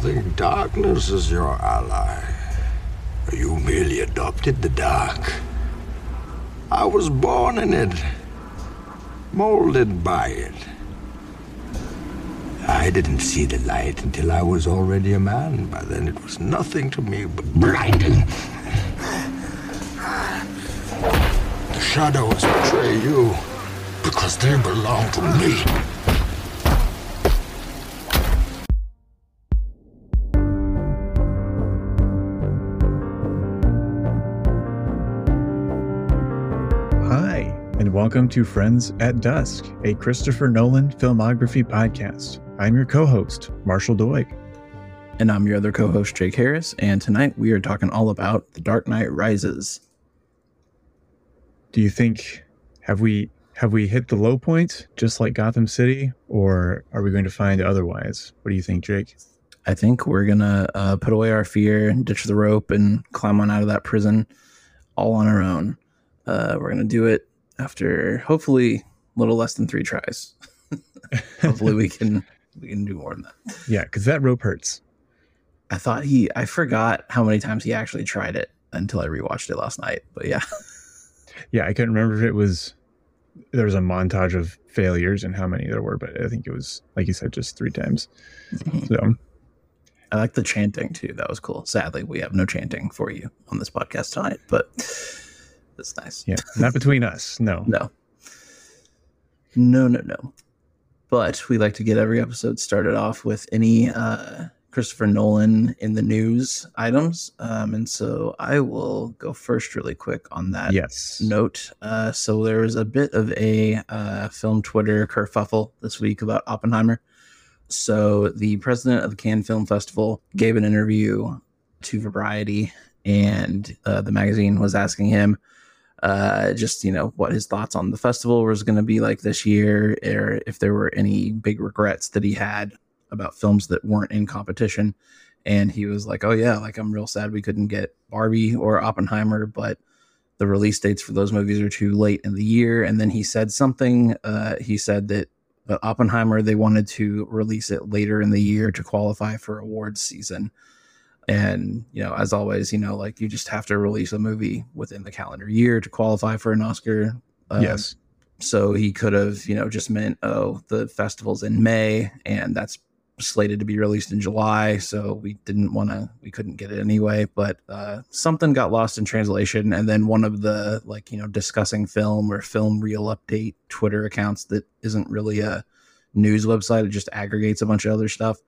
think 0.00 0.36
darkness 0.36 1.10
is 1.10 1.30
your 1.30 1.60
ally. 1.60 2.22
You 3.32 3.56
merely 3.56 4.00
adopted 4.00 4.62
the 4.62 4.68
dark. 4.68 5.32
I 6.70 6.84
was 6.84 7.08
born 7.08 7.58
in 7.58 7.72
it, 7.74 7.94
molded 9.32 10.04
by 10.04 10.28
it. 10.28 10.54
I 12.68 12.90
didn't 12.90 13.20
see 13.20 13.44
the 13.44 13.58
light 13.66 14.04
until 14.04 14.30
I 14.30 14.42
was 14.42 14.66
already 14.66 15.14
a 15.14 15.20
man. 15.20 15.66
By 15.66 15.82
then, 15.82 16.06
it 16.06 16.22
was 16.22 16.38
nothing 16.38 16.90
to 16.90 17.02
me 17.02 17.24
but 17.24 17.46
blinding. 17.54 18.24
The 21.72 21.80
shadows 21.80 22.44
betray 22.44 23.00
you 23.00 23.34
because 24.04 24.36
they 24.36 24.56
belong 24.62 25.10
to 25.12 25.22
me. 25.38 25.87
Welcome 37.98 38.28
to 38.28 38.44
Friends 38.44 38.92
at 39.00 39.18
Dusk, 39.20 39.74
a 39.82 39.92
Christopher 39.92 40.46
Nolan 40.46 40.88
filmography 40.88 41.64
podcast. 41.64 42.38
I'm 42.60 42.76
your 42.76 42.84
co 42.84 43.04
host, 43.04 43.50
Marshall 43.64 43.96
Doig. 43.96 44.32
And 45.18 45.32
I'm 45.32 45.48
your 45.48 45.56
other 45.56 45.72
co 45.72 45.90
host, 45.90 46.14
Jake 46.14 46.36
Harris. 46.36 46.76
And 46.78 47.02
tonight 47.02 47.36
we 47.36 47.50
are 47.50 47.58
talking 47.58 47.90
all 47.90 48.10
about 48.10 48.52
The 48.52 48.60
Dark 48.60 48.86
Knight 48.86 49.10
Rises. 49.10 49.80
Do 51.72 51.80
you 51.80 51.90
think 51.90 52.44
have 52.82 53.00
we 53.00 53.30
have 53.54 53.72
we 53.72 53.88
hit 53.88 54.06
the 54.06 54.14
low 54.14 54.38
point 54.38 54.86
just 54.94 55.18
like 55.18 55.32
Gotham 55.32 55.66
City, 55.66 56.12
or 56.28 56.84
are 56.92 57.02
we 57.02 57.10
going 57.10 57.24
to 57.24 57.30
find 57.30 57.60
otherwise? 57.60 58.32
What 58.42 58.50
do 58.50 58.54
you 58.54 58.62
think, 58.62 58.84
Jake? 58.84 59.16
I 59.66 59.74
think 59.74 60.06
we're 60.06 60.24
going 60.24 60.38
to 60.38 60.68
uh, 60.72 60.96
put 60.98 61.12
away 61.12 61.32
our 61.32 61.44
fear, 61.44 61.92
ditch 61.94 62.22
the 62.22 62.36
rope, 62.36 62.70
and 62.70 63.04
climb 63.10 63.40
on 63.40 63.50
out 63.50 63.62
of 63.62 63.68
that 63.68 63.82
prison 63.82 64.24
all 64.94 65.14
on 65.14 65.26
our 65.26 65.42
own. 65.42 65.76
Uh, 66.28 66.58
we're 66.60 66.70
going 66.72 66.78
to 66.78 66.84
do 66.84 67.04
it 67.06 67.28
after 67.58 68.18
hopefully 68.18 68.76
a 68.76 68.82
little 69.18 69.36
less 69.36 69.54
than 69.54 69.66
three 69.66 69.82
tries. 69.82 70.34
hopefully 71.40 71.74
we 71.74 71.88
can 71.88 72.24
we 72.60 72.68
can 72.68 72.84
do 72.84 72.94
more 72.94 73.14
than 73.14 73.22
that. 73.22 73.58
Yeah, 73.68 73.84
because 73.84 74.04
that 74.04 74.22
rope 74.22 74.42
hurts. 74.42 74.82
I 75.70 75.78
thought 75.78 76.04
he 76.04 76.30
I 76.36 76.44
forgot 76.44 77.04
how 77.08 77.24
many 77.24 77.38
times 77.38 77.64
he 77.64 77.72
actually 77.72 78.04
tried 78.04 78.36
it 78.36 78.50
until 78.72 79.00
I 79.00 79.06
rewatched 79.06 79.50
it 79.50 79.56
last 79.56 79.80
night. 79.80 80.02
But 80.14 80.26
yeah. 80.26 80.42
Yeah, 81.52 81.66
I 81.66 81.72
couldn't 81.72 81.94
remember 81.94 82.16
if 82.16 82.22
it 82.22 82.34
was 82.34 82.74
there 83.52 83.64
was 83.64 83.74
a 83.74 83.78
montage 83.78 84.34
of 84.34 84.58
failures 84.66 85.22
and 85.24 85.34
how 85.34 85.46
many 85.46 85.66
there 85.66 85.82
were, 85.82 85.96
but 85.96 86.20
I 86.20 86.28
think 86.28 86.46
it 86.46 86.52
was 86.52 86.82
like 86.96 87.06
you 87.06 87.12
said, 87.12 87.32
just 87.32 87.56
three 87.56 87.70
times. 87.70 88.08
Mm-hmm. 88.52 88.86
So 88.86 89.14
I 90.10 90.16
like 90.16 90.34
the 90.34 90.42
chanting 90.42 90.92
too. 90.92 91.12
That 91.16 91.28
was 91.28 91.40
cool. 91.40 91.64
Sadly, 91.66 92.02
we 92.02 92.20
have 92.20 92.34
no 92.34 92.46
chanting 92.46 92.90
for 92.90 93.10
you 93.10 93.30
on 93.48 93.58
this 93.58 93.70
podcast 93.70 94.12
tonight, 94.12 94.40
but 94.48 94.70
that's 95.78 95.96
nice. 95.96 96.24
yeah, 96.26 96.36
not 96.58 96.74
between 96.74 97.02
us. 97.02 97.40
No. 97.40 97.64
No. 97.68 97.90
No, 99.56 99.88
no, 99.88 100.00
no. 100.04 100.32
But 101.10 101.48
we 101.48 101.56
like 101.58 101.74
to 101.74 101.82
get 101.84 101.96
every 101.96 102.20
episode 102.20 102.58
started 102.60 102.94
off 102.94 103.24
with 103.24 103.46
any 103.50 103.88
uh, 103.90 104.44
Christopher 104.70 105.06
Nolan 105.06 105.74
in 105.78 105.94
the 105.94 106.02
news 106.02 106.66
items. 106.76 107.32
Um, 107.38 107.74
and 107.74 107.88
so 107.88 108.36
I 108.38 108.60
will 108.60 109.08
go 109.18 109.32
first 109.32 109.74
really 109.74 109.94
quick 109.94 110.26
on 110.30 110.50
that 110.52 110.72
Yes. 110.72 111.20
note. 111.24 111.70
Uh, 111.80 112.12
so 112.12 112.44
there 112.44 112.60
was 112.60 112.76
a 112.76 112.84
bit 112.84 113.12
of 113.14 113.32
a 113.32 113.80
uh, 113.88 114.28
film 114.28 114.60
Twitter 114.62 115.06
kerfuffle 115.06 115.72
this 115.80 115.98
week 115.98 116.20
about 116.20 116.42
Oppenheimer. 116.46 117.00
So 117.68 118.28
the 118.28 118.58
president 118.58 119.02
of 119.04 119.10
the 119.10 119.16
Cannes 119.16 119.44
Film 119.44 119.64
Festival 119.66 120.22
gave 120.36 120.56
an 120.56 120.64
interview 120.64 121.38
to 121.82 122.00
Variety, 122.00 122.72
and 123.04 123.76
uh, 123.86 124.00
the 124.02 124.12
magazine 124.12 124.60
was 124.60 124.74
asking 124.74 125.06
him 125.06 125.38
uh, 126.02 126.52
just 126.52 126.84
you 126.84 126.92
know 126.92 127.12
what 127.16 127.32
his 127.32 127.46
thoughts 127.46 127.74
on 127.74 127.90
the 127.90 127.98
festival 127.98 128.44
was 128.44 128.62
going 128.62 128.76
to 128.76 128.82
be 128.82 129.00
like 129.00 129.20
this 129.20 129.44
year, 129.44 129.96
or 130.04 130.40
if 130.46 130.58
there 130.58 130.74
were 130.74 130.92
any 130.94 131.32
big 131.32 131.60
regrets 131.60 132.08
that 132.10 132.24
he 132.24 132.34
had 132.34 132.72
about 133.10 133.34
films 133.34 133.66
that 133.68 133.84
weren't 133.84 134.12
in 134.12 134.26
competition. 134.26 134.94
And 135.46 135.72
he 135.72 135.86
was 135.86 136.06
like, 136.06 136.24
"Oh 136.24 136.32
yeah, 136.32 136.58
like 136.58 136.78
I'm 136.78 136.92
real 136.92 137.06
sad 137.06 137.32
we 137.32 137.42
couldn't 137.42 137.68
get 137.68 137.96
Barbie 138.10 138.54
or 138.54 138.82
Oppenheimer, 138.82 139.46
but 139.46 139.78
the 140.38 140.46
release 140.46 140.78
dates 140.78 141.02
for 141.02 141.12
those 141.12 141.32
movies 141.32 141.60
are 141.60 141.68
too 141.68 141.92
late 141.92 142.20
in 142.24 142.34
the 142.34 142.44
year." 142.44 142.84
And 142.84 143.00
then 143.00 143.10
he 143.10 143.22
said 143.22 143.50
something. 143.52 144.14
Uh, 144.24 144.56
he 144.60 144.76
said 144.76 145.08
that 145.08 145.28
uh, 145.68 145.78
Oppenheimer 145.82 146.42
they 146.42 146.54
wanted 146.54 146.86
to 146.88 147.26
release 147.30 147.70
it 147.70 147.88
later 147.88 148.20
in 148.20 148.30
the 148.30 148.42
year 148.42 148.70
to 148.70 148.84
qualify 148.84 149.36
for 149.36 149.58
awards 149.58 150.00
season. 150.00 150.50
And 151.28 151.84
you 151.92 152.02
know, 152.02 152.14
as 152.14 152.32
always, 152.32 152.72
you 152.72 152.78
know, 152.78 152.96
like 152.96 153.20
you 153.20 153.28
just 153.28 153.48
have 153.48 153.66
to 153.66 153.76
release 153.78 154.12
a 154.12 154.18
movie 154.18 154.64
within 154.74 155.02
the 155.02 155.10
calendar 155.10 155.48
year 155.48 155.80
to 155.80 155.88
qualify 155.88 156.38
for 156.38 156.52
an 156.52 156.62
Oscar. 156.62 157.14
Um, 157.50 157.62
yes. 157.62 157.94
so 158.40 158.72
he 158.72 158.92
could 158.92 159.12
have, 159.12 159.46
you 159.46 159.54
know, 159.54 159.68
just 159.68 159.90
meant, 159.90 160.18
oh, 160.22 160.60
the 160.68 160.88
festival's 160.88 161.42
in 161.42 161.62
May 161.62 162.10
and 162.24 162.54
that's 162.54 162.78
slated 163.20 163.58
to 163.58 163.64
be 163.64 163.78
released 163.78 164.12
in 164.12 164.20
July. 164.20 164.78
So 164.78 165.14
we 165.14 165.34
didn't 165.44 165.74
want 165.74 165.90
to, 165.90 166.08
we 166.22 166.30
couldn't 166.30 166.56
get 166.56 166.70
it 166.70 166.78
anyway. 166.78 167.26
But 167.34 167.58
uh, 167.68 168.02
something 168.10 168.52
got 168.52 168.72
lost 168.72 168.96
in 168.96 169.04
translation. 169.04 169.72
And 169.72 169.88
then 169.88 170.06
one 170.06 170.24
of 170.24 170.40
the, 170.42 170.80
like, 170.84 171.10
you 171.10 171.18
know, 171.18 171.26
discussing 171.26 171.86
film 171.86 172.32
or 172.32 172.40
film 172.40 172.80
reel 172.80 173.04
update 173.04 173.54
Twitter 173.68 174.04
accounts 174.04 174.44
that 174.46 174.64
isn't 174.82 175.10
really 175.10 175.40
a 175.40 175.64
news 176.14 176.46
website, 176.46 176.86
it 176.86 176.90
just 176.90 177.08
aggregates 177.12 177.60
a 177.60 177.66
bunch 177.66 177.84
of 177.84 177.92
other 177.92 178.08
stuff. 178.08 178.38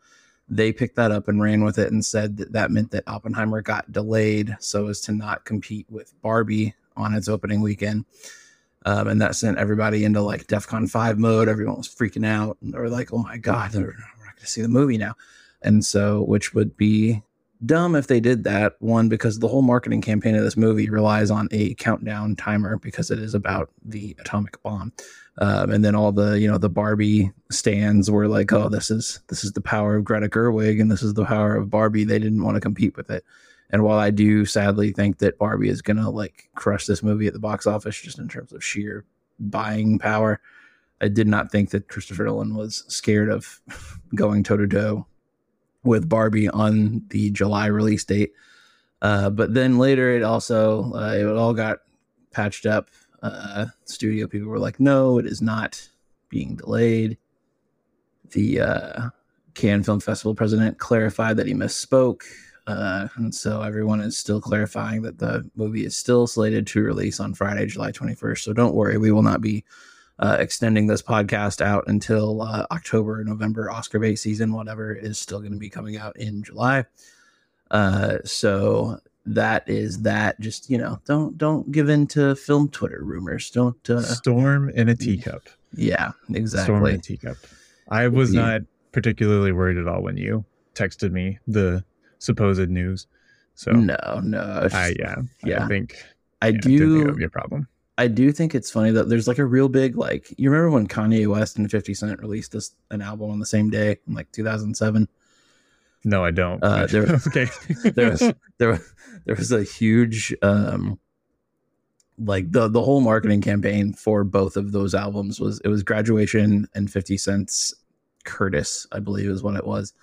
They 0.50 0.72
picked 0.72 0.96
that 0.96 1.12
up 1.12 1.28
and 1.28 1.40
ran 1.40 1.64
with 1.64 1.78
it 1.78 1.92
and 1.92 2.04
said 2.04 2.36
that 2.38 2.52
that 2.52 2.70
meant 2.70 2.90
that 2.90 3.04
Oppenheimer 3.06 3.62
got 3.62 3.92
delayed 3.92 4.56
so 4.58 4.88
as 4.88 5.00
to 5.02 5.12
not 5.12 5.44
compete 5.44 5.86
with 5.88 6.12
Barbie 6.20 6.74
on 6.96 7.14
its 7.14 7.28
opening 7.28 7.60
weekend. 7.60 8.04
Um, 8.84 9.08
and 9.08 9.22
that 9.22 9.36
sent 9.36 9.58
everybody 9.58 10.04
into 10.04 10.22
like 10.22 10.46
DEFCON 10.46 10.90
5 10.90 11.18
mode. 11.18 11.48
Everyone 11.48 11.76
was 11.76 11.88
freaking 11.88 12.26
out. 12.26 12.56
And 12.60 12.74
they 12.74 12.78
were 12.78 12.88
like, 12.88 13.12
oh 13.12 13.22
my 13.22 13.36
God, 13.36 13.74
we're 13.74 13.80
not 13.80 13.86
going 13.86 14.40
to 14.40 14.46
see 14.46 14.62
the 14.62 14.68
movie 14.68 14.98
now. 14.98 15.14
And 15.62 15.84
so, 15.84 16.22
which 16.22 16.54
would 16.54 16.76
be 16.76 17.22
dumb 17.64 17.94
if 17.94 18.06
they 18.06 18.20
did 18.20 18.44
that. 18.44 18.74
One, 18.80 19.08
because 19.08 19.38
the 19.38 19.48
whole 19.48 19.62
marketing 19.62 20.00
campaign 20.00 20.34
of 20.34 20.42
this 20.42 20.56
movie 20.56 20.88
relies 20.88 21.30
on 21.30 21.48
a 21.50 21.74
countdown 21.74 22.36
timer 22.36 22.78
because 22.78 23.10
it 23.10 23.18
is 23.18 23.34
about 23.34 23.70
the 23.84 24.16
atomic 24.20 24.62
bomb. 24.62 24.92
Um, 25.38 25.70
and 25.70 25.84
then 25.84 25.94
all 25.94 26.12
the, 26.12 26.38
you 26.38 26.50
know, 26.50 26.58
the 26.58 26.68
Barbie 26.68 27.32
stands 27.50 28.10
were 28.10 28.28
like, 28.28 28.52
oh, 28.52 28.68
this 28.68 28.90
is 28.90 29.20
this 29.28 29.44
is 29.44 29.52
the 29.52 29.60
power 29.60 29.96
of 29.96 30.04
Greta 30.04 30.28
Gerwig 30.28 30.80
and 30.80 30.90
this 30.90 31.02
is 31.02 31.14
the 31.14 31.24
power 31.24 31.56
of 31.56 31.70
Barbie. 31.70 32.04
They 32.04 32.18
didn't 32.18 32.42
want 32.42 32.56
to 32.56 32.60
compete 32.60 32.96
with 32.96 33.10
it. 33.10 33.24
And 33.70 33.84
while 33.84 33.98
I 33.98 34.10
do 34.10 34.44
sadly 34.44 34.92
think 34.92 35.18
that 35.18 35.38
Barbie 35.38 35.68
is 35.68 35.80
gonna 35.80 36.10
like 36.10 36.50
crush 36.56 36.86
this 36.86 37.02
movie 37.02 37.26
at 37.26 37.32
the 37.32 37.38
box 37.38 37.66
office 37.66 38.00
just 38.00 38.18
in 38.18 38.28
terms 38.28 38.52
of 38.52 38.64
sheer 38.64 39.04
buying 39.38 39.98
power, 39.98 40.40
I 41.00 41.08
did 41.08 41.28
not 41.28 41.50
think 41.50 41.70
that 41.70 41.88
Christopher 41.88 42.24
Nolan 42.24 42.54
was 42.54 42.84
scared 42.88 43.30
of 43.30 43.60
going 44.14 44.42
toe 44.42 44.56
to 44.56 44.66
toe 44.66 45.06
with 45.84 46.08
Barbie 46.08 46.48
on 46.48 47.02
the 47.08 47.30
July 47.30 47.66
release 47.66 48.04
date. 48.04 48.32
Uh, 49.02 49.30
but 49.30 49.54
then 49.54 49.78
later, 49.78 50.14
it 50.14 50.22
also 50.22 50.92
uh, 50.92 51.14
it 51.14 51.26
all 51.26 51.54
got 51.54 51.78
patched 52.32 52.66
up. 52.66 52.90
Uh, 53.22 53.66
studio 53.84 54.26
people 54.26 54.48
were 54.48 54.58
like, 54.58 54.78
"No, 54.78 55.18
it 55.18 55.26
is 55.26 55.40
not 55.40 55.88
being 56.28 56.56
delayed." 56.56 57.16
The 58.32 58.60
uh, 58.60 59.08
Cannes 59.54 59.84
Film 59.84 60.00
Festival 60.00 60.34
president 60.34 60.78
clarified 60.78 61.36
that 61.38 61.46
he 61.46 61.54
misspoke. 61.54 62.22
Uh, 62.66 63.08
and 63.16 63.34
so 63.34 63.62
everyone 63.62 64.00
is 64.00 64.16
still 64.16 64.40
clarifying 64.40 65.02
that 65.02 65.18
the 65.18 65.48
movie 65.56 65.84
is 65.84 65.96
still 65.96 66.26
slated 66.26 66.66
to 66.68 66.82
release 66.82 67.18
on 67.18 67.34
Friday, 67.34 67.66
July 67.66 67.90
21st. 67.90 68.38
So 68.38 68.52
don't 68.52 68.74
worry, 68.74 68.96
we 68.96 69.10
will 69.10 69.22
not 69.22 69.40
be 69.40 69.64
uh, 70.20 70.36
extending 70.38 70.86
this 70.86 71.02
podcast 71.02 71.60
out 71.60 71.84
until 71.88 72.42
uh, 72.42 72.66
October, 72.70 73.24
November, 73.24 73.70
Oscar 73.70 73.98
bait 73.98 74.16
season, 74.16 74.52
whatever 74.52 74.92
is 74.94 75.18
still 75.18 75.40
going 75.40 75.52
to 75.52 75.58
be 75.58 75.70
coming 75.70 75.96
out 75.96 76.16
in 76.16 76.42
July. 76.42 76.84
Uh, 77.70 78.18
so 78.24 78.98
that 79.26 79.68
is 79.68 80.02
that. 80.02 80.38
Just 80.40 80.70
you 80.70 80.78
know, 80.78 81.00
don't 81.06 81.36
don't 81.38 81.70
give 81.72 81.88
in 81.88 82.06
to 82.08 82.34
film 82.36 82.68
Twitter 82.68 83.00
rumors. 83.02 83.50
Don't. 83.50 83.88
Uh, 83.90 84.02
Storm 84.02 84.70
in 84.70 84.88
a 84.88 84.96
teacup. 84.96 85.42
yeah, 85.74 86.12
exactly. 86.32 86.64
Storm 86.64 86.86
in 86.86 86.94
a 86.96 86.98
teacup. 86.98 87.36
I 87.88 88.08
was 88.08 88.32
Yeah. 88.34 88.40
not 88.42 88.60
particularly 88.92 89.52
worried 89.52 89.78
at 89.78 89.86
all 89.88 90.02
when 90.02 90.16
you 90.16 90.44
texted 90.74 91.12
me 91.12 91.38
the 91.46 91.84
supposed 92.18 92.68
news. 92.68 93.06
So 93.54 93.72
No, 93.72 93.96
no. 94.22 94.68
I 94.72 94.94
yeah, 94.98 95.16
yeah. 95.44 95.64
I 95.64 95.68
think 95.68 95.96
I 96.42 96.48
yeah, 96.48 96.52
think 96.52 96.64
it 96.66 96.78
do. 96.78 97.04
would 97.06 97.16
be 97.16 97.24
a 97.24 97.28
problem. 97.30 97.68
I 98.00 98.06
do 98.06 98.32
think 98.32 98.54
it's 98.54 98.70
funny 98.70 98.92
that 98.92 99.10
there's 99.10 99.28
like 99.28 99.36
a 99.36 99.44
real 99.44 99.68
big 99.68 99.94
like. 99.94 100.32
You 100.38 100.50
remember 100.50 100.70
when 100.70 100.88
Kanye 100.88 101.26
West 101.26 101.58
and 101.58 101.70
50 101.70 101.92
Cent 101.92 102.18
released 102.20 102.52
this 102.52 102.74
an 102.90 103.02
album 103.02 103.30
on 103.30 103.38
the 103.38 103.44
same 103.44 103.68
day 103.68 103.98
in 104.08 104.14
like 104.14 104.32
2007? 104.32 105.06
No, 106.04 106.24
I 106.24 106.30
don't. 106.30 106.64
Uh, 106.64 106.86
there- 106.90 107.20
okay. 107.26 107.46
there 107.90 108.10
was 108.12 108.32
there 108.56 108.70
was 108.70 108.94
there 109.26 109.34
was 109.34 109.52
a 109.52 109.62
huge 109.62 110.34
um 110.40 110.98
like 112.16 112.50
the 112.50 112.68
the 112.68 112.80
whole 112.80 113.02
marketing 113.02 113.42
campaign 113.42 113.92
for 113.92 114.24
both 114.24 114.56
of 114.56 114.72
those 114.72 114.94
albums 114.94 115.38
was 115.38 115.60
it 115.60 115.68
was 115.68 115.82
graduation 115.82 116.66
and 116.74 116.90
50 116.90 117.16
cents 117.16 117.74
curtis 118.24 118.86
i 118.92 118.98
believe 118.98 119.30
is 119.30 119.42
what 119.42 119.56
it 119.56 119.66
was 119.66 119.94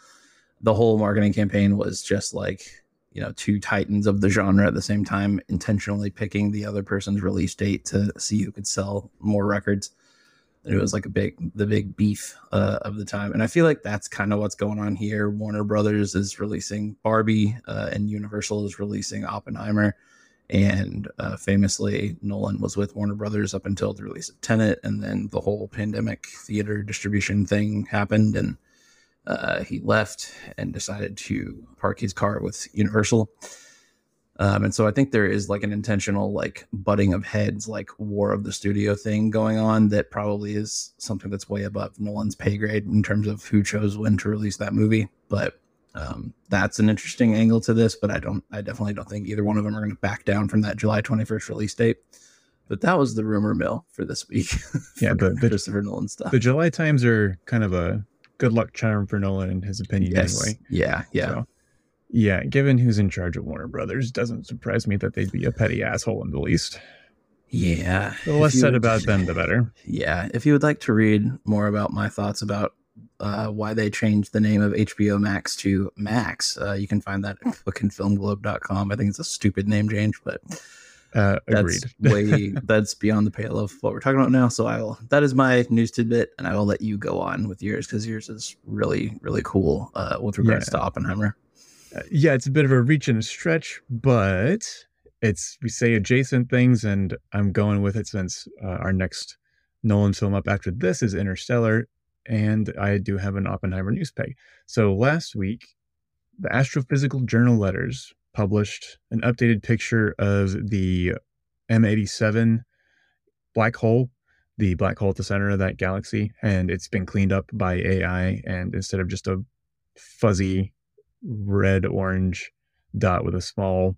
the 0.62 0.74
whole 0.74 0.98
marketing 0.98 1.32
campaign 1.32 1.78
was 1.78 2.02
just 2.02 2.34
like 2.34 2.84
you 3.18 3.24
know 3.24 3.32
two 3.32 3.60
titans 3.60 4.06
of 4.06 4.22
the 4.22 4.30
genre 4.30 4.68
at 4.68 4.76
the 4.76 4.82
same 4.82 5.04
time 5.04 5.42
intentionally 5.50 6.12
picking 6.12 6.52
the 6.52 6.64
other 6.64 6.84
person's 6.84 7.24
release 7.24 7.56
date 7.56 7.84
to 7.84 8.12
see 8.20 8.44
who 8.44 8.52
could 8.52 8.68
sell 8.68 9.10
more 9.20 9.48
records. 9.48 9.90
It 10.66 10.76
was 10.76 10.94
like 10.94 11.08
a 11.08 11.10
big 11.10 11.36
the 11.56 11.66
big 11.66 11.96
beef 11.98 12.38
uh, 12.52 12.78
of 12.84 12.98
the 12.98 13.06
time. 13.06 13.34
And 13.34 13.42
i 13.42 13.48
feel 13.48 13.66
like 13.66 13.82
that's 13.82 14.08
kind 14.08 14.32
of 14.32 14.40
what's 14.40 14.54
going 14.54 14.78
on 14.78 14.96
here. 14.96 15.32
Warner 15.32 15.64
brothers 15.64 16.14
is 16.14 16.40
releasing 16.40 16.96
barbie 17.02 17.58
uh, 17.68 17.90
and 17.92 18.08
universal 18.08 18.64
is 18.68 18.78
releasing 18.78 19.26
oppenheimer. 19.26 19.96
And 20.52 21.08
uh, 21.18 21.38
famously 21.38 22.18
nolan 22.22 22.62
was 22.62 22.78
with 22.78 22.96
warner 22.96 23.16
brothers 23.16 23.56
up 23.56 23.66
until 23.66 23.94
the 23.94 24.04
release 24.04 24.30
of 24.30 24.40
tenet. 24.42 24.80
And 24.84 25.02
then 25.02 25.28
the 25.32 25.42
whole 25.42 25.68
pandemic 25.70 26.28
theater 26.46 26.84
distribution 26.84 27.48
thing 27.48 27.88
happened. 27.88 28.36
And 28.36 28.58
uh, 29.28 29.64
he 29.64 29.80
left 29.82 30.34
and 30.58 30.74
decided 30.74 31.18
to 31.18 31.62
park 31.78 32.00
his 32.00 32.14
car 32.14 32.40
with 32.40 32.68
Universal. 32.74 33.30
Um, 34.40 34.64
and 34.64 34.74
so 34.74 34.88
I 34.88 34.92
think 34.92 35.12
there 35.12 35.26
is 35.26 35.50
like 35.50 35.64
an 35.64 35.74
intentional 35.74 36.32
like 36.32 36.66
butting 36.72 37.14
of 37.14 37.26
heads, 37.26 37.68
like 37.68 37.90
war 37.98 38.32
of 38.32 38.44
the 38.44 38.54
studio 38.54 38.96
thing 38.96 39.30
going 39.30 39.58
on 39.58 39.90
that 39.90 40.12
probably 40.12 40.56
is 40.56 40.94
something 40.98 41.30
that's 41.30 41.50
way 41.50 41.64
above 41.64 42.00
Nolan's 42.00 42.36
pay 42.36 42.58
grade 42.58 42.86
in 42.86 43.04
terms 43.04 43.28
of 43.28 43.44
who 43.46 43.64
chose 43.64 43.98
when 43.98 44.16
to 44.18 44.30
release 44.30 44.58
that 44.58 44.74
movie. 44.74 45.10
But 45.28 45.60
um, 45.96 46.34
that's 46.50 46.80
an 46.80 46.90
interesting 46.90 47.34
angle 47.34 47.60
to 47.62 47.74
this. 47.74 47.96
But 47.96 48.12
I 48.12 48.20
don't, 48.20 48.44
I 48.52 48.62
definitely 48.62 48.94
don't 48.94 49.10
think 49.10 49.28
either 49.28 49.44
one 49.44 49.58
of 49.58 49.64
them 49.64 49.76
are 49.76 49.82
going 49.82 49.92
to 49.92 49.98
back 49.98 50.24
down 50.24 50.48
from 50.48 50.62
that 50.62 50.78
July 50.78 51.02
21st 51.02 51.50
release 51.50 51.74
date. 51.74 51.98
But 52.70 52.82
that 52.82 52.98
was 53.00 53.16
the 53.16 53.26
rumor 53.26 53.56
mill 53.56 53.86
for 53.92 54.06
this 54.06 54.30
week. 54.30 54.50
for 54.50 54.82
Yeah, 55.02 55.16
but 55.16 55.42
the 55.42 55.50
Christopher 55.50 55.82
Nolan 55.82 56.08
stuff. 56.08 56.32
the 56.32 56.40
July 56.40 56.70
times 56.70 57.04
are 57.04 57.40
kind 57.46 57.64
of 57.64 57.74
a 57.74 58.06
good 58.38 58.54
luck 58.54 58.74
charm 58.74 59.08
for 59.08 59.20
Nolan 59.20 59.50
in 59.50 59.62
his 59.62 59.80
opinion 59.80 60.14
yes. 60.14 60.42
anyway. 60.42 60.60
Yeah. 60.70 61.04
Yeah. 61.12 61.28
So, 61.28 61.48
yeah, 62.10 62.44
given 62.44 62.78
who's 62.78 63.00
in 63.00 63.10
charge 63.10 63.36
of 63.38 63.44
Warner 63.46 63.68
Brothers, 63.68 64.12
doesn't 64.12 64.48
surprise 64.48 64.88
me 64.88 64.96
that 64.98 65.14
they'd 65.14 65.32
be 65.32 65.44
a 65.46 65.52
petty 65.52 65.84
asshole 65.84 66.24
in 66.24 66.32
the 66.32 66.40
least. 66.40 66.80
yeah. 67.50 68.14
The 68.26 68.34
less 68.34 68.54
said 68.54 68.74
would- 68.74 68.76
about 68.76 69.04
them, 69.06 69.26
the 69.26 69.34
better. 69.42 69.74
Yeah, 69.86 70.30
if 70.34 70.46
you 70.46 70.54
would 70.54 70.64
like 70.64 70.80
to 70.82 70.94
read 70.94 71.30
more 71.46 71.68
about 71.68 71.92
my 71.92 72.08
thoughts 72.10 72.42
about 72.42 72.74
uh, 73.20 73.48
why 73.48 73.74
they 73.74 73.90
changed 73.90 74.32
the 74.32 74.40
name 74.40 74.62
of 74.62 74.72
HBO 74.74 75.20
Max 75.20 75.56
to 75.58 75.92
Max, 75.98 76.58
uh, 76.58 76.74
you 76.74 76.88
can 76.88 77.02
find 77.02 77.24
that 77.26 77.38
at 77.46 77.54
bookandfilmglobe.com. 77.66 78.92
I 78.92 78.96
think 78.96 79.10
it's 79.10 79.20
a 79.20 79.24
stupid 79.24 79.68
name 79.68 79.90
change, 79.90 80.22
but 80.24 80.40
Uh, 81.16 81.40
agreed. 81.48 81.82
that's 82.00 82.14
way 82.14 82.50
that's 82.64 82.94
beyond 82.94 83.26
the 83.26 83.32
pale 83.32 83.58
of 83.58 83.74
what 83.82 83.94
we're 83.94 84.00
talking 84.00 84.20
about 84.20 84.32
now. 84.32 84.48
So 84.48 84.68
I 84.68 84.80
will. 84.82 85.00
That 85.10 85.24
is 85.24 85.34
my 85.34 85.66
news 85.70 85.92
tidbit, 85.92 86.32
and 86.38 86.48
I 86.48 86.56
will 86.56 86.66
let 86.66 86.82
you 86.82 86.98
go 86.98 87.20
on 87.20 87.48
with 87.48 87.62
yours 87.64 87.88
because 87.88 88.06
yours 88.06 88.30
is 88.30 88.56
really 88.66 89.18
really 89.22 89.42
cool 89.44 89.92
uh, 89.96 90.18
with 90.22 90.38
regards 90.38 90.70
to 90.70 90.80
Oppenheimer. 90.80 91.36
Uh, 91.96 92.02
yeah, 92.12 92.34
it's 92.34 92.48
a 92.48 92.52
bit 92.52 92.66
of 92.66 92.72
a 92.72 92.82
reach 92.82 93.08
and 93.08 93.20
a 93.20 93.24
stretch, 93.24 93.82
but 93.90 94.68
it's 95.22 95.58
we 95.62 95.70
say 95.70 95.94
adjacent 95.94 96.50
things, 96.50 96.84
and 96.84 97.16
I'm 97.34 97.52
going 97.52 97.82
with 97.82 97.96
it 97.96 98.08
since 98.08 98.48
uh, 98.64 98.68
our 98.68 98.94
next 98.94 99.38
Nolan 99.84 100.14
film 100.14 100.34
up 100.34 100.48
after 100.48 100.72
this 100.72 101.02
is 101.02 101.14
Interstellar, 101.14 101.88
and 102.26 102.74
I 102.80 102.98
do 102.98 103.18
have 103.18 103.36
an 103.36 103.48
Oppenheimer 103.48 103.92
news 103.92 104.12
peg. 104.12 104.36
So 104.66 104.94
last 104.94 105.36
week, 105.36 105.66
the 106.40 106.50
Astrophysical 106.50 107.26
Journal 107.26 107.58
Letters 107.58 108.14
published 108.38 109.00
an 109.10 109.20
updated 109.22 109.64
picture 109.64 110.14
of 110.20 110.70
the 110.70 111.14
M87 111.72 112.60
black 113.56 113.76
hole, 113.76 114.12
the 114.60 114.76
black 114.76 115.00
hole 115.00 115.10
at 115.10 115.16
the 115.16 115.24
center 115.24 115.50
of 115.50 115.58
that 115.58 115.78
galaxy, 115.78 116.32
and 116.44 116.70
it's 116.70 116.88
been 116.88 117.08
cleaned 117.08 117.34
up 117.34 117.50
by 117.52 117.78
AI, 117.78 118.44
and 118.46 118.76
instead 118.76 119.00
of 119.00 119.08
just 119.08 119.26
a 119.26 119.44
fuzzy 119.98 120.72
red 121.24 121.84
orange 121.84 122.52
dot 122.96 123.26
with 123.26 123.34
a 123.34 123.42
small 123.42 123.96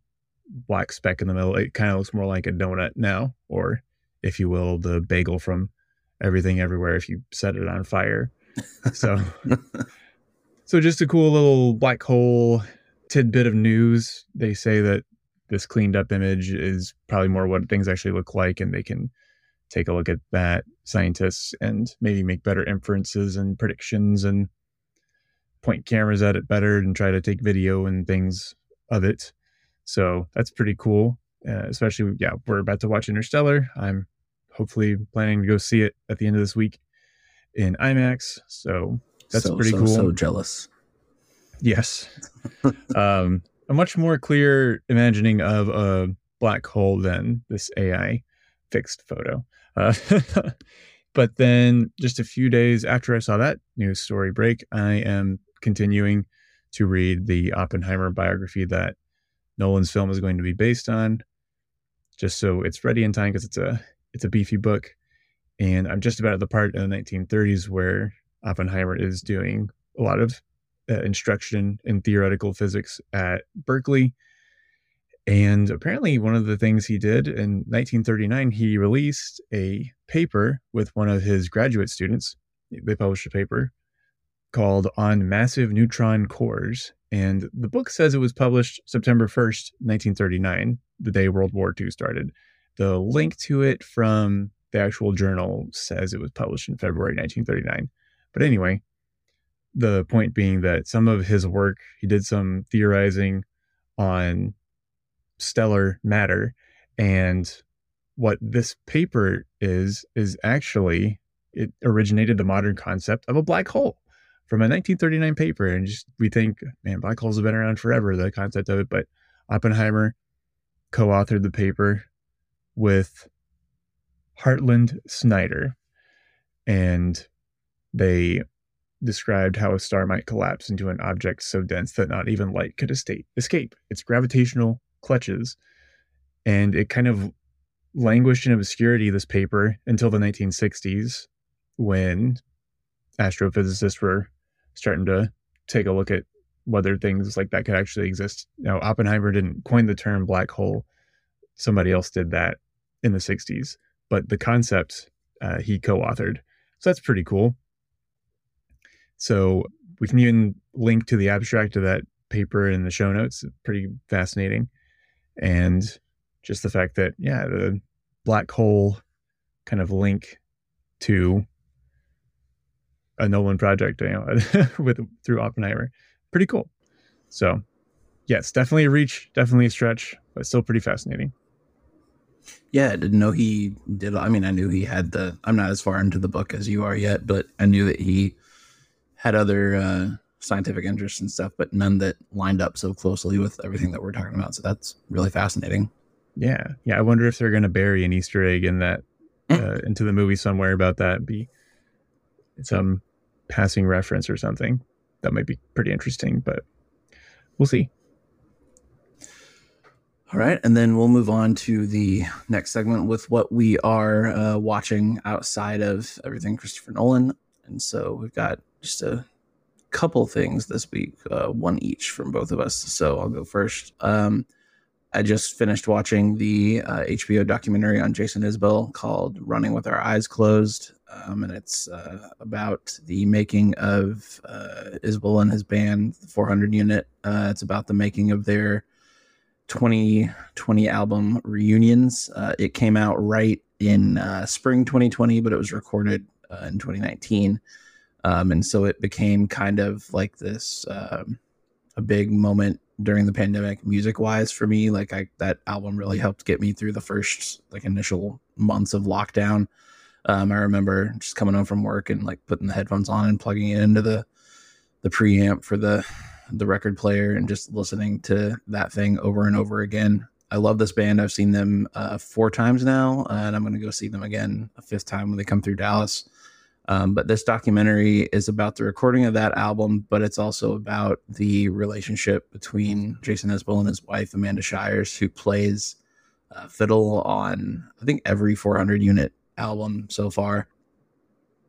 black 0.49 0.93
speck 0.93 1.21
in 1.21 1.27
the 1.27 1.33
middle. 1.33 1.57
It 1.57 1.73
kind 1.73 1.91
of 1.91 1.97
looks 1.97 2.13
more 2.13 2.25
like 2.25 2.47
a 2.47 2.51
donut 2.51 2.91
now, 2.95 3.35
or 3.49 3.83
if 4.23 4.39
you 4.39 4.47
will, 4.47 4.77
the 4.79 5.01
bagel 5.01 5.39
from 5.39 5.69
everything 6.23 6.61
everywhere 6.61 6.95
if 6.95 7.09
you 7.09 7.23
set 7.33 7.57
it 7.57 7.67
on 7.67 7.83
fire. 7.83 8.31
So 8.93 9.21
so 10.63 10.79
just 10.79 11.01
a 11.01 11.07
cool 11.07 11.29
little 11.29 11.73
black 11.73 12.01
hole 12.01 12.63
tidbit 13.09 13.47
of 13.47 13.53
news. 13.53 14.25
They 14.33 14.53
say 14.53 14.81
that 14.81 15.03
this 15.49 15.65
cleaned 15.65 15.95
up 15.95 16.11
image 16.11 16.51
is 16.51 16.93
probably 17.07 17.27
more 17.27 17.47
what 17.47 17.67
things 17.69 17.87
actually 17.87 18.11
look 18.11 18.35
like 18.35 18.59
and 18.59 18.73
they 18.73 18.83
can 18.83 19.09
take 19.69 19.87
a 19.87 19.93
look 19.93 20.09
at 20.09 20.19
that 20.31 20.63
scientists 20.83 21.53
and 21.61 21.95
maybe 22.01 22.23
make 22.23 22.43
better 22.43 22.63
inferences 22.63 23.35
and 23.35 23.57
predictions 23.57 24.23
and 24.23 24.49
point 25.61 25.85
cameras 25.85 26.21
at 26.21 26.35
it 26.35 26.47
better 26.47 26.77
and 26.77 26.95
try 26.95 27.11
to 27.11 27.21
take 27.21 27.41
video 27.41 27.85
and 27.85 28.07
things 28.07 28.55
of 28.91 29.03
it. 29.03 29.33
So 29.85 30.27
that's 30.33 30.51
pretty 30.51 30.75
cool. 30.77 31.17
Uh, 31.47 31.67
especially, 31.67 32.15
yeah, 32.19 32.31
we're 32.47 32.59
about 32.59 32.79
to 32.81 32.87
watch 32.87 33.09
Interstellar. 33.09 33.69
I'm 33.75 34.07
hopefully 34.53 34.97
planning 35.13 35.41
to 35.41 35.47
go 35.47 35.57
see 35.57 35.81
it 35.81 35.95
at 36.09 36.19
the 36.19 36.27
end 36.27 36.35
of 36.35 36.41
this 36.41 36.55
week 36.55 36.79
in 37.53 37.75
IMAX. 37.79 38.39
So 38.47 38.99
That's 39.31 39.45
so, 39.45 39.55
pretty 39.55 39.71
so, 39.71 39.77
cool. 39.77 39.87
So 39.87 40.11
jealous. 40.11 40.67
Yes, 41.61 42.07
um, 42.95 43.41
a 43.67 43.73
much 43.73 43.97
more 43.97 44.17
clear 44.17 44.83
imagining 44.89 45.41
of 45.41 45.69
a 45.69 46.13
black 46.39 46.65
hole 46.65 46.97
than 46.97 47.43
this 47.49 47.69
AI 47.77 48.23
fixed 48.71 49.03
photo. 49.07 49.45
Uh, 49.75 49.93
but 51.13 51.37
then, 51.37 51.91
just 51.99 52.19
a 52.19 52.23
few 52.23 52.49
days 52.49 52.85
after 52.85 53.15
I 53.15 53.19
saw 53.19 53.37
that 53.37 53.57
news 53.77 53.99
story 53.99 54.31
break, 54.31 54.63
I 54.71 54.93
am 54.93 55.39
continuing 55.61 56.25
to 56.71 56.85
read 56.85 57.27
the 57.27 57.53
Oppenheimer 57.53 58.09
biography 58.11 58.65
that 58.65 58.95
Nolan's 59.57 59.91
film 59.91 60.09
is 60.09 60.19
going 60.19 60.37
to 60.37 60.43
be 60.43 60.53
based 60.53 60.89
on, 60.89 61.21
just 62.17 62.39
so 62.39 62.61
it's 62.61 62.83
ready 62.83 63.03
in 63.03 63.13
time 63.13 63.31
because 63.31 63.45
it's 63.45 63.57
a 63.57 63.79
it's 64.13 64.23
a 64.23 64.29
beefy 64.29 64.57
book, 64.57 64.95
and 65.59 65.87
I'm 65.87 66.01
just 66.01 66.19
about 66.19 66.33
at 66.33 66.39
the 66.39 66.47
part 66.47 66.75
in 66.75 66.89
the 66.89 66.95
1930s 66.95 67.69
where 67.69 68.13
Oppenheimer 68.43 68.95
is 68.95 69.21
doing 69.21 69.69
a 69.97 70.01
lot 70.01 70.19
of 70.19 70.41
uh, 70.89 71.01
instruction 71.01 71.79
in 71.83 72.01
theoretical 72.01 72.53
physics 72.53 72.99
at 73.13 73.43
Berkeley. 73.55 74.13
And 75.27 75.69
apparently, 75.69 76.17
one 76.17 76.35
of 76.35 76.45
the 76.45 76.57
things 76.57 76.85
he 76.85 76.97
did 76.97 77.27
in 77.27 77.63
1939, 77.67 78.51
he 78.51 78.77
released 78.77 79.41
a 79.53 79.91
paper 80.07 80.59
with 80.73 80.95
one 80.95 81.07
of 81.07 81.21
his 81.21 81.49
graduate 81.49 81.89
students. 81.89 82.35
They 82.71 82.95
published 82.95 83.27
a 83.27 83.29
paper 83.29 83.71
called 84.51 84.87
On 84.97 85.29
Massive 85.29 85.71
Neutron 85.71 86.25
Cores. 86.25 86.93
And 87.11 87.49
the 87.53 87.67
book 87.67 87.89
says 87.89 88.13
it 88.13 88.19
was 88.19 88.33
published 88.33 88.81
September 88.85 89.27
1st, 89.27 89.71
1939, 89.79 90.79
the 90.99 91.11
day 91.11 91.29
World 91.29 91.53
War 91.53 91.73
II 91.79 91.91
started. 91.91 92.31
The 92.77 92.97
link 92.97 93.37
to 93.37 93.61
it 93.61 93.83
from 93.83 94.51
the 94.71 94.79
actual 94.79 95.13
journal 95.13 95.67
says 95.71 96.13
it 96.13 96.19
was 96.19 96.31
published 96.31 96.69
in 96.69 96.77
February 96.77 97.15
1939. 97.15 97.89
But 98.33 98.43
anyway, 98.43 98.81
the 99.75 100.05
point 100.05 100.33
being 100.33 100.61
that 100.61 100.87
some 100.87 101.07
of 101.07 101.27
his 101.27 101.45
work, 101.47 101.77
he 101.99 102.07
did 102.07 102.25
some 102.25 102.65
theorizing 102.71 103.43
on 103.97 104.53
stellar 105.37 105.99
matter. 106.03 106.53
And 106.97 107.51
what 108.15 108.37
this 108.41 108.75
paper 108.87 109.45
is, 109.61 110.05
is 110.15 110.37
actually, 110.43 111.19
it 111.53 111.71
originated 111.83 112.37
the 112.37 112.43
modern 112.43 112.75
concept 112.75 113.25
of 113.27 113.35
a 113.35 113.43
black 113.43 113.67
hole 113.67 113.97
from 114.47 114.61
a 114.61 114.67
1939 114.67 115.35
paper. 115.35 115.67
And 115.67 115.85
just 115.85 116.05
we 116.17 116.29
think, 116.29 116.59
man, 116.83 116.99
black 116.99 117.19
holes 117.19 117.37
have 117.37 117.43
been 117.43 117.55
around 117.55 117.79
forever, 117.79 118.15
the 118.15 118.31
concept 118.31 118.69
of 118.69 118.79
it. 118.79 118.89
But 118.89 119.05
Oppenheimer 119.49 120.15
co 120.91 121.07
authored 121.07 121.43
the 121.43 121.51
paper 121.51 122.03
with 122.75 123.27
Hartland 124.39 124.97
Snyder. 125.07 125.75
And 126.67 127.25
they 127.93 128.43
described 129.03 129.55
how 129.55 129.73
a 129.73 129.79
star 129.79 130.05
might 130.05 130.25
collapse 130.25 130.69
into 130.69 130.89
an 130.89 130.99
object 131.01 131.43
so 131.43 131.61
dense 131.61 131.93
that 131.93 132.09
not 132.09 132.27
even 132.27 132.51
light 132.51 132.77
could 132.77 132.91
escape, 132.91 133.25
its 133.89 134.03
gravitational 134.03 134.81
clutches. 135.01 135.55
And 136.45 136.75
it 136.75 136.89
kind 136.89 137.07
of 137.07 137.31
languished 137.93 138.45
in 138.45 138.53
obscurity, 138.53 139.09
this 139.09 139.25
paper, 139.25 139.77
until 139.85 140.09
the 140.09 140.17
1960s 140.17 141.27
when 141.77 142.37
astrophysicists 143.19 144.01
were 144.01 144.29
starting 144.75 145.05
to 145.05 145.31
take 145.67 145.85
a 145.85 145.91
look 145.91 146.11
at 146.11 146.23
whether 146.65 146.97
things 146.97 147.35
like 147.35 147.49
that 147.51 147.65
could 147.65 147.75
actually 147.75 148.07
exist. 148.07 148.47
Now, 148.57 148.79
Oppenheimer 148.81 149.31
didn't 149.31 149.63
coin 149.65 149.85
the 149.85 149.95
term 149.95 150.25
black 150.25 150.51
hole, 150.51 150.85
somebody 151.55 151.91
else 151.91 152.09
did 152.09 152.31
that 152.31 152.57
in 153.03 153.11
the 153.11 153.17
60s, 153.17 153.77
but 154.09 154.29
the 154.29 154.37
concept 154.37 155.09
uh, 155.41 155.59
he 155.59 155.79
co 155.79 155.99
authored. 155.99 156.37
So 156.79 156.89
that's 156.89 156.99
pretty 156.99 157.23
cool. 157.23 157.55
So 159.19 159.65
we 159.99 160.07
can 160.07 160.17
even 160.17 160.55
link 160.73 161.05
to 161.07 161.17
the 161.17 161.29
abstract 161.29 161.75
of 161.75 161.83
that 161.83 162.01
paper 162.29 162.69
in 162.69 162.83
the 162.83 162.91
show 162.91 163.11
notes. 163.11 163.43
Pretty 163.63 163.87
fascinating. 164.07 164.69
And 165.37 165.83
just 166.41 166.63
the 166.63 166.69
fact 166.69 166.95
that, 166.95 167.13
yeah, 167.19 167.45
the 167.45 167.79
black 168.25 168.49
hole 168.49 168.97
kind 169.65 169.81
of 169.81 169.91
link 169.91 170.39
to 171.01 171.45
a 173.17 173.27
Nolan 173.27 173.57
project, 173.57 174.01
you 174.01 174.09
know, 174.09 174.25
with 174.79 174.99
through 175.23 175.41
Oppenheimer. 175.41 175.91
pretty 176.31 176.45
cool. 176.45 176.69
So, 177.27 177.61
yes, 178.27 178.51
definitely 178.51 178.85
a 178.85 178.89
reach, 178.89 179.29
definitely 179.35 179.65
a 179.65 179.69
stretch, 179.69 180.15
but 180.33 180.45
still 180.45 180.61
pretty 180.61 180.79
fascinating. 180.79 181.33
Yeah, 182.71 182.91
I 182.93 182.95
didn't 182.95 183.19
know 183.19 183.31
he 183.31 183.75
did. 183.97 184.15
I 184.15 184.29
mean, 184.29 184.45
I 184.45 184.51
knew 184.51 184.69
he 184.69 184.85
had 184.85 185.11
the. 185.11 185.37
I'm 185.43 185.55
not 185.55 185.69
as 185.69 185.81
far 185.81 185.99
into 185.99 186.19
the 186.19 186.27
book 186.27 186.53
as 186.53 186.69
you 186.69 186.83
are 186.83 186.95
yet, 186.95 187.27
but 187.27 187.47
I 187.59 187.65
knew 187.65 187.85
that 187.85 187.99
he 187.99 188.35
had 189.19 189.35
other 189.35 189.75
uh, 189.75 190.09
scientific 190.39 190.85
interests 190.85 191.19
and 191.19 191.29
stuff, 191.29 191.51
but 191.57 191.73
none 191.73 191.97
that 191.97 192.15
lined 192.31 192.61
up 192.61 192.77
so 192.77 192.93
closely 192.93 193.37
with 193.37 193.59
everything 193.65 193.91
that 193.91 194.01
we're 194.01 194.13
talking 194.13 194.33
about. 194.33 194.55
So 194.55 194.61
that's 194.61 194.95
really 195.09 195.29
fascinating. 195.29 195.91
Yeah, 196.37 196.65
yeah. 196.85 196.97
I 196.97 197.01
wonder 197.01 197.27
if 197.27 197.37
they're 197.37 197.51
going 197.51 197.63
to 197.63 197.69
bury 197.69 198.05
an 198.05 198.13
Easter 198.13 198.45
egg 198.45 198.63
in 198.63 198.79
that 198.79 199.01
mm. 199.49 199.61
uh, 199.61 199.81
into 199.85 200.05
the 200.05 200.13
movie 200.13 200.37
somewhere 200.37 200.71
about 200.71 200.95
that. 200.97 201.25
Be 201.25 201.49
some 202.63 203.01
passing 203.49 203.85
reference 203.85 204.29
or 204.29 204.37
something 204.37 204.79
that 205.19 205.33
might 205.33 205.45
be 205.45 205.59
pretty 205.73 205.91
interesting, 205.91 206.39
but 206.39 206.63
we'll 207.57 207.67
see. 207.67 207.89
All 210.31 210.39
right, 210.39 210.59
and 210.63 210.77
then 210.77 210.95
we'll 210.95 211.09
move 211.09 211.29
on 211.29 211.55
to 211.55 211.87
the 211.87 212.23
next 212.47 212.71
segment 212.71 213.07
with 213.07 213.29
what 213.29 213.51
we 213.51 213.79
are 213.79 214.27
uh, 214.27 214.57
watching 214.57 215.19
outside 215.25 215.81
of 215.81 216.19
everything 216.23 216.55
Christopher 216.55 216.91
Nolan. 216.91 217.35
And 217.69 217.81
so 217.81 218.13
we've 218.13 218.33
got 218.33 218.59
just 218.81 219.01
a 219.01 219.25
couple 219.91 220.25
things 220.27 220.67
this 220.67 220.89
week, 220.91 221.13
uh, 221.31 221.47
one 221.47 221.79
each 221.79 222.11
from 222.11 222.31
both 222.31 222.51
of 222.51 222.59
us. 222.59 222.75
So 222.75 223.19
I'll 223.19 223.29
go 223.29 223.43
first. 223.43 223.93
Um, 224.01 224.45
I 225.13 225.23
just 225.23 225.57
finished 225.57 225.87
watching 225.87 226.37
the 226.37 226.83
uh, 226.85 226.99
HBO 227.05 227.45
documentary 227.45 227.99
on 227.99 228.13
Jason 228.13 228.43
Isbell 228.43 228.93
called 228.93 229.39
"Running 229.41 229.73
with 229.73 229.87
Our 229.87 229.99
Eyes 229.99 230.27
Closed," 230.27 230.91
um, 231.11 231.43
and 231.43 231.51
it's 231.51 231.87
uh, 231.87 232.29
about 232.39 232.95
the 233.05 233.25
making 233.25 233.73
of 233.75 234.39
uh, 234.45 234.99
Isbell 235.03 235.41
and 235.41 235.51
his 235.51 235.63
band, 235.63 236.13
the 236.21 236.27
400 236.27 236.73
Unit. 236.73 237.07
Uh, 237.23 237.47
it's 237.49 237.63
about 237.63 237.87
the 237.87 237.93
making 237.93 238.31
of 238.31 238.45
their 238.45 238.85
2020 239.67 240.89
album 240.89 241.41
reunions. 241.43 242.29
Uh, 242.35 242.53
it 242.59 242.75
came 242.75 242.95
out 242.95 243.15
right 243.15 243.59
in 243.79 244.19
uh, 244.19 244.45
spring 244.45 244.85
2020, 244.85 245.41
but 245.41 245.53
it 245.53 245.57
was 245.57 245.71
recorded 245.71 246.27
in 246.67 246.79
2019, 246.79 247.59
um, 248.23 248.51
and 248.51 248.65
so 248.65 248.85
it 248.85 249.01
became 249.01 249.47
kind 249.47 249.79
of 249.79 250.11
like 250.13 250.37
this 250.37 250.85
um, 250.89 251.39
a 251.95 252.01
big 252.01 252.31
moment 252.31 252.79
during 253.03 253.25
the 253.25 253.33
pandemic 253.33 253.85
music 253.85 254.19
wise 254.19 254.51
for 254.51 254.67
me. 254.67 254.89
Like 254.89 255.13
i 255.13 255.27
that 255.37 255.59
album 255.67 255.97
really 255.97 256.17
helped 256.17 256.45
get 256.45 256.59
me 256.59 256.73
through 256.73 256.93
the 256.93 257.01
first 257.01 257.61
like 257.71 257.85
initial 257.85 258.39
months 258.55 258.93
of 258.93 259.03
lockdown. 259.03 259.67
Um, 260.25 260.51
i 260.51 260.55
remember 260.55 261.13
just 261.17 261.37
coming 261.37 261.55
home 261.55 261.65
from 261.65 261.83
work 261.83 262.09
and 262.09 262.23
like 262.23 262.45
putting 262.45 262.67
the 262.67 262.73
headphones 262.73 263.07
on 263.07 263.29
and 263.29 263.39
plugging 263.39 263.69
it 263.69 263.81
into 263.81 264.01
the 264.01 264.25
the 265.01 265.09
preamp 265.09 265.63
for 265.63 265.77
the 265.77 266.05
the 266.51 266.65
record 266.65 266.97
player 266.97 267.35
and 267.35 267.47
just 267.47 267.71
listening 267.73 268.19
to 268.21 268.57
that 268.67 268.91
thing 268.91 269.19
over 269.19 269.47
and 269.47 269.55
over 269.55 269.81
again. 269.81 270.27
I 270.51 270.57
love 270.57 270.79
this 270.79 270.91
band. 270.91 271.21
I've 271.21 271.31
seen 271.31 271.51
them 271.51 271.87
uh, 271.93 272.17
four 272.17 272.49
times 272.49 272.83
now 272.83 273.25
and 273.29 273.55
i'm 273.55 273.63
going 273.63 273.73
to 273.73 273.79
go 273.79 273.91
see 273.91 274.07
them 274.07 274.23
again 274.23 274.69
a 274.77 274.81
fifth 274.81 275.05
time 275.05 275.29
when 275.29 275.37
they 275.37 275.43
come 275.43 275.61
through 275.61 275.75
dallas 275.75 276.27
um, 276.89 277.13
but 277.13 277.27
this 277.27 277.43
documentary 277.43 278.21
is 278.33 278.47
about 278.47 278.75
the 278.75 278.83
recording 278.83 279.23
of 279.25 279.35
that 279.35 279.55
album, 279.55 280.07
but 280.09 280.23
it's 280.23 280.39
also 280.39 280.73
about 280.73 281.21
the 281.29 281.69
relationship 281.69 282.51
between 282.51 283.15
Jason 283.21 283.51
Isbell 283.51 283.77
and 283.77 283.87
his 283.87 284.03
wife, 284.03 284.33
Amanda 284.33 284.63
Shires, 284.63 285.15
who 285.15 285.29
plays 285.29 285.97
uh, 286.51 286.67
fiddle 286.67 287.21
on, 287.21 287.87
I 288.01 288.05
think, 288.05 288.23
every 288.25 288.55
400 288.55 289.03
unit 289.03 289.33
album 289.55 290.07
so 290.09 290.31
far. 290.31 290.67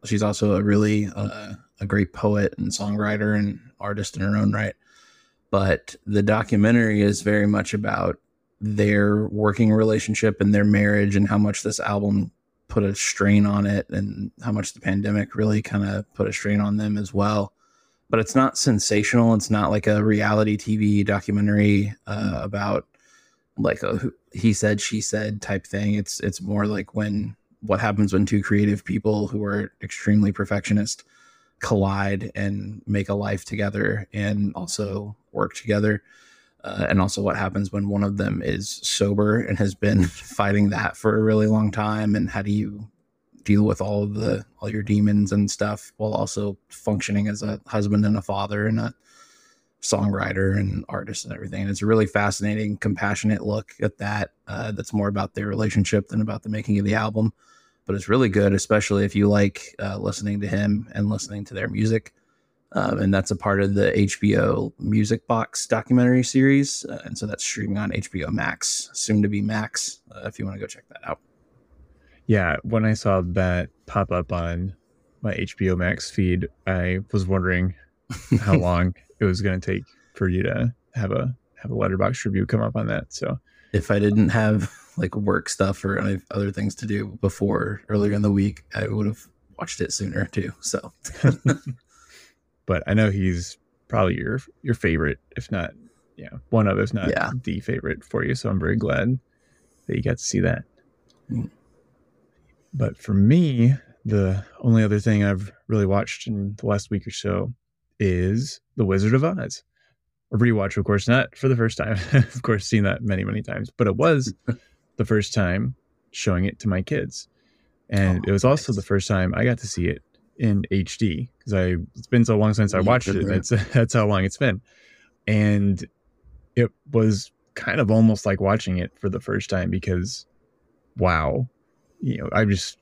She's 0.05 0.23
also 0.23 0.55
a 0.55 0.63
really 0.63 1.11
uh, 1.15 1.53
a 1.81 1.87
great 1.87 2.15
poet 2.15 2.55
and 2.57 2.71
songwriter 2.71 3.39
and 3.39 3.61
artist 3.79 4.17
in 4.17 4.23
her 4.23 4.35
own 4.39 4.53
right. 4.53 4.75
But 5.51 5.97
the 6.07 6.23
documentary 6.23 7.03
is 7.03 7.21
very 7.21 7.47
much 7.47 7.75
about 7.75 8.17
their 8.59 9.27
working 9.27 9.71
relationship 9.71 10.41
and 10.41 10.55
their 10.55 10.65
marriage 10.65 11.15
and 11.15 11.29
how 11.29 11.37
much 11.37 11.63
this 11.63 11.79
album 11.79 12.33
put 12.71 12.85
a 12.85 12.95
strain 12.95 13.45
on 13.45 13.67
it 13.67 13.87
and 13.91 14.31
how 14.43 14.53
much 14.53 14.73
the 14.73 14.81
pandemic 14.81 15.35
really 15.35 15.61
kind 15.61 15.85
of 15.85 16.13
put 16.15 16.29
a 16.29 16.33
strain 16.33 16.61
on 16.61 16.77
them 16.77 16.97
as 16.97 17.13
well. 17.13 17.53
But 18.09 18.21
it's 18.21 18.35
not 18.35 18.57
sensational. 18.57 19.35
It's 19.35 19.51
not 19.51 19.71
like 19.71 19.87
a 19.87 20.03
reality 20.03 20.57
TV 20.57 21.05
documentary 21.05 21.93
uh, 22.07 22.41
about 22.43 22.87
like 23.59 23.83
a 23.83 24.11
he 24.33 24.53
said 24.53 24.81
she 24.81 25.01
said 25.01 25.43
type 25.43 25.67
thing. 25.67 25.95
It's 25.95 26.21
it's 26.21 26.41
more 26.41 26.67
like 26.67 26.95
when 26.95 27.37
what 27.61 27.81
happens 27.81 28.13
when 28.13 28.25
two 28.25 28.43
creative 28.43 28.85
people 28.85 29.29
who 29.29 29.45
are 29.45 29.73
extremely 29.83 30.33
perfectionist 30.33 31.05
collide 31.61 32.33
and 32.35 32.83
make 32.87 33.09
a 33.09 33.15
life 33.15 33.45
together 33.45 34.09
and 34.15 34.53
also 34.55 35.15
work 35.33 35.55
together 35.55 36.03
uh, 36.65 36.87
and 36.89 37.01
also 37.01 37.23
what 37.23 37.37
happens 37.37 37.73
when 37.73 37.89
one 37.89 38.05
of 38.05 38.17
them 38.17 38.43
is 38.43 38.81
sober 38.83 39.41
and 39.41 39.59
has 39.59 39.75
been 39.75 40.05
fighting 40.07 40.71
that 40.71 40.97
for 40.97 41.17
a 41.17 41.23
really 41.23 41.47
long 41.47 41.71
time 41.71 42.15
and 42.15 42.31
how 42.31 42.43
do 42.43 42.51
you 42.51 42.89
deal 43.45 43.63
with 43.65 43.81
all 43.81 44.03
of 44.03 44.15
the 44.15 44.45
all 44.61 44.69
your 44.69 44.83
demons 44.83 45.33
and 45.33 45.51
stuff 45.51 45.93
while 45.97 46.13
also 46.13 46.57
functioning 46.69 47.29
as 47.29 47.43
a 47.43 47.61
husband 47.67 48.05
and 48.05 48.17
a 48.17 48.23
father 48.23 48.67
and 48.67 48.79
a 48.79 48.95
songwriter 49.83 50.59
and 50.59 50.85
artist 50.89 51.25
and 51.25 51.35
everything? 51.35 51.63
And 51.63 51.71
it's 51.71 51.83
a 51.83 51.87
really 51.87 52.07
fascinating 52.07 52.77
compassionate 52.77 53.43
look 53.43 53.73
at 53.81 53.99
that 53.99 54.33
uh, 54.47 54.73
that's 54.73 54.93
more 54.93 55.09
about 55.09 55.35
their 55.35 55.47
relationship 55.47 56.09
than 56.09 56.21
about 56.21 56.43
the 56.43 56.51
making 56.51 56.79
of 56.79 56.85
the 56.85 56.95
album. 56.95 57.33
But 57.87 57.97
it's 57.97 58.09
really 58.09 58.29
good 58.29 58.53
especially 58.53 59.05
if 59.05 59.17
you 59.17 59.29
like 59.29 59.75
uh, 59.79 59.97
listening 59.99 60.41
to 60.41 60.47
him 60.47 60.89
and 60.93 61.09
listening 61.09 61.45
to 61.47 61.55
their 61.55 61.69
music 61.69 62.13
um, 62.73 62.99
and 62.99 63.13
that's 63.13 63.31
a 63.31 63.37
part 63.37 63.61
of 63.63 63.75
the 63.75 63.93
HBO 63.93 64.73
Music 64.79 65.27
Box 65.27 65.67
documentary 65.67 66.23
series. 66.23 66.85
Uh, 66.85 67.01
and 67.05 67.19
so 67.19 67.27
that's 67.27 67.45
streaming 67.45 67.79
on 67.79 67.91
HBO 67.91 68.31
Max, 68.31 68.91
soon 68.93 69.23
to 69.23 69.29
be 69.29 69.41
Max, 69.41 70.03
uh, 70.13 70.27
if 70.27 70.39
you 70.39 70.45
want 70.45 70.57
to 70.57 70.61
go 70.61 70.67
check 70.67 70.85
that 70.89 71.01
out. 71.05 71.19
Yeah, 72.27 72.57
when 72.63 72.85
I 72.85 72.95
saw 72.95 73.23
that 73.23 73.71
pop 73.87 74.13
up 74.13 74.33
on 74.33 74.75
my 75.23 75.35
HBO 75.35 75.77
Max 75.77 76.11
feed, 76.11 76.49
I 76.67 77.01
was 77.13 77.27
wondering 77.27 77.75
how 78.41 78.55
long 78.59 78.95
it 79.19 79.25
was 79.25 79.41
going 79.41 79.61
to 79.61 79.73
take 79.75 79.85
for 80.15 80.29
you 80.29 80.43
to 80.45 80.73
have 80.95 81.11
a 81.11 81.35
have 81.57 81.71
a 81.71 81.75
Letterboxd 81.75 82.25
review 82.25 82.47
come 82.47 82.63
up 82.63 82.77
on 82.77 82.87
that. 82.87 83.13
So 83.13 83.39
if 83.73 83.91
I 83.91 83.99
didn't 83.99 84.31
have 84.31 84.73
like 84.97 85.15
work 85.17 85.49
stuff 85.49 85.85
or 85.85 86.21
other 86.31 86.53
things 86.53 86.75
to 86.77 86.87
do 86.87 87.19
before 87.21 87.83
earlier 87.89 88.13
in 88.13 88.23
the 88.23 88.31
week, 88.31 88.65
I 88.75 88.87
would 88.89 89.07
have 89.07 89.27
watched 89.59 89.81
it 89.81 89.93
sooner 89.93 90.27
too. 90.27 90.53
So 90.61 90.93
but 92.71 92.85
I 92.87 92.95
know 92.95 93.11
he's 93.11 93.59
probably 93.89 94.17
your 94.17 94.39
your 94.63 94.75
favorite, 94.75 95.19
if 95.37 95.51
not, 95.51 95.73
yeah, 96.17 96.29
one 96.51 96.69
of 96.69 96.79
if 96.79 96.95
not 96.95 97.09
yeah. 97.09 97.31
the 97.43 97.59
favorite 97.59 98.05
for 98.05 98.25
you. 98.25 98.37
So 98.37 98.49
I'm 98.49 98.61
very 98.61 98.77
glad 98.77 99.19
that 99.89 99.97
you 99.97 100.03
got 100.05 100.19
to 100.19 100.23
see 100.23 100.39
that. 100.39 100.63
Mm. 101.29 101.51
But 102.73 102.97
for 102.97 103.13
me, 103.13 103.75
the 104.05 104.45
only 104.61 104.85
other 104.85 105.01
thing 105.01 105.25
I've 105.25 105.51
really 105.67 105.85
watched 105.85 106.29
in 106.29 106.55
the 106.59 106.67
last 106.67 106.93
week 106.93 107.09
or 107.09 107.11
so 107.11 107.53
is 107.99 108.61
The 108.77 108.85
Wizard 108.85 109.15
of 109.15 109.25
Oz. 109.25 109.65
A 110.33 110.37
rewatch, 110.37 110.77
of 110.77 110.85
course, 110.85 111.09
not 111.09 111.37
for 111.37 111.49
the 111.49 111.57
first 111.57 111.77
time. 111.77 111.99
of 112.13 112.43
course, 112.43 112.69
seen 112.69 112.85
that 112.85 113.03
many, 113.03 113.25
many 113.25 113.43
times, 113.43 113.69
but 113.77 113.89
it 113.89 113.97
was 113.97 114.33
the 114.97 115.05
first 115.05 115.35
time 115.35 115.75
showing 116.13 116.45
it 116.45 116.61
to 116.61 116.69
my 116.69 116.83
kids. 116.83 117.27
And 117.89 118.21
oh, 118.21 118.29
it 118.29 118.33
was 118.33 118.45
also 118.45 118.73
the 118.73 118.81
first 118.81 119.09
time 119.09 119.35
I 119.35 119.43
got 119.43 119.59
to 119.59 119.67
see 119.67 119.89
it 119.89 120.05
in 120.41 120.65
HD 120.73 121.29
because 121.39 121.53
I 121.53 121.77
it's 121.95 122.07
been 122.07 122.25
so 122.25 122.37
long 122.37 122.55
since 122.55 122.73
I 122.73 122.81
watched 122.81 123.09
it. 123.09 123.27
That's 123.27 123.51
that's 123.73 123.95
how 123.95 124.07
long 124.07 124.25
it's 124.25 124.39
been, 124.39 124.61
and 125.29 125.87
it 126.57 126.71
was 126.91 127.31
kind 127.55 127.79
of 127.79 127.91
almost 127.91 128.25
like 128.25 128.41
watching 128.41 128.79
it 128.79 128.91
for 128.99 129.11
the 129.11 129.21
first 129.21 129.51
time 129.51 129.71
because, 129.71 130.27
wow, 130.97 131.47
you 132.01 132.17
know, 132.17 132.29
I 132.33 132.47
just 132.47 132.79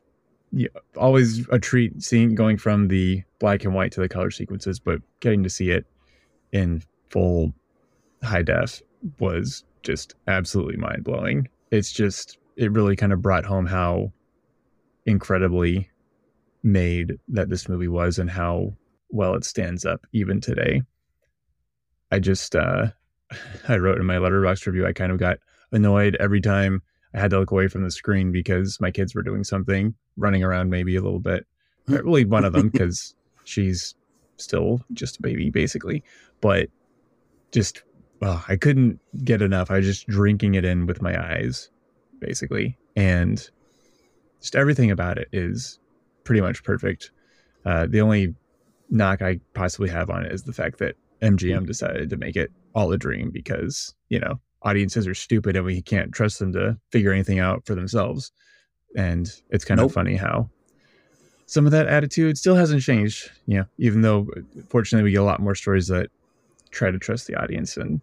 you 0.52 0.68
know, 0.72 0.80
always 0.96 1.46
a 1.48 1.58
treat 1.58 2.00
seeing 2.00 2.36
going 2.36 2.58
from 2.58 2.88
the 2.88 3.24
black 3.40 3.64
and 3.64 3.74
white 3.74 3.90
to 3.92 4.00
the 4.00 4.08
color 4.08 4.30
sequences, 4.30 4.78
but 4.78 5.02
getting 5.18 5.42
to 5.42 5.50
see 5.50 5.70
it 5.70 5.84
in 6.52 6.82
full 7.10 7.52
high 8.22 8.42
def 8.42 8.80
was 9.18 9.64
just 9.82 10.14
absolutely 10.28 10.76
mind 10.76 11.02
blowing. 11.02 11.48
It's 11.72 11.90
just 11.90 12.38
it 12.56 12.70
really 12.70 12.94
kind 12.94 13.12
of 13.12 13.20
brought 13.20 13.44
home 13.44 13.66
how 13.66 14.12
incredibly 15.06 15.90
made 16.62 17.18
that 17.28 17.48
this 17.48 17.68
movie 17.68 17.88
was 17.88 18.18
and 18.18 18.30
how 18.30 18.74
well 19.10 19.34
it 19.34 19.44
stands 19.44 19.84
up 19.84 20.06
even 20.12 20.40
today. 20.40 20.82
I 22.10 22.18
just 22.18 22.54
uh 22.56 22.88
I 23.68 23.76
wrote 23.76 23.98
in 23.98 24.06
my 24.06 24.16
Letterboxd 24.16 24.66
review 24.66 24.86
I 24.86 24.92
kind 24.92 25.12
of 25.12 25.18
got 25.18 25.38
annoyed 25.72 26.16
every 26.18 26.40
time 26.40 26.82
I 27.14 27.20
had 27.20 27.30
to 27.30 27.38
look 27.38 27.50
away 27.50 27.68
from 27.68 27.84
the 27.84 27.90
screen 27.90 28.32
because 28.32 28.80
my 28.80 28.90
kids 28.90 29.14
were 29.14 29.22
doing 29.22 29.44
something, 29.44 29.94
running 30.16 30.42
around 30.42 30.70
maybe 30.70 30.96
a 30.96 31.00
little 31.00 31.20
bit. 31.20 31.46
Really 31.86 32.24
one 32.24 32.44
of 32.44 32.52
them 32.52 32.68
because 32.72 33.14
she's 33.44 33.94
still 34.36 34.80
just 34.92 35.18
a 35.18 35.22
baby 35.22 35.50
basically, 35.50 36.02
but 36.40 36.68
just 37.52 37.82
well, 38.20 38.44
I 38.48 38.56
couldn't 38.56 38.98
get 39.24 39.42
enough. 39.42 39.70
I 39.70 39.76
was 39.76 39.86
just 39.86 40.06
drinking 40.08 40.54
it 40.54 40.64
in 40.64 40.86
with 40.86 41.00
my 41.00 41.16
eyes 41.16 41.70
basically 42.20 42.76
and 42.96 43.48
just 44.40 44.56
everything 44.56 44.90
about 44.90 45.18
it 45.18 45.28
is 45.32 45.78
pretty 46.28 46.42
much 46.42 46.62
perfect. 46.62 47.10
Uh, 47.64 47.86
the 47.88 48.02
only 48.02 48.34
knock 48.90 49.22
I 49.22 49.40
possibly 49.54 49.88
have 49.88 50.10
on 50.10 50.26
it 50.26 50.30
is 50.30 50.42
the 50.42 50.52
fact 50.52 50.78
that 50.78 50.94
MGM 51.22 51.66
decided 51.66 52.10
to 52.10 52.18
make 52.18 52.36
it 52.36 52.52
all 52.74 52.92
a 52.92 52.98
dream 52.98 53.30
because, 53.30 53.94
you 54.10 54.20
know, 54.20 54.38
audiences 54.60 55.06
are 55.06 55.14
stupid 55.14 55.56
and 55.56 55.64
we 55.64 55.80
can't 55.80 56.12
trust 56.12 56.38
them 56.38 56.52
to 56.52 56.76
figure 56.92 57.12
anything 57.12 57.38
out 57.38 57.64
for 57.64 57.74
themselves. 57.74 58.30
And 58.94 59.32
it's 59.48 59.64
kind 59.64 59.80
Nope. 59.80 59.88
of 59.88 59.94
funny 59.94 60.16
how 60.16 60.50
some 61.46 61.64
of 61.64 61.72
that 61.72 61.86
attitude 61.86 62.36
still 62.36 62.56
hasn't 62.56 62.82
changed. 62.82 63.30
You 63.46 63.60
know, 63.60 63.64
even 63.78 64.02
though 64.02 64.28
fortunately 64.68 65.04
we 65.04 65.12
get 65.12 65.22
a 65.22 65.24
lot 65.24 65.40
more 65.40 65.54
stories 65.54 65.86
that 65.86 66.10
try 66.70 66.90
to 66.90 66.98
trust 66.98 67.26
the 67.26 67.36
audience 67.36 67.78
and 67.78 68.02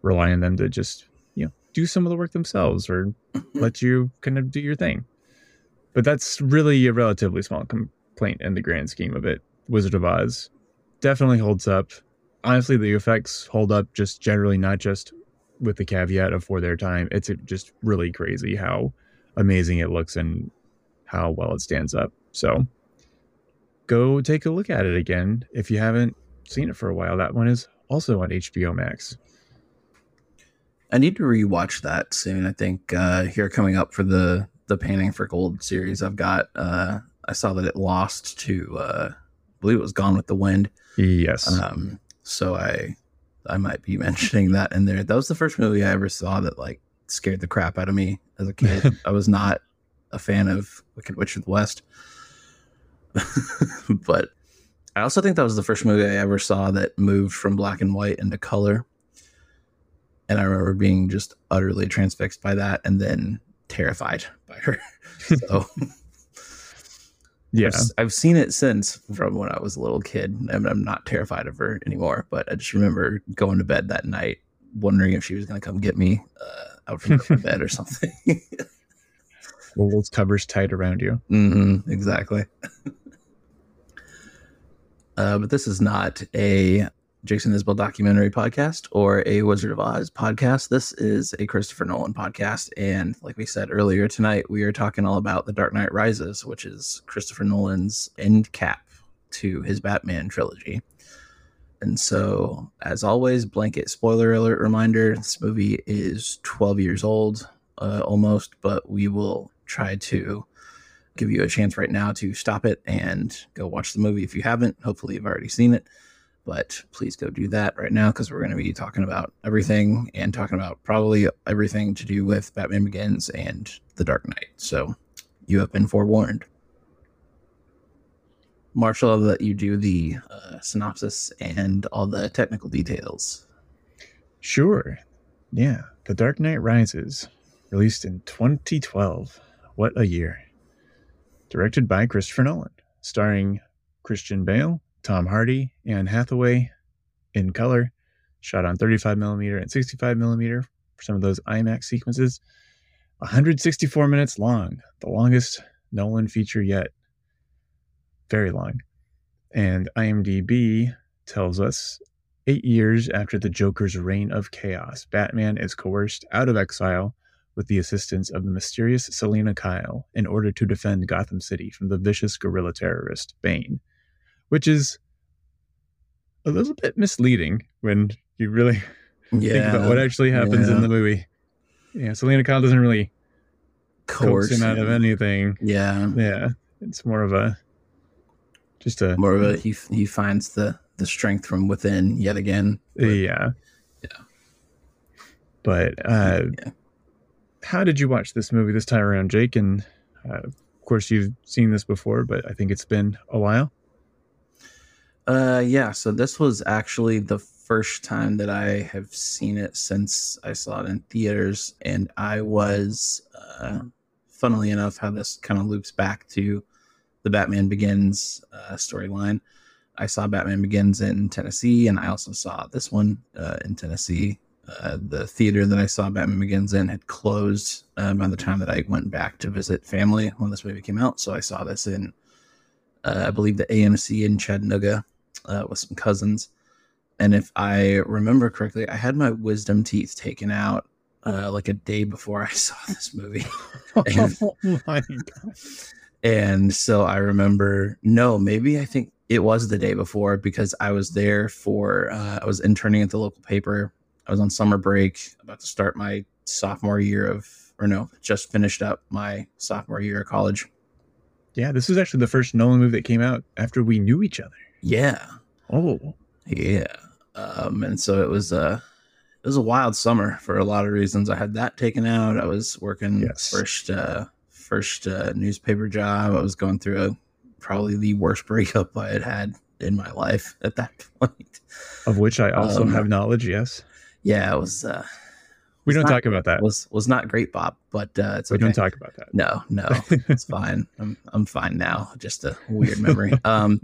rely 0.00 0.32
on 0.32 0.40
them 0.40 0.56
to 0.56 0.70
just, 0.70 1.04
you 1.34 1.44
know, 1.44 1.52
do 1.74 1.84
some 1.84 2.06
of 2.06 2.10
the 2.10 2.16
work 2.16 2.32
themselves 2.32 2.88
or 2.88 3.12
let 3.52 3.82
you 3.82 4.10
kind 4.22 4.38
of 4.38 4.50
do 4.50 4.60
your 4.60 4.76
thing. 4.76 5.04
But 5.92 6.04
that's 6.04 6.40
really 6.40 6.86
a 6.86 6.92
relatively 6.92 7.42
small 7.42 7.64
complaint 7.64 8.40
in 8.40 8.54
the 8.54 8.62
grand 8.62 8.90
scheme 8.90 9.16
of 9.16 9.24
it. 9.24 9.42
Wizard 9.68 9.94
of 9.94 10.04
Oz 10.04 10.50
definitely 11.00 11.38
holds 11.38 11.66
up. 11.66 11.90
Honestly, 12.44 12.76
the 12.76 12.92
effects 12.92 13.46
hold 13.46 13.72
up 13.72 13.92
just 13.92 14.20
generally, 14.20 14.56
not 14.56 14.78
just 14.78 15.12
with 15.60 15.76
the 15.76 15.84
caveat 15.84 16.32
of 16.32 16.44
for 16.44 16.60
their 16.60 16.76
time. 16.76 17.08
It's 17.10 17.30
just 17.44 17.72
really 17.82 18.10
crazy 18.10 18.56
how 18.56 18.92
amazing 19.36 19.78
it 19.78 19.90
looks 19.90 20.16
and 20.16 20.50
how 21.04 21.30
well 21.30 21.54
it 21.54 21.60
stands 21.60 21.94
up. 21.94 22.12
So 22.32 22.66
go 23.86 24.20
take 24.20 24.46
a 24.46 24.50
look 24.50 24.70
at 24.70 24.86
it 24.86 24.96
again 24.96 25.44
if 25.52 25.70
you 25.70 25.78
haven't 25.78 26.16
seen 26.44 26.70
it 26.70 26.76
for 26.76 26.88
a 26.88 26.94
while. 26.94 27.16
That 27.16 27.34
one 27.34 27.48
is 27.48 27.68
also 27.88 28.22
on 28.22 28.30
HBO 28.30 28.74
Max. 28.74 29.16
I 30.92 30.98
need 30.98 31.16
to 31.16 31.22
rewatch 31.22 31.82
that 31.82 32.14
soon. 32.14 32.46
I 32.46 32.52
think 32.52 32.92
uh, 32.92 33.24
here 33.24 33.48
coming 33.48 33.76
up 33.76 33.94
for 33.94 34.02
the 34.02 34.48
the 34.70 34.78
Panning 34.78 35.12
for 35.12 35.26
Gold 35.26 35.62
series, 35.62 36.02
I've 36.02 36.16
got. 36.16 36.48
Uh, 36.54 37.00
I 37.26 37.32
saw 37.34 37.52
that 37.52 37.66
it 37.66 37.76
lost 37.76 38.38
to. 38.40 38.78
Uh, 38.78 39.08
I 39.12 39.14
believe 39.60 39.78
it 39.78 39.82
was 39.82 39.92
Gone 39.92 40.16
with 40.16 40.28
the 40.28 40.34
Wind. 40.34 40.70
Yes. 40.96 41.60
Um, 41.60 42.00
so 42.22 42.54
I 42.54 42.96
I 43.46 43.58
might 43.58 43.82
be 43.82 43.96
mentioning 43.98 44.52
that 44.52 44.72
in 44.72 44.86
there. 44.86 45.04
That 45.04 45.14
was 45.14 45.28
the 45.28 45.34
first 45.34 45.58
movie 45.58 45.84
I 45.84 45.90
ever 45.90 46.08
saw 46.08 46.40
that 46.40 46.58
like 46.58 46.80
scared 47.08 47.40
the 47.40 47.46
crap 47.46 47.76
out 47.78 47.88
of 47.88 47.94
me 47.94 48.20
as 48.38 48.48
a 48.48 48.54
kid. 48.54 48.94
I 49.04 49.10
was 49.10 49.28
not 49.28 49.60
a 50.12 50.18
fan 50.18 50.48
of 50.48 50.82
Wicked 50.96 51.16
Witch 51.16 51.36
of 51.36 51.44
the 51.44 51.50
West. 51.50 51.82
but 54.06 54.30
I 54.94 55.00
also 55.02 55.20
think 55.20 55.36
that 55.36 55.42
was 55.42 55.56
the 55.56 55.62
first 55.64 55.84
movie 55.84 56.04
I 56.04 56.16
ever 56.16 56.38
saw 56.38 56.70
that 56.70 56.96
moved 56.96 57.34
from 57.34 57.56
black 57.56 57.80
and 57.80 57.94
white 57.94 58.18
into 58.18 58.38
color. 58.38 58.86
And 60.28 60.38
I 60.38 60.44
remember 60.44 60.74
being 60.74 61.08
just 61.08 61.34
utterly 61.50 61.88
transfixed 61.88 62.40
by 62.40 62.54
that 62.54 62.80
and 62.84 63.00
then 63.00 63.40
terrified 63.70 64.24
by 64.46 64.56
her. 64.56 64.78
So 65.20 65.66
yeah. 67.52 67.68
I've, 67.68 67.90
I've 67.98 68.12
seen 68.12 68.36
it 68.36 68.54
since 68.54 68.96
from 69.14 69.34
when 69.36 69.50
I 69.50 69.60
was 69.60 69.76
a 69.76 69.80
little 69.80 70.00
kid, 70.00 70.34
and 70.50 70.66
I'm 70.66 70.82
not 70.82 71.04
terrified 71.04 71.46
of 71.46 71.58
her 71.58 71.78
anymore. 71.86 72.26
But 72.30 72.50
I 72.50 72.54
just 72.54 72.72
remember 72.72 73.22
going 73.34 73.58
to 73.58 73.64
bed 73.64 73.88
that 73.88 74.06
night, 74.06 74.38
wondering 74.74 75.12
if 75.12 75.24
she 75.24 75.34
was 75.34 75.44
going 75.44 75.60
to 75.60 75.64
come 75.64 75.78
get 75.78 75.96
me 75.96 76.22
uh, 76.40 76.92
out 76.92 77.02
from 77.02 77.18
the 77.28 77.36
bed 77.44 77.60
or 77.60 77.68
something. 77.68 78.10
Wolves 79.76 80.08
covers 80.08 80.46
tight 80.46 80.72
around 80.72 81.00
you. 81.00 81.20
hmm 81.28 81.76
exactly. 81.88 82.44
uh, 85.18 85.38
but 85.38 85.50
this 85.50 85.68
is 85.68 85.80
not 85.82 86.22
a 86.34 86.88
Jason 87.24 87.52
Isbell 87.52 87.76
documentary 87.76 88.30
podcast 88.30 88.88
or 88.92 89.22
a 89.26 89.42
Wizard 89.42 89.72
of 89.72 89.78
Oz 89.78 90.10
podcast. 90.10 90.70
This 90.70 90.94
is 90.94 91.34
a 91.38 91.46
Christopher 91.46 91.84
Nolan 91.84 92.14
podcast. 92.14 92.70
And 92.78 93.14
like 93.20 93.36
we 93.36 93.44
said 93.44 93.68
earlier 93.70 94.08
tonight, 94.08 94.48
we 94.48 94.62
are 94.62 94.72
talking 94.72 95.04
all 95.04 95.18
about 95.18 95.44
The 95.44 95.52
Dark 95.52 95.74
Knight 95.74 95.92
Rises, 95.92 96.46
which 96.46 96.64
is 96.64 97.02
Christopher 97.04 97.44
Nolan's 97.44 98.08
end 98.18 98.50
cap 98.52 98.88
to 99.32 99.60
his 99.62 99.80
Batman 99.80 100.30
trilogy. 100.30 100.80
And 101.82 102.00
so, 102.00 102.70
as 102.82 103.04
always, 103.04 103.44
blanket 103.44 103.90
spoiler 103.90 104.32
alert 104.32 104.58
reminder 104.58 105.14
this 105.14 105.40
movie 105.40 105.82
is 105.86 106.38
12 106.42 106.80
years 106.80 107.04
old 107.04 107.48
uh, 107.78 108.00
almost, 108.04 108.54
but 108.62 108.88
we 108.90 109.08
will 109.08 109.50
try 109.66 109.96
to 109.96 110.44
give 111.16 111.30
you 111.30 111.42
a 111.42 111.48
chance 111.48 111.76
right 111.76 111.90
now 111.90 112.12
to 112.12 112.32
stop 112.32 112.64
it 112.64 112.80
and 112.86 113.44
go 113.52 113.66
watch 113.66 113.92
the 113.92 114.00
movie 114.00 114.24
if 114.24 114.34
you 114.34 114.42
haven't. 114.42 114.76
Hopefully, 114.82 115.14
you've 115.14 115.26
already 115.26 115.48
seen 115.48 115.74
it, 115.74 115.86
but 116.50 116.82
please 116.90 117.14
go 117.14 117.30
do 117.30 117.46
that 117.46 117.76
right 117.76 117.92
now 117.92 118.10
because 118.10 118.28
we're 118.28 118.40
going 118.40 118.50
to 118.50 118.56
be 118.56 118.72
talking 118.72 119.04
about 119.04 119.32
everything 119.44 120.10
and 120.14 120.34
talking 120.34 120.58
about 120.58 120.82
probably 120.82 121.28
everything 121.46 121.94
to 121.94 122.04
do 122.04 122.24
with 122.24 122.52
Batman 122.56 122.86
Begins 122.86 123.28
and 123.30 123.72
The 123.94 124.04
Dark 124.04 124.26
Knight. 124.26 124.48
So, 124.56 124.96
you 125.46 125.60
have 125.60 125.70
been 125.70 125.86
forewarned. 125.86 126.44
Marshall, 128.74 129.10
I'll 129.10 129.18
let 129.18 129.40
you 129.40 129.54
do 129.54 129.76
the 129.76 130.16
uh, 130.28 130.58
synopsis 130.58 131.32
and 131.38 131.86
all 131.92 132.08
the 132.08 132.28
technical 132.28 132.68
details. 132.68 133.46
Sure. 134.40 134.98
Yeah. 135.52 135.82
The 136.06 136.14
Dark 136.14 136.40
Knight 136.40 136.60
Rises, 136.60 137.28
released 137.70 138.04
in 138.04 138.22
2012. 138.26 139.38
What 139.76 139.92
a 139.94 140.04
year. 140.04 140.40
Directed 141.48 141.86
by 141.86 142.06
Christopher 142.06 142.42
Nolan, 142.42 142.72
starring 143.02 143.60
Christian 144.02 144.44
Bale, 144.44 144.80
Tom 145.02 145.26
Hardy, 145.26 145.72
Anne 145.86 146.06
Hathaway 146.06 146.70
in 147.34 147.52
color, 147.52 147.92
shot 148.40 148.64
on 148.64 148.76
35mm 148.76 149.62
and 149.62 149.70
65mm 149.70 150.64
for 150.96 151.02
some 151.02 151.14
of 151.14 151.22
those 151.22 151.40
IMAX 151.40 151.84
sequences. 151.84 152.40
164 153.18 154.08
minutes 154.08 154.38
long, 154.38 154.80
the 155.00 155.10
longest 155.10 155.62
Nolan 155.92 156.28
feature 156.28 156.62
yet. 156.62 156.88
Very 158.30 158.50
long. 158.50 158.80
And 159.52 159.90
IMDb 159.96 160.94
tells 161.26 161.60
us 161.60 162.00
eight 162.46 162.64
years 162.64 163.08
after 163.10 163.38
the 163.38 163.50
Joker's 163.50 163.96
reign 163.96 164.32
of 164.32 164.50
chaos, 164.50 165.04
Batman 165.04 165.58
is 165.58 165.74
coerced 165.74 166.24
out 166.32 166.48
of 166.48 166.56
exile 166.56 167.14
with 167.56 167.66
the 167.66 167.78
assistance 167.78 168.30
of 168.30 168.44
the 168.44 168.50
mysterious 168.50 169.06
Selina 169.06 169.54
Kyle 169.54 170.06
in 170.14 170.26
order 170.26 170.52
to 170.52 170.66
defend 170.66 171.08
Gotham 171.08 171.40
City 171.40 171.70
from 171.70 171.88
the 171.88 171.98
vicious 171.98 172.36
guerrilla 172.36 172.72
terrorist 172.72 173.34
Bane, 173.42 173.80
which 174.50 174.68
is 174.68 174.98
a 176.44 176.50
little 176.50 176.74
bit 176.74 176.96
misleading 176.96 177.62
when 177.80 178.10
you 178.38 178.50
really 178.50 178.82
think 179.30 179.64
about 179.64 179.88
what 179.88 179.98
actually 179.98 180.30
happens 180.30 180.68
in 180.68 180.82
the 180.82 180.88
movie. 180.88 181.26
Yeah, 181.94 182.12
Selina 182.12 182.44
Kyle 182.44 182.60
doesn't 182.60 182.78
really 182.78 183.10
coax 184.06 184.26
coerce 184.26 184.50
him 184.52 184.62
out 184.62 184.78
of 184.78 184.88
anything. 184.88 185.56
Yeah, 185.60 186.10
Yeah, 186.14 186.48
it's 186.80 187.04
more 187.04 187.22
of 187.22 187.32
a 187.32 187.56
just 188.80 189.02
a 189.02 189.16
more 189.16 189.34
of 189.34 189.42
a 189.42 189.56
he 189.56 189.74
he 189.90 190.06
finds 190.06 190.50
the 190.50 190.78
the 190.96 191.06
strength 191.06 191.46
from 191.46 191.68
within 191.68 192.16
yet 192.18 192.36
again. 192.36 192.78
But, 192.96 193.06
yeah, 193.06 193.50
Yeah. 194.02 194.18
But 195.62 195.94
uh, 196.04 196.42
yeah. 196.58 196.70
how 197.62 197.84
did 197.84 198.00
you 198.00 198.08
watch 198.08 198.34
this 198.34 198.52
movie 198.52 198.72
this 198.72 198.84
time 198.84 199.00
around, 199.00 199.30
Jake? 199.30 199.56
And 199.56 199.84
uh, 200.28 200.40
of 200.44 200.54
course, 200.84 201.10
you've 201.10 201.32
seen 201.44 201.70
this 201.70 201.84
before, 201.84 202.24
but 202.24 202.48
I 202.48 202.52
think 202.52 202.70
it's 202.70 202.84
been 202.84 203.16
a 203.28 203.38
while. 203.38 203.72
Uh, 205.30 205.60
yeah. 205.60 205.92
So 205.92 206.10
this 206.10 206.40
was 206.40 206.60
actually 206.66 207.20
the 207.20 207.38
first 207.38 208.02
time 208.02 208.36
that 208.38 208.50
I 208.50 208.80
have 208.92 209.14
seen 209.14 209.58
it 209.58 209.76
since 209.76 210.36
I 210.42 210.54
saw 210.54 210.80
it 210.80 210.88
in 210.88 210.98
theaters, 211.08 211.76
and 211.82 212.10
I 212.16 212.40
was, 212.40 213.22
uh, 213.38 213.82
funnily 214.26 214.70
enough, 214.70 214.96
how 214.96 215.12
this 215.12 215.36
kind 215.36 215.60
of 215.60 215.66
loops 215.66 215.92
back 215.92 216.26
to 216.30 216.64
the 217.22 217.30
Batman 217.30 217.68
Begins 217.68 218.44
uh, 218.52 218.74
storyline. 218.74 219.40
I 219.98 220.06
saw 220.06 220.26
Batman 220.26 220.62
Begins 220.62 221.00
in 221.00 221.28
Tennessee, 221.28 221.86
and 221.86 222.00
I 222.00 222.08
also 222.08 222.32
saw 222.32 222.66
this 222.66 222.90
one 222.90 223.16
uh, 223.36 223.58
in 223.64 223.76
Tennessee. 223.76 224.36
Uh, 224.82 224.98
the 225.00 225.28
theater 225.28 225.64
that 225.64 225.78
I 225.78 225.86
saw 225.86 226.10
Batman 226.10 226.40
Begins 226.40 226.74
in 226.74 226.88
had 226.88 227.06
closed 227.06 227.84
uh, 227.96 228.14
by 228.14 228.26
the 228.26 228.36
time 228.36 228.58
that 228.58 228.70
I 228.70 228.82
went 228.88 229.12
back 229.12 229.38
to 229.38 229.48
visit 229.48 229.86
family 229.86 230.30
when 230.38 230.50
this 230.50 230.64
movie 230.64 230.82
came 230.82 230.98
out. 230.98 231.20
So 231.20 231.34
I 231.34 231.40
saw 231.40 231.62
this 231.62 231.86
in, 231.86 232.12
uh, 233.04 233.26
I 233.28 233.30
believe, 233.30 233.58
the 233.58 233.66
AMC 233.66 234.26
in 234.26 234.36
Chattanooga 234.36 235.04
uh, 235.46 235.64
with 235.68 235.78
some 235.78 235.96
cousins. 235.96 236.48
And 237.18 237.34
if 237.34 237.52
I 237.56 237.96
remember 238.06 238.48
correctly, 238.50 238.88
I 238.88 238.96
had 238.96 239.16
my 239.16 239.30
wisdom 239.30 239.84
teeth 239.84 240.14
taken 240.16 240.50
out 240.50 240.88
uh, 241.26 241.50
like 241.52 241.68
a 241.68 241.74
day 241.74 242.04
before 242.04 242.42
I 242.50 242.50
saw 242.50 242.76
this 242.88 243.14
movie. 243.14 243.46
And- 244.06 244.38
oh 244.42 244.80
my 244.86 245.00
god! 245.00 245.54
And 246.22 246.74
so 246.74 247.02
I 247.02 247.16
remember, 247.16 247.98
no, 248.02 248.38
maybe 248.38 248.78
I 248.78 248.84
think 248.84 249.10
it 249.28 249.38
was 249.40 249.68
the 249.68 249.78
day 249.78 249.94
before 249.94 250.36
because 250.36 250.74
I 250.80 250.92
was 250.92 251.10
there 251.10 251.48
for, 251.48 252.10
uh, 252.12 252.40
I 252.42 252.46
was 252.46 252.60
interning 252.60 253.02
at 253.02 253.10
the 253.10 253.18
local 253.18 253.42
paper. 253.42 253.94
I 254.26 254.30
was 254.30 254.40
on 254.40 254.50
summer 254.50 254.76
break, 254.76 255.18
about 255.42 255.60
to 255.60 255.66
start 255.66 255.96
my 255.96 256.24
sophomore 256.44 257.00
year 257.00 257.26
of, 257.26 257.48
or 257.78 257.86
no, 257.86 258.10
just 258.20 258.52
finished 258.52 258.82
up 258.82 259.02
my 259.08 259.46
sophomore 259.56 260.00
year 260.00 260.20
of 260.20 260.28
college. 260.28 260.68
Yeah, 261.54 261.72
this 261.72 261.88
was 261.88 261.96
actually 261.96 262.20
the 262.20 262.26
first 262.26 262.54
Nolan 262.54 262.80
movie 262.80 262.98
that 262.98 263.04
came 263.04 263.22
out 263.22 263.42
after 263.56 263.82
we 263.82 263.98
knew 263.98 264.22
each 264.22 264.40
other. 264.40 264.50
Yeah. 264.82 265.24
Oh, 265.72 266.14
Yeah. 266.46 266.86
Um, 267.34 267.82
and 267.84 267.98
so 267.98 268.22
it 268.22 268.28
was 268.28 268.52
uh 268.52 268.80
it 269.42 269.46
was 269.46 269.56
a 269.56 269.60
wild 269.62 269.96
summer 269.96 270.36
for 270.42 270.58
a 270.58 270.64
lot 270.64 270.84
of 270.86 270.92
reasons. 270.92 271.30
I 271.30 271.36
had 271.36 271.54
that 271.54 271.76
taken 271.76 272.04
out. 272.06 272.38
I 272.38 272.44
was 272.44 272.78
working 272.80 273.20
Yes. 273.22 273.48
first 273.50 273.88
uh 273.90 274.26
first 274.48 275.06
uh, 275.06 275.32
newspaper 275.34 275.88
job. 275.88 276.34
I 276.36 276.40
was 276.42 276.54
going 276.54 276.78
through 276.78 277.02
a 277.04 277.16
probably 277.60 277.96
the 277.96 278.14
worst 278.14 278.46
breakup 278.52 278.96
I 278.96 279.08
had 279.08 279.22
had 279.22 279.54
in 279.80 279.96
my 279.96 280.10
life 280.12 280.56
at 280.62 280.76
that 280.76 280.92
point. 281.20 281.60
Of 282.06 282.18
which 282.18 282.38
I 282.40 282.50
also 282.50 282.82
Um, 282.82 282.92
have 282.92 283.08
knowledge. 283.08 283.46
Yes, 283.46 283.82
Yeah, 284.22 284.52
it 284.54 284.58
was 284.60 284.84
uh, 284.84 285.04
we 285.86 285.92
it's 285.92 285.96
don't 285.96 286.04
not- 286.10 286.16
talk 286.16 286.26
about 286.26 286.44
that. 286.44 286.62
was 286.62 286.86
was 286.90 287.08
not 287.08 287.28
great, 287.28 287.52
Bob, 287.52 287.76
but 287.90 288.10
uh, 288.18 288.36
it's 288.38 288.50
we 288.50 288.56
okay. 288.56 288.64
don't 288.66 288.74
talk 288.74 288.94
about 288.94 289.14
that. 289.16 289.32
No, 289.32 289.62
no, 289.70 289.88
it's 290.28 290.44
fine. 290.58 290.86
I'm 290.98 291.16
I'm 291.32 291.46
fine 291.46 291.76
now. 291.78 292.10
Just 292.18 292.44
a 292.44 292.56
weird 292.68 292.98
memory. 293.00 293.32
Um, 293.44 293.80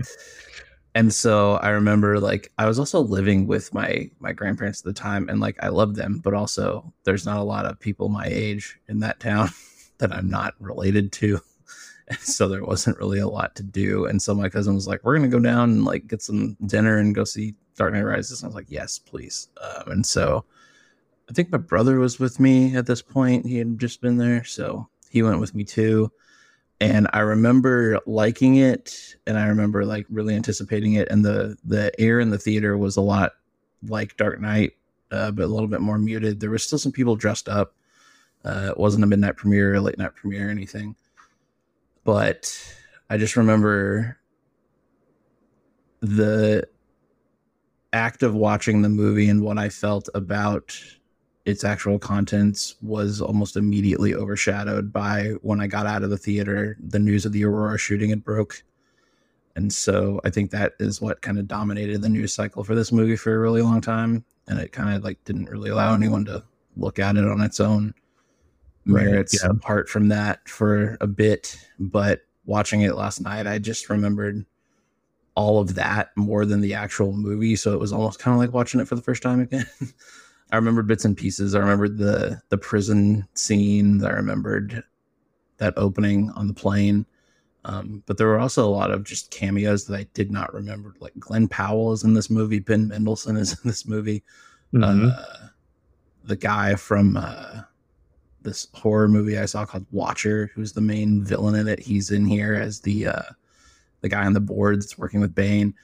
and 0.97 1.13
so 1.13 1.57
I 1.57 1.69
remember 1.69 2.19
like 2.19 2.51
I 2.57 2.65
was 2.65 2.79
also 2.79 3.01
living 3.01 3.47
with 3.47 3.75
my 3.75 4.11
my 4.19 4.33
grandparents 4.33 4.81
at 4.81 4.87
the 4.87 4.95
time, 4.95 5.29
and 5.29 5.41
like 5.41 5.63
I 5.63 5.69
loved 5.69 5.95
them, 5.95 6.21
but 6.25 6.33
also 6.33 6.91
there's 7.05 7.27
not 7.27 7.37
a 7.37 7.43
lot 7.43 7.67
of 7.67 7.79
people 7.79 8.09
my 8.09 8.25
age 8.27 8.79
in 8.89 9.01
that 9.01 9.21
town 9.21 9.51
that 9.99 10.11
I'm 10.11 10.31
not 10.31 10.55
related 10.59 11.13
to. 11.13 11.39
And 12.09 12.19
so 12.21 12.49
there 12.49 12.65
wasn't 12.65 12.97
really 12.97 13.19
a 13.19 13.29
lot 13.29 13.55
to 13.57 13.63
do. 13.63 14.07
And 14.07 14.23
so 14.23 14.35
my 14.35 14.49
cousin 14.49 14.75
was 14.75 14.89
like, 14.89 15.05
"We're 15.05 15.17
gonna 15.17 15.29
go 15.29 15.39
down 15.39 15.69
and 15.69 15.85
like 15.85 16.07
get 16.07 16.23
some 16.23 16.57
dinner 16.65 16.97
and 16.97 17.15
go 17.15 17.25
see 17.25 17.55
Dark 17.77 17.93
Knight 17.93 18.01
Rises." 18.01 18.41
And 18.41 18.47
I 18.47 18.49
was 18.49 18.55
like, 18.55 18.71
"Yes, 18.71 18.99
please." 18.99 19.49
Um, 19.61 19.93
and 19.93 20.07
so 20.07 20.47
I 21.29 21.35
think 21.35 21.53
my 21.53 21.59
brother 21.59 21.99
was 21.99 22.19
with 22.19 22.41
me 22.41 22.75
at 22.75 22.87
this 22.87 23.03
point. 23.03 23.45
He 23.45 23.59
had 23.59 23.79
just 23.79 24.01
been 24.01 24.17
there, 24.17 24.45
so 24.45 24.89
he 25.11 25.23
went 25.23 25.41
with 25.41 25.55
me 25.55 25.63
too. 25.63 26.11
And 26.81 27.09
I 27.13 27.21
remember 27.21 28.01
liking 28.07 28.57
it, 28.57 29.17
and 29.27 29.39
I 29.39 29.47
remember 29.47 29.85
like 29.87 30.07
really 30.11 30.35
anticipating 30.35 30.95
it. 30.95 31.09
And 31.11 31.25
the 31.25 31.57
the 31.65 31.99
air 31.99 32.21
in 32.21 32.31
the 32.31 32.39
theater 32.39 32.77
was 32.77 32.97
a 32.97 33.01
lot 33.01 33.33
like 33.89 34.17
Dark 34.17 34.41
Knight, 34.41 34.75
uh, 35.11 35.31
but 35.31 35.45
a 35.45 35.49
little 35.49 35.69
bit 35.69 35.81
more 35.81 35.99
muted. 35.99 36.41
There 36.41 36.51
was 36.51 36.63
still 36.63 36.79
some 36.79 36.93
people 36.93 37.17
dressed 37.17 37.49
up. 37.49 37.75
Uh, 38.45 38.69
it 38.71 38.79
wasn't 38.79 39.05
a 39.05 39.07
midnight 39.07 39.37
premiere, 39.37 39.75
a 39.75 39.81
late 39.81 39.99
night 39.99 40.15
premiere, 40.15 40.49
or 40.49 40.51
anything. 40.51 40.95
But 42.05 42.57
I 43.09 43.17
just 43.17 43.37
remember 43.37 44.19
the 46.01 46.69
act 47.93 48.23
of 48.23 48.35
watching 48.35 48.83
the 48.83 48.89
movie 48.89 49.29
and 49.29 49.43
what 49.43 49.59
I 49.59 49.71
felt 49.71 50.09
about 50.15 50.79
its 51.47 51.63
actual 51.63 51.99
contents 51.99 52.75
was 52.83 53.21
almost 53.21 53.57
immediately 53.57 54.15
overshadowed 54.15 54.93
by 54.93 55.35
when 55.43 55.61
I 55.61 55.69
got 55.69 55.87
out 55.87 56.03
of 56.03 56.11
the 56.11 56.19
theater, 56.19 56.77
the 56.81 56.99
news 56.99 57.25
of 57.25 57.33
the 57.33 57.45
Aurora 57.45 57.79
shooting 57.79 58.11
had 58.11 58.25
broke. 58.25 58.65
And 59.55 59.73
so 59.73 60.21
I 60.25 60.31
think 60.31 60.51
that 60.51 60.75
is 60.81 61.01
what 61.01 61.23
kind 61.23 61.39
of 61.39 61.47
dominated 61.47 62.03
the 62.03 62.09
news 62.09 62.35
cycle 62.35 62.65
for 62.65 62.75
this 62.75 62.91
movie 62.91 63.17
for 63.17 63.33
a 63.33 63.39
really 63.39 63.63
long 63.63 63.81
time. 63.81 64.25
And 64.49 64.59
it 64.59 64.73
kind 64.73 64.95
of 64.95 65.05
like 65.05 65.23
didn't 65.25 65.49
really 65.49 65.71
allow 65.71 65.95
anyone 65.95 66.25
to 66.27 66.43
look 66.77 66.99
at 66.99 67.17
it 67.17 67.25
on 67.25 67.41
its 67.41 67.61
own 67.61 67.95
Right, 68.85 69.05
merits 69.05 69.41
yeah. 69.43 69.51
apart 69.51 69.89
from 69.89 70.09
that 70.09 70.49
for 70.49 70.97
a 71.01 71.07
bit. 71.07 71.57
But 71.79 72.23
watching 72.45 72.83
it 72.83 72.97
last 72.97 73.21
night, 73.21 73.47
I 73.47 73.59
just 73.59 73.89
remembered 73.89 74.45
all 75.37 75.61
of 75.61 75.77
that 75.77 76.11
more 76.17 76.45
than 76.45 76.61
the 76.61 76.75
actual 76.75 77.13
movie. 77.13 77.55
So 77.57 77.73
it 77.73 77.81
was 77.81 77.93
almost 77.93 78.19
kind 78.19 78.35
of 78.35 78.41
like 78.41 78.53
watching 78.53 78.81
it 78.81 78.89
for 78.89 78.97
the 78.97 79.03
first 79.03 79.23
time 79.23 79.41
again. 79.41 79.67
I 80.53 80.57
remembered 80.57 80.87
bits 80.87 81.05
and 81.05 81.17
pieces. 81.17 81.55
I 81.55 81.59
remembered 81.59 81.99
the 81.99 82.41
the 82.51 82.59
prison 82.59 83.27
scene. 83.35 84.05
I 84.05 84.11
remembered 84.11 84.83
that 85.59 85.75
opening 85.77 86.31
on 86.31 86.47
the 86.47 86.55
plane. 86.55 87.07
Um, 87.65 88.05
but 88.07 88.17
there 88.17 88.29
were 88.29 88.39
also 88.39 88.65
a 88.65 88.71
lot 88.71 88.93
of 88.93 89.03
just 89.03 89.33
cameos 89.33 89.87
that 89.87 89.99
I 89.99 90.07
did 90.15 90.31
not 90.31 90.55
remember. 90.55 90.95
Like 91.01 91.15
Glen 91.19 91.49
Powell 91.49 91.93
is 91.93 92.05
in 92.05 92.15
this 92.15 92.31
movie. 92.31 92.61
Ben 92.61 92.87
Mendelsohn 92.89 93.37
is 93.37 93.53
in 93.65 93.69
this 93.69 93.87
movie. 93.87 94.23
Mhm. 94.73 95.13
Uh, 95.13 95.49
the 96.25 96.37
guy 96.37 96.75
from 96.75 97.17
uh, 97.17 97.63
this 98.43 98.69
horror 98.73 99.09
movie 99.09 99.39
I 99.39 99.47
saw 99.47 99.65
called 99.65 99.87
Watcher, 99.91 100.51
who's 100.55 100.73
the 100.73 100.81
main 100.81 101.25
villain 101.25 101.57
in 101.57 101.67
it. 101.67 101.81
He's 101.81 102.11
in 102.11 102.25
here 102.25 102.55
as 102.55 102.81
the 102.81 103.09
uh, 103.09 103.23
the 104.01 104.09
guy 104.09 104.25
on 104.25 104.33
the 104.33 104.41
board 104.41 104.81
that's 104.81 104.99
working 104.99 105.21
with 105.21 105.35
Bane. 105.35 105.75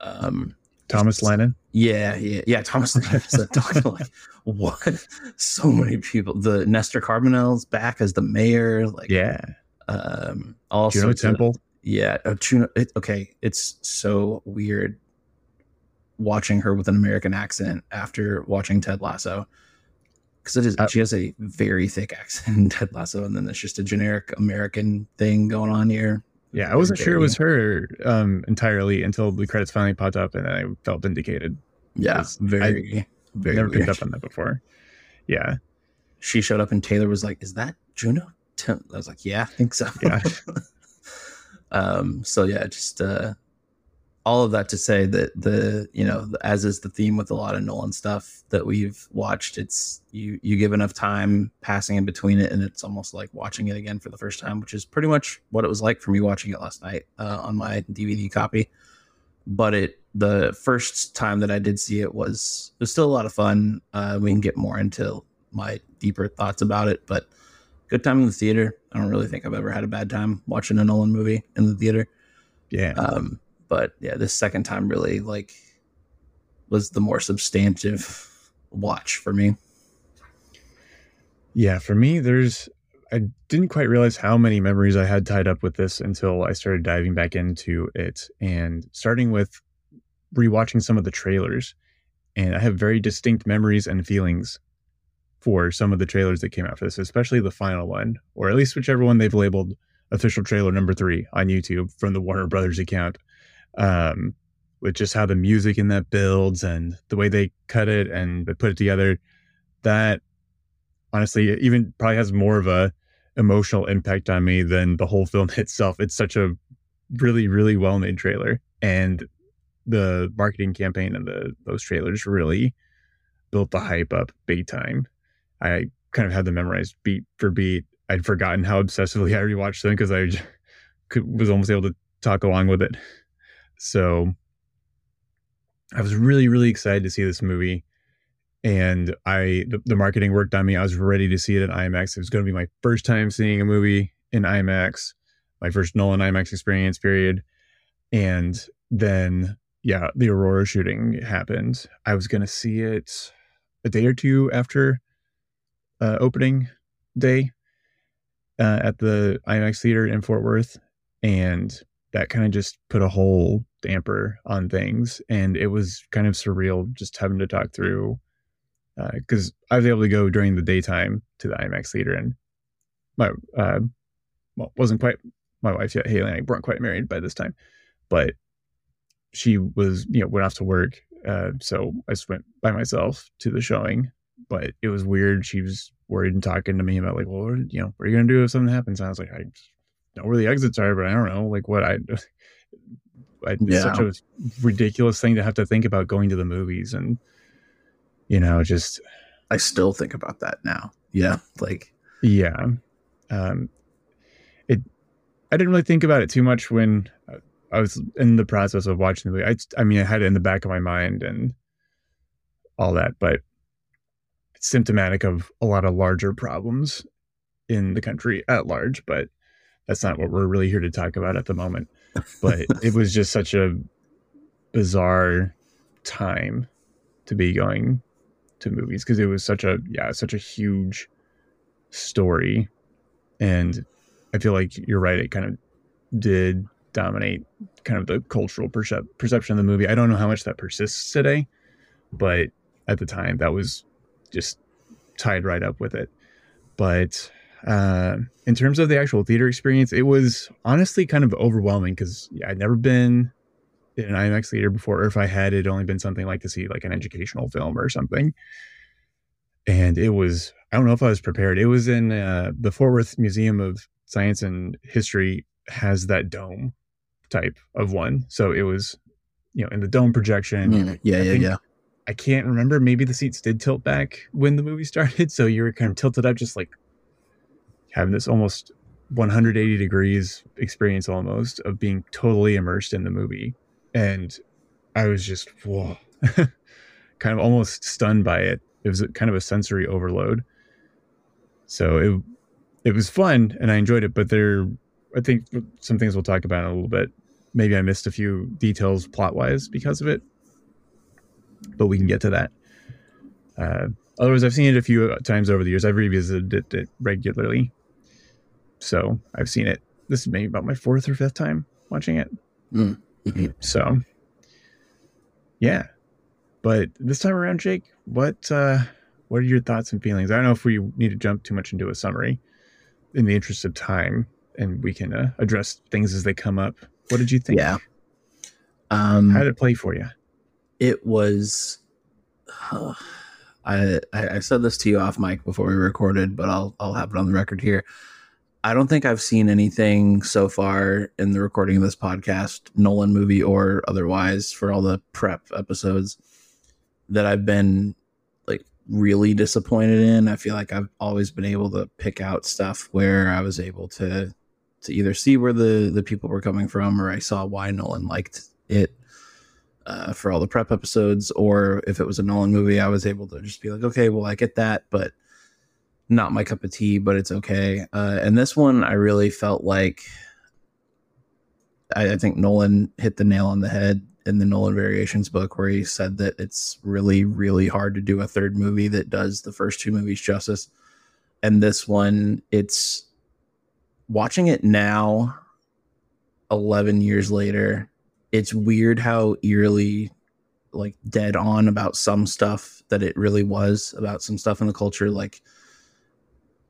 Um, 0.00 0.54
Thomas 0.92 1.22
Lennon. 1.22 1.54
yeah, 1.72 2.14
yeah, 2.16 2.42
yeah. 2.46 2.62
Thomas 2.62 2.94
Lennon 2.94 3.48
talking 3.52 3.82
like 3.92 4.10
what? 4.44 5.06
So 5.36 5.70
many 5.70 5.96
people. 5.98 6.34
The 6.34 6.66
Nestor 6.66 7.00
Carbonell's 7.00 7.64
back 7.64 8.00
as 8.00 8.12
the 8.12 8.22
mayor. 8.22 8.86
Like 8.88 9.10
Yeah, 9.10 9.40
um, 9.88 10.56
also 10.70 11.00
Juno 11.00 11.12
Temple. 11.12 11.56
yeah, 11.82 12.18
uh, 12.24 12.34
Juno. 12.34 12.68
It, 12.76 12.92
okay, 12.96 13.34
it's 13.42 13.78
so 13.82 14.42
weird 14.44 14.98
watching 16.18 16.60
her 16.60 16.74
with 16.74 16.88
an 16.88 16.96
American 16.96 17.34
accent 17.34 17.82
after 17.90 18.42
watching 18.42 18.80
Ted 18.80 19.00
Lasso 19.00 19.46
because 20.42 20.56
it 20.56 20.66
is 20.66 20.76
Uh, 20.78 20.86
she 20.86 20.98
has 20.98 21.12
a 21.12 21.34
very 21.38 21.88
thick 21.88 22.12
accent 22.12 22.56
in 22.56 22.68
Ted 22.68 22.92
Lasso, 22.92 23.24
and 23.24 23.36
then 23.36 23.44
there's 23.44 23.58
just 23.58 23.78
a 23.78 23.84
generic 23.84 24.32
American 24.36 25.06
thing 25.18 25.48
going 25.48 25.70
on 25.70 25.88
here. 25.88 26.22
Yeah, 26.52 26.70
I 26.70 26.76
wasn't 26.76 26.98
sure 26.98 27.14
it 27.14 27.18
was 27.18 27.36
her 27.38 27.88
um, 28.04 28.44
entirely 28.46 29.02
until 29.02 29.32
the 29.32 29.46
credits 29.46 29.70
finally 29.70 29.94
popped 29.94 30.16
up, 30.16 30.34
and 30.34 30.46
I 30.46 30.64
felt 30.84 31.00
vindicated. 31.02 31.56
Yeah, 31.94 32.24
very, 32.40 33.06
very 33.34 33.56
Never 33.56 33.68
weird. 33.68 33.86
picked 33.86 33.96
up 33.98 34.02
on 34.02 34.10
that 34.10 34.20
before. 34.20 34.60
Yeah, 35.26 35.56
She 36.20 36.40
showed 36.42 36.60
up, 36.60 36.70
and 36.72 36.82
Taylor 36.84 37.08
was 37.08 37.24
like, 37.24 37.42
"Is 37.42 37.54
that 37.54 37.74
Juno?" 37.94 38.32
I 38.68 38.76
was 38.92 39.08
like, 39.08 39.24
"Yeah, 39.24 39.42
I 39.42 39.46
think 39.46 39.72
so." 39.74 39.88
Yeah. 40.02 40.20
um. 41.72 42.22
So 42.24 42.44
yeah, 42.44 42.66
just 42.66 43.00
uh, 43.00 43.34
all 44.24 44.44
of 44.44 44.52
that 44.52 44.68
to 44.68 44.76
say 44.76 45.04
that 45.06 45.32
the 45.40 45.88
you 45.92 46.04
know 46.04 46.30
as 46.42 46.64
is 46.64 46.80
the 46.80 46.88
theme 46.88 47.16
with 47.16 47.30
a 47.30 47.34
lot 47.34 47.54
of 47.54 47.62
Nolan 47.62 47.92
stuff 47.92 48.42
that 48.50 48.64
we've 48.64 49.08
watched, 49.12 49.58
it's 49.58 50.02
you 50.12 50.38
you 50.42 50.56
give 50.56 50.72
enough 50.72 50.94
time 50.94 51.50
passing 51.60 51.96
in 51.96 52.04
between 52.04 52.38
it, 52.38 52.52
and 52.52 52.62
it's 52.62 52.84
almost 52.84 53.14
like 53.14 53.30
watching 53.32 53.68
it 53.68 53.76
again 53.76 53.98
for 53.98 54.10
the 54.10 54.18
first 54.18 54.40
time, 54.40 54.60
which 54.60 54.74
is 54.74 54.84
pretty 54.84 55.08
much 55.08 55.40
what 55.50 55.64
it 55.64 55.68
was 55.68 55.82
like 55.82 56.00
for 56.00 56.12
me 56.12 56.20
watching 56.20 56.52
it 56.52 56.60
last 56.60 56.82
night 56.82 57.04
uh, 57.18 57.40
on 57.42 57.56
my 57.56 57.84
DVD 57.92 58.30
copy. 58.30 58.68
But 59.46 59.74
it 59.74 60.00
the 60.14 60.56
first 60.62 61.16
time 61.16 61.40
that 61.40 61.50
I 61.50 61.58
did 61.58 61.80
see 61.80 62.00
it 62.00 62.14
was 62.14 62.72
it 62.74 62.80
was 62.80 62.92
still 62.92 63.06
a 63.06 63.12
lot 63.12 63.26
of 63.26 63.32
fun. 63.32 63.80
Uh, 63.92 64.18
we 64.20 64.30
can 64.30 64.40
get 64.40 64.56
more 64.56 64.78
into 64.78 65.24
my 65.50 65.80
deeper 65.98 66.28
thoughts 66.28 66.62
about 66.62 66.88
it, 66.88 67.06
but 67.06 67.26
good 67.88 68.04
time 68.04 68.20
in 68.20 68.26
the 68.26 68.32
theater. 68.32 68.78
I 68.92 68.98
don't 68.98 69.08
really 69.08 69.26
think 69.26 69.44
I've 69.44 69.54
ever 69.54 69.70
had 69.70 69.84
a 69.84 69.88
bad 69.88 70.08
time 70.08 70.42
watching 70.46 70.78
a 70.78 70.84
Nolan 70.84 71.12
movie 71.12 71.42
in 71.56 71.66
the 71.66 71.74
theater. 71.74 72.08
yeah. 72.70 72.92
Um, 72.92 73.40
but 73.72 73.94
yeah, 74.00 74.16
this 74.16 74.34
second 74.34 74.64
time 74.64 74.86
really 74.86 75.20
like 75.20 75.54
was 76.68 76.90
the 76.90 77.00
more 77.00 77.20
substantive 77.20 78.30
watch 78.70 79.16
for 79.16 79.32
me. 79.32 79.56
Yeah, 81.54 81.78
for 81.78 81.94
me, 81.94 82.18
there's 82.18 82.68
I 83.10 83.22
didn't 83.48 83.70
quite 83.70 83.88
realize 83.88 84.18
how 84.18 84.36
many 84.36 84.60
memories 84.60 84.94
I 84.94 85.06
had 85.06 85.24
tied 85.24 85.48
up 85.48 85.62
with 85.62 85.76
this 85.76 86.00
until 86.00 86.44
I 86.44 86.52
started 86.52 86.82
diving 86.82 87.14
back 87.14 87.34
into 87.34 87.88
it 87.94 88.28
and 88.42 88.86
starting 88.92 89.30
with 89.30 89.58
rewatching 90.34 90.82
some 90.82 90.98
of 90.98 91.04
the 91.04 91.10
trailers. 91.10 91.74
And 92.36 92.54
I 92.54 92.58
have 92.58 92.74
very 92.74 93.00
distinct 93.00 93.46
memories 93.46 93.86
and 93.86 94.06
feelings 94.06 94.60
for 95.40 95.70
some 95.70 95.94
of 95.94 95.98
the 95.98 96.04
trailers 96.04 96.42
that 96.42 96.50
came 96.50 96.66
out 96.66 96.78
for 96.78 96.84
this, 96.84 96.98
especially 96.98 97.40
the 97.40 97.50
final 97.50 97.88
one, 97.88 98.18
or 98.34 98.50
at 98.50 98.54
least 98.54 98.76
whichever 98.76 99.02
one 99.02 99.16
they've 99.16 99.32
labeled 99.32 99.72
official 100.10 100.44
trailer 100.44 100.72
number 100.72 100.92
three 100.92 101.26
on 101.32 101.46
YouTube 101.46 101.90
from 101.98 102.12
the 102.12 102.20
Warner 102.20 102.46
Brothers 102.46 102.78
account. 102.78 103.16
Um, 103.78 104.34
with 104.80 104.94
just 104.94 105.14
how 105.14 105.26
the 105.26 105.36
music 105.36 105.78
in 105.78 105.88
that 105.88 106.10
builds 106.10 106.64
and 106.64 106.98
the 107.08 107.16
way 107.16 107.28
they 107.28 107.52
cut 107.68 107.88
it 107.88 108.10
and 108.10 108.46
put 108.58 108.70
it 108.70 108.76
together, 108.76 109.18
that 109.82 110.20
honestly 111.12 111.58
even 111.60 111.94
probably 111.98 112.16
has 112.16 112.32
more 112.32 112.58
of 112.58 112.66
a 112.66 112.92
emotional 113.36 113.86
impact 113.86 114.28
on 114.28 114.44
me 114.44 114.62
than 114.62 114.96
the 114.96 115.06
whole 115.06 115.26
film 115.26 115.48
itself. 115.56 115.96
It's 116.00 116.16
such 116.16 116.36
a 116.36 116.50
really, 117.18 117.48
really 117.48 117.76
well 117.76 117.98
made 117.98 118.18
trailer. 118.18 118.60
And 118.80 119.24
the 119.86 120.32
marketing 120.36 120.74
campaign 120.74 121.14
and 121.16 121.26
the 121.26 121.54
those 121.64 121.82
trailers 121.82 122.26
really 122.26 122.74
built 123.50 123.70
the 123.70 123.80
hype 123.80 124.12
up 124.12 124.32
big 124.46 124.66
time. 124.66 125.06
I 125.60 125.86
kind 126.12 126.26
of 126.26 126.32
had 126.32 126.44
them 126.44 126.54
memorized 126.54 126.96
beat 127.02 127.24
for 127.36 127.50
beat. 127.50 127.84
I'd 128.08 128.24
forgotten 128.24 128.64
how 128.64 128.82
obsessively 128.82 129.36
I 129.36 129.40
rewatched 129.40 129.82
them 129.82 129.92
because 129.92 130.12
I 130.12 130.28
was 131.20 131.50
almost 131.50 131.70
able 131.70 131.82
to 131.82 131.94
talk 132.20 132.44
along 132.44 132.68
with 132.68 132.82
it. 132.82 132.96
So 133.82 134.32
I 135.92 136.00
was 136.00 136.14
really, 136.14 136.46
really 136.46 136.68
excited 136.68 137.02
to 137.02 137.10
see 137.10 137.24
this 137.24 137.42
movie 137.42 137.84
and 138.62 139.12
I 139.26 139.64
the, 139.68 139.82
the 139.84 139.96
marketing 139.96 140.32
worked 140.32 140.54
on 140.54 140.66
me. 140.66 140.76
I 140.76 140.82
was 140.82 140.94
ready 140.94 141.28
to 141.28 141.36
see 141.36 141.56
it 141.56 141.62
in 141.62 141.70
IMAX. 141.70 142.16
It 142.16 142.20
was 142.20 142.30
going 142.30 142.44
to 142.44 142.48
be 142.48 142.54
my 142.54 142.68
first 142.80 143.04
time 143.04 143.28
seeing 143.28 143.60
a 143.60 143.64
movie 143.64 144.12
in 144.30 144.44
IMAX, 144.44 145.14
my 145.60 145.70
first 145.70 145.96
Nolan 145.96 146.20
IMAX 146.20 146.52
experience. 146.52 146.96
Period. 146.96 147.42
And 148.12 148.56
then, 148.88 149.56
yeah, 149.82 150.10
the 150.14 150.28
Aurora 150.28 150.64
shooting 150.64 151.20
happened. 151.20 151.84
I 152.06 152.14
was 152.14 152.28
going 152.28 152.42
to 152.42 152.46
see 152.46 152.82
it 152.82 153.32
a 153.84 153.88
day 153.88 154.06
or 154.06 154.14
two 154.14 154.48
after 154.52 155.00
uh, 156.00 156.18
opening 156.20 156.68
day 157.18 157.50
uh, 158.60 158.78
at 158.84 158.98
the 158.98 159.40
IMAX 159.48 159.80
theater 159.80 160.06
in 160.06 160.22
Fort 160.22 160.44
Worth, 160.44 160.78
and 161.24 161.82
that 162.12 162.28
kind 162.28 162.44
of 162.44 162.50
just 162.50 162.78
put 162.88 163.02
a 163.02 163.08
whole 163.08 163.64
damper 163.80 164.38
on 164.44 164.68
things. 164.68 165.20
And 165.28 165.56
it 165.56 165.68
was 165.68 166.04
kind 166.10 166.26
of 166.26 166.34
surreal 166.34 166.92
just 166.94 167.16
having 167.16 167.38
to 167.38 167.46
talk 167.46 167.72
through 167.72 168.18
because 169.14 169.52
I 169.70 169.76
was 169.76 169.86
able 169.86 170.02
to 170.02 170.08
go 170.08 170.30
during 170.30 170.54
the 170.54 170.62
daytime 170.62 171.22
to 171.38 171.48
the 171.48 171.54
IMAX 171.54 171.90
theater, 171.90 172.14
and 172.14 172.34
my 173.16 173.30
uh, 173.56 173.80
well 174.56 174.72
wasn't 174.76 175.00
quite 175.00 175.16
my 175.62 175.72
wife 175.72 175.94
yet. 175.94 176.06
Haley 176.06 176.30
and 176.30 176.36
I 176.36 176.40
weren't 176.46 176.64
quite 176.64 176.80
married 176.80 177.08
by 177.08 177.20
this 177.20 177.34
time, 177.34 177.54
but 178.08 178.34
she 179.32 179.58
was, 179.58 180.06
you 180.10 180.20
know, 180.20 180.28
went 180.28 180.44
off 180.44 180.54
to 180.54 180.64
work. 180.64 181.00
Uh, 181.26 181.52
so 181.60 181.92
I 182.08 182.12
just 182.12 182.28
went 182.28 182.44
by 182.60 182.72
myself 182.72 183.30
to 183.40 183.50
the 183.50 183.60
showing, 183.60 184.10
but 184.48 184.72
it 184.82 184.88
was 184.88 185.04
weird. 185.04 185.46
She 185.46 185.62
was 185.62 185.90
worried 186.08 186.34
and 186.34 186.42
talking 186.42 186.76
to 186.76 186.84
me 186.84 186.98
about 186.98 187.16
like, 187.16 187.26
well, 187.26 187.56
you 187.68 187.80
know, 187.80 187.94
what 187.96 188.06
are 188.06 188.08
you 188.08 188.16
gonna 188.16 188.28
do 188.28 188.44
if 188.44 188.50
something 188.50 188.72
happens? 188.74 189.00
And 189.00 189.06
I 189.06 189.08
was 189.08 189.18
like, 189.18 189.32
I 189.32 189.44
know 190.16 190.24
where 190.24 190.36
the 190.36 190.46
exits 190.46 190.78
are, 190.78 190.94
but 190.94 191.06
I 191.06 191.12
don't 191.12 191.28
know, 191.28 191.46
like 191.46 191.68
what 191.68 191.84
I. 191.84 191.98
I 193.46 193.52
it's 193.54 193.62
Yeah. 193.66 193.80
such 193.80 193.98
a 193.98 194.12
ridiculous 194.62 195.20
thing 195.20 195.34
to 195.34 195.42
have 195.42 195.54
to 195.54 195.66
think 195.66 195.84
about 195.84 196.06
going 196.06 196.28
to 196.28 196.36
the 196.36 196.44
movies, 196.44 196.94
and 196.94 197.18
you 198.28 198.38
know, 198.38 198.62
just 198.62 199.00
I 199.50 199.56
still 199.56 199.92
think 199.92 200.14
about 200.14 200.38
that 200.40 200.58
now. 200.64 200.92
Yeah, 201.10 201.38
like 201.60 201.92
yeah. 202.22 202.66
Um, 203.30 203.68
it. 204.68 204.80
I 205.50 205.56
didn't 205.56 205.70
really 205.70 205.82
think 205.82 206.04
about 206.04 206.22
it 206.22 206.30
too 206.30 206.42
much 206.42 206.70
when 206.70 207.10
uh, 207.28 207.38
I 207.72 207.80
was 207.80 208.00
in 208.16 208.36
the 208.36 208.44
process 208.46 208.86
of 208.86 208.98
watching 208.98 209.32
the 209.32 209.38
movie. 209.38 209.50
I, 209.50 209.80
I 209.80 209.84
mean, 209.84 209.98
I 209.98 210.04
had 210.04 210.22
it 210.22 210.26
in 210.26 210.34
the 210.34 210.40
back 210.40 210.64
of 210.64 210.68
my 210.70 210.78
mind 210.78 211.22
and 211.22 211.52
all 212.78 212.92
that, 212.94 213.12
but 213.18 213.40
it's 214.54 214.68
symptomatic 214.68 215.24
of 215.24 215.50
a 215.60 215.66
lot 215.66 215.84
of 215.84 215.94
larger 215.94 216.32
problems 216.32 217.04
in 217.68 217.94
the 217.94 218.00
country 218.00 218.44
at 218.48 218.66
large. 218.66 219.04
But 219.04 219.28
that's 219.86 220.02
not 220.02 220.18
what 220.18 220.30
we're 220.30 220.46
really 220.46 220.68
here 220.68 220.80
to 220.80 220.90
talk 220.90 221.16
about 221.16 221.36
at 221.36 221.46
the 221.46 221.54
moment. 221.54 221.88
But 222.42 222.66
it 222.82 222.92
was 222.92 223.14
just 223.14 223.32
such 223.32 223.54
a 223.54 223.74
bizarre 224.72 225.54
time 226.04 226.66
to 227.24 227.34
be 227.34 227.54
going 227.54 228.02
to 228.58 228.70
movies 228.70 229.02
because 229.02 229.18
it 229.18 229.26
was 229.26 229.42
such 229.42 229.64
a 229.64 229.78
yeah 229.88 230.12
such 230.12 230.34
a 230.34 230.38
huge 230.38 231.08
story. 231.90 232.68
And 233.40 233.84
i 234.34 234.38
feel 234.38 234.52
like 234.52 234.76
you're 234.88 235.00
right 235.00 235.18
it 235.18 235.30
kind 235.30 235.44
of 235.46 235.58
did 236.18 236.66
dominate 236.92 237.44
kind 237.84 237.98
of 237.98 238.06
the 238.06 238.20
cultural 238.28 238.68
percep- 238.68 239.08
perception 239.16 239.54
of 239.54 239.56
the 239.56 239.70
movie. 239.70 239.88
I 239.88 239.94
don't 239.94 240.10
know 240.10 240.16
how 240.16 240.28
much 240.28 240.44
that 240.44 240.58
persists 240.58 241.12
today 241.12 241.48
but 242.12 242.48
at 242.88 242.98
the 242.98 243.06
time 243.06 243.38
that 243.38 243.52
was 243.52 243.84
just 244.30 244.58
tied 245.18 245.44
right 245.44 245.62
up 245.62 245.80
with 245.80 245.94
it. 245.94 246.10
But 246.76 247.30
uh, 247.66 248.16
in 248.46 248.54
terms 248.54 248.78
of 248.78 248.88
the 248.88 248.98
actual 248.98 249.22
theater 249.22 249.48
experience 249.48 249.92
it 249.92 250.02
was 250.02 250.48
honestly 250.64 251.06
kind 251.06 251.24
of 251.24 251.32
overwhelming 251.34 251.94
because 251.94 252.28
i'd 252.46 252.58
never 252.58 252.76
been 252.76 253.32
in 253.96 254.04
an 254.04 254.14
IMAX 254.14 254.50
theater 254.50 254.70
before, 254.70 255.00
or 255.02 255.06
if 255.06 255.16
I 255.16 255.26
had, 255.26 255.52
it'd 255.52 255.66
only 255.66 255.84
been 255.84 255.98
something 255.98 256.26
like 256.26 256.40
to 256.42 256.48
see 256.48 256.68
like 256.68 256.84
an 256.84 256.92
educational 256.92 257.48
film 257.48 257.78
or 257.78 257.88
something. 257.88 258.32
And 259.66 259.98
it 259.98 260.10
was, 260.10 260.52
I 260.72 260.76
don't 260.76 260.86
know 260.86 260.92
if 260.92 261.02
I 261.02 261.08
was 261.08 261.20
prepared. 261.20 261.58
It 261.58 261.66
was 261.66 261.88
in 261.88 262.10
uh, 262.10 262.52
the 262.58 262.72
Fort 262.72 262.92
Worth 262.92 263.18
Museum 263.18 263.60
of 263.60 263.86
Science 264.06 264.42
and 264.42 264.76
History 264.82 265.46
has 265.68 266.06
that 266.08 266.30
dome 266.30 266.72
type 267.30 267.56
of 267.74 267.92
one. 267.92 268.24
So 268.28 268.52
it 268.52 268.62
was, 268.62 268.96
you 269.54 269.64
know, 269.64 269.68
in 269.70 269.80
the 269.80 269.88
dome 269.88 270.12
projection. 270.12 270.72
Mm, 270.72 271.00
yeah, 271.02 271.18
I 271.18 271.22
yeah, 271.22 271.32
yeah. 271.32 271.56
I 272.08 272.14
can't 272.14 272.46
remember. 272.46 272.80
Maybe 272.80 273.04
the 273.04 273.14
seats 273.14 273.40
did 273.40 273.60
tilt 273.60 273.84
back 273.84 274.18
when 274.32 274.56
the 274.56 274.62
movie 274.62 274.84
started. 274.84 275.30
So 275.30 275.46
you 275.46 275.62
were 275.62 275.72
kind 275.72 275.90
of 275.90 275.96
tilted 275.96 276.26
up, 276.26 276.36
just 276.36 276.56
like 276.56 276.70
having 277.92 278.12
this 278.12 278.26
almost 278.26 278.72
180 279.14 279.76
degrees 279.76 280.42
experience 280.56 281.08
almost 281.08 281.60
of 281.60 281.78
being 281.78 282.04
totally 282.10 282.56
immersed 282.56 282.92
in 282.92 283.04
the 283.04 283.10
movie. 283.10 283.54
And 283.94 284.36
I 284.96 285.06
was 285.06 285.26
just, 285.26 285.50
whoa, 285.64 285.98
kind 287.18 287.38
of 287.38 287.38
almost 287.38 287.84
stunned 287.84 288.24
by 288.24 288.40
it. 288.40 288.60
It 288.84 288.88
was 288.88 289.04
kind 289.14 289.28
of 289.28 289.34
a 289.34 289.40
sensory 289.40 289.86
overload. 289.86 290.42
So 291.66 291.98
it, 291.98 292.22
it 292.84 292.94
was 292.94 293.10
fun 293.10 293.56
and 293.60 293.70
I 293.70 293.76
enjoyed 293.76 294.04
it, 294.04 294.14
but 294.14 294.30
there, 294.30 294.66
I 295.16 295.20
think 295.20 295.46
some 295.80 295.98
things 295.98 296.16
we'll 296.16 296.22
talk 296.22 296.44
about 296.44 296.64
in 296.64 296.70
a 296.70 296.74
little 296.74 296.88
bit. 296.88 297.10
Maybe 297.54 297.76
I 297.76 297.82
missed 297.82 298.06
a 298.06 298.10
few 298.10 298.46
details 298.56 299.06
plot 299.06 299.36
wise 299.36 299.68
because 299.68 300.00
of 300.00 300.08
it, 300.08 300.22
but 301.76 301.86
we 301.86 301.98
can 301.98 302.06
get 302.06 302.22
to 302.22 302.30
that. 302.30 302.50
Uh, 303.58 303.88
otherwise, 304.18 304.42
I've 304.42 304.54
seen 304.54 304.74
it 304.74 304.78
a 304.78 304.82
few 304.82 305.14
times 305.18 305.50
over 305.50 305.62
the 305.62 305.68
years. 305.68 305.84
I've 305.84 305.96
revisited 305.96 306.54
it, 306.54 306.74
it 306.74 306.88
regularly. 307.00 307.70
So 308.82 309.18
I've 309.34 309.48
seen 309.48 309.66
it. 309.66 309.80
This 310.08 310.22
is 310.22 310.28
maybe 310.28 310.46
about 310.46 310.64
my 310.64 310.74
fourth 310.74 311.08
or 311.08 311.14
fifth 311.14 311.34
time 311.34 311.64
watching 311.88 312.16
it. 312.16 312.30
Mm, 312.72 313.00
mhm. 313.24 313.54
So 313.60 313.98
yeah. 315.60 315.84
But 316.62 316.90
this 316.98 317.18
time 317.18 317.32
around, 317.32 317.60
Jake, 317.60 317.84
what 318.04 318.50
uh 318.50 318.78
what 319.28 319.38
are 319.38 319.42
your 319.42 319.60
thoughts 319.62 319.92
and 319.92 320.02
feelings? 320.02 320.30
I 320.30 320.36
don't 320.36 320.44
know 320.44 320.50
if 320.52 320.64
we 320.64 320.78
need 320.96 321.10
to 321.10 321.16
jump 321.16 321.44
too 321.44 321.54
much 321.54 321.72
into 321.72 321.88
a 321.88 321.94
summary 321.94 322.38
in 323.14 323.24
the 323.24 323.34
interest 323.34 323.64
of 323.64 323.74
time 323.74 324.26
and 324.58 324.82
we 324.82 324.92
can 324.92 325.14
uh, 325.14 325.30
address 325.38 325.80
things 325.90 326.12
as 326.14 326.24
they 326.24 326.34
come 326.34 326.58
up. 326.58 326.74
What 327.08 327.18
did 327.18 327.30
you 327.30 327.38
think? 327.38 327.58
Yeah. 327.58 327.78
Um, 328.90 329.30
How 329.30 329.38
did 329.40 329.48
it 329.48 329.56
play 329.56 329.74
for 329.74 329.94
you? 329.94 330.06
it 330.80 331.06
was 331.06 331.78
I, 333.64 334.00
I 334.12 334.28
I 334.28 334.38
said 334.40 334.62
this 334.62 334.76
to 334.78 334.90
you 334.90 334.98
off 334.98 335.18
mic 335.18 335.44
before 335.44 335.66
we 335.66 335.74
recorded, 335.74 336.36
but 336.36 336.48
I'll 336.48 336.74
I'll 336.80 336.94
have 336.94 337.10
it 337.10 337.16
on 337.16 337.26
the 337.26 337.32
record 337.32 337.60
here. 337.60 337.84
I 338.64 338.74
don't 338.74 338.86
think 338.86 339.04
I've 339.04 339.20
seen 339.20 339.48
anything 339.48 340.22
so 340.22 340.48
far 340.48 341.10
in 341.18 341.32
the 341.32 341.40
recording 341.40 341.76
of 341.76 341.82
this 341.82 341.96
podcast, 341.96 342.60
Nolan 342.76 343.12
movie 343.12 343.42
or 343.42 343.82
otherwise, 343.88 344.52
for 344.52 344.72
all 344.72 344.82
the 344.82 345.00
prep 345.12 345.42
episodes 345.56 346.16
that 347.08 347.26
I've 347.26 347.44
been 347.44 347.96
like 348.46 348.64
really 348.88 349.34
disappointed 349.34 350.00
in. 350.00 350.28
I 350.28 350.36
feel 350.36 350.54
like 350.54 350.72
I've 350.72 350.88
always 351.00 351.32
been 351.32 351.44
able 351.44 351.70
to 351.72 351.86
pick 351.98 352.20
out 352.20 352.44
stuff 352.46 352.88
where 352.92 353.30
I 353.30 353.40
was 353.40 353.58
able 353.58 353.88
to 353.88 354.32
to 354.82 354.92
either 354.92 355.14
see 355.14 355.36
where 355.36 355.52
the 355.52 355.90
the 355.92 356.02
people 356.02 356.28
were 356.28 356.40
coming 356.40 356.68
from 356.68 357.00
or 357.00 357.10
I 357.10 357.18
saw 357.18 357.44
why 357.44 357.72
Nolan 357.72 358.06
liked 358.06 358.42
it 358.68 358.94
uh, 359.86 360.12
for 360.12 360.30
all 360.30 360.38
the 360.38 360.46
prep 360.46 360.70
episodes, 360.70 361.32
or 361.32 361.82
if 361.88 361.98
it 361.98 362.06
was 362.06 362.20
a 362.20 362.22
Nolan 362.22 362.52
movie, 362.52 362.78
I 362.78 362.86
was 362.86 363.06
able 363.06 363.26
to 363.28 363.40
just 363.42 363.60
be 363.60 363.70
like, 363.70 363.82
okay, 363.82 364.08
well, 364.08 364.26
I 364.26 364.36
get 364.36 364.54
that, 364.54 364.84
but 364.90 365.10
not 366.14 366.32
my 366.32 366.44
cup 366.44 366.64
of 366.64 366.70
tea, 366.70 366.98
but 366.98 367.16
it's 367.16 367.32
okay. 367.32 367.86
Uh, 367.92 368.18
and 368.22 368.36
this 368.36 368.56
one, 368.56 368.84
I 368.84 368.92
really 368.92 369.30
felt 369.30 369.64
like 369.64 370.02
I, 371.96 372.12
I 372.12 372.16
think 372.16 372.36
Nolan 372.36 372.92
hit 372.98 373.16
the 373.16 373.24
nail 373.24 373.46
on 373.46 373.60
the 373.60 373.68
head 373.68 374.06
in 374.26 374.38
the 374.38 374.44
Nolan 374.44 374.74
Variations 374.74 375.28
book, 375.28 375.58
where 375.58 375.68
he 375.68 375.84
said 375.84 376.18
that 376.18 376.38
it's 376.38 376.78
really, 376.82 377.24
really 377.24 377.68
hard 377.68 377.94
to 377.94 378.00
do 378.00 378.20
a 378.20 378.28
third 378.28 378.56
movie 378.56 378.88
that 378.88 379.10
does 379.10 379.42
the 379.42 379.52
first 379.52 379.80
two 379.80 379.90
movies 379.90 380.20
justice. 380.20 380.68
And 381.42 381.62
this 381.62 381.88
one, 381.88 382.42
it's 382.52 383.06
watching 384.08 384.46
it 384.46 384.62
now, 384.62 385.34
11 386.50 387.00
years 387.00 387.32
later, 387.32 387.90
it's 388.30 388.54
weird 388.54 388.98
how 388.98 389.36
eerily 389.42 390.10
like 390.72 390.94
dead 391.08 391.36
on 391.36 391.68
about 391.68 391.96
some 391.96 392.26
stuff 392.26 392.82
that 392.88 393.02
it 393.02 393.16
really 393.16 393.42
was 393.42 393.94
about 393.98 394.22
some 394.22 394.38
stuff 394.38 394.60
in 394.60 394.66
the 394.66 394.72
culture 394.72 395.10
like 395.10 395.42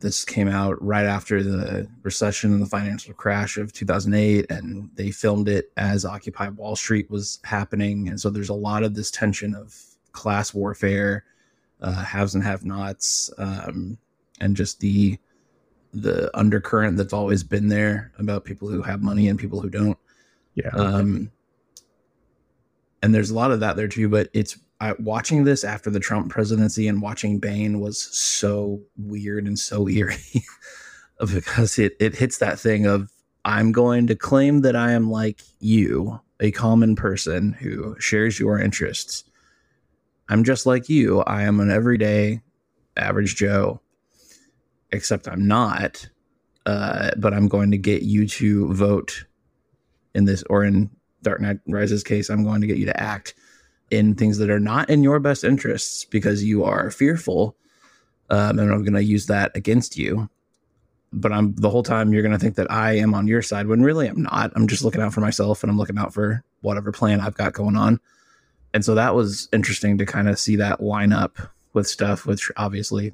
this 0.02 0.24
came 0.24 0.48
out 0.48 0.76
right 0.84 1.06
after 1.06 1.42
the 1.42 1.88
recession 2.02 2.52
and 2.52 2.60
the 2.60 2.66
financial 2.66 3.14
crash 3.14 3.56
of 3.56 3.72
2008 3.72 4.50
and 4.50 4.90
they 4.96 5.10
filmed 5.10 5.48
it 5.48 5.72
as 5.78 6.04
occupy 6.04 6.48
wall 6.50 6.76
street 6.76 7.10
was 7.10 7.38
happening 7.44 8.08
and 8.08 8.20
so 8.20 8.28
there's 8.28 8.50
a 8.50 8.54
lot 8.54 8.82
of 8.82 8.94
this 8.94 9.10
tension 9.10 9.54
of 9.54 9.74
class 10.12 10.52
warfare 10.52 11.24
uh, 11.80 12.04
haves 12.04 12.34
and 12.34 12.44
have 12.44 12.64
nots 12.64 13.32
um, 13.38 13.96
and 14.40 14.54
just 14.56 14.80
the 14.80 15.16
the 15.94 16.30
undercurrent 16.36 16.96
that's 16.96 17.12
always 17.12 17.42
been 17.42 17.68
there 17.68 18.12
about 18.18 18.44
people 18.44 18.68
who 18.68 18.82
have 18.82 19.02
money 19.02 19.28
and 19.28 19.38
people 19.38 19.60
who 19.60 19.70
don't 19.70 19.98
Yeah. 20.54 20.68
um, 20.74 21.30
and 23.02 23.14
there's 23.14 23.30
a 23.30 23.34
lot 23.34 23.50
of 23.50 23.60
that 23.60 23.76
there 23.76 23.88
too. 23.88 24.08
But 24.08 24.28
it's 24.32 24.56
I, 24.82 24.94
watching 24.98 25.44
this 25.44 25.62
after 25.62 25.90
the 25.90 26.00
Trump 26.00 26.28
presidency 26.28 26.88
and 26.88 27.00
watching 27.00 27.38
Bane 27.38 27.78
was 27.78 28.00
so 28.00 28.80
weird 28.96 29.46
and 29.46 29.56
so 29.56 29.88
eerie 29.88 30.16
because 31.20 31.78
it 31.78 31.96
it 32.00 32.16
hits 32.16 32.38
that 32.38 32.58
thing 32.58 32.84
of 32.86 33.08
I'm 33.44 33.70
going 33.70 34.08
to 34.08 34.16
claim 34.16 34.62
that 34.62 34.74
I 34.74 34.90
am 34.90 35.08
like 35.08 35.40
you, 35.60 36.20
a 36.40 36.50
common 36.50 36.96
person 36.96 37.52
who 37.52 37.94
shares 38.00 38.40
your 38.40 38.58
interests. 38.58 39.22
I'm 40.28 40.42
just 40.42 40.66
like 40.66 40.88
you. 40.88 41.20
I 41.22 41.42
am 41.42 41.60
an 41.60 41.70
everyday 41.70 42.40
average 42.96 43.36
Joe, 43.36 43.80
except 44.90 45.28
I'm 45.28 45.46
not. 45.46 46.08
Uh, 46.66 47.10
but 47.18 47.34
I'm 47.34 47.46
going 47.46 47.70
to 47.70 47.78
get 47.78 48.02
you 48.02 48.26
to 48.26 48.72
vote 48.72 49.26
in 50.14 50.24
this, 50.24 50.42
or 50.50 50.64
in 50.64 50.90
Dark 51.22 51.40
Knight 51.40 51.58
Rises 51.68 52.02
case, 52.02 52.30
I'm 52.30 52.44
going 52.44 52.60
to 52.60 52.66
get 52.66 52.78
you 52.78 52.86
to 52.86 53.00
act 53.00 53.34
in 53.92 54.14
things 54.14 54.38
that 54.38 54.48
are 54.50 54.58
not 54.58 54.88
in 54.88 55.02
your 55.02 55.20
best 55.20 55.44
interests 55.44 56.04
because 56.06 56.42
you 56.42 56.64
are 56.64 56.90
fearful. 56.90 57.54
Um, 58.30 58.58
and 58.58 58.72
I'm 58.72 58.82
going 58.82 58.94
to 58.94 59.04
use 59.04 59.26
that 59.26 59.54
against 59.54 59.98
you. 59.98 60.30
But 61.12 61.30
I'm 61.30 61.54
the 61.56 61.68
whole 61.68 61.82
time 61.82 62.12
you're 62.12 62.22
going 62.22 62.32
to 62.32 62.38
think 62.38 62.54
that 62.54 62.70
I 62.70 62.94
am 62.94 63.12
on 63.12 63.26
your 63.26 63.42
side 63.42 63.66
when 63.66 63.82
really 63.82 64.08
I'm 64.08 64.22
not. 64.22 64.50
I'm 64.56 64.66
just 64.66 64.82
looking 64.82 65.02
out 65.02 65.12
for 65.12 65.20
myself 65.20 65.62
and 65.62 65.70
I'm 65.70 65.76
looking 65.76 65.98
out 65.98 66.14
for 66.14 66.42
whatever 66.62 66.90
plan 66.90 67.20
I've 67.20 67.36
got 67.36 67.52
going 67.52 67.76
on. 67.76 68.00
And 68.72 68.82
so 68.82 68.94
that 68.94 69.14
was 69.14 69.48
interesting 69.52 69.98
to 69.98 70.06
kind 70.06 70.30
of 70.30 70.38
see 70.38 70.56
that 70.56 70.82
line 70.82 71.12
up 71.12 71.36
with 71.74 71.86
stuff, 71.86 72.24
which 72.24 72.50
obviously 72.56 73.12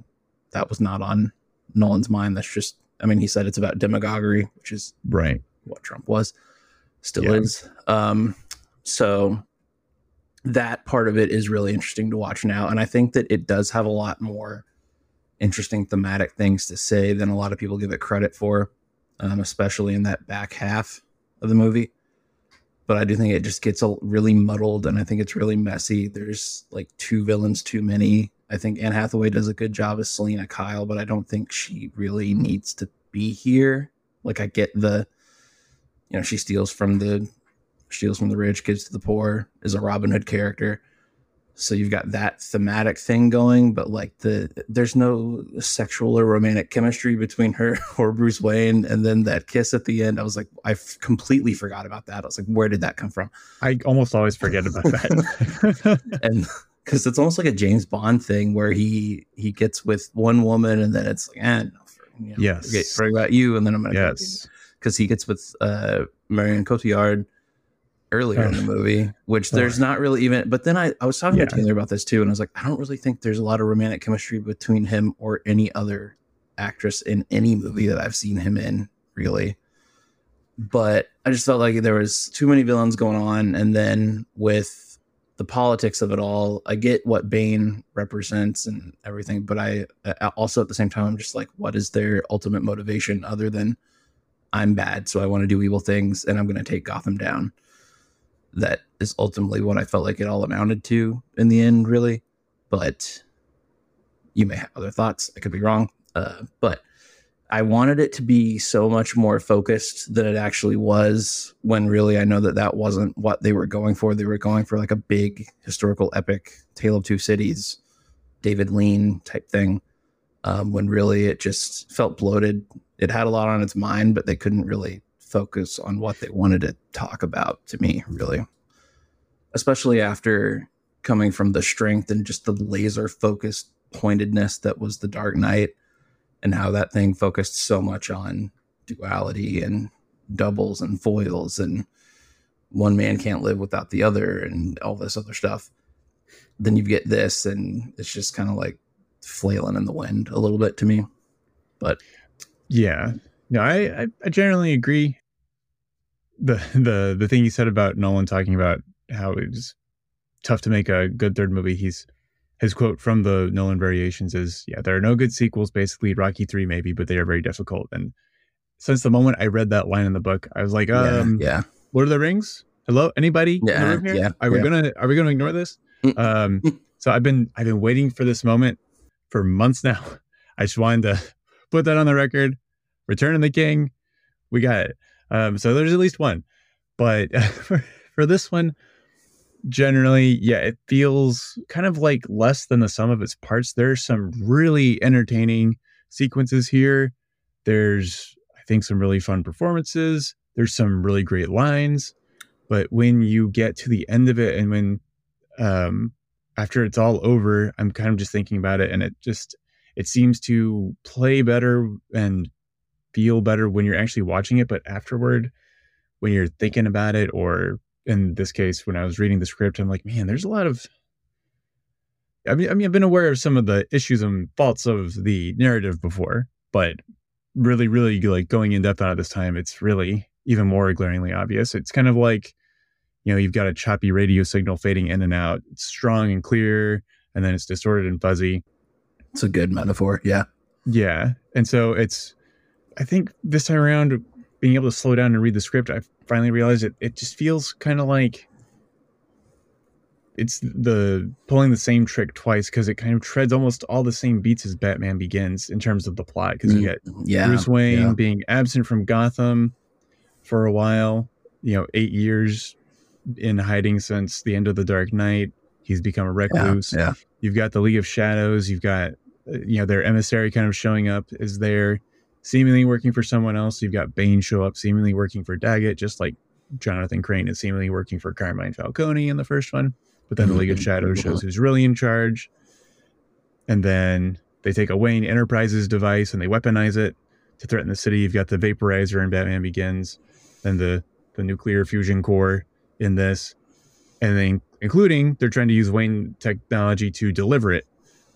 that 0.53 0.69
was 0.69 0.81
not 0.81 1.03
on 1.03 1.33
Nolan's 1.75 2.09
mind. 2.09 2.37
That's 2.37 2.53
just, 2.55 2.77
I 3.01 3.07
mean, 3.07 3.19
he 3.19 3.27
said 3.27 3.47
it's 3.47 3.59
about 3.59 3.81
demagoguery, 3.81 4.49
which 4.55 4.71
is 4.71 4.95
right. 5.09 5.43
what 5.65 5.83
Trump 5.83 6.07
was, 6.07 6.33
still 7.03 7.25
Yeah. 7.25 7.33
is. 7.33 7.69
Um, 7.89 8.37
so 8.85 9.43
that 10.55 10.87
part 10.87 11.09
of 11.09 11.19
it 11.19 11.31
is 11.31 11.49
really 11.49 11.75
interesting 11.75 12.11
to 12.11 12.17
watch 12.17 12.45
now. 12.45 12.69
And 12.69 12.81
I 12.81 12.85
think 12.85 13.13
that 13.13 13.27
it 13.31 13.47
does 13.47 13.71
have 13.71 13.85
a 13.85 13.91
lot 13.91 14.21
more 14.21 14.65
interesting 15.41 15.87
thematic 15.87 16.33
things 16.33 16.67
to 16.67 16.77
say 16.77 17.13
than 17.13 17.29
a 17.29 17.37
lot 17.37 17.53
of 17.53 17.59
people 17.59 17.79
give 17.79 17.93
it 17.93 18.01
credit 18.01 18.35
for, 18.35 18.73
um, 19.21 19.41
especially 19.41 19.95
in 19.95 20.03
that 20.05 20.27
back 20.27 20.55
half 20.55 21.03
of 21.43 21.49
the 21.49 21.55
movie. 21.55 21.91
But 22.87 22.97
I 22.97 23.05
do 23.05 23.15
think 23.15 23.35
it 23.35 23.45
just 23.45 23.61
gets 23.61 23.83
a, 23.83 23.95
really 24.01 24.33
muddled 24.33 24.87
and 24.87 24.99
I 24.99 25.05
think 25.05 25.21
it's 25.21 25.37
really 25.37 25.57
messy. 25.57 26.09
There's 26.09 26.65
like 26.71 26.89
two 26.97 27.25
villains 27.25 27.63
too 27.63 27.83
many. 27.83 28.33
I 28.51 28.57
think 28.57 28.83
Anne 28.83 28.93
Hathaway 28.93 29.29
does 29.29 29.49
a 29.49 29.55
good 29.55 29.75
job 29.75 30.01
as 30.01 30.09
Selina 30.09 30.47
Kyle, 30.47 30.87
but 30.87 30.97
I 30.97 31.05
don't 31.05 31.29
think 31.29 31.53
she 31.53 31.91
really 31.95 32.33
needs 32.33 32.73
to 32.75 32.89
be 33.13 33.33
here. 33.33 33.93
Like 34.25 34.41
I 34.41 34.47
get 34.47 34.71
the, 34.75 35.07
you 36.09 36.17
know, 36.17 36.23
she 36.23 36.39
steals 36.39 36.73
from 36.73 36.99
the 36.99 37.29
steals 37.91 38.19
from 38.19 38.29
the 38.29 38.37
rich, 38.37 38.65
gives 38.65 38.85
to 38.85 38.93
the 38.93 38.99
poor, 38.99 39.49
is 39.63 39.75
a 39.75 39.81
Robin 39.81 40.11
Hood 40.11 40.27
character. 40.27 40.81
So 41.55 41.75
you've 41.75 41.91
got 41.91 42.13
that 42.13 42.41
thematic 42.41 42.99
thing 42.99 43.31
going, 43.31 43.75
but 43.75 43.91
like 43.91 44.17
the 44.19 44.49
there's 44.69 44.95
no 44.95 45.45
sexual 45.59 46.17
or 46.17 46.25
romantic 46.25 46.71
chemistry 46.71 47.17
between 47.17 47.53
her 47.55 47.77
or 47.99 48.13
Bruce 48.13 48.41
Wayne, 48.41 48.85
and 48.85 49.05
then 49.05 49.25
that 49.25 49.49
kiss 49.49 49.75
at 49.75 49.85
the 49.85 50.05
end. 50.05 50.21
I 50.21 50.23
was 50.23 50.37
like, 50.37 50.47
I 50.65 50.77
completely 51.01 51.55
forgot 51.55 51.85
about 51.85 52.07
that. 52.07 52.23
I 52.23 52.27
was 52.27 52.39
like, 52.39 52.47
where 52.47 52.69
did 52.69 52.81
that 52.83 52.97
come 52.97 53.11
from? 53.11 53.29
I 53.61 53.79
almost 53.85 54.15
always 54.15 54.37
forget 54.37 54.69
about 54.69 54.85
that. 54.85 56.01
and 56.23 56.47
because 56.85 57.07
it's 57.07 57.19
almost 57.19 57.39
like 57.39 57.47
a 57.49 57.53
James 57.53 57.85
Bond 57.85 58.25
thing 58.25 58.55
where 58.55 58.71
he 58.71 59.27
he 59.35 59.51
gets 59.51 59.85
with 59.85 60.11
one 60.15 60.43
woman 60.43 60.81
and 60.81 60.95
then 60.95 61.07
it's 61.07 61.29
like, 61.29 61.39
and 61.41 61.73
eh, 61.73 61.93
you 62.21 62.29
know, 62.29 62.37
yes, 62.39 62.67
forget, 62.67 62.87
forget 62.87 63.13
about 63.13 63.33
you, 63.33 63.57
and 63.57 63.67
then 63.67 63.75
I'm 63.75 63.83
gonna 63.83 63.95
yes 63.95 64.47
because 64.79 64.97
he 64.97 65.09
gets 65.09 65.27
with 65.27 65.57
uh 65.61 66.05
Marion 66.29 66.65
Cotillard 66.65 67.27
earlier 68.13 68.43
in 68.45 68.53
the 68.53 68.61
oh. 68.61 68.63
movie, 68.63 69.11
which 69.27 69.53
oh. 69.53 69.57
there's 69.57 69.79
not 69.79 70.01
really 70.01 70.23
even. 70.25 70.49
But 70.49 70.65
then 70.65 70.77
I, 70.77 70.93
I 71.01 71.07
was 71.07 71.19
talking 71.19 71.39
yeah. 71.39 71.47
to 71.47 71.57
Taylor 71.57 71.73
about 71.73 71.89
this 71.89 72.05
too, 72.05 72.21
and 72.23 72.31
I 72.31 72.33
was 72.33 72.41
like, 72.41 72.51
I 72.55 72.67
don't 72.67 72.79
really 72.79 72.97
think 72.97 73.21
there's 73.21 73.39
a 73.39 73.45
lot 73.45 73.61
of 73.61 73.67
romantic 73.67 74.03
chemistry 74.03 74.39
between 74.39 74.85
him 74.85 75.15
or 75.19 75.41
any 75.47 75.73
other 75.75 76.17
actress 76.57 77.03
in 77.03 77.25
any 77.31 77.55
movie 77.55 77.87
that 77.87 77.99
I've 77.99 78.17
seen 78.17 78.37
him 78.37 78.57
in, 78.57 78.89
really. 79.15 79.57
But 80.59 81.09
I 81.25 81.31
just 81.31 81.47
felt 81.47 81.61
like 81.61 81.77
there 81.83 81.95
was 81.95 82.29
too 82.31 82.47
many 82.47 82.63
villains 82.63 82.97
going 82.97 83.17
on, 83.17 83.55
and 83.55 83.75
then 83.75 84.27
with 84.35 84.99
the 85.37 85.45
politics 85.45 86.03
of 86.03 86.11
it 86.11 86.19
all, 86.19 86.63
I 86.67 86.75
get 86.75 87.07
what 87.07 87.31
Bane 87.31 87.85
represents 87.95 88.67
and 88.67 88.93
everything, 89.05 89.43
but 89.43 89.57
I 89.57 89.87
also 90.37 90.61
at 90.61 90.67
the 90.67 90.75
same 90.75 90.89
time 90.89 91.07
I'm 91.07 91.17
just 91.17 91.37
like, 91.37 91.49
what 91.59 91.77
is 91.77 91.91
their 91.91 92.25
ultimate 92.29 92.65
motivation 92.65 93.25
other 93.25 93.49
than 93.49 93.77
I'm 94.53 94.75
bad, 94.75 95.09
so 95.09 95.21
I 95.21 95.27
want 95.27 95.43
to 95.43 95.47
do 95.47 95.63
evil 95.63 95.79
things, 95.79 96.25
and 96.25 96.39
I'm 96.39 96.47
going 96.47 96.57
to 96.57 96.65
take 96.65 96.85
Gotham 96.85 97.17
down 97.17 97.53
that 98.61 98.81
is 99.01 99.15
ultimately 99.19 99.61
what 99.61 99.79
I 99.79 99.85
felt 99.85 100.05
like 100.05 100.21
it 100.21 100.29
all 100.29 100.45
amounted 100.45 100.85
to 100.85 101.23
in 101.37 101.49
the 101.49 101.61
end, 101.61 101.89
really. 101.89 102.23
But 102.71 103.23
you 104.35 104.47
may 104.47 104.57
have 104.57 104.71
other 104.77 104.91
thoughts. 104.91 105.31
I 105.37 105.41
could 105.41 105.53
be 105.53 105.61
wrong. 105.61 105.91
Uh, 106.15 106.43
but 106.61 106.83
I 107.51 107.63
wanted 107.63 107.99
it 107.99 108.13
to 108.15 108.23
be 108.23 108.59
so 108.59 108.91
much 108.91 109.17
more 109.17 109.41
focused 109.41 110.13
than 110.15 110.27
it 110.27 110.37
actually 110.37 110.77
was. 110.77 111.55
When 111.63 111.87
really, 111.87 112.19
I 112.19 112.25
know 112.25 112.41
that 112.41 112.57
that 112.57 112.77
wasn't 112.77 113.17
what 113.17 113.43
they 113.43 113.53
were 113.53 113.67
going 113.67 113.95
for. 113.95 114.15
They 114.15 114.27
were 114.27 114.39
going 114.39 114.65
for 114.65 114.79
like 114.79 114.91
a 114.91 114.97
big 114.97 115.49
historical 115.65 116.13
epic, 116.15 116.53
Tale 116.75 116.97
of 116.97 117.05
Two 117.05 117.19
Cities, 117.19 117.79
David 118.43 118.71
Lean 118.71 119.21
type 119.25 119.49
thing. 119.49 119.81
Um, 120.45 120.73
when 120.73 120.89
really 120.89 121.27
it 121.27 121.41
just 121.41 121.91
felt 121.91 122.17
bloated. 122.17 122.65
It 122.99 123.11
had 123.11 123.27
a 123.27 123.31
lot 123.31 123.49
on 123.49 123.63
its 123.63 123.75
mind, 123.75 124.15
but 124.15 124.27
they 124.27 124.37
couldn't 124.37 124.67
really 124.67 125.03
focus 125.29 125.79
on 125.79 126.01
what 126.01 126.21
they 126.21 126.29
wanted 126.31 126.63
to 126.63 126.77
talk 126.93 127.23
about 127.23 127.67
to 127.67 127.81
me, 127.81 128.05
really. 128.09 128.47
Especially 129.55 130.01
after 130.01 130.69
coming 131.03 131.33
from 131.33 131.53
the 131.53 131.63
strength 131.63 132.11
and 132.11 132.27
just 132.27 132.45
the 132.45 132.53
laser 132.53 133.09
focused 133.09 133.73
pointedness 133.93 134.59
that 134.59 134.79
was 134.79 134.99
the 134.99 135.09
Dark 135.09 135.37
Knight 135.37 135.71
and 136.43 136.55
how 136.55 136.71
that 136.71 136.93
thing 136.93 137.15
focused 137.15 137.57
so 137.57 137.81
much 137.81 138.11
on 138.11 138.51
duality 138.87 139.63
and 139.63 139.91
doubles 140.35 140.81
and 140.81 141.01
foils 141.01 141.59
and 141.59 141.87
one 142.71 142.97
man 142.97 143.17
can't 143.17 143.43
live 143.43 143.59
without 143.59 143.91
the 143.91 144.03
other 144.03 144.41
and 144.41 144.79
all 144.81 144.95
this 144.95 145.17
other 145.17 145.33
stuff. 145.33 145.71
Then 146.59 146.77
you 146.77 146.83
get 146.83 147.09
this 147.09 147.47
and 147.47 147.93
it's 147.97 148.13
just 148.13 148.35
kind 148.35 148.51
of 148.51 148.57
like 148.57 148.79
flailing 149.23 149.77
in 149.77 149.87
the 149.87 149.93
wind 149.93 150.29
a 150.29 150.39
little 150.39 150.59
bit 150.59 150.77
to 150.79 150.87
me. 150.87 151.05
But 151.79 152.03
yeah, 152.69 153.13
no, 153.51 153.61
I, 153.61 154.07
I, 154.25 154.29
generally 154.29 154.73
agree. 154.73 155.19
The 156.39 156.55
the 156.75 157.17
the 157.19 157.29
thing 157.29 157.45
you 157.45 157.51
said 157.51 157.69
about 157.69 157.97
Nolan 157.97 158.27
talking 158.27 158.55
about 158.55 158.81
how 159.11 159.33
it 159.33 159.51
was 159.51 159.75
tough 160.45 160.61
to 160.63 160.71
make 160.71 160.89
a 160.89 161.09
good 161.09 161.35
third 161.35 161.51
movie. 161.51 161.75
He's 161.75 162.07
his 162.61 162.75
quote 162.75 163.01
from 163.01 163.23
the 163.23 163.51
Nolan 163.53 163.79
variations 163.79 164.35
is, 164.35 164.65
"Yeah, 164.69 164.81
there 164.83 164.97
are 164.97 165.01
no 165.01 165.15
good 165.15 165.33
sequels. 165.33 165.71
Basically, 165.71 166.15
Rocky 166.15 166.45
three 166.45 166.67
maybe, 166.67 166.93
but 166.93 167.09
they 167.09 167.17
are 167.17 167.25
very 167.25 167.43
difficult." 167.43 167.89
And 167.93 168.13
since 168.79 169.03
the 169.03 169.11
moment 169.11 169.39
I 169.41 169.47
read 169.47 169.71
that 169.71 169.89
line 169.89 170.07
in 170.07 170.13
the 170.13 170.21
book, 170.21 170.49
I 170.55 170.63
was 170.63 170.73
like, 170.73 170.91
um, 170.91 171.39
yeah, 171.41 171.47
yeah. 171.47 171.63
Lord 171.93 172.05
of 172.05 172.11
the 172.11 172.19
Rings. 172.19 172.65
Hello, 172.87 173.13
anybody? 173.17 173.61
Yeah, 173.65 173.99
yeah. 174.05 174.31
Are 174.41 174.51
we 174.51 174.59
yeah. 174.59 174.65
gonna 174.65 174.93
Are 174.97 175.09
we 175.09 175.17
gonna 175.17 175.31
ignore 175.31 175.53
this? 175.53 175.79
Mm. 176.05 176.19
um, 176.19 176.81
so 176.99 177.11
I've 177.11 177.23
been 177.23 177.51
I've 177.57 177.67
been 177.67 177.81
waiting 177.81 178.11
for 178.11 178.25
this 178.25 178.45
moment 178.45 178.79
for 179.31 179.45
months 179.45 179.85
now. 179.85 180.03
I 180.57 180.65
just 180.65 180.79
wanted 180.79 181.03
to 181.03 181.23
put 181.71 181.85
that 181.85 181.97
on 181.97 182.07
the 182.07 182.15
record. 182.15 182.57
Return 183.09 183.35
of 183.35 183.41
the 183.41 183.51
King, 183.51 183.91
we 184.51 184.61
got 184.61 184.87
it. 184.87 184.97
Um, 185.31 185.59
so 185.59 185.75
there's 185.75 185.93
at 185.93 185.99
least 185.99 186.19
one, 186.19 186.45
but 186.97 187.35
for, 187.43 187.85
for 188.15 188.27
this 188.27 188.53
one, 188.53 188.75
generally, 189.69 190.39
yeah, 190.41 190.59
it 190.59 190.79
feels 190.87 191.59
kind 191.69 191.87
of 191.87 191.99
like 191.99 192.25
less 192.29 192.67
than 192.67 192.81
the 192.81 192.89
sum 192.89 193.11
of 193.11 193.23
its 193.23 193.35
parts. 193.35 193.73
There's 193.73 194.03
some 194.05 194.31
really 194.41 195.03
entertaining 195.03 195.77
sequences 196.11 196.69
here. 196.69 197.13
There's, 197.65 198.37
I 198.57 198.63
think, 198.67 198.85
some 198.85 198.99
really 198.99 199.21
fun 199.21 199.43
performances. 199.43 200.35
There's 200.55 200.75
some 200.75 201.03
really 201.03 201.23
great 201.23 201.49
lines, 201.49 202.15
but 202.69 202.87
when 202.91 203.23
you 203.23 203.51
get 203.51 203.77
to 203.79 203.89
the 203.89 204.09
end 204.09 204.29
of 204.29 204.39
it, 204.39 204.57
and 204.57 204.71
when 204.71 205.01
um, 205.59 206.13
after 206.57 206.85
it's 206.85 206.99
all 206.99 207.25
over, 207.25 207.73
I'm 207.79 207.93
kind 207.93 208.11
of 208.11 208.17
just 208.17 208.33
thinking 208.33 208.59
about 208.59 208.81
it, 208.81 208.91
and 208.91 209.03
it 209.03 209.15
just 209.21 209.57
it 209.97 210.07
seems 210.07 210.41
to 210.41 210.97
play 211.05 211.43
better 211.43 211.89
and 212.13 212.49
feel 213.13 213.41
better 213.41 213.69
when 213.69 213.85
you're 213.85 213.99
actually 213.99 214.23
watching 214.23 214.59
it, 214.59 214.69
but 214.69 214.83
afterward, 214.87 215.51
when 216.21 216.33
you're 216.33 216.49
thinking 216.49 216.87
about 216.87 217.15
it, 217.15 217.31
or 217.33 217.79
in 218.07 218.35
this 218.35 218.53
case, 218.53 218.87
when 218.87 218.97
I 218.97 219.05
was 219.05 219.19
reading 219.19 219.39
the 219.39 219.47
script, 219.47 219.79
I'm 219.79 219.89
like, 219.89 220.05
man, 220.05 220.27
there's 220.27 220.45
a 220.45 220.49
lot 220.49 220.67
of. 220.67 220.87
I 222.49 222.55
mean, 222.55 222.71
I 222.71 222.75
mean, 222.75 222.87
I've 222.87 222.93
been 222.93 223.03
aware 223.03 223.29
of 223.29 223.39
some 223.39 223.57
of 223.57 223.67
the 223.67 223.87
issues 223.93 224.23
and 224.23 224.49
faults 224.57 224.87
of 224.87 225.23
the 225.25 225.55
narrative 225.59 226.01
before, 226.01 226.47
but 226.73 226.97
really, 227.55 227.89
really 227.89 228.21
like 228.21 228.49
going 228.49 228.73
in 228.73 228.83
depth 228.83 229.03
on 229.03 229.11
it 229.11 229.17
this 229.17 229.29
time, 229.29 229.57
it's 229.57 229.83
really 229.83 230.27
even 230.47 230.67
more 230.67 230.93
glaringly 230.95 231.33
obvious. 231.33 231.75
It's 231.75 231.93
kind 231.93 232.09
of 232.09 232.17
like, 232.17 232.55
you 233.25 233.33
know, 233.33 233.39
you've 233.39 233.53
got 233.53 233.67
a 233.67 233.75
choppy 233.75 234.11
radio 234.11 234.43
signal 234.45 234.79
fading 234.79 235.09
in 235.09 235.21
and 235.21 235.35
out. 235.35 235.61
It's 235.71 235.85
strong 235.85 236.33
and 236.33 236.43
clear, 236.43 237.03
and 237.35 237.45
then 237.45 237.55
it's 237.55 237.67
distorted 237.67 238.07
and 238.07 238.21
fuzzy. 238.21 238.65
It's 239.33 239.43
a 239.43 239.49
good 239.49 239.71
metaphor. 239.71 240.23
Yeah. 240.25 240.45
Yeah. 240.87 241.33
And 241.55 241.69
so 241.69 241.93
it's 241.93 242.35
I 242.99 243.05
think 243.05 243.33
this 243.45 243.65
time 243.65 243.77
around, 243.77 244.25
being 244.61 244.75
able 244.75 244.89
to 244.89 244.97
slow 244.97 245.15
down 245.15 245.27
and 245.35 245.43
read 245.43 245.55
the 245.55 245.61
script, 245.61 245.89
I 245.91 246.01
finally 246.27 246.51
realized 246.51 246.83
it. 246.83 246.95
It 247.01 247.17
just 247.17 247.37
feels 247.37 247.73
kind 247.73 248.01
of 248.01 248.09
like 248.09 248.49
it's 250.37 250.61
the 250.61 251.31
pulling 251.49 251.71
the 251.71 251.77
same 251.77 252.07
trick 252.07 252.33
twice 252.35 252.71
because 252.71 252.89
it 252.89 252.95
kind 252.95 253.15
of 253.15 253.21
treads 253.21 253.53
almost 253.53 253.83
all 253.85 254.05
the 254.05 254.13
same 254.13 254.41
beats 254.41 254.65
as 254.65 254.77
Batman 254.77 255.19
Begins 255.19 255.69
in 255.69 255.81
terms 255.81 256.07
of 256.07 256.17
the 256.17 256.25
plot. 256.25 256.55
Because 256.55 256.75
you 256.75 256.81
mm, 256.81 256.85
get 256.85 256.99
yeah, 257.25 257.47
Bruce 257.47 257.69
Wayne 257.69 257.99
yeah. 257.99 258.13
being 258.13 258.43
absent 258.49 258.87
from 258.87 259.05
Gotham 259.05 259.75
for 260.43 260.67
a 260.67 260.73
while, 260.73 261.29
you 261.63 261.75
know, 261.75 261.87
eight 261.95 262.13
years 262.13 262.77
in 263.37 263.59
hiding 263.59 264.01
since 264.01 264.43
the 264.43 264.55
end 264.55 264.69
of 264.69 264.77
the 264.77 264.85
Dark 264.85 265.13
Knight. 265.13 265.53
He's 265.83 266.01
become 266.01 266.27
a 266.27 266.33
recluse. 266.33 266.93
Yeah, 266.93 266.99
yeah. 266.99 267.13
You've 267.41 267.55
got 267.55 267.73
the 267.73 267.81
League 267.81 267.97
of 267.97 268.07
Shadows. 268.07 268.71
You've 268.71 268.83
got 268.83 269.13
uh, 269.47 269.59
you 269.67 269.79
know 269.79 269.87
their 269.87 270.03
emissary 270.03 270.51
kind 270.51 270.67
of 270.67 270.77
showing 270.77 271.09
up 271.09 271.27
is 271.41 271.59
there 271.59 272.01
seemingly 272.43 272.85
working 272.85 273.13
for 273.13 273.23
someone 273.23 273.57
else. 273.57 273.83
You've 273.83 273.93
got 273.93 274.15
Bane 274.15 274.41
show 274.41 274.63
up, 274.63 274.77
seemingly 274.77 275.15
working 275.15 275.45
for 275.45 275.57
Daggett, 275.57 275.99
just 275.99 276.21
like 276.21 276.35
Jonathan 276.79 277.23
Crane 277.23 277.49
is 277.49 277.59
seemingly 277.59 277.91
working 277.91 278.19
for 278.19 278.33
Carmine 278.33 278.73
Falcone 278.73 279.29
in 279.29 279.37
the 279.37 279.45
first 279.45 279.73
one. 279.73 279.95
But 280.29 280.37
then 280.37 280.49
the 280.49 280.55
League 280.55 280.71
of 280.71 280.81
Shadows 280.81 281.19
shows 281.21 281.43
who's 281.43 281.59
really 281.59 281.85
in 281.85 281.95
charge. 281.95 282.51
And 283.67 283.83
then 283.83 284.39
they 284.63 284.73
take 284.73 284.91
a 284.91 284.97
Wayne 284.97 285.25
Enterprises 285.25 285.89
device 285.89 286.33
and 286.33 286.43
they 286.43 286.47
weaponize 286.47 286.97
it 286.97 287.17
to 287.59 287.67
threaten 287.67 287.89
the 287.89 287.97
city. 287.97 288.21
You've 288.21 288.33
got 288.33 288.49
the 288.49 288.59
vaporizer 288.59 289.23
in 289.23 289.31
Batman 289.31 289.63
Begins, 289.63 290.19
then 290.63 290.77
the 290.77 291.03
the 291.35 291.45
nuclear 291.45 291.85
fusion 291.85 292.23
core 292.23 292.65
in 292.99 293.15
this, 293.15 293.55
and 294.21 294.37
then 294.37 294.61
including 294.81 295.35
they're 295.35 295.49
trying 295.49 295.69
to 295.69 295.75
use 295.75 295.91
Wayne 295.91 296.35
technology 296.41 297.11
to 297.13 297.31
deliver 297.31 297.73
it 297.73 297.87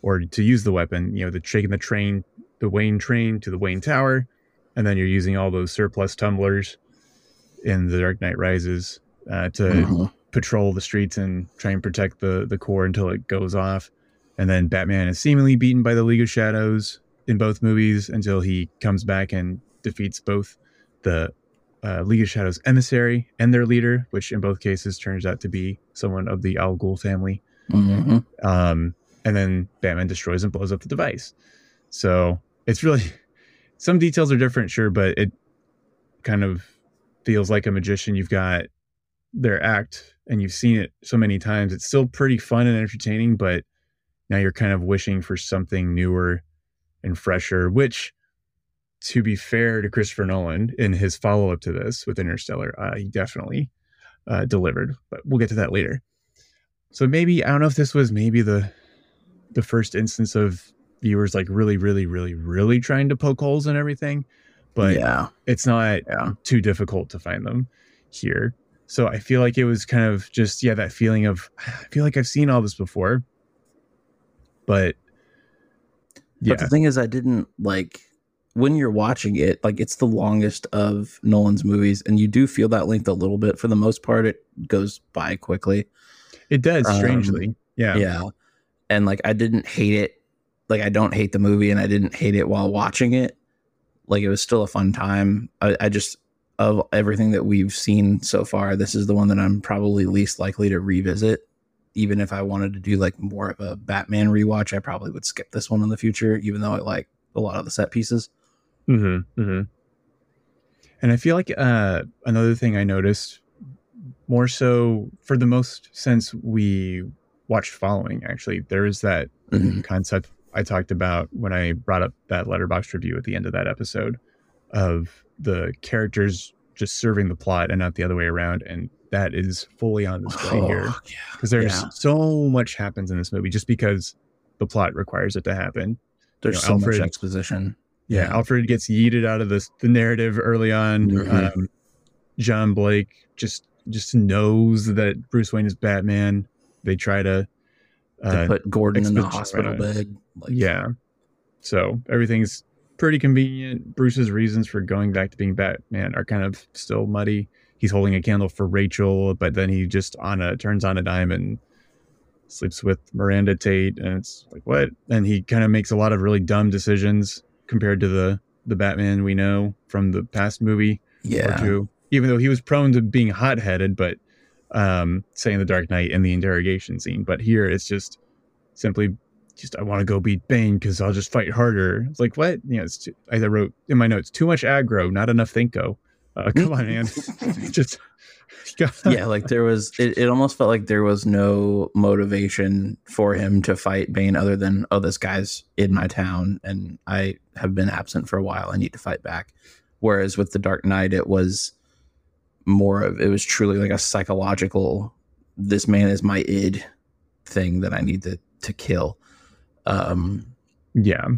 or 0.02 0.20
to 0.20 0.42
use 0.42 0.64
the 0.64 0.72
weapon. 0.72 1.16
You 1.16 1.24
know, 1.24 1.30
the 1.30 1.40
taking 1.40 1.70
the 1.70 1.78
train 1.78 2.24
the 2.62 2.70
Wayne 2.70 2.96
train 2.96 3.40
to 3.40 3.50
the 3.50 3.58
Wayne 3.58 3.80
Tower, 3.80 4.28
and 4.76 4.86
then 4.86 4.96
you're 4.96 5.04
using 5.04 5.36
all 5.36 5.50
those 5.50 5.72
surplus 5.72 6.14
tumblers 6.14 6.76
in 7.64 7.88
The 7.88 7.98
Dark 7.98 8.20
Knight 8.20 8.38
Rises 8.38 9.00
uh, 9.28 9.50
to 9.50 9.62
mm-hmm. 9.64 10.04
patrol 10.30 10.72
the 10.72 10.80
streets 10.80 11.18
and 11.18 11.48
try 11.58 11.72
and 11.72 11.82
protect 11.82 12.20
the 12.20 12.46
the 12.48 12.56
core 12.56 12.86
until 12.86 13.10
it 13.10 13.26
goes 13.26 13.56
off. 13.56 13.90
And 14.38 14.48
then 14.48 14.68
Batman 14.68 15.08
is 15.08 15.18
seemingly 15.18 15.56
beaten 15.56 15.82
by 15.82 15.94
the 15.94 16.04
League 16.04 16.20
of 16.20 16.30
Shadows 16.30 17.00
in 17.26 17.36
both 17.36 17.62
movies 17.62 18.08
until 18.08 18.40
he 18.40 18.70
comes 18.80 19.02
back 19.02 19.32
and 19.32 19.60
defeats 19.82 20.20
both 20.20 20.56
the 21.02 21.32
uh, 21.82 22.02
League 22.02 22.22
of 22.22 22.30
Shadows 22.30 22.60
emissary 22.64 23.28
and 23.40 23.52
their 23.52 23.66
leader, 23.66 24.06
which 24.10 24.30
in 24.30 24.40
both 24.40 24.60
cases 24.60 25.00
turns 25.00 25.26
out 25.26 25.40
to 25.40 25.48
be 25.48 25.80
someone 25.94 26.28
of 26.28 26.42
the 26.42 26.58
Al 26.58 26.76
Ghul 26.76 26.98
family. 26.98 27.42
Mm-hmm. 27.72 28.18
Um, 28.46 28.94
and 29.24 29.34
then 29.34 29.68
Batman 29.80 30.06
destroys 30.06 30.44
and 30.44 30.52
blows 30.52 30.70
up 30.70 30.80
the 30.80 30.88
device. 30.88 31.34
So 31.90 32.40
it's 32.66 32.82
really 32.82 33.02
some 33.78 33.98
details 33.98 34.30
are 34.30 34.36
different, 34.36 34.70
sure, 34.70 34.90
but 34.90 35.18
it 35.18 35.32
kind 36.22 36.44
of 36.44 36.64
feels 37.24 37.50
like 37.50 37.66
a 37.66 37.70
magician. 37.70 38.14
You've 38.14 38.28
got 38.28 38.66
their 39.32 39.62
act 39.62 40.14
and 40.28 40.40
you've 40.40 40.52
seen 40.52 40.78
it 40.78 40.92
so 41.02 41.16
many 41.16 41.38
times. 41.38 41.72
It's 41.72 41.86
still 41.86 42.06
pretty 42.06 42.38
fun 42.38 42.66
and 42.66 42.76
entertaining, 42.76 43.36
but 43.36 43.64
now 44.30 44.38
you're 44.38 44.52
kind 44.52 44.72
of 44.72 44.82
wishing 44.82 45.20
for 45.20 45.36
something 45.36 45.94
newer 45.94 46.42
and 47.02 47.18
fresher, 47.18 47.70
which 47.70 48.12
to 49.00 49.22
be 49.22 49.34
fair 49.34 49.82
to 49.82 49.90
Christopher 49.90 50.24
Nolan 50.24 50.72
in 50.78 50.92
his 50.92 51.16
follow 51.16 51.52
up 51.52 51.60
to 51.62 51.72
this 51.72 52.06
with 52.06 52.18
Interstellar, 52.18 52.78
uh, 52.78 52.96
he 52.96 53.08
definitely 53.08 53.68
uh, 54.28 54.44
delivered, 54.44 54.94
but 55.10 55.20
we'll 55.24 55.40
get 55.40 55.48
to 55.48 55.56
that 55.56 55.72
later. 55.72 56.02
So 56.92 57.08
maybe, 57.08 57.44
I 57.44 57.48
don't 57.48 57.60
know 57.60 57.66
if 57.66 57.74
this 57.74 57.94
was 57.94 58.12
maybe 58.12 58.42
the, 58.42 58.70
the 59.50 59.62
first 59.62 59.94
instance 59.94 60.36
of 60.36 60.72
viewers 61.02 61.34
like 61.34 61.48
really, 61.50 61.76
really, 61.76 62.06
really, 62.06 62.34
really 62.34 62.80
trying 62.80 63.08
to 63.10 63.16
poke 63.16 63.40
holes 63.40 63.66
in 63.66 63.76
everything, 63.76 64.24
but 64.74 64.94
yeah, 64.94 65.28
it's 65.46 65.66
not 65.66 66.00
yeah, 66.06 66.32
too 66.44 66.60
difficult 66.60 67.10
to 67.10 67.18
find 67.18 67.44
them 67.44 67.68
here. 68.10 68.54
So 68.86 69.08
I 69.08 69.18
feel 69.18 69.40
like 69.40 69.58
it 69.58 69.64
was 69.64 69.84
kind 69.84 70.04
of 70.04 70.30
just 70.32 70.62
yeah 70.62 70.74
that 70.74 70.92
feeling 70.92 71.26
of 71.26 71.50
I 71.58 71.84
feel 71.90 72.04
like 72.04 72.16
I've 72.16 72.26
seen 72.26 72.48
all 72.48 72.62
this 72.62 72.74
before, 72.74 73.22
but 74.66 74.96
yeah, 76.42 76.54
But 76.54 76.60
the 76.60 76.68
thing 76.68 76.82
is, 76.82 76.98
I 76.98 77.06
didn't 77.06 77.46
like 77.60 78.00
when 78.54 78.74
you're 78.74 78.90
watching 78.90 79.36
it. 79.36 79.62
Like 79.62 79.78
it's 79.78 79.96
the 79.96 80.08
longest 80.08 80.66
of 80.72 81.20
Nolan's 81.22 81.64
movies, 81.64 82.02
and 82.04 82.18
you 82.18 82.26
do 82.26 82.48
feel 82.48 82.68
that 82.70 82.88
length 82.88 83.06
a 83.06 83.12
little 83.12 83.38
bit. 83.38 83.60
For 83.60 83.68
the 83.68 83.76
most 83.76 84.02
part, 84.02 84.26
it 84.26 84.44
goes 84.66 85.00
by 85.12 85.36
quickly. 85.36 85.86
it 86.50 86.60
does 86.60 86.84
um, 86.86 86.96
strangely. 86.96 87.54
yeah, 87.76 87.96
Yeah, 87.96 88.22
and 88.90 89.06
like 89.06 89.20
I 89.24 89.34
didn't 89.34 89.68
hate 89.68 89.94
it. 89.94 90.21
Like 90.68 90.80
I 90.80 90.88
don't 90.88 91.14
hate 91.14 91.32
the 91.32 91.38
movie, 91.38 91.70
and 91.70 91.80
I 91.80 91.86
didn't 91.86 92.14
hate 92.14 92.34
it 92.34 92.48
while 92.48 92.70
watching 92.70 93.12
it. 93.12 93.36
Like 94.06 94.22
it 94.22 94.28
was 94.28 94.42
still 94.42 94.62
a 94.62 94.66
fun 94.66 94.92
time. 94.92 95.48
I, 95.60 95.76
I 95.80 95.88
just 95.88 96.16
of 96.58 96.86
everything 96.92 97.30
that 97.32 97.44
we've 97.46 97.72
seen 97.72 98.20
so 98.22 98.44
far, 98.44 98.76
this 98.76 98.94
is 98.94 99.06
the 99.06 99.14
one 99.14 99.28
that 99.28 99.38
I'm 99.38 99.60
probably 99.60 100.04
least 100.06 100.38
likely 100.38 100.68
to 100.68 100.80
revisit. 100.80 101.40
Even 101.94 102.20
if 102.20 102.32
I 102.32 102.40
wanted 102.42 102.72
to 102.74 102.78
do 102.80 102.96
like 102.96 103.18
more 103.18 103.50
of 103.50 103.60
a 103.60 103.76
Batman 103.76 104.28
rewatch, 104.28 104.74
I 104.74 104.78
probably 104.78 105.10
would 105.10 105.24
skip 105.24 105.50
this 105.50 105.70
one 105.70 105.82
in 105.82 105.88
the 105.88 105.96
future, 105.96 106.36
even 106.36 106.60
though 106.60 106.72
I 106.72 106.78
like 106.78 107.08
a 107.34 107.40
lot 107.40 107.56
of 107.56 107.64
the 107.64 107.70
set 107.70 107.90
pieces. 107.90 108.30
Mm-hmm, 108.88 109.40
mm-hmm. 109.40 109.62
And 111.02 111.12
I 111.12 111.16
feel 111.16 111.34
like 111.36 111.52
uh, 111.56 112.02
another 112.24 112.54
thing 112.54 112.76
I 112.76 112.84
noticed 112.84 113.40
more 114.28 114.48
so 114.48 115.10
for 115.20 115.36
the 115.36 115.46
most 115.46 115.88
since 115.92 116.32
we 116.32 117.02
watched 117.48 117.72
following 117.72 118.22
actually 118.24 118.60
there 118.60 118.86
is 118.86 119.00
that 119.02 119.28
Mhm. 119.50 119.84
concept 119.84 120.30
I 120.54 120.62
talked 120.62 120.90
about 120.90 121.28
when 121.32 121.52
I 121.52 121.72
brought 121.72 122.02
up 122.02 122.12
that 122.28 122.46
Letterboxd 122.46 122.92
review 122.94 123.16
at 123.16 123.24
the 123.24 123.34
end 123.36 123.46
of 123.46 123.52
that 123.52 123.66
episode 123.66 124.16
of 124.70 125.24
the 125.38 125.72
characters 125.82 126.52
just 126.74 126.96
serving 126.96 127.28
the 127.28 127.36
plot 127.36 127.70
and 127.70 127.78
not 127.78 127.94
the 127.94 128.02
other 128.02 128.14
way 128.16 128.24
around 128.24 128.62
and 128.62 128.88
that 129.10 129.34
is 129.34 129.66
fully 129.76 130.06
on 130.06 130.22
display 130.22 130.60
here 130.66 130.84
Oh, 130.88 130.98
yeah. 131.06 131.14
because 131.32 131.50
there's 131.50 131.82
yeah. 131.82 131.88
so 131.90 132.48
much 132.48 132.76
happens 132.76 133.10
in 133.10 133.18
this 133.18 133.32
movie 133.32 133.50
just 133.50 133.66
because 133.66 134.14
the 134.58 134.66
plot 134.66 134.94
requires 134.94 135.36
it 135.36 135.44
to 135.44 135.54
happen 135.54 135.98
There's 136.40 136.56
know, 136.62 136.68
so 136.68 136.72
Alfred- 136.74 136.98
much 137.00 137.06
exposition. 137.06 137.76
yeah, 138.08 138.22
Yeah. 138.28 138.34
Alfred 138.34 138.66
gets 138.66 138.88
yeeted 138.88 139.26
out 139.26 139.40
of 139.42 139.48
the 139.50 139.66
the 139.80 139.88
narrative 139.88 140.38
early 140.38 140.72
on. 140.72 141.10
Mhm. 141.10 141.56
Um, 141.56 141.68
John 142.38 142.72
Blake 142.74 143.08
just 143.36 143.66
just 143.90 144.14
knows 144.14 144.86
that 144.94 145.28
Bruce 145.30 145.52
Wayne 145.52 145.66
is 145.66 145.74
Batman. 145.74 146.46
They 146.84 146.96
try 146.96 147.22
to, 147.22 147.46
uh, 148.22 148.46
put 148.46 148.68
Gordon 148.70 149.06
in 149.06 149.14
the 149.14 149.22
hospital 149.22 149.76
bed. 149.76 150.16
Like, 150.40 150.52
yeah. 150.52 150.88
So 151.60 152.00
everything's 152.08 152.64
pretty 152.96 153.18
convenient. 153.18 153.96
Bruce's 153.96 154.30
reasons 154.30 154.68
for 154.68 154.80
going 154.80 155.12
back 155.12 155.30
to 155.30 155.36
being 155.36 155.54
Batman 155.54 156.14
are 156.14 156.24
kind 156.24 156.42
of 156.42 156.66
still 156.72 157.06
muddy. 157.06 157.48
He's 157.78 157.90
holding 157.90 158.14
a 158.14 158.22
candle 158.22 158.48
for 158.48 158.66
Rachel, 158.66 159.34
but 159.34 159.54
then 159.54 159.68
he 159.68 159.86
just 159.86 160.16
on 160.20 160.40
a 160.40 160.56
turns 160.56 160.84
on 160.84 160.98
a 160.98 161.02
dime 161.02 161.32
and 161.32 161.58
sleeps 162.46 162.84
with 162.84 162.98
Miranda 163.12 163.56
Tate, 163.56 163.98
and 163.98 164.18
it's 164.18 164.46
like 164.52 164.62
what? 164.64 164.90
And 165.10 165.26
he 165.26 165.42
kind 165.42 165.64
of 165.64 165.70
makes 165.70 165.90
a 165.90 165.96
lot 165.96 166.12
of 166.12 166.20
really 166.22 166.38
dumb 166.38 166.70
decisions 166.70 167.42
compared 167.66 168.00
to 168.00 168.08
the 168.08 168.40
the 168.66 168.76
Batman 168.76 169.24
we 169.24 169.34
know 169.34 169.74
from 169.88 170.12
the 170.12 170.22
past 170.22 170.62
movie 170.62 171.00
or 171.24 171.30
yeah. 171.30 171.56
two. 171.56 171.88
Even 172.12 172.28
though 172.28 172.38
he 172.38 172.48
was 172.48 172.60
prone 172.60 172.92
to 172.92 173.00
being 173.00 173.30
hot 173.30 173.58
headed, 173.58 173.96
but 173.96 174.18
um, 174.72 175.24
say 175.34 175.52
in 175.52 175.58
the 175.58 175.64
Dark 175.64 175.90
Knight 175.90 176.10
in 176.10 176.22
the 176.22 176.32
interrogation 176.32 176.98
scene, 177.00 177.24
but 177.24 177.40
here 177.40 177.66
it's 177.66 177.86
just 177.86 178.18
simply 178.74 179.16
just 179.56 179.76
I 179.76 179.82
want 179.82 180.00
to 180.00 180.04
go 180.04 180.20
beat 180.20 180.46
Bane 180.48 180.78
because 180.78 181.00
I'll 181.00 181.12
just 181.12 181.30
fight 181.30 181.50
harder. 181.50 182.06
It's 182.10 182.20
like 182.20 182.36
what 182.36 182.60
you 182.66 182.78
know. 182.78 182.84
It's 182.84 182.98
too, 182.98 183.14
I 183.30 183.38
wrote 183.38 183.72
in 183.88 183.98
my 183.98 184.06
notes 184.06 184.30
too 184.30 184.46
much 184.46 184.62
aggro, 184.62 185.10
not 185.10 185.28
enough 185.28 185.52
thinko. 185.52 185.96
Uh, 186.36 186.50
come 186.54 186.72
on, 186.72 186.86
man. 186.86 187.06
just 187.70 187.98
yeah, 189.06 189.26
like 189.26 189.48
there 189.48 189.62
was 189.62 189.92
it, 189.98 190.16
it 190.18 190.28
almost 190.28 190.56
felt 190.56 190.68
like 190.68 190.86
there 190.86 191.02
was 191.02 191.26
no 191.26 191.90
motivation 191.94 192.96
for 193.04 193.34
him 193.34 193.62
to 193.62 193.76
fight 193.76 194.12
Bane 194.12 194.36
other 194.36 194.56
than, 194.56 194.86
oh, 194.90 194.98
this 194.98 195.18
guy's 195.18 195.64
in 195.76 195.92
my 195.92 196.06
town 196.06 196.60
and 196.64 196.98
I 197.06 197.36
have 197.56 197.74
been 197.74 197.90
absent 197.90 198.28
for 198.28 198.38
a 198.38 198.42
while. 198.42 198.70
I 198.70 198.76
need 198.76 198.92
to 198.92 198.98
fight 198.98 199.22
back. 199.22 199.52
Whereas 200.00 200.36
with 200.36 200.52
the 200.52 200.58
Dark 200.58 200.84
Knight, 200.84 201.12
it 201.12 201.26
was 201.26 201.72
more 202.64 203.02
of 203.02 203.20
it 203.20 203.28
was 203.28 203.44
truly 203.44 203.78
like 203.78 203.90
a 203.90 203.98
psychological 203.98 205.14
this 205.56 205.86
man 205.86 206.08
is 206.08 206.22
my 206.22 206.38
id 206.48 206.84
thing 207.44 207.80
that 207.80 207.92
I 207.92 208.00
need 208.00 208.22
to 208.22 208.38
to 208.62 208.72
kill. 208.72 209.18
Um 209.86 210.46
yeah, 210.94 211.28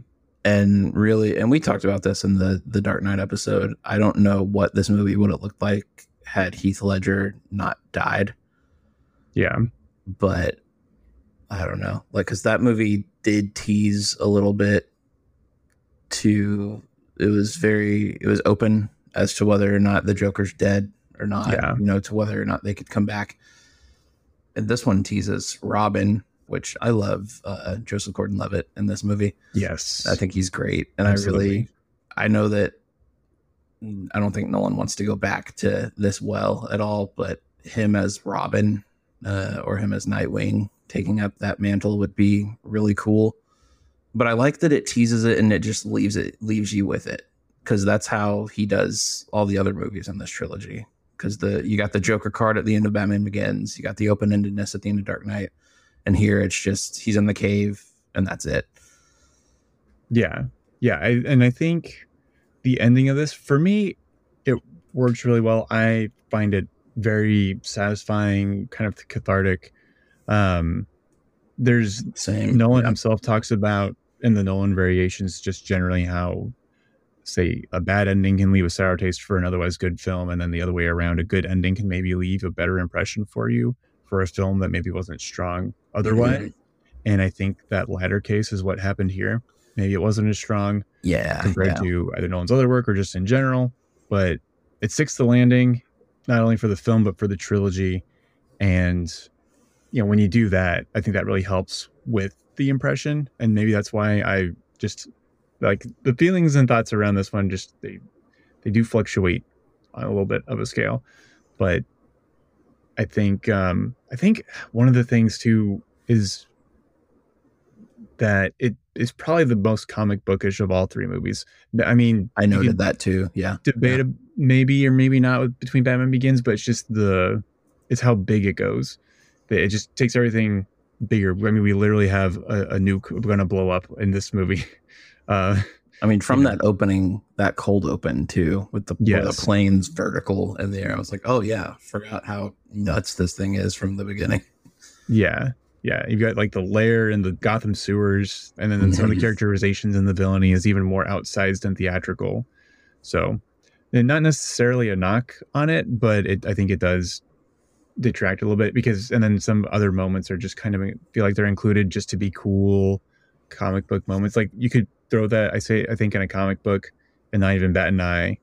and 0.45 0.95
really 0.95 1.37
and 1.37 1.51
we 1.51 1.61
talked 1.61 1.85
about 1.85 2.03
this 2.03 2.25
in 2.25 2.39
the 2.39 2.63
the 2.67 2.81
dark 2.81 3.03
knight 3.03 3.21
episode. 3.21 3.75
I 3.85 3.99
don't 3.99 4.17
know 4.17 4.43
what 4.43 4.75
this 4.75 4.91
movie 4.91 5.17
would 5.17 5.31
have 5.31 5.43
looked 5.43 5.63
like 5.63 6.07
had 6.25 6.55
heath 6.55 6.83
ledger 6.83 7.35
not 7.51 7.79
died. 7.93 8.35
Yeah, 9.33 9.59
but 10.07 10.61
i 11.51 11.67
don't 11.67 11.81
know. 11.81 12.05
Like 12.13 12.27
because 12.27 12.43
that 12.43 12.61
movie 12.61 13.05
did 13.23 13.55
tease 13.55 14.17
a 14.21 14.27
little 14.27 14.53
bit 14.53 14.91
to 16.11 16.83
it 17.19 17.27
was 17.27 17.57
very 17.57 18.17
it 18.21 18.27
was 18.27 18.43
open 18.45 18.91
as 19.15 19.35
to 19.35 19.47
whether 19.47 19.75
or 19.75 19.81
not 19.81 20.07
the 20.07 20.15
joker's 20.15 20.53
dead 20.53 20.93
or 21.19 21.27
not 21.27 21.51
Yeah. 21.51 21.75
you 21.79 21.85
know 21.85 22.01
to 22.01 22.15
whether 22.15 22.41
or 22.41 22.45
not 22.45 22.65
they 22.65 22.75
could 22.75 22.91
come 22.91 23.07
back 23.07 23.39
and 24.57 24.69
this 24.69 24.85
one 24.87 25.03
teases 25.03 25.59
robin 25.63 26.23
which 26.47 26.77
i 26.81 26.91
love 26.91 27.41
uh 27.45 27.77
joseph 27.77 28.15
gordon-levitt 28.15 28.69
in 28.77 28.87
this 28.87 29.03
movie 29.05 29.35
yes. 29.55 30.07
I 30.07 30.15
think 30.17 30.33
he's 30.33 30.51
great, 30.51 30.89
and 30.99 31.07
Absolutely. 31.09 31.45
I 31.45 31.49
really, 31.49 31.69
I 32.17 32.29
know 32.29 32.49
that 32.49 32.75
I 34.15 34.19
don't 34.21 34.33
think 34.33 34.49
Nolan 34.49 34.77
wants 34.77 34.95
to 34.97 35.05
go 35.05 35.15
back 35.17 35.55
to 35.57 35.93
this 35.97 36.21
well 36.23 36.69
at 36.73 36.81
all, 36.81 37.13
but 37.17 37.43
him 37.65 37.95
as 37.97 38.25
Robin 38.25 38.83
uh, 39.27 39.61
or 39.65 39.77
him 39.77 39.93
as 39.93 40.07
Nightwing 40.07 40.71
taking 40.89 41.21
up 41.21 41.37
that 41.39 41.61
mantle 41.61 41.99
would 41.99 42.15
be 42.17 42.51
really 42.63 42.95
cool. 42.95 43.37
But 44.15 44.27
I 44.27 44.33
like 44.33 44.59
that 44.61 44.73
it 44.73 44.87
teases 44.87 45.25
it 45.25 45.39
and 45.39 45.53
it 45.53 45.59
just 45.61 45.85
leaves 45.85 46.17
it 46.17 46.37
leaves 46.41 46.73
you 46.73 46.87
with 46.87 47.07
it 47.07 47.27
because 47.63 47.85
that's 47.85 48.07
how 48.07 48.47
he 48.47 48.65
does 48.67 49.27
all 49.33 49.45
the 49.47 49.59
other 49.59 49.75
movies 49.75 50.09
in 50.09 50.19
this 50.19 50.31
trilogy. 50.31 50.87
Because 51.25 51.39
the 51.39 51.67
you 51.67 51.79
got 51.79 51.93
the 51.93 52.01
Joker 52.01 52.29
card 52.29 52.59
at 52.59 52.67
the 52.67 52.75
end 52.75 52.85
of 52.85 52.93
Batman 52.93 53.25
Begins, 53.25 53.79
you 53.79 53.83
got 53.83 53.97
the 53.97 54.11
open 54.11 54.29
endedness 54.29 54.75
at 54.75 54.83
the 54.83 54.91
end 54.91 54.99
of 54.99 55.07
Dark 55.07 55.25
Knight, 55.25 55.49
and 56.05 56.15
here 56.15 56.39
it's 56.39 56.61
just 56.61 57.01
he's 57.01 57.17
in 57.17 57.25
the 57.25 57.33
cave 57.33 57.83
and 58.15 58.27
that's 58.27 58.45
it. 58.45 58.69
Yeah. 60.11 60.43
Yeah. 60.81 60.99
I, 61.01 61.23
and 61.27 61.43
I 61.43 61.49
think 61.49 62.07
the 62.61 62.79
ending 62.79 63.09
of 63.09 63.17
this, 63.17 63.33
for 63.33 63.59
me, 63.59 63.97
it 64.45 64.59
works 64.93 65.25
really 65.25 65.41
well. 65.41 65.67
I 65.71 66.11
find 66.31 66.53
it 66.53 66.69
very 66.97 67.59
satisfying, 67.63 68.69
kind 68.69 68.87
of 68.87 69.09
cathartic. 69.09 69.73
Um, 70.29 70.87
there's 71.57 72.05
Same. 72.15 72.55
Nolan 72.59 72.83
Yeah. 72.83 72.89
himself 72.89 73.23
talks 73.23 73.51
about 73.51 73.97
in 74.21 74.35
the 74.35 74.45
Nolan 74.45 74.75
variations, 74.75 75.41
just 75.41 75.65
generally 75.65 76.05
how, 76.05 76.53
say, 77.25 77.63
a 77.73 77.81
bad 77.81 78.07
ending 78.09 78.39
can 78.39 78.53
leave 78.53 78.65
a 78.65 78.71
sour 78.71 78.97
taste 78.97 79.23
for 79.23 79.37
an 79.37 79.45
otherwise 79.45 79.77
good 79.77 79.99
film, 80.01 80.29
and 80.31 80.41
then 80.41 80.51
the 80.51 80.63
other 80.63 80.73
way 80.73 80.85
around, 80.87 81.19
a 81.19 81.25
good 81.25 81.45
ending 81.47 81.75
can 81.75 81.89
maybe 81.89 82.15
leave 82.15 82.45
a 82.45 82.51
better 82.51 82.79
impression 82.79 83.25
for 83.25 83.49
you 83.51 83.75
for 84.05 84.21
a 84.21 84.27
film 84.27 84.59
that 84.61 84.69
maybe 84.71 84.91
wasn't 84.91 85.21
strong 85.21 85.75
otherwise. 85.95 86.39
Mm-hmm. 86.41 86.49
And 87.07 87.21
I 87.23 87.29
think 87.31 87.59
that 87.71 87.89
latter 87.89 88.21
case 88.21 88.53
is 88.53 88.63
what 88.63 88.79
happened 88.79 89.11
here. 89.11 89.43
Maybe 89.77 89.93
it 89.95 90.01
wasn't 90.01 90.29
as 90.29 90.39
strong 90.39 90.85
Yeah. 91.03 91.43
compared 91.43 91.67
yeah. 91.69 91.75
to 91.75 92.13
either 92.17 92.29
Nolan's 92.29 92.53
other 92.53 92.69
work 92.69 92.89
or 92.89 92.95
just 92.95 93.17
in 93.17 93.27
general, 93.27 93.73
but 94.09 94.39
it 94.81 94.93
sticks 94.93 95.17
the 95.17 95.25
landing, 95.25 95.83
not 96.29 96.41
only 96.41 96.57
for 96.57 96.69
the 96.69 96.77
film 96.77 97.05
but 97.05 97.19
for 97.19 97.27
the 97.27 97.37
trilogy. 97.37 98.05
and 98.61 99.29
you 99.91 100.01
know 100.03 100.07
when 100.07 100.19
you 100.19 100.27
do 100.29 100.49
that 100.49 100.87
i 100.95 101.01
think 101.01 101.15
that 101.15 101.25
really 101.27 101.43
helps 101.43 101.89
with 102.07 102.35
the 102.57 102.69
impression 102.69 103.29
and 103.41 103.55
maybe 103.55 103.73
that's 103.73 103.93
why 103.93 104.23
i 104.23 104.49
just 104.79 105.09
like 105.65 105.85
the 106.03 106.15
feelings 106.15 106.55
and 106.55 106.69
thoughts 106.69 106.93
around 106.93 107.15
this 107.17 107.33
one 107.33 107.51
just 107.51 107.75
they 107.81 107.99
they 108.63 108.71
do 108.71 108.85
fluctuate 108.85 109.45
on 109.95 110.05
a 110.05 110.09
little 110.09 110.25
bit 110.25 110.43
of 110.47 110.61
a 110.61 110.67
scale. 110.67 111.03
But 111.59 111.85
i 112.97 113.05
think 113.05 113.49
um 113.49 113.95
i 114.13 114.17
think 114.17 114.45
one 114.71 114.87
of 114.87 114.95
the 114.95 115.03
things 115.03 115.37
too 115.37 115.83
is 116.07 116.47
that 118.19 118.53
it 118.61 118.77
is 118.95 119.11
probably 119.11 119.45
the 119.45 119.57
most 119.57 119.89
comic 119.89 120.25
bookish 120.25 120.61
of 120.61 120.71
all 120.71 120.87
three 120.87 121.07
movies. 121.07 121.45
I 121.85 121.95
mean 121.95 122.31
I 122.37 122.47
noted 122.47 122.79
that 122.79 123.01
too. 123.01 123.29
Yeah. 123.35 123.57
debate 123.65 124.01
a- 124.01 124.13
maybe 124.37 124.87
or 124.87 124.93
maybe 124.93 125.19
not 125.19 125.41
with, 125.41 125.59
between 125.59 125.83
batman 125.83 126.11
begins 126.11 126.41
but 126.43 126.55
it's 126.55 126.63
just 126.63 126.93
the 126.93 127.43
it's 127.89 128.01
how 128.01 128.15
big 128.15 128.47
it 128.47 128.55
goes. 128.55 128.99
It 129.51 129.69
just 129.69 129.95
takes 129.97 130.17
everything 130.17 130.67
bigger. 131.07 131.33
I 131.33 131.51
mean 131.51 131.63
we 131.63 131.73
literally 131.73 132.09
have 132.09 132.37
a, 132.49 132.63
a 132.71 132.79
nuke 132.79 133.21
going 133.23 133.39
to 133.39 133.45
blow 133.45 133.71
up 133.71 133.87
in 133.99 134.13
this 134.13 134.33
movie 134.33 134.65
uh 135.29 135.61
I 136.03 136.07
mean, 136.07 136.21
from 136.21 136.43
Yeah. 136.43 136.51
that 136.51 136.61
opening, 136.63 137.23
that 137.37 137.57
cold 137.57 137.87
open 137.87 138.27
too, 138.27 138.69
with 138.73 138.87
the, 138.87 138.95
with 138.99 139.25
the 139.37 139.43
planes 139.43 139.89
vertical 139.89 140.55
in 140.57 140.71
the 140.71 140.81
air, 140.83 140.95
I 140.95 140.99
was 140.99 141.11
like, 141.13 141.23
oh 141.25 141.41
yeah, 141.41 141.75
forgot 141.81 142.27
how 142.27 142.53
nuts 142.73 143.15
this 143.15 143.33
thing 143.33 143.55
is 143.55 143.75
from 143.75 143.97
the 143.97 144.05
beginning. 144.05 144.43
Yeah. 145.09 145.51
Yeah. 145.83 146.05
You've 146.09 146.21
got 146.21 146.37
like 146.37 146.53
the 146.53 146.61
lair 146.63 147.09
and 147.11 147.25
the 147.25 147.33
Gotham 147.33 147.75
sewers, 147.75 148.53
and 148.59 148.71
then 148.73 148.93
some 148.93 149.05
of 149.05 149.11
the 149.11 149.17
Mhm. 149.17 149.21
characterizations 149.21 149.97
in 149.97 150.05
the 150.05 150.13
villainy 150.15 150.53
is 150.53 150.67
even 150.67 150.83
more 150.83 151.05
outsized 151.07 151.65
and 151.65 151.77
theatrical. 151.77 152.45
So, 153.03 153.41
and 153.93 154.09
not 154.09 154.23
necessarily 154.23 154.91
a 154.91 154.97
knock 154.97 155.35
on 155.55 155.71
it, 155.71 156.01
but 156.01 156.27
it, 156.27 156.45
I 156.45 156.55
think 156.55 156.71
it 156.71 156.81
does 156.81 157.23
detract 158.01 158.43
a 158.43 158.45
little 158.47 158.57
bit 158.57 158.75
because, 158.75 159.11
and 159.11 159.23
then 159.23 159.39
some 159.41 159.67
other 159.71 159.93
moments 159.93 160.31
are 160.31 160.37
just 160.37 160.57
kind 160.57 160.75
of 160.75 160.83
feel 161.13 161.25
like 161.25 161.35
they're 161.35 161.47
included 161.47 161.89
just 161.91 162.09
to 162.11 162.17
be 162.17 162.31
cool 162.31 163.01
comic 163.51 163.87
book 163.87 164.07
moments. 164.09 164.37
Like 164.37 164.51
you 164.57 164.69
could 164.69 164.89
throw 165.11 165.27
that, 165.29 165.55
I 165.55 165.59
say, 165.59 165.87
I 165.91 165.95
think 165.95 166.15
in 166.15 166.23
a 166.23 166.29
comic 166.29 166.63
book 166.63 166.93
and 167.33 167.41
not 167.41 167.55
even 167.55 167.73
bat 167.73 167.89
an 167.89 168.01
eye, 168.01 168.39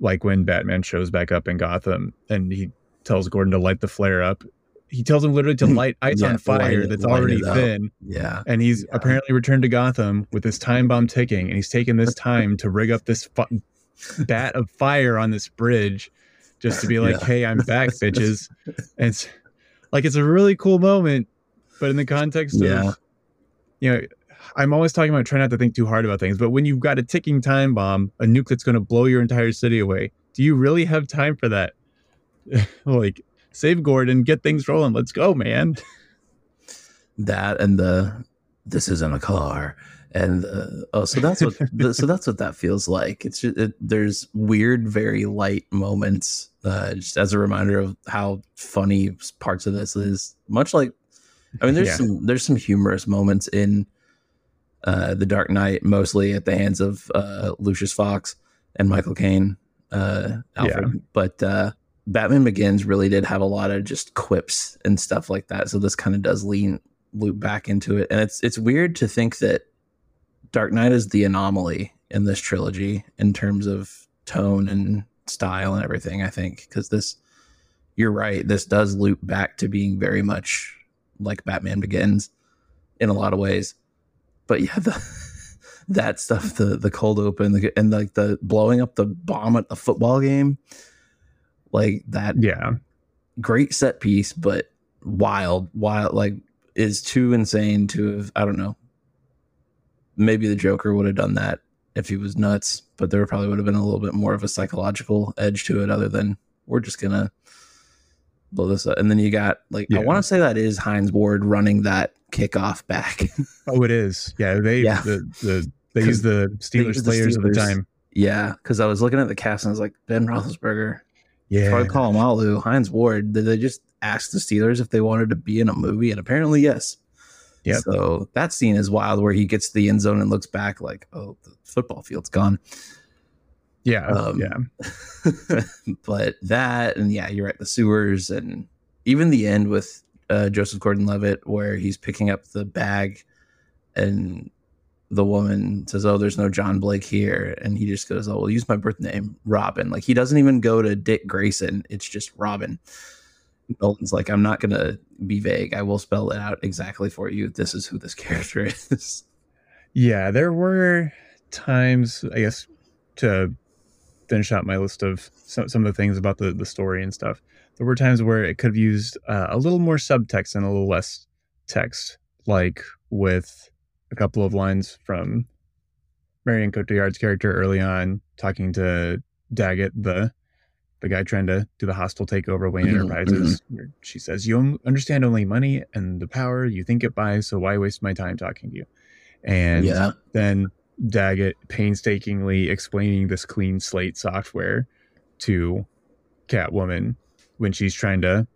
like 0.00 0.24
when 0.24 0.44
Batman 0.44 0.82
shows 0.82 1.10
back 1.10 1.32
up 1.32 1.48
in 1.48 1.56
Gotham 1.56 2.12
and 2.28 2.52
he 2.52 2.70
tells 3.04 3.28
Gordon 3.28 3.52
to 3.52 3.58
light 3.58 3.80
the 3.80 3.88
flare 3.88 4.22
up. 4.22 4.44
He 4.88 5.02
tells 5.02 5.24
him 5.24 5.32
literally 5.32 5.56
to 5.56 5.66
light 5.66 5.96
ice 6.02 6.20
Yeah, 6.20 6.28
on 6.30 6.38
fire 6.38 6.86
that's 6.86 7.02
light 7.04 7.12
already 7.20 7.40
thin. 7.40 7.90
Yeah. 8.06 8.42
And 8.46 8.62
he's 8.62 8.82
Yeah. 8.84 8.96
apparently 8.96 9.34
returned 9.34 9.62
to 9.62 9.68
Gotham 9.68 10.26
with 10.32 10.42
this 10.44 10.58
time 10.58 10.86
bomb 10.86 11.06
ticking, 11.06 11.46
and 11.46 11.56
he's 11.56 11.68
taken 11.68 11.96
this 11.96 12.14
time 12.14 12.56
to 12.58 12.70
rig 12.70 12.90
up 12.90 13.04
this 13.04 13.28
fu- 13.34 13.60
bat 14.26 14.54
of 14.54 14.70
fire 14.70 15.18
on 15.18 15.30
this 15.30 15.48
bridge 15.48 16.10
just 16.60 16.80
to 16.82 16.86
be 16.86 17.00
like, 17.00 17.16
Yeah. 17.20 17.26
hey, 17.26 17.46
I'm 17.46 17.58
back, 17.58 17.88
bitches. 18.02 18.48
And 18.66 19.08
it's 19.08 19.28
like, 19.92 20.04
it's 20.04 20.16
a 20.16 20.24
really 20.24 20.54
cool 20.54 20.78
moment, 20.78 21.26
but 21.80 21.90
in 21.90 21.96
the 21.96 22.04
context 22.06 22.62
of, 22.62 22.96
you 23.80 23.92
know, 23.92 24.00
I'm 24.54 24.72
always 24.72 24.92
talking 24.92 25.12
about 25.12 25.26
trying 25.26 25.40
not 25.40 25.50
to 25.50 25.58
think 25.58 25.74
too 25.74 25.86
hard 25.86 26.04
about 26.04 26.20
things, 26.20 26.38
but 26.38 26.50
when 26.50 26.64
you've 26.64 26.80
got 26.80 26.98
a 26.98 27.02
ticking 27.02 27.40
time 27.40 27.74
bomb, 27.74 28.12
a 28.20 28.24
nuke 28.24 28.48
that's 28.48 28.62
going 28.62 28.74
to 28.74 28.80
blow 28.80 29.06
your 29.06 29.20
entire 29.20 29.52
city 29.52 29.78
away, 29.78 30.12
do 30.34 30.42
you 30.42 30.54
really 30.54 30.84
have 30.84 31.08
time 31.08 31.36
for 31.36 31.48
that? 31.48 31.72
like, 32.84 33.20
save 33.52 33.82
Gordon, 33.82 34.22
get 34.22 34.42
things 34.42 34.68
rolling. 34.68 34.92
Let's 34.92 35.12
go, 35.12 35.34
man. 35.34 35.76
That 37.18 37.60
and 37.62 37.78
the 37.78 38.24
this 38.66 38.88
isn't 38.88 39.14
a 39.14 39.18
car. 39.18 39.74
And 40.12 40.44
uh, 40.44 40.66
oh, 40.92 41.04
so 41.06 41.20
that's 41.20 41.40
what 41.42 41.54
the, 41.72 41.94
so 41.94 42.04
that's 42.04 42.26
what 42.26 42.38
that 42.38 42.54
feels 42.54 42.88
like. 42.88 43.24
It's 43.24 43.40
just, 43.40 43.56
it, 43.56 43.72
there's 43.80 44.28
weird, 44.34 44.86
very 44.86 45.24
light 45.24 45.64
moments, 45.70 46.50
uh, 46.64 46.94
just 46.94 47.16
as 47.16 47.32
a 47.32 47.38
reminder 47.38 47.78
of 47.78 47.96
how 48.06 48.42
funny 48.54 49.16
parts 49.40 49.66
of 49.66 49.72
this 49.72 49.96
is. 49.96 50.36
Much 50.48 50.74
like, 50.74 50.92
I 51.62 51.66
mean, 51.66 51.74
there's 51.74 51.88
Yeah. 51.88 51.96
some 51.96 52.26
there's 52.26 52.42
some 52.44 52.56
humorous 52.56 53.06
moments 53.06 53.48
in 53.48 53.86
uh, 54.86 55.14
the 55.14 55.26
Dark 55.26 55.50
Knight, 55.50 55.84
mostly 55.84 56.32
at 56.32 56.44
the 56.44 56.56
hands 56.56 56.80
of 56.80 57.10
uh, 57.14 57.52
Lucius 57.58 57.92
Fox 57.92 58.36
and 58.76 58.88
Michael 58.88 59.14
Caine, 59.14 59.56
uh, 59.90 60.38
Alfred. 60.56 61.02
But 61.12 61.42
uh, 61.42 61.72
Batman 62.06 62.44
Begins 62.44 62.84
really 62.84 63.08
did 63.08 63.24
have 63.24 63.40
a 63.40 63.46
lot 63.46 63.70
of 63.70 63.84
just 63.84 64.14
quips 64.14 64.78
and 64.84 64.98
stuff 64.98 65.28
like 65.28 65.48
that. 65.48 65.68
So 65.68 65.78
this 65.78 65.96
kind 65.96 66.14
of 66.14 66.22
does 66.22 66.44
lean 66.44 66.80
loop 67.12 67.40
back 67.40 67.68
into 67.68 67.96
it, 67.96 68.08
and 68.10 68.20
it's 68.20 68.42
it's 68.42 68.58
weird 68.58 68.94
to 68.96 69.08
think 69.08 69.38
that 69.38 69.62
Dark 70.52 70.72
Knight 70.72 70.92
is 70.92 71.08
the 71.08 71.24
anomaly 71.24 71.92
in 72.10 72.24
this 72.24 72.40
trilogy 72.40 73.04
in 73.18 73.32
terms 73.32 73.66
of 73.66 74.06
tone 74.24 74.68
and 74.68 75.04
style 75.26 75.74
and 75.74 75.82
everything. 75.82 76.22
I 76.22 76.28
think 76.28 76.66
because 76.68 76.88
this, 76.88 77.16
you're 77.96 78.12
right, 78.12 78.46
this 78.46 78.64
does 78.64 78.94
loop 78.94 79.18
back 79.22 79.56
to 79.58 79.68
being 79.68 79.98
very 79.98 80.22
much 80.22 80.76
like 81.18 81.44
Batman 81.44 81.80
Begins 81.80 82.30
in 83.00 83.08
a 83.08 83.14
lot 83.14 83.32
of 83.32 83.38
ways. 83.38 83.74
But 84.46 84.60
yeah, 84.62 84.74
the 84.78 85.02
that 85.88 86.18
stuff, 86.20 86.54
the 86.54 86.76
the 86.76 86.90
cold 86.90 87.18
open, 87.18 87.52
the, 87.52 87.72
and 87.78 87.90
like 87.90 88.14
the 88.14 88.38
blowing 88.42 88.80
up 88.80 88.96
the 88.96 89.06
bomb 89.06 89.56
at 89.56 89.68
the 89.68 89.76
football 89.76 90.20
game, 90.20 90.58
like 91.72 92.02
that 92.08 92.36
Yeah. 92.38 92.72
great 93.40 93.74
set 93.74 94.00
piece, 94.00 94.32
but 94.32 94.70
wild, 95.04 95.68
wild, 95.74 96.14
like 96.14 96.34
is 96.74 97.02
too 97.02 97.32
insane 97.32 97.86
to 97.88 98.16
have. 98.18 98.32
I 98.36 98.44
don't 98.44 98.58
know. 98.58 98.76
Maybe 100.16 100.48
the 100.48 100.56
Joker 100.56 100.94
would 100.94 101.06
have 101.06 101.14
done 101.14 101.34
that 101.34 101.60
if 101.94 102.08
he 102.08 102.16
was 102.16 102.36
nuts, 102.36 102.82
but 102.96 103.10
there 103.10 103.26
probably 103.26 103.48
would 103.48 103.58
have 103.58 103.66
been 103.66 103.74
a 103.74 103.84
little 103.84 104.00
bit 104.00 104.14
more 104.14 104.34
of 104.34 104.42
a 104.42 104.48
psychological 104.48 105.34
edge 105.38 105.64
to 105.64 105.82
it, 105.82 105.90
other 105.90 106.08
than 106.08 106.36
we're 106.66 106.80
just 106.80 107.00
gonna 107.00 107.30
blow 108.56 108.66
this 108.66 108.86
up. 108.86 108.98
And 108.98 109.08
then 109.10 109.18
you 109.20 109.30
got 109.30 109.58
like 109.70 109.86
I 109.94 109.98
want 110.00 110.18
to 110.18 110.22
say 110.22 110.38
that 110.40 110.56
is 110.58 110.78
Hines 110.78 111.12
Ward 111.12 111.44
running 111.44 111.82
that 111.82 112.14
kickoff 112.32 112.84
back. 112.86 113.22
Oh, 113.68 113.82
it 113.82 113.90
is. 113.90 114.32
Yeah, 114.38 114.60
they 114.60 114.80
Yeah. 114.80 115.00
the 115.02 115.18
the 115.42 115.72
they 115.92 116.02
use 116.02 116.22
the 116.22 116.48
Steelers 116.58 117.02
players 117.04 117.36
at 117.36 117.42
the 117.42 117.50
time. 117.52 117.84
yeah, 118.12 118.52
because 118.62 118.78
I 118.80 118.86
was 118.86 119.02
looking 119.02 119.18
at 119.18 119.26
the 119.28 119.34
cast 119.34 119.64
and 119.64 119.70
I 119.70 119.72
was 119.72 119.80
like 119.80 119.94
Ben 120.06 120.26
Roethlisberger, 120.26 121.00
Yeah, 121.48 121.70
Troy 121.70 121.84
Polamalu, 121.84 122.62
Hines 122.62 122.90
Ward. 122.90 123.32
Did 123.32 123.44
they 123.46 123.56
just 123.56 123.80
ask 124.02 124.30
the 124.30 124.38
Steelers 124.38 124.80
if 124.80 124.90
they 124.90 125.00
wanted 125.00 125.30
to 125.30 125.36
be 125.36 125.58
in 125.60 125.68
a 125.68 125.74
movie? 125.74 126.10
And 126.12 126.20
apparently, 126.20 126.60
yes. 126.60 126.96
Yeah. 127.64 127.78
So 127.78 128.28
that 128.34 128.52
scene 128.52 128.76
is 128.76 128.88
wild 128.88 129.20
where 129.20 129.32
he 129.32 129.44
gets 129.46 129.68
to 129.70 129.74
the 129.74 129.88
end 129.88 130.00
zone 130.00 130.20
and 130.20 130.30
looks 130.30 130.46
back 130.46 130.80
like, 130.80 131.08
oh, 131.12 131.36
the 131.42 131.50
football 131.64 132.02
field's 132.04 132.28
gone. 132.28 132.60
Yeah, 133.86 134.06
Um, 134.08 134.40
yeah, 134.40 135.60
but 136.04 136.34
that, 136.42 136.96
and 136.96 137.12
yeah, 137.12 137.28
you're 137.28 137.46
right, 137.46 137.58
the 137.58 137.66
sewers, 137.66 138.28
and 138.30 138.66
even 139.04 139.30
the 139.30 139.46
end 139.46 139.68
with 139.68 140.02
uh, 140.28 140.48
Joseph 140.50 140.80
Gordon 140.80 141.06
Levitt, 141.06 141.46
where 141.46 141.76
he's 141.76 141.96
picking 141.96 142.28
up 142.28 142.48
the 142.48 142.64
bag 142.64 143.22
and 143.94 144.50
the 145.10 145.24
woman 145.24 145.86
says, 145.86 146.04
Oh, 146.04 146.18
there's 146.18 146.38
no 146.38 146.48
John 146.48 146.80
Blake 146.80 147.04
here. 147.04 147.56
And 147.62 147.78
he 147.78 147.86
just 147.86 148.08
goes, 148.08 148.28
Oh, 148.28 148.38
well, 148.38 148.50
use 148.50 148.68
my 148.68 148.76
birth 148.76 148.98
name, 149.00 149.36
Robin. 149.44 149.90
Like 149.90 150.04
he 150.04 150.14
doesn't 150.14 150.38
even 150.38 150.60
go 150.60 150.82
to 150.82 150.96
Dick 150.96 151.26
Grayson. 151.26 151.84
It's 151.88 152.08
just 152.08 152.32
Robin. 152.36 152.78
Nolan's 153.80 154.12
like, 154.12 154.28
I'm 154.28 154.42
not 154.42 154.60
going 154.60 154.70
to 154.70 154.98
be 155.26 155.40
vague. 155.40 155.74
I 155.74 155.82
will 155.82 155.98
spell 155.98 156.30
it 156.30 156.38
out 156.38 156.58
exactly 156.62 157.10
for 157.10 157.30
you. 157.30 157.48
This 157.48 157.74
is 157.74 157.86
who 157.86 157.98
this 157.98 158.14
character 158.16 158.66
is. 158.66 159.24
yeah. 159.92 160.30
There 160.30 160.52
were 160.52 161.12
times, 161.50 162.24
I 162.34 162.40
guess, 162.40 162.66
to 163.16 163.54
finish 164.28 164.52
out 164.52 164.66
my 164.66 164.76
list 164.76 165.02
of 165.02 165.30
some 165.34 165.68
some 165.68 165.86
of 165.86 165.92
the 165.92 165.96
things 165.96 166.16
about 166.18 166.38
the 166.38 166.52
the 166.52 166.66
story 166.66 167.02
and 167.02 167.12
stuff. 167.14 167.40
There 167.76 167.86
were 167.86 167.94
times 167.94 168.22
where 168.22 168.44
it 168.44 168.58
could 168.58 168.68
have 168.68 168.76
used 168.76 169.18
uh, 169.28 169.48
a 169.50 169.58
little 169.58 169.78
more 169.78 169.96
subtext 169.96 170.54
and 170.54 170.64
a 170.64 170.68
little 170.68 170.88
less 170.88 171.26
text, 171.66 172.18
like 172.46 172.82
with 173.10 173.68
a 174.10 174.16
couple 174.16 174.44
of 174.44 174.54
lines 174.54 174.98
from 175.04 175.46
Marion 176.44 176.70
Cotillard's 176.72 177.18
character 177.18 177.52
early 177.52 177.80
on 177.80 178.20
talking 178.36 178.72
to 178.74 179.22
Daggett, 179.52 179.92
the 180.00 180.32
the 181.00 181.08
guy 181.08 181.22
trying 181.22 181.46
to 181.46 181.68
do 181.78 181.86
the 181.86 181.92
hostile 181.94 182.26
takeover 182.26 182.66
of 182.68 182.72
Wayne 182.72 182.86
Mhm, 182.86 182.94
Enterprises. 183.00 183.60
where 183.68 183.90
She 184.00 184.18
says, 184.18 184.46
"You 184.46 184.80
understand 184.86 185.24
only 185.24 185.44
money 185.44 185.84
and 185.94 186.20
the 186.20 186.26
power 186.28 186.64
you 186.64 186.84
think 186.84 187.04
it 187.04 187.14
buys, 187.14 187.46
so 187.46 187.58
why 187.58 187.76
waste 187.76 188.02
my 188.02 188.14
time 188.14 188.36
talking 188.36 188.70
to 188.70 188.76
you?" 188.76 188.86
And 189.44 189.84
yeah. 189.84 190.12
then 190.32 190.68
Daggett 191.08 191.56
painstakingly 191.68 192.70
explaining 192.70 193.28
this 193.28 193.44
clean 193.44 193.80
slate 193.80 194.16
software 194.16 194.86
to 195.40 195.86
Catwoman 196.48 197.16
when 197.58 197.72
she's 197.72 197.94
trying 197.94 198.22
to 198.22 198.46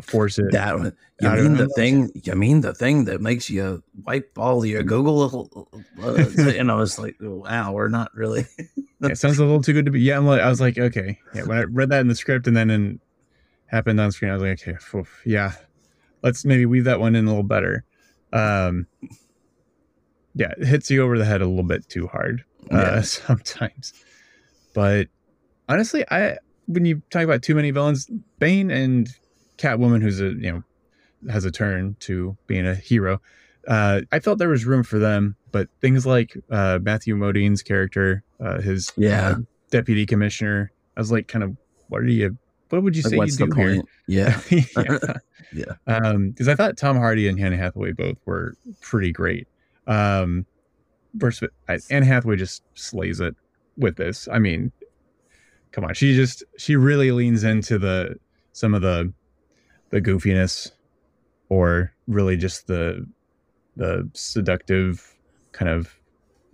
force 0.00 0.38
it. 0.38 0.52
That 0.52 0.78
one. 0.78 0.96
You 1.20 1.28
I 1.28 1.36
mean 1.36 1.54
know. 1.54 1.66
the 1.66 1.68
thing? 1.70 2.10
You 2.14 2.34
mean 2.34 2.60
the 2.60 2.74
thing 2.74 3.04
that 3.06 3.20
makes 3.20 3.50
you 3.50 3.82
wipe 4.04 4.30
all 4.36 4.64
your 4.64 4.82
Google? 4.82 5.68
Uh, 6.02 6.24
and 6.38 6.70
I 6.70 6.74
was 6.74 6.98
like, 6.98 7.16
wow, 7.20 7.72
we're 7.72 7.88
not 7.88 8.14
really. 8.14 8.46
Yeah, 9.02 9.08
it 9.08 9.18
sounds 9.18 9.36
a 9.40 9.44
little 9.44 9.60
too 9.60 9.72
good 9.72 9.84
to 9.86 9.90
be. 9.90 10.00
Yeah, 10.00 10.16
I'm 10.16 10.26
like, 10.26 10.40
I 10.40 10.48
was 10.48 10.60
like, 10.60 10.78
okay. 10.78 11.18
Yeah, 11.34 11.42
when 11.42 11.58
I 11.58 11.62
read 11.62 11.88
that 11.88 12.02
in 12.02 12.06
the 12.06 12.14
script 12.14 12.46
and 12.46 12.56
then 12.56 12.70
in 12.70 13.00
happened 13.66 13.98
on 13.98 14.12
screen, 14.12 14.30
I 14.30 14.34
was 14.34 14.44
like, 14.44 14.62
okay, 14.62 14.78
phew, 14.78 15.04
yeah, 15.24 15.54
let's 16.22 16.44
maybe 16.44 16.66
weave 16.66 16.84
that 16.84 17.00
one 17.00 17.16
in 17.16 17.24
a 17.24 17.28
little 17.28 17.42
better. 17.42 17.82
Um, 18.32 18.86
yeah, 20.34 20.52
it 20.58 20.66
hits 20.66 20.90
you 20.90 21.02
over 21.02 21.18
the 21.18 21.24
head 21.24 21.42
a 21.42 21.46
little 21.46 21.62
bit 21.64 21.88
too 21.88 22.06
hard 22.06 22.44
uh, 22.72 22.76
Yeah. 22.76 23.00
sometimes. 23.02 23.92
But 24.74 25.08
honestly, 25.68 26.04
I 26.10 26.38
when 26.66 26.84
you 26.84 27.02
talk 27.10 27.22
about 27.22 27.42
too 27.42 27.54
many 27.54 27.70
villains, 27.70 28.08
Bane 28.38 28.70
and 28.70 29.08
Catwoman, 29.58 30.02
who's 30.02 30.20
a 30.20 30.28
you 30.30 30.52
know 30.52 30.62
has 31.30 31.44
a 31.44 31.50
turn 31.50 31.96
to 32.00 32.36
being 32.46 32.66
a 32.66 32.74
hero. 32.74 33.20
Uh, 33.68 34.00
I 34.10 34.18
felt 34.18 34.38
there 34.38 34.48
was 34.48 34.64
room 34.64 34.82
for 34.82 34.98
them, 34.98 35.36
but 35.52 35.68
things 35.80 36.04
like 36.04 36.36
uh, 36.50 36.80
Matthew 36.82 37.14
Modine's 37.14 37.62
character, 37.62 38.24
uh, 38.40 38.60
his 38.60 38.90
Yeah. 38.96 39.28
uh, 39.28 39.34
deputy 39.70 40.04
commissioner, 40.04 40.72
I 40.96 41.00
was 41.00 41.12
like, 41.12 41.28
kind 41.28 41.44
of, 41.44 41.56
what 41.88 42.00
are 42.02 42.06
you? 42.08 42.36
What 42.70 42.82
would 42.82 42.96
you 42.96 43.02
Like, 43.04 43.10
say 43.10 43.16
what's 43.18 43.38
you 43.38 43.46
the 43.46 43.54
do 43.54 43.60
here? 43.60 43.74
point? 43.76 43.88
Yeah. 44.08 44.40
yeah. 44.50 45.14
Yeah. 45.54 45.74
Um, 45.86 46.30
because 46.30 46.48
I 46.48 46.54
thought 46.54 46.78
Tom 46.78 46.96
Hardy 46.96 47.28
and 47.28 47.38
Anne 47.38 47.52
Hathaway 47.52 47.92
both 47.92 48.16
were 48.24 48.54
pretty 48.80 49.12
great. 49.12 49.46
Um, 49.86 50.46
versus 51.14 51.48
Anne 51.90 52.02
Hathaway 52.02 52.36
just 52.36 52.62
slays 52.74 53.20
it 53.20 53.34
with 53.76 53.96
this. 53.96 54.28
I 54.30 54.38
mean, 54.38 54.72
come 55.72 55.84
on, 55.84 55.94
she 55.94 56.14
just 56.14 56.44
she 56.58 56.76
really 56.76 57.12
leans 57.12 57.44
into 57.44 57.78
the 57.78 58.16
some 58.52 58.74
of 58.74 58.82
the 58.82 59.12
the 59.90 60.00
goofiness, 60.00 60.72
or 61.48 61.92
really 62.06 62.36
just 62.36 62.66
the 62.66 63.06
the 63.76 64.08
seductive 64.14 65.14
kind 65.52 65.70
of 65.70 65.98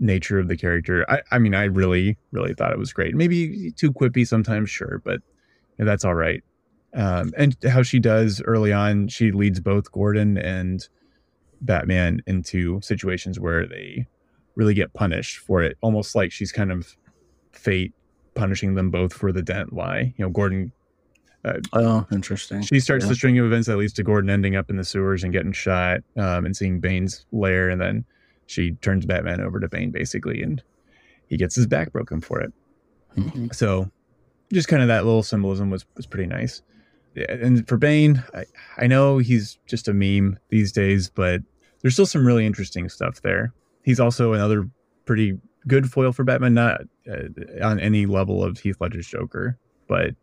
nature 0.00 0.38
of 0.38 0.48
the 0.48 0.56
character. 0.56 1.04
I, 1.10 1.22
I 1.32 1.38
mean, 1.38 1.54
I 1.54 1.64
really, 1.64 2.16
really 2.30 2.54
thought 2.54 2.72
it 2.72 2.78
was 2.78 2.92
great. 2.92 3.14
Maybe 3.14 3.72
too 3.72 3.92
quippy 3.92 4.26
sometimes, 4.26 4.70
sure, 4.70 5.02
but 5.04 5.20
that's 5.76 6.04
all 6.04 6.14
right. 6.14 6.42
Um, 6.94 7.32
and 7.36 7.56
how 7.68 7.82
she 7.82 7.98
does 7.98 8.40
early 8.44 8.72
on, 8.72 9.08
she 9.08 9.30
leads 9.30 9.60
both 9.60 9.90
Gordon 9.92 10.38
and 10.38 10.88
Batman 11.60 12.22
into 12.26 12.80
situations 12.82 13.38
where 13.40 13.66
they 13.66 14.06
really 14.54 14.74
get 14.74 14.92
punished 14.94 15.38
for 15.38 15.62
it, 15.62 15.76
almost 15.80 16.14
like 16.14 16.32
she's 16.32 16.52
kind 16.52 16.72
of 16.72 16.96
fate 17.52 17.92
punishing 18.34 18.74
them 18.74 18.90
both 18.90 19.12
for 19.12 19.32
the 19.32 19.42
dent 19.42 19.72
lie. 19.72 20.12
You 20.16 20.24
know, 20.24 20.30
Gordon 20.30 20.72
Oh, 21.72 22.06
interesting. 22.12 22.60
she 22.62 22.78
starts 22.80 23.04
Yeah. 23.04 23.08
the 23.10 23.14
string 23.14 23.38
of 23.38 23.46
events 23.46 23.68
that 23.68 23.76
leads 23.78 23.92
to 23.94 24.02
Gordon 24.02 24.28
ending 24.28 24.54
up 24.54 24.68
in 24.68 24.76
the 24.76 24.84
sewers 24.84 25.24
and 25.24 25.32
getting 25.32 25.52
shot 25.52 26.00
um, 26.16 26.44
and 26.44 26.54
seeing 26.56 26.78
Bane's 26.78 27.24
lair. 27.32 27.70
And 27.70 27.80
then 27.80 28.04
she 28.46 28.72
turns 28.82 29.06
Batman 29.06 29.40
over 29.40 29.58
to 29.60 29.68
Bane, 29.68 29.90
basically, 29.90 30.42
and 30.42 30.62
he 31.28 31.36
gets 31.38 31.54
his 31.54 31.66
back 31.66 31.90
broken 31.92 32.20
for 32.20 32.40
it. 32.40 32.52
Mhm. 33.16 33.54
So 33.54 33.90
just 34.52 34.68
kind 34.68 34.82
of 34.82 34.88
that 34.88 35.04
little 35.06 35.22
symbolism 35.22 35.70
was, 35.70 35.86
was 35.96 36.06
pretty 36.06 36.26
nice. 36.26 36.60
And 37.28 37.66
for 37.68 37.76
Bane, 37.76 38.22
I, 38.34 38.44
I 38.76 38.86
know 38.86 39.18
he's 39.18 39.58
just 39.66 39.88
a 39.88 39.92
meme 39.94 40.38
these 40.50 40.72
days, 40.72 41.10
but 41.10 41.40
there's 41.82 41.94
still 41.94 42.06
some 42.06 42.26
really 42.26 42.46
interesting 42.46 42.88
stuff 42.88 43.22
there. 43.22 43.52
He's 43.82 44.00
also 44.00 44.32
another 44.32 44.68
pretty 45.04 45.38
good 45.66 45.90
foil 45.90 46.12
for 46.12 46.24
Batman, 46.24 46.54
not 46.54 46.82
uh, 47.10 47.28
on 47.62 47.78
any 47.80 48.06
level 48.06 48.42
of 48.44 48.58
Heath 48.58 48.76
Ledger's 48.80 49.06
Joker, 49.06 49.58
but 49.86 50.14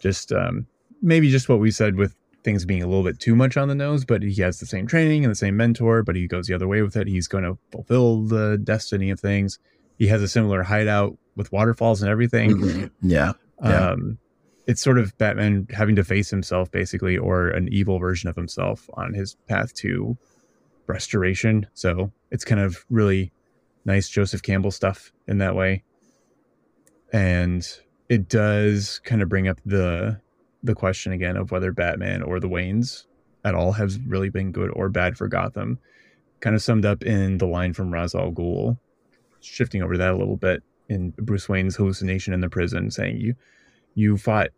just 0.00 0.32
um, 0.32 0.66
maybe 1.02 1.30
just 1.30 1.48
what 1.48 1.60
we 1.60 1.70
said 1.70 1.96
with 1.96 2.14
things 2.44 2.64
being 2.64 2.82
a 2.82 2.86
little 2.86 3.02
bit 3.02 3.18
too 3.18 3.34
much 3.34 3.56
on 3.56 3.68
the 3.68 3.74
nose, 3.74 4.04
but 4.04 4.22
he 4.22 4.40
has 4.40 4.60
the 4.60 4.66
same 4.66 4.86
training 4.86 5.24
and 5.24 5.30
the 5.30 5.36
same 5.36 5.56
mentor, 5.56 6.02
but 6.02 6.14
he 6.14 6.26
goes 6.28 6.46
the 6.46 6.54
other 6.54 6.68
way 6.68 6.80
with 6.82 6.96
it. 6.96 7.08
He's 7.08 7.26
going 7.26 7.44
to 7.44 7.58
fulfill 7.72 8.22
the 8.22 8.58
destiny 8.62 9.10
of 9.10 9.18
things. 9.18 9.58
He 9.98 10.06
has 10.08 10.22
a 10.22 10.28
similar 10.28 10.62
hideout 10.62 11.16
with 11.34 11.50
waterfalls 11.52 12.02
and 12.02 12.10
everything. 12.10 12.56
Mhm. 12.56 12.90
Yeah. 13.02 13.32
Yeah. 13.62 13.90
Um, 13.90 14.18
it's 14.66 14.82
sort 14.82 14.98
of 14.98 15.16
Batman 15.16 15.68
having 15.70 15.96
to 15.96 16.04
face 16.04 16.30
himself, 16.30 16.70
basically, 16.70 17.16
or 17.16 17.48
an 17.48 17.68
evil 17.70 17.98
version 17.98 18.28
of 18.28 18.36
himself 18.36 18.90
on 18.94 19.14
his 19.14 19.36
path 19.48 19.72
to 19.74 20.18
restoration. 20.86 21.66
So 21.74 22.12
it's 22.30 22.44
kind 22.44 22.60
of 22.60 22.84
really 22.90 23.32
nice 23.84 24.08
Joseph 24.08 24.42
Campbell 24.42 24.72
stuff 24.72 25.12
in 25.28 25.38
that 25.38 25.54
way. 25.54 25.84
And 27.12 27.66
it 28.08 28.28
does 28.28 29.00
kind 29.04 29.22
of 29.22 29.28
bring 29.28 29.48
up 29.48 29.60
the 29.64 30.20
the 30.62 30.74
question 30.74 31.12
again 31.12 31.36
of 31.36 31.52
whether 31.52 31.70
Batman 31.70 32.22
or 32.22 32.40
the 32.40 32.48
Waynes 32.48 33.04
at 33.44 33.54
all 33.54 33.72
has 33.72 34.00
really 34.00 34.30
been 34.30 34.50
good 34.50 34.70
or 34.74 34.88
bad 34.88 35.16
for 35.16 35.28
Gotham. 35.28 35.78
Kind 36.40 36.56
of 36.56 36.62
summed 36.62 36.84
up 36.84 37.04
in 37.04 37.38
the 37.38 37.46
line 37.46 37.72
from 37.72 37.92
Ra's 37.92 38.14
al 38.14 38.32
Ghul, 38.32 38.78
shifting 39.40 39.82
over 39.82 39.96
that 39.96 40.12
a 40.12 40.16
little 40.16 40.36
bit 40.36 40.64
in 40.88 41.10
Bruce 41.10 41.48
Wayne's 41.48 41.76
hallucination 41.76 42.34
in 42.34 42.40
the 42.40 42.48
prison, 42.48 42.90
saying 42.90 43.18
you 43.18 43.34
you 43.96 44.16
fought 44.16 44.50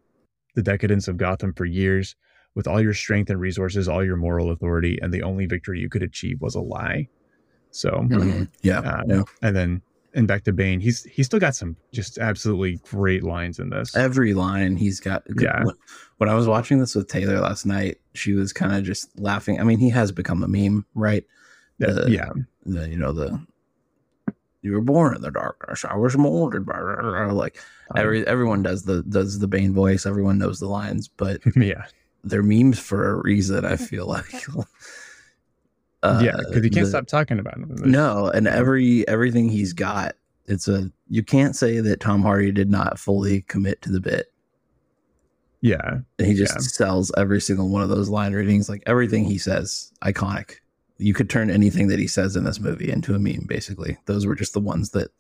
the 0.55 0.63
decadence 0.63 1.09
of 1.09 1.17
Gotham 1.17 1.55
for 1.55 1.65
years 1.65 2.15
with 2.55 2.67
all 2.67 2.81
your 2.83 2.93
strength 2.93 3.31
and 3.31 3.41
resources, 3.41 3.89
all 3.89 4.05
your 4.05 4.17
moral 4.17 4.51
authority, 4.51 4.99
and 5.01 5.15
the 5.15 5.23
only 5.23 5.47
victory 5.47 5.81
you 5.81 5.89
could 5.89 6.03
achieve 6.03 6.41
was 6.43 6.55
a 6.55 6.61
lie. 6.61 7.09
So, 7.71 7.91
Mhm. 8.11 8.49
Yeah. 8.63 8.81
um, 8.81 9.03
yeah. 9.09 9.23
and 9.43 9.57
then 9.57 9.83
and 10.15 10.27
back 10.27 10.43
to 10.45 10.53
Bane, 10.53 10.81
he's 10.81 11.05
he's 11.05 11.27
still 11.27 11.39
got 11.39 11.55
some 11.55 11.77
just 11.93 12.19
absolutely 12.19 12.81
great 12.91 13.23
lines 13.23 13.59
in 13.61 13.69
this. 13.71 13.95
Every 13.95 14.35
line 14.35 14.77
he's 14.77 15.01
got. 15.01 15.23
Yeah. 15.39 15.63
When 16.17 16.29
I 16.29 16.35
was 16.35 16.49
watching 16.49 16.79
this 16.81 16.95
with 16.95 17.07
Taylor 17.09 17.39
last 17.41 17.65
night, 17.67 17.99
she 18.15 18.33
was 18.33 18.53
kind 18.53 18.75
of 18.75 18.83
just 18.85 19.17
laughing. 19.21 19.61
I 19.61 19.65
mean, 19.65 19.79
he 19.79 19.91
has 19.91 20.11
become 20.11 20.43
a 20.43 20.49
meme, 20.49 20.85
right? 20.95 21.25
Yeah, 21.79 21.93
the- 21.93 22.11
yeah, 22.11 22.31
The 22.67 22.89
you 22.89 22.97
know 22.97 23.13
the 23.13 23.39
you 24.63 24.73
were 24.73 24.81
born 24.81 25.15
in 25.15 25.23
the 25.23 25.31
darkness. 25.31 25.85
I 25.85 25.95
was 25.97 26.17
molded 26.17 26.67
by 26.67 26.81
like 27.31 27.61
every 27.97 28.27
everyone 28.27 28.63
does 28.63 28.85
the 28.85 29.03
does 29.05 29.39
the 29.39 29.49
Bane 29.49 29.73
voice. 29.75 30.07
Everyone 30.07 30.39
knows 30.39 30.61
the 30.61 30.69
lines, 30.69 31.09
but 31.09 31.41
yeah, 31.57 31.85
they're 32.25 32.43
memes 32.43 32.79
for 32.79 33.09
a 33.11 33.23
reason. 33.23 33.65
I 33.65 33.77
feel 33.77 34.07
like. 34.17 34.27
Uh, 36.01 36.21
yeah, 36.25 36.37
because 36.37 36.63
you 36.63 36.71
can't 36.71 36.85
the- 36.85 36.91
stop 36.91 37.07
talking 37.09 37.41
about 37.41 37.55
him. 37.57 37.75
No, 37.85 38.29
and 38.29 38.47
every 38.47 39.07
everything 39.09 39.49
he's 39.49 39.73
got, 39.73 40.15
it's 40.47 40.69
a 40.69 40.93
you 41.09 41.25
can't 41.25 41.57
say 41.57 41.81
that 41.81 41.99
Tom 41.99 42.23
Hardy 42.23 42.53
did 42.53 42.71
not 42.71 43.01
fully 43.01 43.43
commit 43.43 43.83
to 43.83 43.91
the 43.91 43.99
bit. 44.01 44.33
Yeah, 45.61 45.99
and 46.21 46.27
He 46.29 46.35
just 46.35 46.55
Yeah. 46.55 46.61
sells 46.61 47.11
every 47.17 47.41
single 47.41 47.69
one 47.69 47.83
of 47.83 47.89
those 47.89 48.09
line 48.09 48.33
readings, 48.33 48.69
like 48.69 48.85
everything 48.87 49.25
he 49.25 49.39
says, 49.39 49.93
iconic. 50.05 50.59
You 50.99 51.15
could 51.15 51.29
turn 51.29 51.51
anything 51.51 51.89
that 51.89 51.99
he 51.99 52.07
says 52.07 52.37
in 52.37 52.45
this 52.45 52.61
movie 52.61 52.93
into 52.93 53.17
a 53.17 53.19
meme, 53.19 53.47
basically. 53.49 53.99
Those 54.07 54.25
were 54.25 54.37
just 54.37 54.53
the 54.53 54.61
ones 54.61 54.91
that 54.91 55.11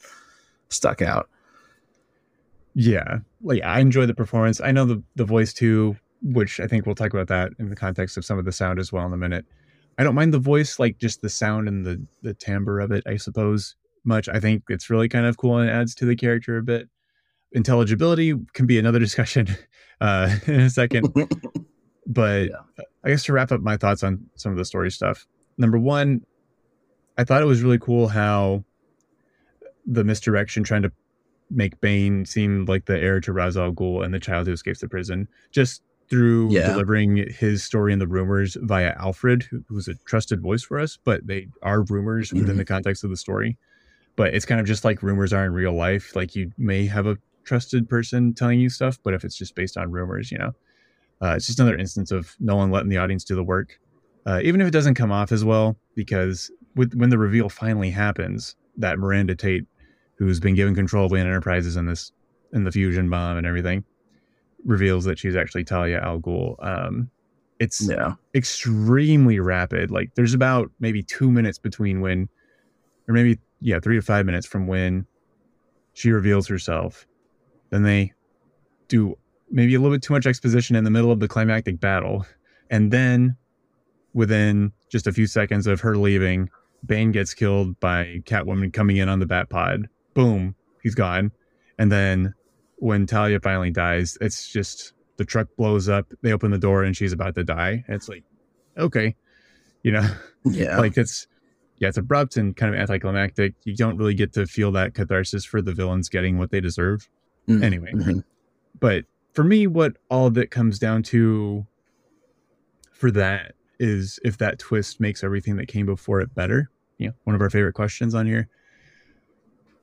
stuck 0.68 1.02
out. 1.02 1.28
Yeah. 2.74 3.18
like 3.42 3.62
I 3.62 3.80
enjoy 3.80 4.06
the 4.06 4.14
performance. 4.14 4.60
I 4.60 4.72
know 4.72 4.84
the 4.84 5.02
the 5.16 5.24
voice 5.24 5.52
too, 5.52 5.96
which 6.22 6.60
I 6.60 6.66
think 6.66 6.86
we'll 6.86 6.94
talk 6.94 7.12
about 7.12 7.28
that 7.28 7.52
in 7.58 7.70
the 7.70 7.76
context 7.76 8.16
of 8.16 8.24
some 8.24 8.38
of 8.38 8.44
the 8.44 8.52
sound 8.52 8.78
as 8.78 8.92
well 8.92 9.06
in 9.06 9.12
a 9.12 9.16
minute. 9.16 9.46
I 9.98 10.04
don't 10.04 10.14
mind 10.14 10.32
the 10.32 10.38
voice, 10.38 10.78
like 10.78 10.98
just 10.98 11.22
the 11.22 11.28
sound 11.28 11.68
and 11.68 11.84
the 11.84 12.00
the 12.22 12.34
timbre 12.34 12.80
of 12.80 12.92
it. 12.92 13.04
I 13.06 13.16
suppose 13.16 13.76
much. 14.04 14.28
I 14.28 14.40
think 14.40 14.64
it's 14.68 14.90
really 14.90 15.08
kind 15.08 15.26
of 15.26 15.36
cool 15.36 15.58
and 15.58 15.70
adds 15.70 15.94
to 15.96 16.06
the 16.06 16.16
character 16.16 16.56
a 16.56 16.62
bit. 16.62 16.88
Intelligibility 17.52 18.34
can 18.52 18.66
be 18.66 18.78
another 18.78 18.98
discussion 19.08 19.48
uh, 20.00 20.34
in 20.46 20.60
a 20.60 20.70
second. 20.70 21.12
but 22.06 22.48
Yeah. 22.50 22.84
I 23.04 23.10
guess 23.10 23.24
to 23.24 23.32
wrap 23.32 23.52
up 23.52 23.60
my 23.60 23.76
thoughts 23.76 24.02
on 24.02 24.26
some 24.34 24.52
of 24.52 24.58
the 24.58 24.64
story 24.64 24.90
stuff. 24.90 25.26
Number 25.56 25.78
one, 25.78 26.24
I 27.16 27.24
thought 27.24 27.42
it 27.42 27.46
was 27.46 27.62
really 27.62 27.78
cool 27.78 28.08
how 28.08 28.64
the 29.86 30.04
misdirection 30.04 30.62
trying 30.64 30.82
to 30.82 30.92
make 31.50 31.80
Bane 31.80 32.24
seem 32.24 32.64
like 32.66 32.86
the 32.86 32.98
heir 32.98 33.20
to 33.20 33.32
Ra's 33.32 33.56
al 33.56 33.72
Ghul 33.72 34.04
and 34.04 34.12
the 34.12 34.20
child 34.20 34.46
who 34.46 34.52
escapes 34.52 34.80
the 34.80 34.88
prison, 34.88 35.28
just 35.52 35.82
through 36.10 36.50
Yeah. 36.52 36.70
delivering 36.70 37.16
his 37.28 37.62
story 37.62 37.92
and 37.92 38.00
the 38.00 38.06
rumors 38.06 38.56
via 38.62 38.94
Alfred, 38.98 39.42
who, 39.44 39.62
who's 39.68 39.88
a 39.88 39.94
trusted 40.06 40.40
voice 40.40 40.62
for 40.62 40.78
us, 40.78 40.98
but 41.04 41.26
they 41.26 41.48
are 41.62 41.82
rumors 41.82 42.32
within 42.32 42.54
Mhm. 42.56 42.58
the 42.58 42.64
context 42.64 43.04
of 43.04 43.10
the 43.10 43.16
story. 43.16 43.58
But 44.16 44.34
it's 44.34 44.46
kind 44.46 44.60
of 44.60 44.66
just 44.66 44.84
like 44.84 45.02
rumors 45.02 45.32
are 45.32 45.44
in 45.44 45.52
real 45.52 45.74
life. 45.74 46.16
Like 46.16 46.34
you 46.34 46.50
may 46.56 46.86
have 46.86 47.06
a 47.06 47.18
trusted 47.44 47.88
person 47.88 48.34
telling 48.34 48.58
you 48.58 48.68
stuff, 48.70 48.98
but 49.02 49.14
if 49.14 49.24
it's 49.24 49.36
just 49.36 49.54
based 49.54 49.76
on 49.76 49.90
rumors, 49.90 50.32
you 50.32 50.38
know, 50.38 50.52
uh, 51.22 51.34
it's 51.36 51.46
just 51.46 51.60
another 51.60 51.76
instance 51.76 52.10
of 52.10 52.34
no 52.40 52.56
one 52.56 52.70
letting 52.70 52.88
the 52.88 52.96
audience 52.96 53.24
do 53.24 53.34
the 53.34 53.44
work, 53.44 53.78
uh, 54.26 54.40
even 54.42 54.60
if 54.60 54.66
it 54.68 54.72
doesn't 54.72 54.94
come 54.94 55.12
off 55.12 55.30
as 55.30 55.44
well. 55.44 55.78
Because 55.94 56.50
with, 56.74 56.94
when 56.94 57.10
the 57.10 57.18
reveal 57.18 57.48
finally 57.48 57.90
happens, 57.90 58.56
that 58.76 58.98
Miranda 58.98 59.34
Tate, 59.34 59.66
who's 60.18 60.40
been 60.40 60.54
given 60.54 60.74
control 60.74 61.06
of 61.06 61.12
Wayne 61.12 61.26
Enterprises 61.26 61.76
in 61.76 61.86
this 61.86 62.12
in 62.52 62.64
the 62.64 62.72
fusion 62.72 63.08
bomb 63.08 63.36
and 63.36 63.46
everything, 63.46 63.84
reveals 64.64 65.04
that 65.04 65.18
she's 65.18 65.36
actually 65.36 65.64
Talia 65.64 66.00
al 66.00 66.18
Ghul. 66.18 66.56
Um, 66.64 67.10
it's 67.58 67.88
yeah. 67.88 68.14
extremely 68.34 69.40
rapid. 69.40 69.90
Like 69.90 70.14
there's 70.14 70.34
about 70.34 70.70
maybe 70.80 71.02
two 71.02 71.30
minutes 71.30 71.58
between 71.58 72.00
when, 72.00 72.28
or 73.08 73.14
maybe 73.14 73.38
yeah, 73.60 73.80
three 73.80 73.96
to 73.96 74.02
five 74.02 74.26
minutes 74.26 74.46
from 74.46 74.66
when 74.66 75.06
she 75.92 76.10
reveals 76.10 76.46
herself. 76.46 77.06
Then 77.70 77.82
they 77.82 78.12
do 78.88 79.16
maybe 79.50 79.74
a 79.74 79.80
little 79.80 79.94
bit 79.94 80.02
too 80.02 80.14
much 80.14 80.26
exposition 80.26 80.76
in 80.76 80.84
the 80.84 80.90
middle 80.90 81.10
of 81.10 81.20
the 81.20 81.28
climactic 81.28 81.80
battle, 81.80 82.26
and 82.70 82.92
then 82.92 83.36
within 84.14 84.72
just 84.90 85.06
a 85.06 85.12
few 85.12 85.26
seconds 85.26 85.66
of 85.66 85.80
her 85.80 85.96
leaving, 85.96 86.48
Bane 86.86 87.12
gets 87.12 87.34
killed 87.34 87.78
by 87.80 88.22
Catwoman 88.24 88.72
coming 88.72 88.96
in 88.96 89.08
on 89.08 89.18
the 89.18 89.26
Bat 89.26 89.50
Pod. 89.50 89.88
Boom, 90.18 90.56
he's 90.82 90.96
gone. 90.96 91.30
And 91.78 91.92
then 91.92 92.34
when 92.78 93.06
Talia 93.06 93.38
finally 93.38 93.70
dies, 93.70 94.18
it's 94.20 94.48
just 94.48 94.92
the 95.16 95.24
truck 95.24 95.46
blows 95.56 95.88
up. 95.88 96.12
They 96.22 96.32
open 96.32 96.50
the 96.50 96.58
door 96.58 96.82
and 96.82 96.96
she's 96.96 97.12
about 97.12 97.36
to 97.36 97.44
die. 97.44 97.84
And 97.86 97.94
it's 97.94 98.08
like, 98.08 98.24
okay, 98.76 99.14
you 99.84 99.92
know, 99.92 100.08
Yeah. 100.44 100.76
like 100.84 100.96
it's 100.98 101.28
yeah, 101.78 101.86
it's 101.86 101.98
abrupt 101.98 102.36
and 102.36 102.56
kind 102.56 102.74
of 102.74 102.80
anticlimactic. 102.80 103.54
You 103.62 103.76
don't 103.76 103.96
really 103.96 104.14
get 104.14 104.32
to 104.32 104.44
feel 104.48 104.72
that 104.72 104.94
catharsis 104.94 105.44
for 105.44 105.62
the 105.62 105.72
villains 105.72 106.08
getting 106.08 106.36
what 106.36 106.50
they 106.50 106.60
deserve. 106.60 107.08
Mm, 107.46 107.62
Anyway, 107.62 107.92
mhm. 107.94 108.24
but 108.80 109.04
for 109.34 109.44
me, 109.44 109.68
what 109.68 109.96
all 110.10 110.36
it 110.36 110.50
comes 110.50 110.80
down 110.80 111.04
to 111.04 111.64
for 112.90 113.12
that 113.12 113.54
is 113.78 114.18
if 114.24 114.38
that 114.38 114.58
twist 114.58 114.98
makes 114.98 115.22
everything 115.22 115.54
that 115.58 115.68
came 115.68 115.86
before 115.86 116.20
it 116.20 116.34
better. 116.34 116.68
You 116.98 117.08
know, 117.08 117.14
one 117.22 117.36
of 117.36 117.40
our 117.40 117.50
favorite 117.50 117.74
questions 117.74 118.12
on 118.16 118.26
here. 118.26 118.48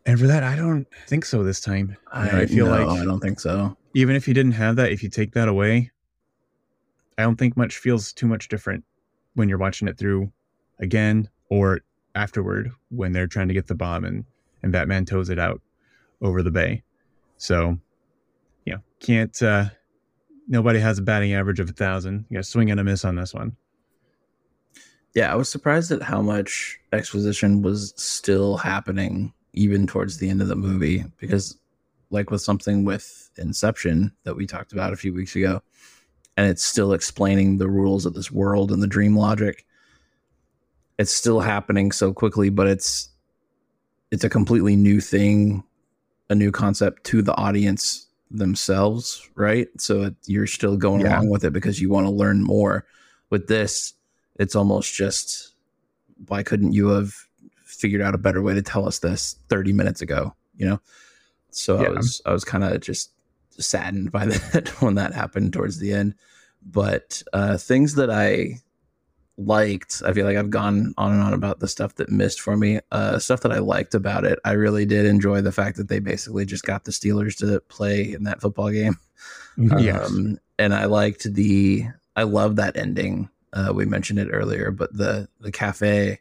And 0.05 0.19
for 0.19 0.27
that, 0.27 0.43
I 0.43 0.55
don't 0.55 0.87
think 1.07 1.25
so 1.25 1.43
this 1.43 1.59
time. 1.59 1.97
I, 2.11 2.41
I 2.41 2.45
feel 2.45 2.67
no, 2.67 2.71
like 2.71 2.99
I 2.99 3.03
don't 3.03 3.19
think 3.19 3.39
so. 3.39 3.75
even 3.95 4.15
if 4.15 4.27
you 4.27 4.33
didn't 4.33 4.51
have 4.51 4.75
that, 4.75 4.91
if 4.91 5.01
you 5.01 5.09
take 5.09 5.33
that 5.33 5.47
away, 5.47 5.91
I 7.17 7.23
don't 7.23 7.37
think 7.37 7.57
much 7.57 7.77
feels 7.77 8.13
too 8.13 8.27
much 8.27 8.47
different 8.47 8.83
when 9.33 9.49
you're 9.49 9.57
watching 9.57 9.87
it 9.87 9.97
through 9.97 10.31
again 10.79 11.29
or 11.49 11.81
afterward 12.13 12.71
when 12.89 13.13
they're 13.13 13.27
trying 13.27 13.47
to 13.47 13.53
get 13.53 13.67
the 13.67 13.75
bomb 13.75 14.05
and 14.05 14.25
and 14.61 14.71
Batman 14.71 15.05
tows 15.05 15.29
it 15.29 15.39
out 15.39 15.61
over 16.21 16.41
the 16.41 16.51
bay. 16.51 16.83
So, 17.37 17.77
you 18.65 18.73
know, 18.73 18.79
can't 18.99 19.41
uh 19.41 19.65
nobody 20.47 20.79
has 20.79 20.99
a 20.99 21.01
batting 21.01 21.33
average 21.33 21.59
of 21.59 21.69
a 21.69 21.73
thousand. 21.73 22.25
You 22.29 22.37
got 22.37 22.45
swing 22.45 22.69
and 22.69 22.79
a 22.79 22.83
miss 22.83 23.05
on 23.05 23.15
this 23.15 23.33
one. 23.33 23.55
Yeah, 25.13 25.31
I 25.31 25.35
was 25.35 25.49
surprised 25.49 25.91
at 25.91 26.01
how 26.01 26.21
much 26.21 26.77
exposition 26.91 27.61
was 27.61 27.93
still 27.95 28.57
happening 28.57 29.33
even 29.55 29.87
towards 29.87 30.17
the 30.17 30.29
end 30.29 30.41
of 30.41 30.47
the 30.47 30.55
movie 30.55 31.03
because 31.17 31.57
like 32.11 32.29
with 32.29 32.41
something 32.41 32.85
with 32.85 33.29
Inception 33.37 34.11
that 34.23 34.35
we 34.35 34.45
talked 34.45 34.71
about 34.73 34.93
a 34.93 34.97
few 34.97 35.13
weeks 35.13 35.35
ago 35.35 35.61
and 36.37 36.47
it's 36.49 36.63
still 36.63 36.93
explaining 36.93 37.57
the 37.57 37.69
rules 37.69 38.05
of 38.05 38.13
this 38.13 38.31
world 38.31 38.71
and 38.71 38.81
the 38.83 38.87
dream 38.87 39.15
logic 39.17 39.65
it's 40.97 41.11
still 41.11 41.39
happening 41.39 41.91
so 41.91 42.13
quickly 42.13 42.49
but 42.49 42.67
it's 42.67 43.09
it's 44.11 44.23
a 44.23 44.29
completely 44.29 44.75
new 44.75 45.01
thing 45.01 45.63
a 46.29 46.35
new 46.35 46.51
concept 46.51 47.03
to 47.05 47.21
the 47.21 47.35
audience 47.35 48.07
themselves 48.31 49.27
right 49.35 49.67
so 49.77 50.03
it, 50.03 50.15
you're 50.25 50.47
still 50.47 50.77
going 50.77 51.01
Yeah. 51.01 51.15
along 51.15 51.29
with 51.29 51.43
it 51.43 51.53
because 51.53 51.81
you 51.81 51.89
want 51.89 52.05
to 52.05 52.11
learn 52.11 52.43
more 52.43 52.85
with 53.29 53.47
this 53.47 53.93
it's 54.39 54.55
almost 54.55 54.93
just 54.93 55.53
why 56.27 56.43
couldn't 56.43 56.73
you 56.73 56.87
have 56.87 57.13
figured 57.79 58.01
out 58.01 58.15
a 58.15 58.19
better 58.19 58.41
way 58.41 58.53
to 58.53 58.61
tell 58.61 58.87
us 58.87 58.99
this 58.99 59.35
30 59.49 59.73
minutes 59.73 60.01
ago 60.01 60.33
you 60.57 60.65
know? 60.65 60.79
So 61.51 61.77
i 61.77 61.89
was 61.89 62.21
i 62.25 62.33
was 62.33 62.43
kind 62.43 62.63
of 62.63 62.79
just 62.81 63.11
saddened 63.51 64.11
by 64.11 64.25
that 64.53 64.69
when 64.81 64.95
that 64.95 65.13
happened 65.13 65.53
towards 65.53 65.79
the 65.79 65.93
end. 65.93 66.15
But 66.65 67.21
uh 67.33 67.57
things 67.57 67.95
that 67.95 68.09
i 68.09 68.59
liked 69.37 70.01
i 70.05 70.13
feel 70.13 70.25
like 70.25 70.37
i've 70.37 70.49
gone 70.49 70.93
on 70.97 71.11
and 71.11 71.21
on 71.21 71.33
about 71.33 71.59
the 71.59 71.67
stuff 71.67 71.95
that 71.95 72.09
missed 72.09 72.41
for 72.41 72.57
me. 72.57 72.79
Uh 72.91 73.19
stuff 73.19 73.41
that 73.41 73.51
i 73.51 73.59
liked 73.59 73.95
about 73.95 74.25
it 74.25 74.39
i 74.43 74.51
really 74.51 74.85
did 74.85 75.05
enjoy 75.05 75.41
the 75.41 75.51
fact 75.51 75.77
that 75.77 75.87
they 75.87 75.99
basically 75.99 76.45
just 76.45 76.63
got 76.63 76.83
the 76.83 76.91
steelers 76.91 77.37
to 77.37 77.59
play 77.61 78.13
in 78.13 78.23
that 78.23 78.41
football 78.41 78.69
game. 78.69 78.97
Yes. 79.57 80.09
um, 80.09 80.37
and 80.59 80.73
I 80.73 80.85
liked 80.85 81.33
the 81.33 81.85
I 82.17 82.23
love 82.23 82.57
that 82.57 82.75
ending. 82.75 83.29
Uh, 83.53 83.71
we 83.73 83.85
mentioned 83.85 84.19
it 84.19 84.29
earlier, 84.29 84.71
but 84.71 84.91
the 84.91 85.29
the 85.39 85.51
cafe 85.51 86.19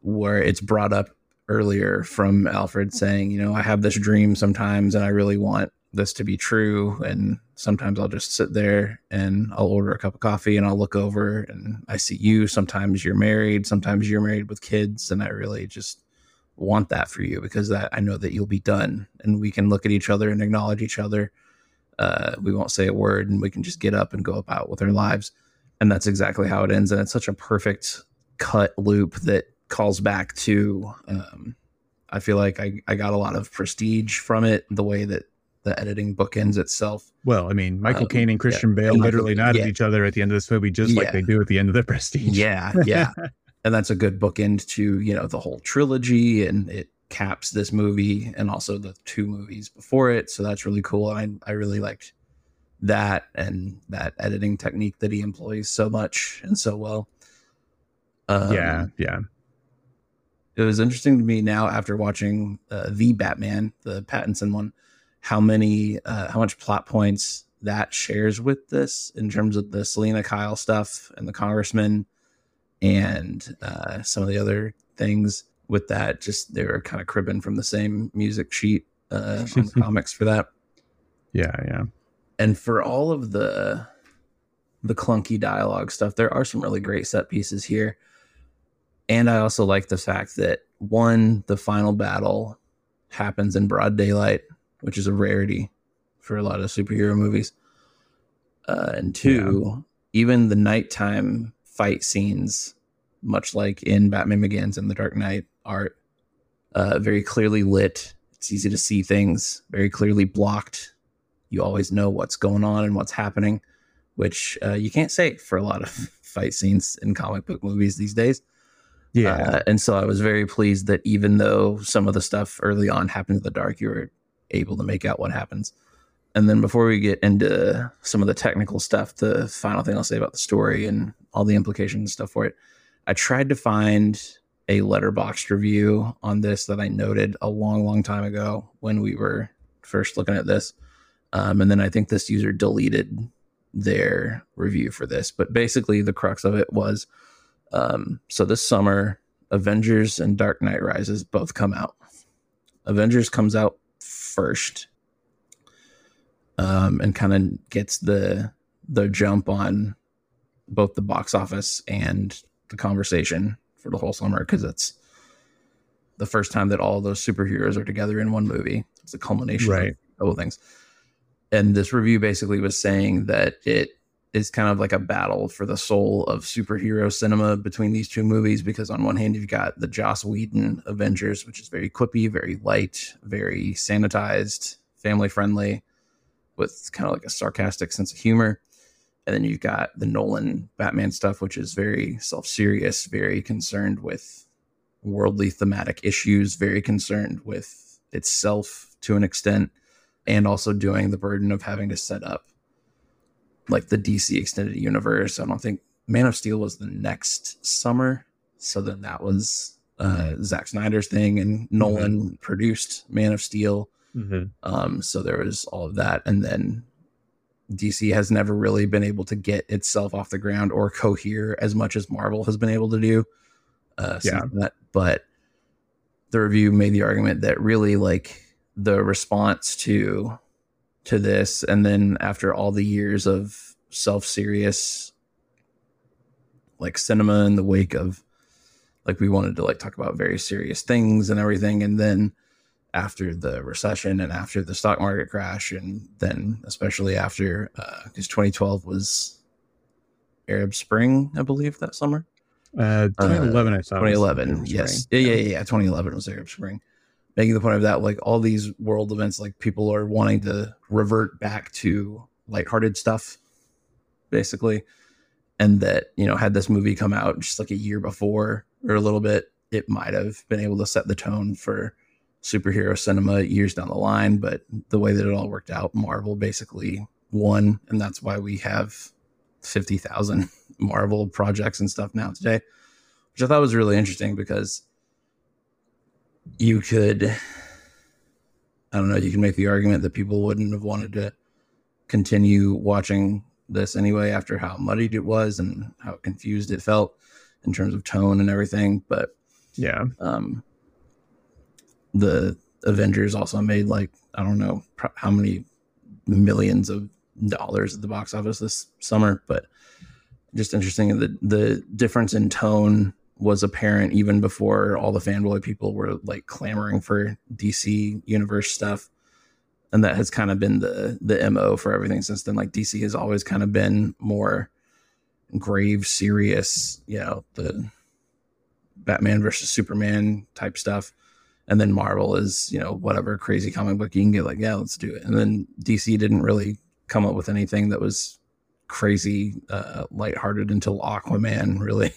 where 0.00 0.42
it's 0.42 0.60
brought 0.60 0.92
up 0.92 1.10
earlier 1.48 2.04
from 2.04 2.46
Alfred 2.46 2.94
saying, 2.94 3.30
you 3.30 3.42
know, 3.42 3.54
I 3.54 3.62
have 3.62 3.82
this 3.82 3.98
dream 3.98 4.36
sometimes, 4.36 4.94
and 4.94 5.04
I 5.04 5.08
really 5.08 5.36
want 5.36 5.72
this 5.92 6.12
to 6.14 6.24
be 6.24 6.36
true. 6.36 7.02
And 7.02 7.38
sometimes 7.56 7.98
I'll 7.98 8.08
just 8.08 8.34
sit 8.34 8.54
there 8.54 9.00
and 9.10 9.48
I'll 9.56 9.66
order 9.66 9.90
a 9.90 9.98
cup 9.98 10.14
of 10.14 10.20
coffee 10.20 10.56
and 10.56 10.64
I'll 10.64 10.78
look 10.78 10.94
over 10.94 11.42
and 11.42 11.84
I 11.88 11.96
see 11.96 12.16
you. 12.16 12.46
Sometimes 12.46 13.04
you're 13.04 13.16
married, 13.16 13.66
sometimes 13.66 14.08
you're 14.08 14.20
married 14.20 14.48
with 14.48 14.60
kids, 14.60 15.10
and 15.10 15.22
I 15.22 15.28
really 15.28 15.66
just 15.66 16.02
want 16.60 16.90
that 16.90 17.08
for 17.08 17.22
you 17.22 17.40
because 17.40 17.68
that 17.70 17.88
I 17.92 18.00
know 18.00 18.16
that 18.18 18.32
you'll 18.32 18.46
be 18.46 18.60
done 18.60 19.08
and 19.20 19.40
we 19.40 19.50
can 19.50 19.68
look 19.68 19.86
at 19.86 19.92
each 19.92 20.10
other 20.10 20.30
and 20.30 20.42
acknowledge 20.42 20.82
each 20.82 20.98
other 20.98 21.32
uh, 21.98 22.34
we 22.40 22.54
won't 22.54 22.70
say 22.70 22.86
a 22.86 22.92
word 22.92 23.30
and 23.30 23.40
we 23.40 23.50
can 23.50 23.62
just 23.62 23.80
get 23.80 23.94
up 23.94 24.12
and 24.12 24.24
go 24.24 24.34
about 24.34 24.68
with 24.68 24.82
our 24.82 24.92
lives 24.92 25.32
and 25.80 25.90
that's 25.90 26.06
exactly 26.06 26.48
how 26.48 26.62
it 26.62 26.70
ends 26.70 26.92
and 26.92 27.00
it's 27.00 27.12
such 27.12 27.28
a 27.28 27.32
perfect 27.32 28.02
cut 28.38 28.74
loop 28.78 29.14
that 29.16 29.44
calls 29.70 30.00
back 30.00 30.34
to 30.34 30.92
um, 31.08 31.56
i 32.10 32.20
feel 32.20 32.36
like 32.36 32.60
I, 32.60 32.80
I 32.86 32.94
got 32.94 33.14
a 33.14 33.16
lot 33.16 33.36
of 33.36 33.50
prestige 33.50 34.18
from 34.18 34.44
it 34.44 34.66
the 34.70 34.84
way 34.84 35.04
that 35.04 35.24
the 35.62 35.78
editing 35.78 36.16
bookends 36.16 36.56
itself. 36.56 37.12
Well, 37.24 37.50
I 37.50 37.52
mean, 37.52 37.80
Michael 37.82 38.04
um, 38.04 38.08
Caine 38.08 38.30
and 38.30 38.40
Christian 38.40 38.74
Bale 38.74 38.94
Michael- 38.94 39.02
literally 39.02 39.34
nod 39.34 39.56
yeah. 39.56 39.62
at 39.62 39.68
each 39.68 39.80
other 39.82 40.04
at 40.04 40.14
the 40.14 40.22
end 40.22 40.30
of 40.30 40.36
this 40.36 40.50
movie, 40.50 40.70
just 40.70 40.96
like 40.96 41.12
they 41.12 41.20
do 41.20 41.40
at 41.40 41.48
the 41.48 41.58
end 41.58 41.68
of 41.68 41.74
the 41.74 41.82
Prestige. 41.90 42.38
yeah 42.38 42.72
yeah. 42.84 43.10
And 43.62 43.74
that's 43.74 43.90
a 43.90 43.94
good 43.94 44.18
bookend 44.18 44.66
to 44.68 45.00
you 45.00 45.14
know 45.14 45.26
the 45.26 45.38
whole 45.38 45.60
trilogy 45.60 46.46
and 46.46 46.70
it 46.70 46.88
caps 47.10 47.50
this 47.50 47.72
movie 47.72 48.32
and 48.36 48.48
also 48.50 48.78
the 48.78 48.94
two 49.04 49.26
movies 49.26 49.68
before 49.68 50.10
it. 50.10 50.30
So 50.30 50.42
that's 50.42 50.64
really 50.64 50.80
cool. 50.80 51.10
I, 51.10 51.28
I 51.46 51.52
really 51.52 51.80
liked 51.80 52.14
that 52.80 53.24
and 53.34 53.78
that 53.90 54.14
editing 54.18 54.56
technique 54.56 54.98
that 55.00 55.12
he 55.12 55.20
employs 55.20 55.68
so 55.68 55.90
much 55.90 56.40
and 56.42 56.58
so 56.58 56.76
well. 56.76 57.08
Um, 58.28 58.54
yeah, 58.54 58.86
yeah. 58.96 59.18
It 60.60 60.64
was 60.64 60.78
interesting 60.78 61.18
to 61.18 61.24
me 61.24 61.40
now 61.40 61.68
after 61.68 61.96
watching 61.96 62.58
uh, 62.70 62.90
the 62.90 63.12
Batman, 63.14 63.72
the 63.82 64.02
Pattinson 64.02 64.52
one, 64.52 64.72
how 65.20 65.40
many, 65.40 65.98
uh, 66.04 66.30
how 66.30 66.38
much 66.38 66.58
plot 66.58 66.86
points 66.86 67.44
that 67.62 67.94
shares 67.94 68.40
with 68.40 68.68
this 68.68 69.10
in 69.14 69.30
terms 69.30 69.56
of 69.56 69.70
the 69.70 69.84
Selina 69.84 70.22
Kyle 70.22 70.56
stuff 70.56 71.10
and 71.16 71.26
the 71.26 71.32
Congressman, 71.32 72.06
and 72.82 73.56
uh, 73.62 74.02
some 74.02 74.22
of 74.22 74.28
the 74.28 74.38
other 74.38 74.74
things 74.96 75.44
with 75.68 75.88
that. 75.88 76.20
Just 76.20 76.52
they 76.54 76.64
were 76.64 76.80
kind 76.80 77.00
of 77.00 77.06
cribbing 77.06 77.40
from 77.40 77.56
the 77.56 77.62
same 77.62 78.10
music 78.12 78.52
sheet 78.52 78.86
uh, 79.10 79.46
on 79.56 79.64
the 79.64 79.72
comics 79.80 80.12
for 80.12 80.24
that 80.26 80.48
Yeah, 81.32 81.54
yeah. 81.64 81.84
and 82.38 82.58
for 82.58 82.82
all 82.82 83.12
of 83.12 83.32
the 83.32 83.86
the 84.82 84.94
clunky 84.94 85.38
dialogue 85.38 85.90
stuff 85.90 86.14
there 86.16 86.32
are 86.32 86.44
some 86.44 86.62
really 86.62 86.80
great 86.80 87.06
set 87.06 87.28
pieces 87.28 87.64
here 87.64 87.98
and 89.10 89.28
i 89.28 89.36
also 89.36 89.66
like 89.66 89.88
the 89.88 89.98
fact 89.98 90.36
that 90.36 90.60
one 90.78 91.44
the 91.48 91.56
final 91.56 91.92
battle 91.92 92.58
happens 93.10 93.54
in 93.54 93.68
broad 93.68 93.96
daylight 93.96 94.40
which 94.80 94.96
is 94.96 95.06
a 95.06 95.12
rarity 95.12 95.70
for 96.18 96.36
a 96.36 96.42
lot 96.42 96.60
of 96.60 96.66
superhero 96.66 97.14
movies. 97.16 97.52
Uh, 98.68 98.92
and 98.94 99.14
two 99.14 99.84
even 100.12 100.48
the 100.48 100.56
nighttime 100.56 101.52
fight 101.64 102.04
scenes 102.04 102.74
much 103.22 103.54
like 103.54 103.82
in 103.82 104.10
batman 104.10 104.40
begins 104.40 104.78
and 104.78 104.88
the 104.88 104.94
dark 104.94 105.16
knight 105.16 105.44
are 105.64 105.92
uh, 106.74 106.98
very 106.98 107.22
clearly 107.22 107.62
lit. 107.62 108.14
It's 108.32 108.52
easy 108.52 108.70
to 108.70 108.78
see 108.78 109.02
things 109.02 109.62
very 109.70 109.90
clearly 109.90 110.24
blocked. 110.24 110.94
You 111.48 111.62
always 111.62 111.90
know 111.90 112.08
what's 112.08 112.36
going 112.36 112.64
on 112.64 112.84
and 112.84 112.94
what's 112.94 113.12
happening, 113.12 113.60
which 114.14 114.56
uh, 114.62 114.74
you 114.74 114.90
can't 114.90 115.10
say 115.10 115.36
for 115.36 115.58
a 115.58 115.62
lot 115.62 115.82
of 115.82 115.90
fight 116.22 116.54
scenes 116.54 116.98
in 117.02 117.14
comic 117.14 117.44
book 117.46 117.62
movies 117.62 117.96
these 117.96 118.14
days. 118.14 118.42
Yeah. 119.12 119.36
Uh, 119.36 119.60
and 119.66 119.80
so 119.80 119.96
I 119.96 120.04
was 120.04 120.20
very 120.20 120.46
pleased 120.46 120.86
that 120.86 121.00
even 121.04 121.38
though 121.38 121.78
some 121.78 122.06
of 122.06 122.14
the 122.14 122.20
stuff 122.20 122.60
early 122.62 122.88
on 122.88 123.08
happened 123.08 123.38
in 123.38 123.42
the 123.42 123.50
dark, 123.50 123.80
you 123.80 123.88
were 123.88 124.10
able 124.52 124.76
to 124.76 124.82
make 124.82 125.04
out 125.04 125.18
what 125.18 125.32
happens. 125.32 125.72
And 126.34 126.48
then 126.48 126.60
before 126.60 126.86
we 126.86 127.00
get 127.00 127.18
into 127.20 127.90
some 128.02 128.22
of 128.22 128.28
the 128.28 128.34
technical 128.34 128.78
stuff, 128.78 129.16
the 129.16 129.48
final 129.48 129.82
thing 129.82 129.96
I'll 129.96 130.04
say 130.04 130.16
about 130.16 130.32
the 130.32 130.38
story 130.38 130.86
and 130.86 131.12
all 131.34 131.44
the 131.44 131.56
implications 131.56 132.00
and 132.00 132.10
stuff 132.10 132.30
for 132.30 132.44
it, 132.46 132.54
I 133.06 133.14
tried 133.14 133.48
to 133.48 133.56
find 133.56 134.20
a 134.68 134.80
Letterboxd 134.80 135.50
review 135.50 136.14
on 136.22 136.42
this 136.42 136.66
that 136.66 136.78
I 136.78 136.86
noted 136.86 137.36
a 137.40 137.48
long, 137.48 137.84
long 137.84 138.04
time 138.04 138.22
ago 138.22 138.68
when 138.78 139.00
we 139.00 139.16
were 139.16 139.50
first 139.82 140.16
looking 140.16 140.36
at 140.36 140.46
this. 140.46 140.72
Um, 141.32 141.60
and 141.60 141.68
then 141.70 141.80
I 141.80 141.88
think 141.88 142.08
this 142.08 142.30
user 142.30 142.52
deleted 142.52 143.28
their 143.74 144.44
review 144.54 144.92
for 144.92 145.06
this. 145.06 145.32
But 145.32 145.52
basically, 145.52 146.02
the 146.02 146.12
crux 146.12 146.44
of 146.44 146.54
it 146.54 146.72
was 146.72 147.08
um, 147.72 148.20
so 148.28 148.44
this 148.44 148.66
summer, 148.66 149.20
Avengers 149.50 150.18
and 150.20 150.36
Dark 150.36 150.62
Knight 150.62 150.82
Rises 150.82 151.24
both 151.24 151.54
come 151.54 151.72
out. 151.74 151.96
Avengers 152.86 153.28
comes 153.28 153.54
out 153.56 153.76
first 154.00 154.86
um, 156.58 157.00
and 157.00 157.14
kind 157.14 157.32
of 157.34 157.70
gets 157.70 157.98
the 157.98 158.52
the 158.88 159.08
jump 159.08 159.48
on 159.48 159.94
both 160.68 160.94
the 160.94 161.02
box 161.02 161.34
office 161.34 161.82
and 161.86 162.42
the 162.70 162.76
conversation 162.76 163.56
for 163.76 163.90
the 163.90 163.98
whole 163.98 164.12
summer 164.12 164.40
because 164.40 164.64
it's 164.64 164.94
the 166.18 166.26
first 166.26 166.52
time 166.52 166.68
that 166.68 166.80
all 166.80 167.00
those 167.00 167.24
superheroes 167.24 167.76
are 167.76 167.84
together 167.84 168.20
in 168.20 168.32
one 168.32 168.46
movie. 168.46 168.84
It's 169.02 169.14
a 169.14 169.18
culmination 169.18 169.70
Right. 169.70 169.88
of 169.90 169.94
a 169.94 170.18
couple 170.18 170.34
things. 170.34 170.58
And 171.52 171.74
this 171.74 171.92
review 171.92 172.20
basically 172.20 172.60
was 172.60 172.80
saying 172.80 173.26
that 173.26 173.54
it 173.64 173.90
is 174.32 174.50
kind 174.50 174.68
of 174.68 174.78
like 174.78 174.92
a 174.92 174.98
battle 174.98 175.48
for 175.48 175.66
the 175.66 175.76
soul 175.76 176.24
of 176.24 176.44
superhero 176.44 177.12
cinema 177.12 177.56
between 177.56 177.92
these 177.92 178.08
two 178.08 178.22
movies 178.22 178.62
because 178.62 178.88
on 178.88 179.02
one 179.02 179.16
hand 179.16 179.34
you've 179.34 179.48
got 179.48 179.78
the 179.78 179.88
Joss 179.88 180.24
Whedon 180.24 180.82
Avengers, 180.86 181.46
which 181.46 181.60
is 181.60 181.68
very 181.68 181.90
quippy, 181.90 182.30
very 182.30 182.60
light, 182.62 183.14
very 183.22 183.72
sanitized, 183.74 184.76
family 184.96 185.28
friendly, 185.28 185.82
with 186.56 186.90
kind 186.92 187.08
of 187.08 187.12
like 187.12 187.24
a 187.24 187.30
sarcastic 187.30 187.90
sense 187.90 188.12
of 188.12 188.18
humor. 188.18 188.60
And 189.26 189.34
then 189.34 189.44
you've 189.44 189.60
got 189.60 189.90
the 189.98 190.06
Nolan 190.06 190.68
Batman 190.76 191.10
stuff, 191.10 191.40
which 191.40 191.56
is 191.56 191.74
very 191.74 192.18
self 192.18 192.46
serious, 192.46 193.06
very 193.06 193.42
concerned 193.42 194.00
with 194.00 194.46
worldly 195.02 195.50
thematic 195.50 196.00
issues, 196.02 196.54
very 196.54 196.82
concerned 196.82 197.40
with 197.44 197.98
itself 198.12 198.94
to 199.02 199.16
an 199.16 199.24
extent, 199.24 199.70
and 200.26 200.46
also 200.46 200.72
doing 200.72 201.10
the 201.10 201.18
burden 201.18 201.50
of 201.50 201.62
having 201.62 201.88
to 201.88 201.96
set 201.96 202.22
up 202.22 202.49
like 203.70 203.88
the 203.88 203.98
DC 203.98 204.36
extended 204.38 204.76
universe. 204.76 205.38
I 205.40 205.46
don't 205.46 205.60
think 205.60 205.80
Man 206.06 206.26
of 206.26 206.36
Steel 206.36 206.58
was 206.58 206.76
the 206.76 206.86
next 206.86 207.64
summer. 207.64 208.26
So 208.58 208.80
then 208.80 209.00
that 209.02 209.22
was 209.22 209.78
uh, 209.98 210.34
Zack 210.42 210.68
Snyder's 210.68 211.08
thing, 211.08 211.38
and 211.38 211.68
Nolan 211.70 212.36
produced 212.40 213.04
Man 213.08 213.32
of 213.32 213.40
Steel. 213.40 213.88
Mm-hmm. 214.14 214.44
Um, 214.62 215.02
so 215.02 215.22
there 215.22 215.38
was 215.38 215.64
all 215.66 215.86
of 215.86 215.94
that, 215.94 216.22
and 216.26 216.44
then 216.44 216.84
DC 217.72 218.12
has 218.12 218.30
never 218.30 218.54
really 218.54 218.86
been 218.86 219.04
able 219.04 219.24
to 219.24 219.36
get 219.36 219.64
itself 219.68 220.14
off 220.14 220.30
the 220.30 220.38
ground 220.38 220.72
or 220.72 220.90
cohere 220.90 221.56
as 221.60 221.74
much 221.74 221.96
as 221.96 222.10
Marvel 222.10 222.44
has 222.44 222.56
been 222.56 222.68
able 222.68 222.90
to 222.90 222.98
do. 222.98 223.24
Uh, 223.96 224.18
Yeah. 224.22 224.40
That, 224.54 224.72
but 224.92 225.24
the 226.30 226.40
review 226.40 226.72
made 226.72 226.92
the 226.92 227.02
argument 227.02 227.42
that 227.42 227.60
really 227.60 227.96
like 227.96 228.42
the 228.76 229.02
response 229.02 229.76
to 229.76 230.38
to 231.04 231.18
this, 231.18 231.62
and 231.62 231.84
then 231.84 232.16
after 232.20 232.54
all 232.54 232.72
the 232.72 232.84
years 232.84 233.26
of 233.26 233.76
self 233.90 234.24
serious 234.24 235.12
like 236.78 236.96
cinema 236.96 237.44
in 237.44 237.56
the 237.56 237.62
wake 237.62 237.94
of 237.94 238.22
like 239.06 239.20
we 239.20 239.28
wanted 239.28 239.56
to 239.56 239.64
like 239.64 239.78
talk 239.78 239.96
about 239.98 240.16
very 240.16 240.38
serious 240.38 240.82
things 240.82 241.30
and 241.30 241.40
everything, 241.40 241.82
and 241.82 241.98
then 241.98 242.32
after 242.94 243.34
the 243.34 243.62
recession 243.62 244.20
and 244.20 244.32
after 244.32 244.62
the 244.62 244.74
stock 244.74 245.00
market 245.00 245.28
crash 245.30 245.72
and 245.72 246.08
then 246.18 246.60
especially 246.64 247.16
after 247.16 247.70
because 248.04 248.26
2012 248.26 248.84
was 248.84 249.38
arab 250.48 250.74
spring 250.74 251.30
i 251.36 251.42
believe 251.42 251.78
that 251.78 251.94
summer? 251.94 252.24
Uh, 252.78 253.08
2011, 253.08 253.74
I 253.74 253.80
saw 253.80 253.96
2011 253.96 254.66
yes. 254.66 255.08
Yeah, 255.10 255.18
yeah 255.18 255.34
yeah. 255.34 255.48
yeah 255.50 255.58
2011 255.60 256.14
was 256.14 256.28
arab 256.28 256.48
spring 256.48 256.80
making 257.36 257.54
the 257.54 257.60
point 257.60 257.76
of 257.76 257.82
that 257.82 258.02
like 258.02 258.18
all 258.22 258.40
these 258.40 258.72
world 258.78 259.12
events 259.12 259.40
like 259.40 259.58
people 259.58 259.92
are 259.92 260.06
wanting 260.06 260.40
to 260.40 260.74
revert 260.88 261.38
back 261.40 261.70
to 261.72 262.26
lighthearted 262.48 262.96
stuff 262.96 263.36
basically. 264.30 264.82
And 265.58 265.80
that 265.80 266.06
you 266.16 266.26
know 266.26 266.36
had 266.36 266.54
this 266.54 266.70
movie 266.70 266.94
come 266.94 267.12
out 267.12 267.40
just 267.40 267.58
like 267.58 267.70
a 267.70 267.76
year 267.76 268.00
before 268.00 268.64
or 268.88 268.94
a 268.94 269.00
little 269.00 269.20
bit 269.20 269.52
it 269.70 269.88
might 269.88 270.14
have 270.14 270.42
been 270.48 270.60
able 270.60 270.78
to 270.78 270.86
set 270.86 271.06
the 271.06 271.14
tone 271.14 271.54
for 271.54 271.94
superhero 272.42 272.98
cinema 272.98 273.42
years 273.42 273.74
down 273.74 273.88
the 273.88 273.94
line. 273.94 274.38
But 274.38 274.62
the 274.88 274.98
way 274.98 275.12
that 275.12 275.26
it 275.26 275.34
all 275.34 275.50
worked 275.50 275.70
out 275.70 275.94
marvel 275.94 276.34
basically 276.34 277.06
won. 277.30 277.78
And 277.88 278.00
that's 278.00 278.22
why 278.22 278.38
we 278.38 278.56
have 278.58 279.12
50,000 279.62 280.48
marvel 280.78 281.26
projects 281.28 281.78
and 281.78 281.90
stuff 281.90 282.14
now 282.14 282.30
today 282.30 282.60
which 283.32 283.42
i 283.42 283.46
thought 283.46 283.60
was 283.60 283.74
really 283.74 283.96
interesting 283.96 284.34
because 284.34 284.82
you 286.58 286.80
could 286.80 287.24
i 288.92 288.96
don't 288.96 289.08
know 289.08 289.16
you 289.16 289.30
can 289.30 289.40
make 289.40 289.56
the 289.56 289.66
argument 289.66 290.02
that 290.02 290.14
people 290.14 290.42
wouldn't 290.42 290.72
have 290.72 290.82
wanted 290.82 291.12
to 291.12 291.32
continue 292.08 292.74
watching 292.74 293.44
this 293.68 293.94
anyway 293.96 294.30
after 294.30 294.58
how 294.58 294.76
muddied 294.76 295.14
it 295.14 295.24
was 295.24 295.58
and 295.58 295.92
how 296.02 296.12
confused 296.22 296.70
it 296.70 296.82
felt 296.82 297.14
in 297.64 297.72
terms 297.72 297.94
of 297.94 298.02
tone 298.04 298.40
and 298.40 298.50
everything 298.50 299.02
but 299.08 299.36
Yeah. 299.74 300.04
um 300.18 300.62
the 302.14 302.56
avengers 302.84 303.34
also 303.34 303.60
made 303.60 303.86
like 303.86 304.10
i 304.34 304.42
don't 304.42 304.58
know 304.58 304.82
pro- 304.96 305.12
how 305.14 305.30
many 305.30 305.64
millions 306.26 306.90
of 306.90 307.08
dollars 307.46 307.94
at 307.94 308.02
the 308.02 308.08
box 308.08 308.34
office 308.34 308.58
this 308.58 308.86
summer 308.98 309.42
but 309.46 309.66
just 310.54 310.74
interesting 310.74 311.18
the 311.18 311.36
the 311.42 311.84
difference 311.94 312.34
in 312.34 312.48
tone 312.48 313.14
was 313.40 313.62
apparent 313.62 314.12
even 314.12 314.40
before 314.40 314.96
all 314.98 315.12
the 315.12 315.18
fanboy 315.18 315.62
people 315.62 315.94
were 315.94 316.16
like 316.24 316.46
clamoring 316.46 317.00
for 317.00 317.36
dc 317.54 318.22
universe 318.26 318.70
stuff. 318.70 319.08
And 319.92 320.04
that 320.04 320.14
has 320.14 320.30
kind 320.30 320.50
of 320.50 320.60
been 320.60 320.78
the 320.78 321.18
the 321.20 321.50
mo 321.50 321.76
for 321.76 321.92
everything 321.92 322.22
since 322.22 322.42
then. 322.42 322.54
Like 322.54 322.70
dc 322.70 323.00
has 323.00 323.14
always 323.14 323.42
kind 323.42 323.62
of 323.62 323.72
been 323.72 324.14
more 324.18 324.70
grave 325.58 326.06
serious 326.06 327.02
you 327.08 327.18
know 327.18 327.44
the 327.54 327.90
batman 328.96 329.42
versus 329.42 329.70
superman 329.70 330.46
type 330.54 330.76
stuff. 330.76 331.12
And 331.66 331.80
then 331.80 331.92
marvel 331.92 332.36
is 332.36 332.70
you 332.70 332.78
know 332.78 332.92
whatever 332.92 333.38
crazy 333.38 333.70
comic 333.70 333.96
book 333.96 334.14
you 334.14 334.22
can 334.22 334.32
get 334.32 334.44
like 334.44 334.58
yeah 334.58 334.74
let's 334.74 334.98
do 334.98 335.14
it. 335.14 335.24
And 335.24 335.36
then 335.36 335.66
dc 335.82 336.18
didn't 336.18 336.42
really 336.42 336.76
come 337.08 337.24
up 337.24 337.34
with 337.34 337.48
anything 337.48 337.88
that 337.88 338.00
was 338.00 338.38
crazy 338.86 339.54
uh 339.70 340.04
lighthearted 340.10 340.70
until 340.70 341.00
aquaman 341.00 341.80
really 341.80 342.12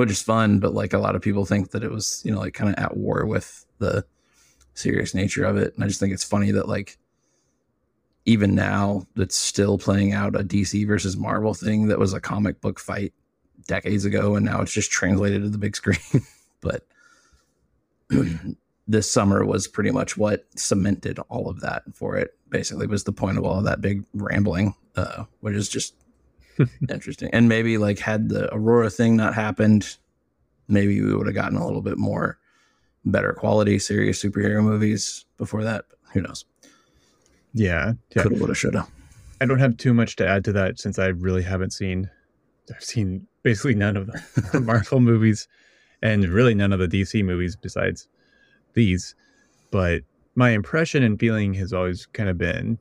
which 0.00 0.10
is 0.10 0.22
fun 0.22 0.58
but 0.58 0.72
like 0.72 0.94
a 0.94 0.98
lot 0.98 1.14
of 1.14 1.20
people 1.20 1.44
think 1.44 1.72
that 1.72 1.84
it 1.84 1.90
was 1.90 2.22
you 2.24 2.32
know 2.32 2.38
like 2.38 2.54
kind 2.54 2.74
of 2.74 2.82
at 2.82 2.96
war 2.96 3.26
with 3.26 3.66
the 3.80 4.02
serious 4.72 5.14
nature 5.14 5.44
of 5.44 5.58
it. 5.58 5.74
And 5.74 5.84
i 5.84 5.86
just 5.86 6.00
think 6.00 6.14
it's 6.14 6.24
funny 6.24 6.50
that 6.52 6.66
like 6.68 6.96
even 8.24 8.54
now 8.54 9.06
it's 9.16 9.36
still 9.36 9.76
playing 9.76 10.14
out 10.14 10.34
a 10.34 10.42
dc 10.42 10.86
versus 10.86 11.18
marvel 11.18 11.52
thing 11.52 11.88
that 11.88 11.98
was 11.98 12.14
a 12.14 12.20
comic 12.20 12.62
book 12.62 12.80
fight 12.80 13.12
decades 13.66 14.06
ago 14.06 14.36
and 14.36 14.46
now 14.46 14.62
it's 14.62 14.72
just 14.72 14.90
translated 14.90 15.42
to 15.42 15.50
the 15.50 15.58
big 15.58 15.76
screen. 15.80 16.24
But 16.62 16.86
this 18.88 19.10
summer 19.10 19.44
was 19.44 19.68
pretty 19.68 19.90
much 19.90 20.16
what 20.16 20.46
cemented 20.56 21.18
all 21.28 21.50
of 21.50 21.60
that 21.60 21.82
for 21.94 22.16
it 22.16 22.34
basically 22.48 22.86
was 22.86 23.04
the 23.04 23.12
point 23.12 23.36
of 23.36 23.44
all 23.44 23.58
of 23.58 23.64
that 23.64 23.82
big 23.82 24.02
rambling 24.14 24.74
uh 24.96 25.24
which 25.40 25.54
is 25.54 25.68
just 25.68 25.94
interesting 26.88 27.30
and 27.32 27.48
maybe 27.48 27.78
like 27.78 27.98
had 27.98 28.28
the 28.28 28.52
aurora 28.54 28.90
thing 28.90 29.16
not 29.16 29.34
happened 29.34 29.96
maybe 30.68 31.00
we 31.02 31.14
would 31.14 31.26
have 31.26 31.34
gotten 31.34 31.56
a 31.56 31.64
little 31.64 31.82
bit 31.82 31.98
more 31.98 32.38
better 33.04 33.32
quality 33.32 33.78
serious 33.78 34.22
superhero 34.22 34.62
movies 34.62 35.24
before 35.38 35.64
that 35.64 35.84
who 36.12 36.20
knows 36.20 36.44
Yeah. 37.54 37.92
yeah. 38.14 38.22
coulda 38.22 38.38
woulda 38.38 38.54
shoulda 38.54 38.86
I 39.42 39.46
don't 39.46 39.58
have 39.58 39.78
too 39.78 39.94
much 39.94 40.16
to 40.16 40.26
add 40.28 40.44
to 40.44 40.52
that 40.52 40.78
since 40.78 40.98
I 40.98 41.06
really 41.06 41.42
haven't 41.42 41.72
seen. 41.72 42.10
I've 42.74 42.84
seen 42.84 43.26
basically 43.42 43.74
none 43.74 43.96
of 43.96 44.06
the 44.06 44.60
Marvel 44.64 45.00
movies, 45.00 45.48
and 46.02 46.22
really 46.28 46.54
none 46.54 46.74
of 46.74 46.78
the 46.78 46.86
DC 46.86 47.24
movies 47.24 47.56
besides 47.56 48.06
these. 48.74 49.14
But 49.70 50.02
my 50.34 50.50
impression 50.50 51.02
and 51.02 51.18
feeling 51.18 51.54
has 51.54 51.72
always 51.72 52.04
kind 52.04 52.28
of 52.28 52.36
been, 52.36 52.78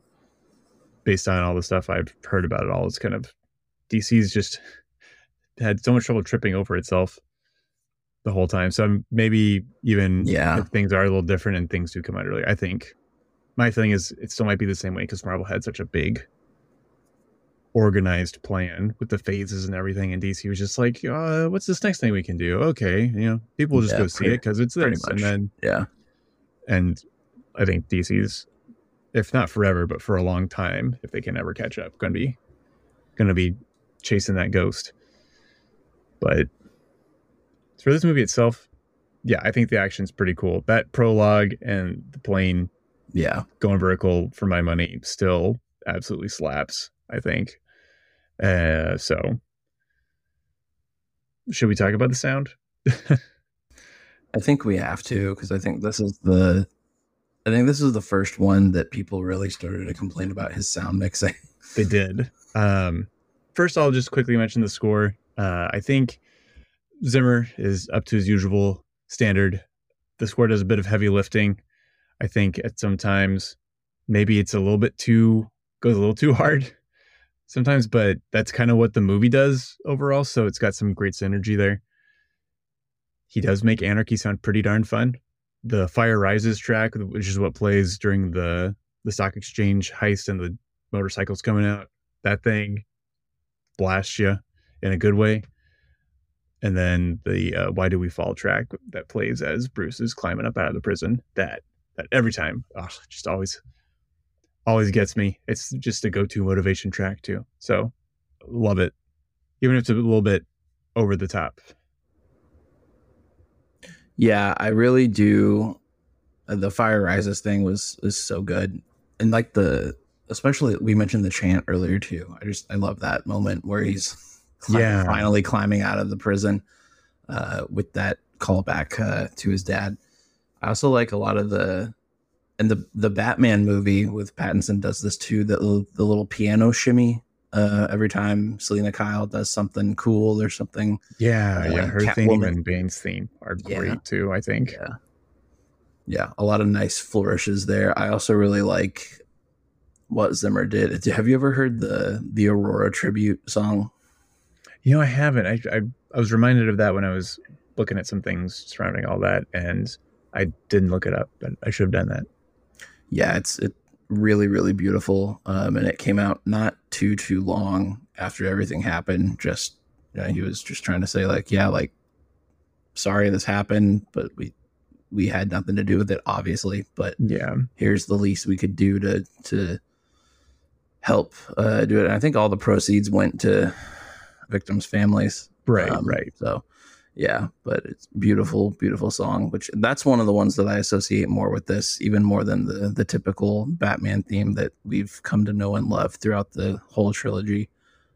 based 1.06 1.30
on 1.30 1.42
all 1.42 1.56
the 1.56 1.64
stuff 1.64 1.90
I've 1.90 2.14
heard 2.26 2.44
about 2.44 2.64
it 2.64 2.70
all, 2.70 2.86
it's 2.86 3.00
kind 3.00 3.14
of 3.16 3.34
DC's 3.92 4.32
just 4.32 4.60
had 5.60 5.84
so 5.84 5.94
much 5.94 6.06
trouble 6.06 6.24
tripping 6.24 6.56
over 6.56 6.76
itself 6.76 7.20
the 8.24 8.32
whole 8.32 8.48
time. 8.48 8.72
So 8.72 8.84
I'm 8.84 9.06
maybe 9.12 9.66
even 9.84 10.26
yeah 10.28 10.60
if 10.60 10.68
things 10.68 10.94
are 10.94 11.02
a 11.02 11.06
little 11.06 11.22
different 11.22 11.58
and 11.58 11.70
things 11.70 11.92
do 11.92 12.02
come 12.02 12.16
out 12.16 12.26
earlier. 12.26 12.48
I 12.48 12.56
think 12.56 12.94
my 13.56 13.72
feeling 13.72 13.92
is 13.92 14.12
it 14.22 14.32
still 14.32 14.46
might 14.46 14.60
be 14.60 14.66
the 14.66 14.76
same 14.76 14.94
way 14.94 15.04
because 15.04 15.26
Marvel 15.26 15.46
had 15.46 15.64
such 15.64 15.80
a 15.80 15.86
big 15.86 16.26
organized 17.74 18.42
plan 18.42 18.96
with 19.00 19.10
the 19.10 19.18
phases 19.20 19.66
and 19.66 19.76
everything, 19.76 20.12
and 20.12 20.22
DC 20.22 20.48
was 20.50 20.58
just 20.60 20.78
like, 20.78 21.04
uh, 21.06 21.48
"What's 21.48 21.66
this 21.66 21.84
next 21.84 22.00
thing 22.00 22.12
we 22.12 22.24
can 22.24 22.38
do?" 22.38 22.60
Okay, 22.60 23.06
you 23.06 23.30
know, 23.30 23.40
people 23.58 23.76
will 23.76 23.84
just 23.84 23.94
Yeah, 23.94 24.00
go 24.00 24.08
see 24.08 24.26
it 24.26 24.42
because 24.42 24.60
it's 24.60 24.76
pretty 24.76 24.96
this, 24.96 25.08
and 25.08 25.20
then 25.20 25.52
yeah 25.62 25.86
and 26.68 27.04
I 27.56 27.66
think 27.66 27.88
DC's, 27.88 28.46
if 29.14 29.34
not 29.34 29.50
forever, 29.50 29.88
but 29.88 30.02
for 30.02 30.16
a 30.16 30.24
long 30.24 30.48
time, 30.48 30.98
if 31.04 31.12
they 31.12 31.20
can 31.20 31.36
ever 31.36 31.54
catch 31.54 31.78
up, 31.78 31.98
going 31.98 32.14
to 32.14 32.20
be 32.20 32.38
going 33.18 33.28
to 33.28 33.34
be 33.34 33.56
chasing 34.02 34.36
that 34.36 34.52
ghost. 34.52 34.94
But 36.20 36.48
for 37.82 37.92
this 37.92 38.04
movie 38.04 38.22
itself, 38.22 38.68
yeah, 39.24 39.40
I 39.44 39.52
think 39.52 39.70
the 39.70 39.80
action's 39.80 40.12
pretty 40.12 40.36
cool. 40.36 40.64
That 40.68 40.92
prologue 40.92 41.54
and 41.62 42.04
the 42.12 42.20
plane 42.20 42.70
yeah 43.12 43.44
going 43.60 43.80
vertical 43.80 44.30
for 44.34 44.46
my 44.46 44.62
money 44.62 45.00
still 45.04 45.60
absolutely 45.88 46.30
slaps. 46.30 46.92
I 47.10 47.20
think. 47.20 47.60
Uh, 48.42 48.98
so 48.98 49.40
should 51.52 51.70
we 51.70 51.76
talk 51.76 51.94
about 51.94 52.10
the 52.10 52.16
sound? 52.16 52.50
I 52.88 54.40
think 54.40 54.64
we 54.64 54.78
have 54.78 55.02
to 55.04 55.34
because 55.34 55.52
I 55.52 55.58
think 55.58 55.82
this 55.82 56.00
is 56.00 56.20
the 56.20 56.68
I 57.46 57.50
think 57.50 57.68
this 57.68 57.82
is 57.82 57.94
the 57.94 58.02
first 58.02 58.38
one 58.38 58.72
that 58.74 58.92
people 58.92 59.24
really 59.24 59.50
started 59.50 59.88
to 59.88 59.94
complain 59.94 60.32
about 60.32 60.54
his 60.54 60.70
sound 60.70 61.00
mixing. 61.00 61.34
They 61.76 61.84
did. 61.84 62.32
Um, 62.56 63.08
first, 63.54 63.78
I'll 63.78 63.92
just 63.92 64.12
quickly 64.12 64.38
mention 64.38 64.62
the 64.62 64.70
score. 64.70 65.16
Uh, 65.38 65.70
I 65.72 65.80
think 65.80 66.20
Zimmer 67.06 67.48
is 67.58 67.90
up 67.94 68.06
to 68.06 68.16
his 68.16 68.28
usual 68.28 68.84
standard. 69.08 69.64
The 70.18 70.28
score 70.28 70.48
does 70.48 70.62
a 70.62 70.66
bit 70.66 70.80
of 70.80 70.86
heavy 70.86 71.10
lifting. 71.10 71.60
I 72.22 72.28
think 72.28 72.60
at 72.60 72.80
sometimes 72.80 73.56
maybe 74.08 74.40
it's 74.40 74.54
a 74.54 74.60
little 74.60 74.78
bit 74.78 74.98
too 74.98 75.50
goes 75.82 75.96
a 75.96 76.00
little 76.00 76.16
too 76.16 76.34
hard 76.34 76.76
sometimes, 77.48 77.88
but 77.88 78.18
that's 78.32 78.52
kind 78.52 78.70
of 78.70 78.78
what 78.78 78.94
the 78.94 79.02
movie 79.02 79.30
does 79.30 79.78
overall. 79.86 80.26
So 80.26 80.46
it's 80.46 80.60
got 80.60 80.76
some 80.76 80.94
great 80.94 81.14
synergy 81.14 81.56
there. 81.56 81.82
He 83.28 83.40
does 83.40 83.64
make 83.64 83.82
Anarchy 83.82 84.18
sound 84.18 84.42
pretty 84.42 84.62
darn 84.62 84.84
fun. 84.84 85.16
The 85.64 85.88
Fire 85.88 86.20
Rises 86.20 86.58
track, 86.58 86.96
which 86.96 87.28
is 87.28 87.40
what 87.40 87.56
plays 87.56 87.98
during 87.98 88.32
the 88.32 88.76
the 89.06 89.12
stock 89.12 89.38
exchange 89.38 89.92
heist 89.92 90.28
and 90.28 90.40
the 90.40 90.58
motorcycles 90.92 91.42
coming 91.42 91.66
out. 91.66 91.88
That 92.24 92.44
thing 92.44 92.84
blasts 93.80 94.20
you 94.20 94.38
in 94.84 94.92
a 94.92 94.98
good 94.98 95.16
way. 95.16 95.42
And 96.62 96.78
then 96.78 97.20
the 97.26 97.56
uh, 97.56 97.72
"Why 97.72 97.88
Do 97.88 97.98
We 97.98 98.10
Fall" 98.10 98.36
track 98.36 98.66
that 98.90 99.08
plays 99.08 99.42
as 99.42 99.70
Bruce 99.70 100.02
is 100.02 100.14
climbing 100.14 100.46
up 100.46 100.58
out 100.58 100.68
of 100.68 100.74
the 100.74 100.82
prison. 100.82 101.22
That 101.36 101.64
that 101.96 102.08
every 102.12 102.34
time, 102.34 102.66
oh, 102.76 102.88
just 103.08 103.28
always, 103.28 103.62
always 104.68 104.92
gets 104.92 105.16
me. 105.16 105.40
It's 105.48 105.72
just 105.80 106.04
a 106.04 106.10
go-to 106.10 106.44
motivation 106.44 106.92
track 106.92 107.22
too. 107.22 107.46
So 107.60 107.94
love 108.46 108.78
it, 108.78 108.94
even 109.62 109.78
if 109.78 109.82
it's 109.82 109.90
a 109.90 109.94
little 109.94 110.22
bit 110.22 110.46
over 110.98 111.16
the 111.16 111.28
top. 111.28 111.62
Yeah, 114.18 114.54
I 114.58 114.68
really 114.68 115.08
do. 115.08 115.80
The 116.48 116.72
Fire 116.72 117.02
Rises 117.02 117.40
thing 117.40 117.64
was 117.64 117.98
was 118.04 118.22
so 118.22 118.42
good, 118.42 118.82
and 119.22 119.32
like 119.32 119.54
the 119.54 119.96
especially 120.30 120.76
we 120.78 120.96
mentioned 120.96 121.26
the 121.26 121.30
chant 121.30 121.64
earlier 121.68 122.00
too. 122.00 122.36
I 122.42 122.46
just 122.46 122.72
I 122.72 122.76
love 122.76 123.00
that 123.02 123.26
moment 123.26 123.66
where 123.66 123.82
he's 123.84 124.16
Yeah. 124.70 125.04
finally 125.06 125.42
climbing 125.42 125.82
out 125.82 126.00
of 126.00 126.10
the 126.10 126.18
prison 126.18 126.62
uh, 127.30 127.66
with 127.70 127.94
that 127.94 128.18
callback 128.40 129.00
uh, 129.00 129.28
to 129.38 129.50
his 129.50 129.64
dad. 129.64 129.98
I 130.62 130.68
also 130.70 130.90
like 130.90 131.12
a 131.12 131.18
lot 131.18 131.38
of 131.38 131.50
the 131.50 131.94
and 132.60 132.70
the 132.70 132.86
the 132.94 133.10
Batman 133.10 133.66
movie 133.66 134.06
with 134.06 134.36
Pattinson 134.36 134.82
does 134.82 135.02
this 135.02 135.16
too. 135.18 135.44
The 135.44 135.58
little- 135.58 135.86
the 135.96 136.04
little 136.04 136.26
piano 136.26 136.72
shimmy 136.72 137.24
uh, 137.54 137.88
every 137.90 138.10
time 138.10 138.60
Selina 138.60 138.92
Kyle 138.92 139.26
does 139.26 139.50
something 139.50 139.96
cool 139.96 140.42
or 140.42 140.50
something. 140.50 141.00
Yeah, 141.18 141.60
Uh, 141.66 141.74
yeah. 141.76 141.86
Her 141.88 142.00
theme 142.14 142.30
Catwoman. 142.30 142.48
and 142.48 142.64
Bane's 142.64 142.98
theme 143.00 143.30
are 143.42 143.58
Yeah. 143.66 143.80
great 143.80 144.06
too. 144.06 144.32
I 144.34 144.42
think. 144.42 144.74
Yeah. 144.74 144.96
Yeah, 146.06 146.32
a 146.38 146.44
lot 146.44 146.60
of 146.60 146.68
nice 146.68 146.98
flourishes 147.00 147.66
there. 147.68 147.98
I 147.98 148.10
also 148.10 148.34
really 148.34 148.62
like 148.64 149.22
what 150.10 150.34
Zimmer 150.34 150.66
did. 150.66 151.06
Have 151.06 151.28
you 151.28 151.36
ever 151.36 151.52
heard 151.52 151.80
the 151.80 152.24
the 152.34 152.48
Aurora 152.48 152.92
tribute 152.92 153.48
song? 153.50 153.90
You 154.84 154.96
know, 154.96 155.02
I 155.02 155.06
haven't. 155.06 155.46
I, 155.48 155.60
I 155.72 155.82
I 156.14 156.18
was 156.18 156.32
reminded 156.32 156.68
of 156.68 156.78
that 156.78 156.94
when 156.94 157.06
I 157.06 157.12
was 157.12 157.40
looking 157.78 157.98
at 157.98 158.08
some 158.08 158.22
things 158.22 158.56
surrounding 158.56 159.06
all 159.06 159.20
that, 159.20 159.46
and 159.54 159.90
I 160.34 160.46
didn't 160.68 160.90
look 160.90 161.06
it 161.06 161.14
up, 161.14 161.30
but 161.40 161.52
I 161.64 161.70
should 161.70 161.86
have 161.86 161.92
done 161.92 162.10
that. 162.10 162.24
Yeah, 163.10 163.38
it's 163.38 163.60
it 163.60 163.74
really 164.10 164.48
really 164.48 164.74
beautiful. 164.74 165.40
Um, 165.46 165.78
and 165.78 165.88
it 165.88 166.00
came 166.00 166.20
out 166.20 166.42
not 166.46 166.76
too 166.90 167.16
too 167.16 167.42
long 167.42 168.02
after 168.18 168.46
everything 168.46 168.82
happened. 168.82 169.40
Just 169.40 169.78
you 170.14 170.22
know, 170.22 170.28
he 170.28 170.42
was 170.42 170.62
just 170.62 170.84
trying 170.84 171.02
to 171.02 171.08
say 171.08 171.26
like, 171.26 171.52
yeah, 171.52 171.68
like 171.68 171.92
sorry 172.96 173.30
this 173.30 173.46
happened, 173.46 174.06
but 174.12 174.32
we 174.36 174.54
we 175.12 175.28
had 175.28 175.52
nothing 175.52 175.76
to 175.76 175.84
do 175.84 175.98
with 175.98 176.10
it, 176.12 176.22
obviously. 176.26 176.86
But 176.96 177.16
Yeah, 177.20 177.56
here's 177.76 178.08
the 178.08 178.16
least 178.16 178.48
we 178.48 178.58
could 178.58 178.76
do 178.76 179.00
to 179.00 179.24
to 179.44 179.80
help 181.10 181.34
uh, 181.58 181.86
do 181.86 182.00
it. 182.00 182.06
And 182.06 182.14
I 182.14 182.20
think 182.20 182.36
all 182.36 182.50
the 182.50 182.66
proceeds 182.70 183.10
went 183.10 183.42
to 183.42 183.74
victims' 184.50 184.86
families. 184.86 185.50
right, 185.66 185.92
Um, 185.92 186.06
right. 186.06 186.32
So 186.36 186.64
yeah, 187.16 187.48
but 187.64 187.86
it's 187.86 188.08
beautiful, 188.18 188.72
beautiful 188.84 189.12
song. 189.12 189.50
Which 189.52 189.70
that's 189.74 190.06
one 190.06 190.20
of 190.22 190.28
the 190.28 190.38
ones 190.42 190.56
that 190.56 190.68
I 190.68 190.78
associate 190.78 191.28
more 191.28 191.50
with 191.52 191.66
this, 191.66 192.02
even 192.02 192.24
more 192.24 192.44
than 192.44 192.66
the 192.66 192.90
the 193.00 193.06
typical 193.06 193.66
Batman 193.66 194.24
theme 194.24 194.54
that 194.54 194.72
we've 194.86 195.20
come 195.24 195.44
to 195.46 195.54
know 195.54 195.76
and 195.76 195.88
love 195.88 196.16
throughout 196.16 196.52
the 196.54 196.80
whole 196.94 197.12
trilogy. 197.12 197.70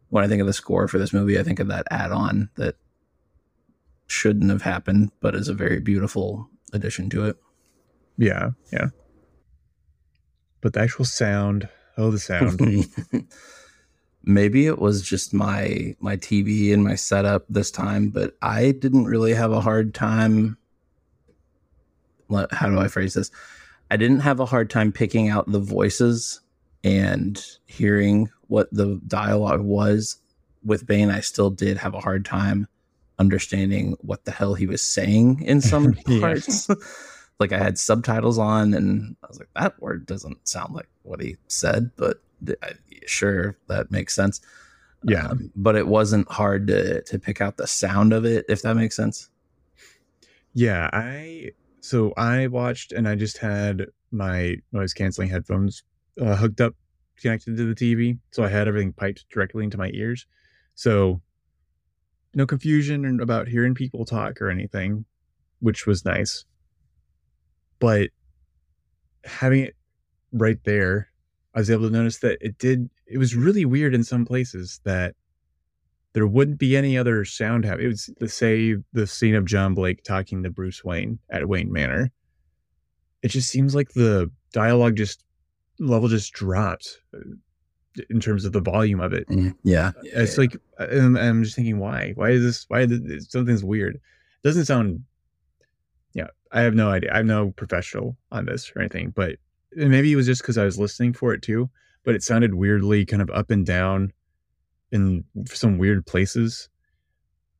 When 0.09 0.23
I 0.23 0.27
think 0.27 0.41
of 0.41 0.47
the 0.47 0.53
score 0.53 0.87
for 0.87 0.99
this 0.99 1.13
movie, 1.13 1.39
I 1.39 1.43
think 1.43 1.59
of 1.59 1.67
that 1.69 1.87
add-on 1.89 2.49
that 2.55 2.75
shouldn't 4.07 4.51
have 4.51 4.61
happened, 4.61 5.11
but 5.21 5.35
is 5.35 5.49
a 5.49 5.53
very 5.55 5.79
beautiful 5.79 6.47
addition 6.71 7.09
to 7.09 7.25
it. 7.25 7.35
Yeah, 8.17 8.51
yeah. 8.71 8.89
But 10.61 10.73
the 10.73 10.81
actual 10.81 11.05
sound, 11.05 11.67
oh, 11.97 12.11
the 12.11 12.19
sound. 12.19 12.59
Maybe 14.23 14.67
it 14.67 14.79
was 14.79 15.01
just 15.01 15.33
my 15.33 15.95
my 15.99 16.15
TV 16.15 16.73
and 16.73 16.83
my 16.83 16.95
setup 16.95 17.45
this 17.49 17.71
time, 17.71 18.09
but 18.09 18.35
I 18.41 18.71
didn't 18.71 19.05
really 19.05 19.33
have 19.33 19.51
a 19.51 19.61
hard 19.61 19.93
time. 19.93 20.57
How 22.51 22.69
do 22.69 22.79
I 22.79 22.87
phrase 22.87 23.13
this? 23.13 23.31
I 23.91 23.97
didn't 23.97 24.21
have 24.21 24.39
a 24.39 24.45
hard 24.45 24.69
time 24.69 24.91
picking 24.91 25.29
out 25.29 25.51
the 25.51 25.59
voices 25.59 26.41
and 26.83 27.43
hearing 27.65 28.29
what 28.47 28.69
the 28.71 28.99
dialogue 29.07 29.61
was 29.61 30.17
with 30.63 30.87
Bane. 30.87 31.11
I 31.11 31.19
still 31.19 31.49
did 31.49 31.77
have 31.77 31.93
a 31.93 31.99
hard 31.99 32.25
time 32.25 32.67
understanding 33.19 33.95
what 34.01 34.25
the 34.25 34.31
hell 34.31 34.53
he 34.53 34.67
was 34.67 34.81
saying 34.81 35.41
in 35.43 35.61
some 35.61 35.93
parts. 36.19 36.67
like 37.39 37.51
I 37.51 37.57
had 37.57 37.77
subtitles 37.77 38.37
on, 38.37 38.73
and 38.73 39.15
I 39.23 39.27
was 39.27 39.39
like, 39.39 39.49
that 39.55 39.81
word 39.81 40.05
doesn't 40.05 40.47
sound 40.47 40.73
like 40.73 40.87
what 41.03 41.21
he 41.21 41.37
said, 41.47 41.91
but 41.97 42.21
I, 42.61 42.73
sure, 43.05 43.57
that 43.67 43.91
makes 43.91 44.15
sense. 44.15 44.41
Yeah. 45.03 45.27
Um, 45.27 45.51
but 45.55 45.75
it 45.75 45.87
wasn't 45.87 46.31
hard 46.31 46.67
to 46.67 47.01
to 47.01 47.19
pick 47.19 47.41
out 47.41 47.57
the 47.57 47.67
sound 47.67 48.13
of 48.13 48.25
it, 48.25 48.45
if 48.47 48.61
that 48.61 48.75
makes 48.75 48.95
sense. 48.95 49.29
Yeah, 50.53 50.89
I 50.93 51.51
so 51.81 52.13
I 52.15 52.47
watched 52.47 52.91
and 52.91 53.07
I 53.07 53.15
just 53.15 53.37
had 53.37 53.87
my 54.11 54.57
noise 54.71 54.93
canceling 54.93 55.29
headphones 55.29 55.83
uh, 56.21 56.35
hooked 56.35 56.61
up 56.61 56.75
connected 57.19 57.57
to 57.57 57.73
the 57.73 57.75
TV, 57.75 58.19
so 58.31 58.43
I 58.43 58.49
had 58.49 58.67
everything 58.67 58.93
piped 58.93 59.29
directly 59.29 59.63
into 59.63 59.77
my 59.77 59.89
ears. 59.93 60.25
So 60.75 61.21
no 62.33 62.45
confusion 62.45 63.19
about 63.19 63.47
hearing 63.47 63.75
people 63.75 64.05
talk 64.05 64.41
or 64.41 64.49
anything, 64.49 65.05
which 65.59 65.85
was 65.85 66.05
nice. 66.05 66.45
But 67.83 68.11
having 69.25 69.63
it 69.63 69.75
right 70.31 70.57
there, 70.63 71.09
I 71.53 71.59
was 71.59 71.69
able 71.69 71.89
to 71.89 71.93
notice 71.93 72.19
that 72.19 72.37
it 72.39 72.57
did 72.57 72.89
it 73.05 73.17
was 73.17 73.35
really 73.35 73.65
weird 73.65 73.93
in 73.93 74.05
some 74.05 74.23
places 74.23 74.79
that 74.85 75.15
there 76.13 76.25
wouldn't 76.25 76.59
be 76.59 76.77
any 76.77 76.97
other 76.97 77.25
sound 77.25 77.65
have 77.65 77.81
it 77.81 77.87
was 77.87 78.09
the 78.21 78.29
say 78.29 78.77
the 78.93 79.05
scene 79.05 79.35
of 79.35 79.43
john 79.43 79.73
blake 79.73 80.01
talking 80.03 80.43
to 80.43 80.49
bruce 80.49 80.85
wayne 80.85 81.19
at 81.29 81.49
wayne 81.49 81.73
manor. 81.73 82.09
It 83.21 83.27
just 83.27 83.49
seems 83.49 83.75
like 83.75 83.89
the 83.89 84.31
dialogue 84.53 84.95
just 84.95 85.25
level 85.77 86.07
just 86.07 86.31
dropped 86.31 87.01
uh, 87.13 87.19
in 88.09 88.21
terms 88.21 88.45
of 88.45 88.53
the 88.53 88.61
volume 88.61 89.01
of 89.01 89.11
it. 89.11 89.27
Mm-hmm. 89.27 89.49
Yeah, 89.65 89.87
uh, 89.89 90.21
it's 90.21 90.37
like 90.37 90.55
uh, 90.79 90.87
I'm, 90.89 91.17
I'm 91.17 91.43
just 91.43 91.57
thinking 91.57 91.79
why? 91.79 92.13
Why 92.15 92.29
is 92.29 92.43
this 92.43 92.65
why 92.69 92.83
is 92.83 93.01
this, 93.01 93.29
something's 93.29 93.65
weird? 93.65 93.95
It 93.95 94.47
doesn't 94.47 94.67
sound 94.67 94.87
yeah 94.89 95.12
i 96.53 96.61
have 96.61 96.73
no 96.73 96.89
idea. 96.89 97.11
I'm 97.11 97.27
no 97.27 97.51
professional 97.51 98.17
on 98.31 98.45
this 98.45 98.71
or 98.75 98.79
anything 98.79 99.11
but 99.15 99.35
maybe 99.73 100.11
it 100.11 100.15
was 100.15 100.25
just 100.25 100.41
because 100.41 100.57
i 100.57 100.65
was 100.65 100.79
listening 100.79 101.13
for 101.13 101.33
it 101.33 101.41
too 101.41 101.69
but 102.03 102.15
it 102.15 102.23
sounded 102.23 102.55
weirdly 102.55 103.05
kind 103.05 103.21
of 103.21 103.29
up 103.31 103.51
and 103.51 103.65
down 103.65 104.11
in 104.91 105.23
some 105.45 105.77
weird 105.77 106.05
places 106.05 106.69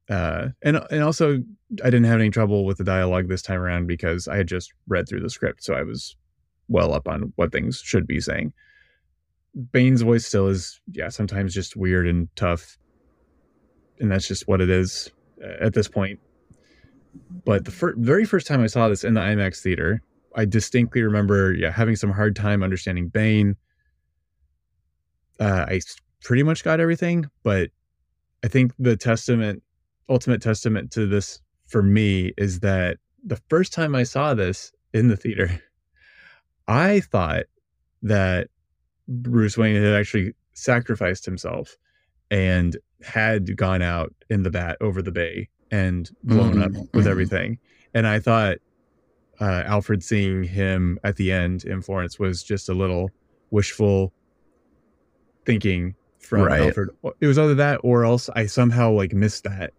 uh 0.10 0.50
and 0.62 0.82
and 0.92 1.04
also 1.04 1.44
i 1.84 1.86
didn't 1.86 2.04
have 2.06 2.20
any 2.20 2.30
trouble 2.30 2.66
with 2.66 2.78
the 2.78 2.84
dialogue 2.84 3.28
this 3.28 3.42
time 3.42 3.60
around 3.60 3.88
because 3.88 4.28
i 4.28 4.38
had 4.38 4.48
just 4.48 4.74
read 4.88 5.08
through 5.08 5.22
the 5.22 5.30
script 5.30 5.64
so 5.64 5.74
i 5.74 5.82
was 5.82 6.16
well 6.68 6.94
up 6.94 7.08
on 7.08 7.34
what 7.36 7.52
things 7.52 7.82
should 7.84 8.08
be 8.08 8.20
saying. 8.20 8.54
Bane's 9.72 10.02
voice 10.02 10.26
still 10.26 10.48
is 10.48 10.82
yeah 10.92 11.10
sometimes 11.10 11.54
just 11.54 11.76
weird 11.76 12.08
and 12.08 12.28
tough 12.36 12.78
and 14.00 14.12
that's 14.12 14.28
just 14.28 14.48
what 14.48 14.62
it 14.62 14.70
is 14.70 15.12
at 15.62 15.74
this 15.74 15.88
point 15.88 16.20
but 17.46 17.66
the 17.66 17.72
fir- 17.72 17.96
very 17.98 18.26
first 18.26 18.48
time 18.48 18.62
i 18.62 18.68
saw 18.68 18.88
this 18.88 19.04
in 19.04 19.14
the 19.14 19.22
imax 19.22 19.62
theater 19.62 20.02
i 20.36 20.46
distinctly 20.46 21.02
remember 21.02 21.54
yeah 21.54 21.72
having 21.72 21.96
some 21.96 22.12
hard 22.12 22.36
time 22.36 22.64
understanding 22.64 23.08
bane. 23.08 23.56
Uh, 25.40 25.66
I 25.68 25.82
pretty 26.24 26.44
much 26.44 26.64
got 26.64 26.80
everything, 26.80 27.26
but 27.44 27.70
I 28.44 28.48
think 28.48 28.72
the 28.80 28.96
testament, 28.96 29.62
ultimate 30.10 30.42
testament 30.42 30.92
to 30.92 31.06
this 31.06 31.42
for 31.68 31.82
me 31.82 32.34
is 32.38 32.60
that 32.62 32.98
the 33.26 33.40
first 33.50 33.74
time 33.74 33.96
I 33.96 34.04
saw 34.04 34.34
this 34.34 34.72
in 34.94 35.08
the 35.08 35.18
theater, 35.18 35.62
I 36.68 37.02
thought 37.02 37.46
that 38.04 38.48
Bruce 39.08 39.58
Wayne 39.58 39.76
had 39.76 39.94
actually 39.94 40.34
sacrificed 40.54 41.26
himself 41.26 41.78
and 42.32 42.78
had 43.04 43.58
gone 43.58 43.82
out 43.82 44.14
in 44.30 44.44
the 44.44 44.52
bat 44.52 44.78
over 44.80 45.02
the 45.02 45.12
bay 45.12 45.50
and 45.74 46.12
blown 46.24 46.62
up 46.62 46.72
Mhm, 46.72 46.94
with 46.94 47.06
mhm. 47.06 47.10
everything. 47.12 47.58
And 47.96 48.06
I 48.08 48.20
thought 48.20 48.58
uh, 49.42 49.64
Alfred 49.66 50.04
seeing 50.04 50.44
him 50.44 51.00
at 51.04 51.16
the 51.18 51.32
end 51.32 51.66
in 51.66 51.82
Florence 51.82 52.20
was 52.20 52.44
just 52.44 52.70
a 52.70 52.74
little 52.74 53.10
wishful 53.50 54.14
thinking 55.46 55.96
from 56.20 56.42
Right. 56.42 56.62
Alfred. 56.62 56.90
It 57.20 57.28
was 57.28 57.38
either 57.40 57.56
that 57.56 57.80
or 57.84 58.06
else 58.06 58.30
I 58.36 58.46
somehow 58.46 58.92
like 58.92 59.14
missed 59.14 59.44
that. 59.44 59.74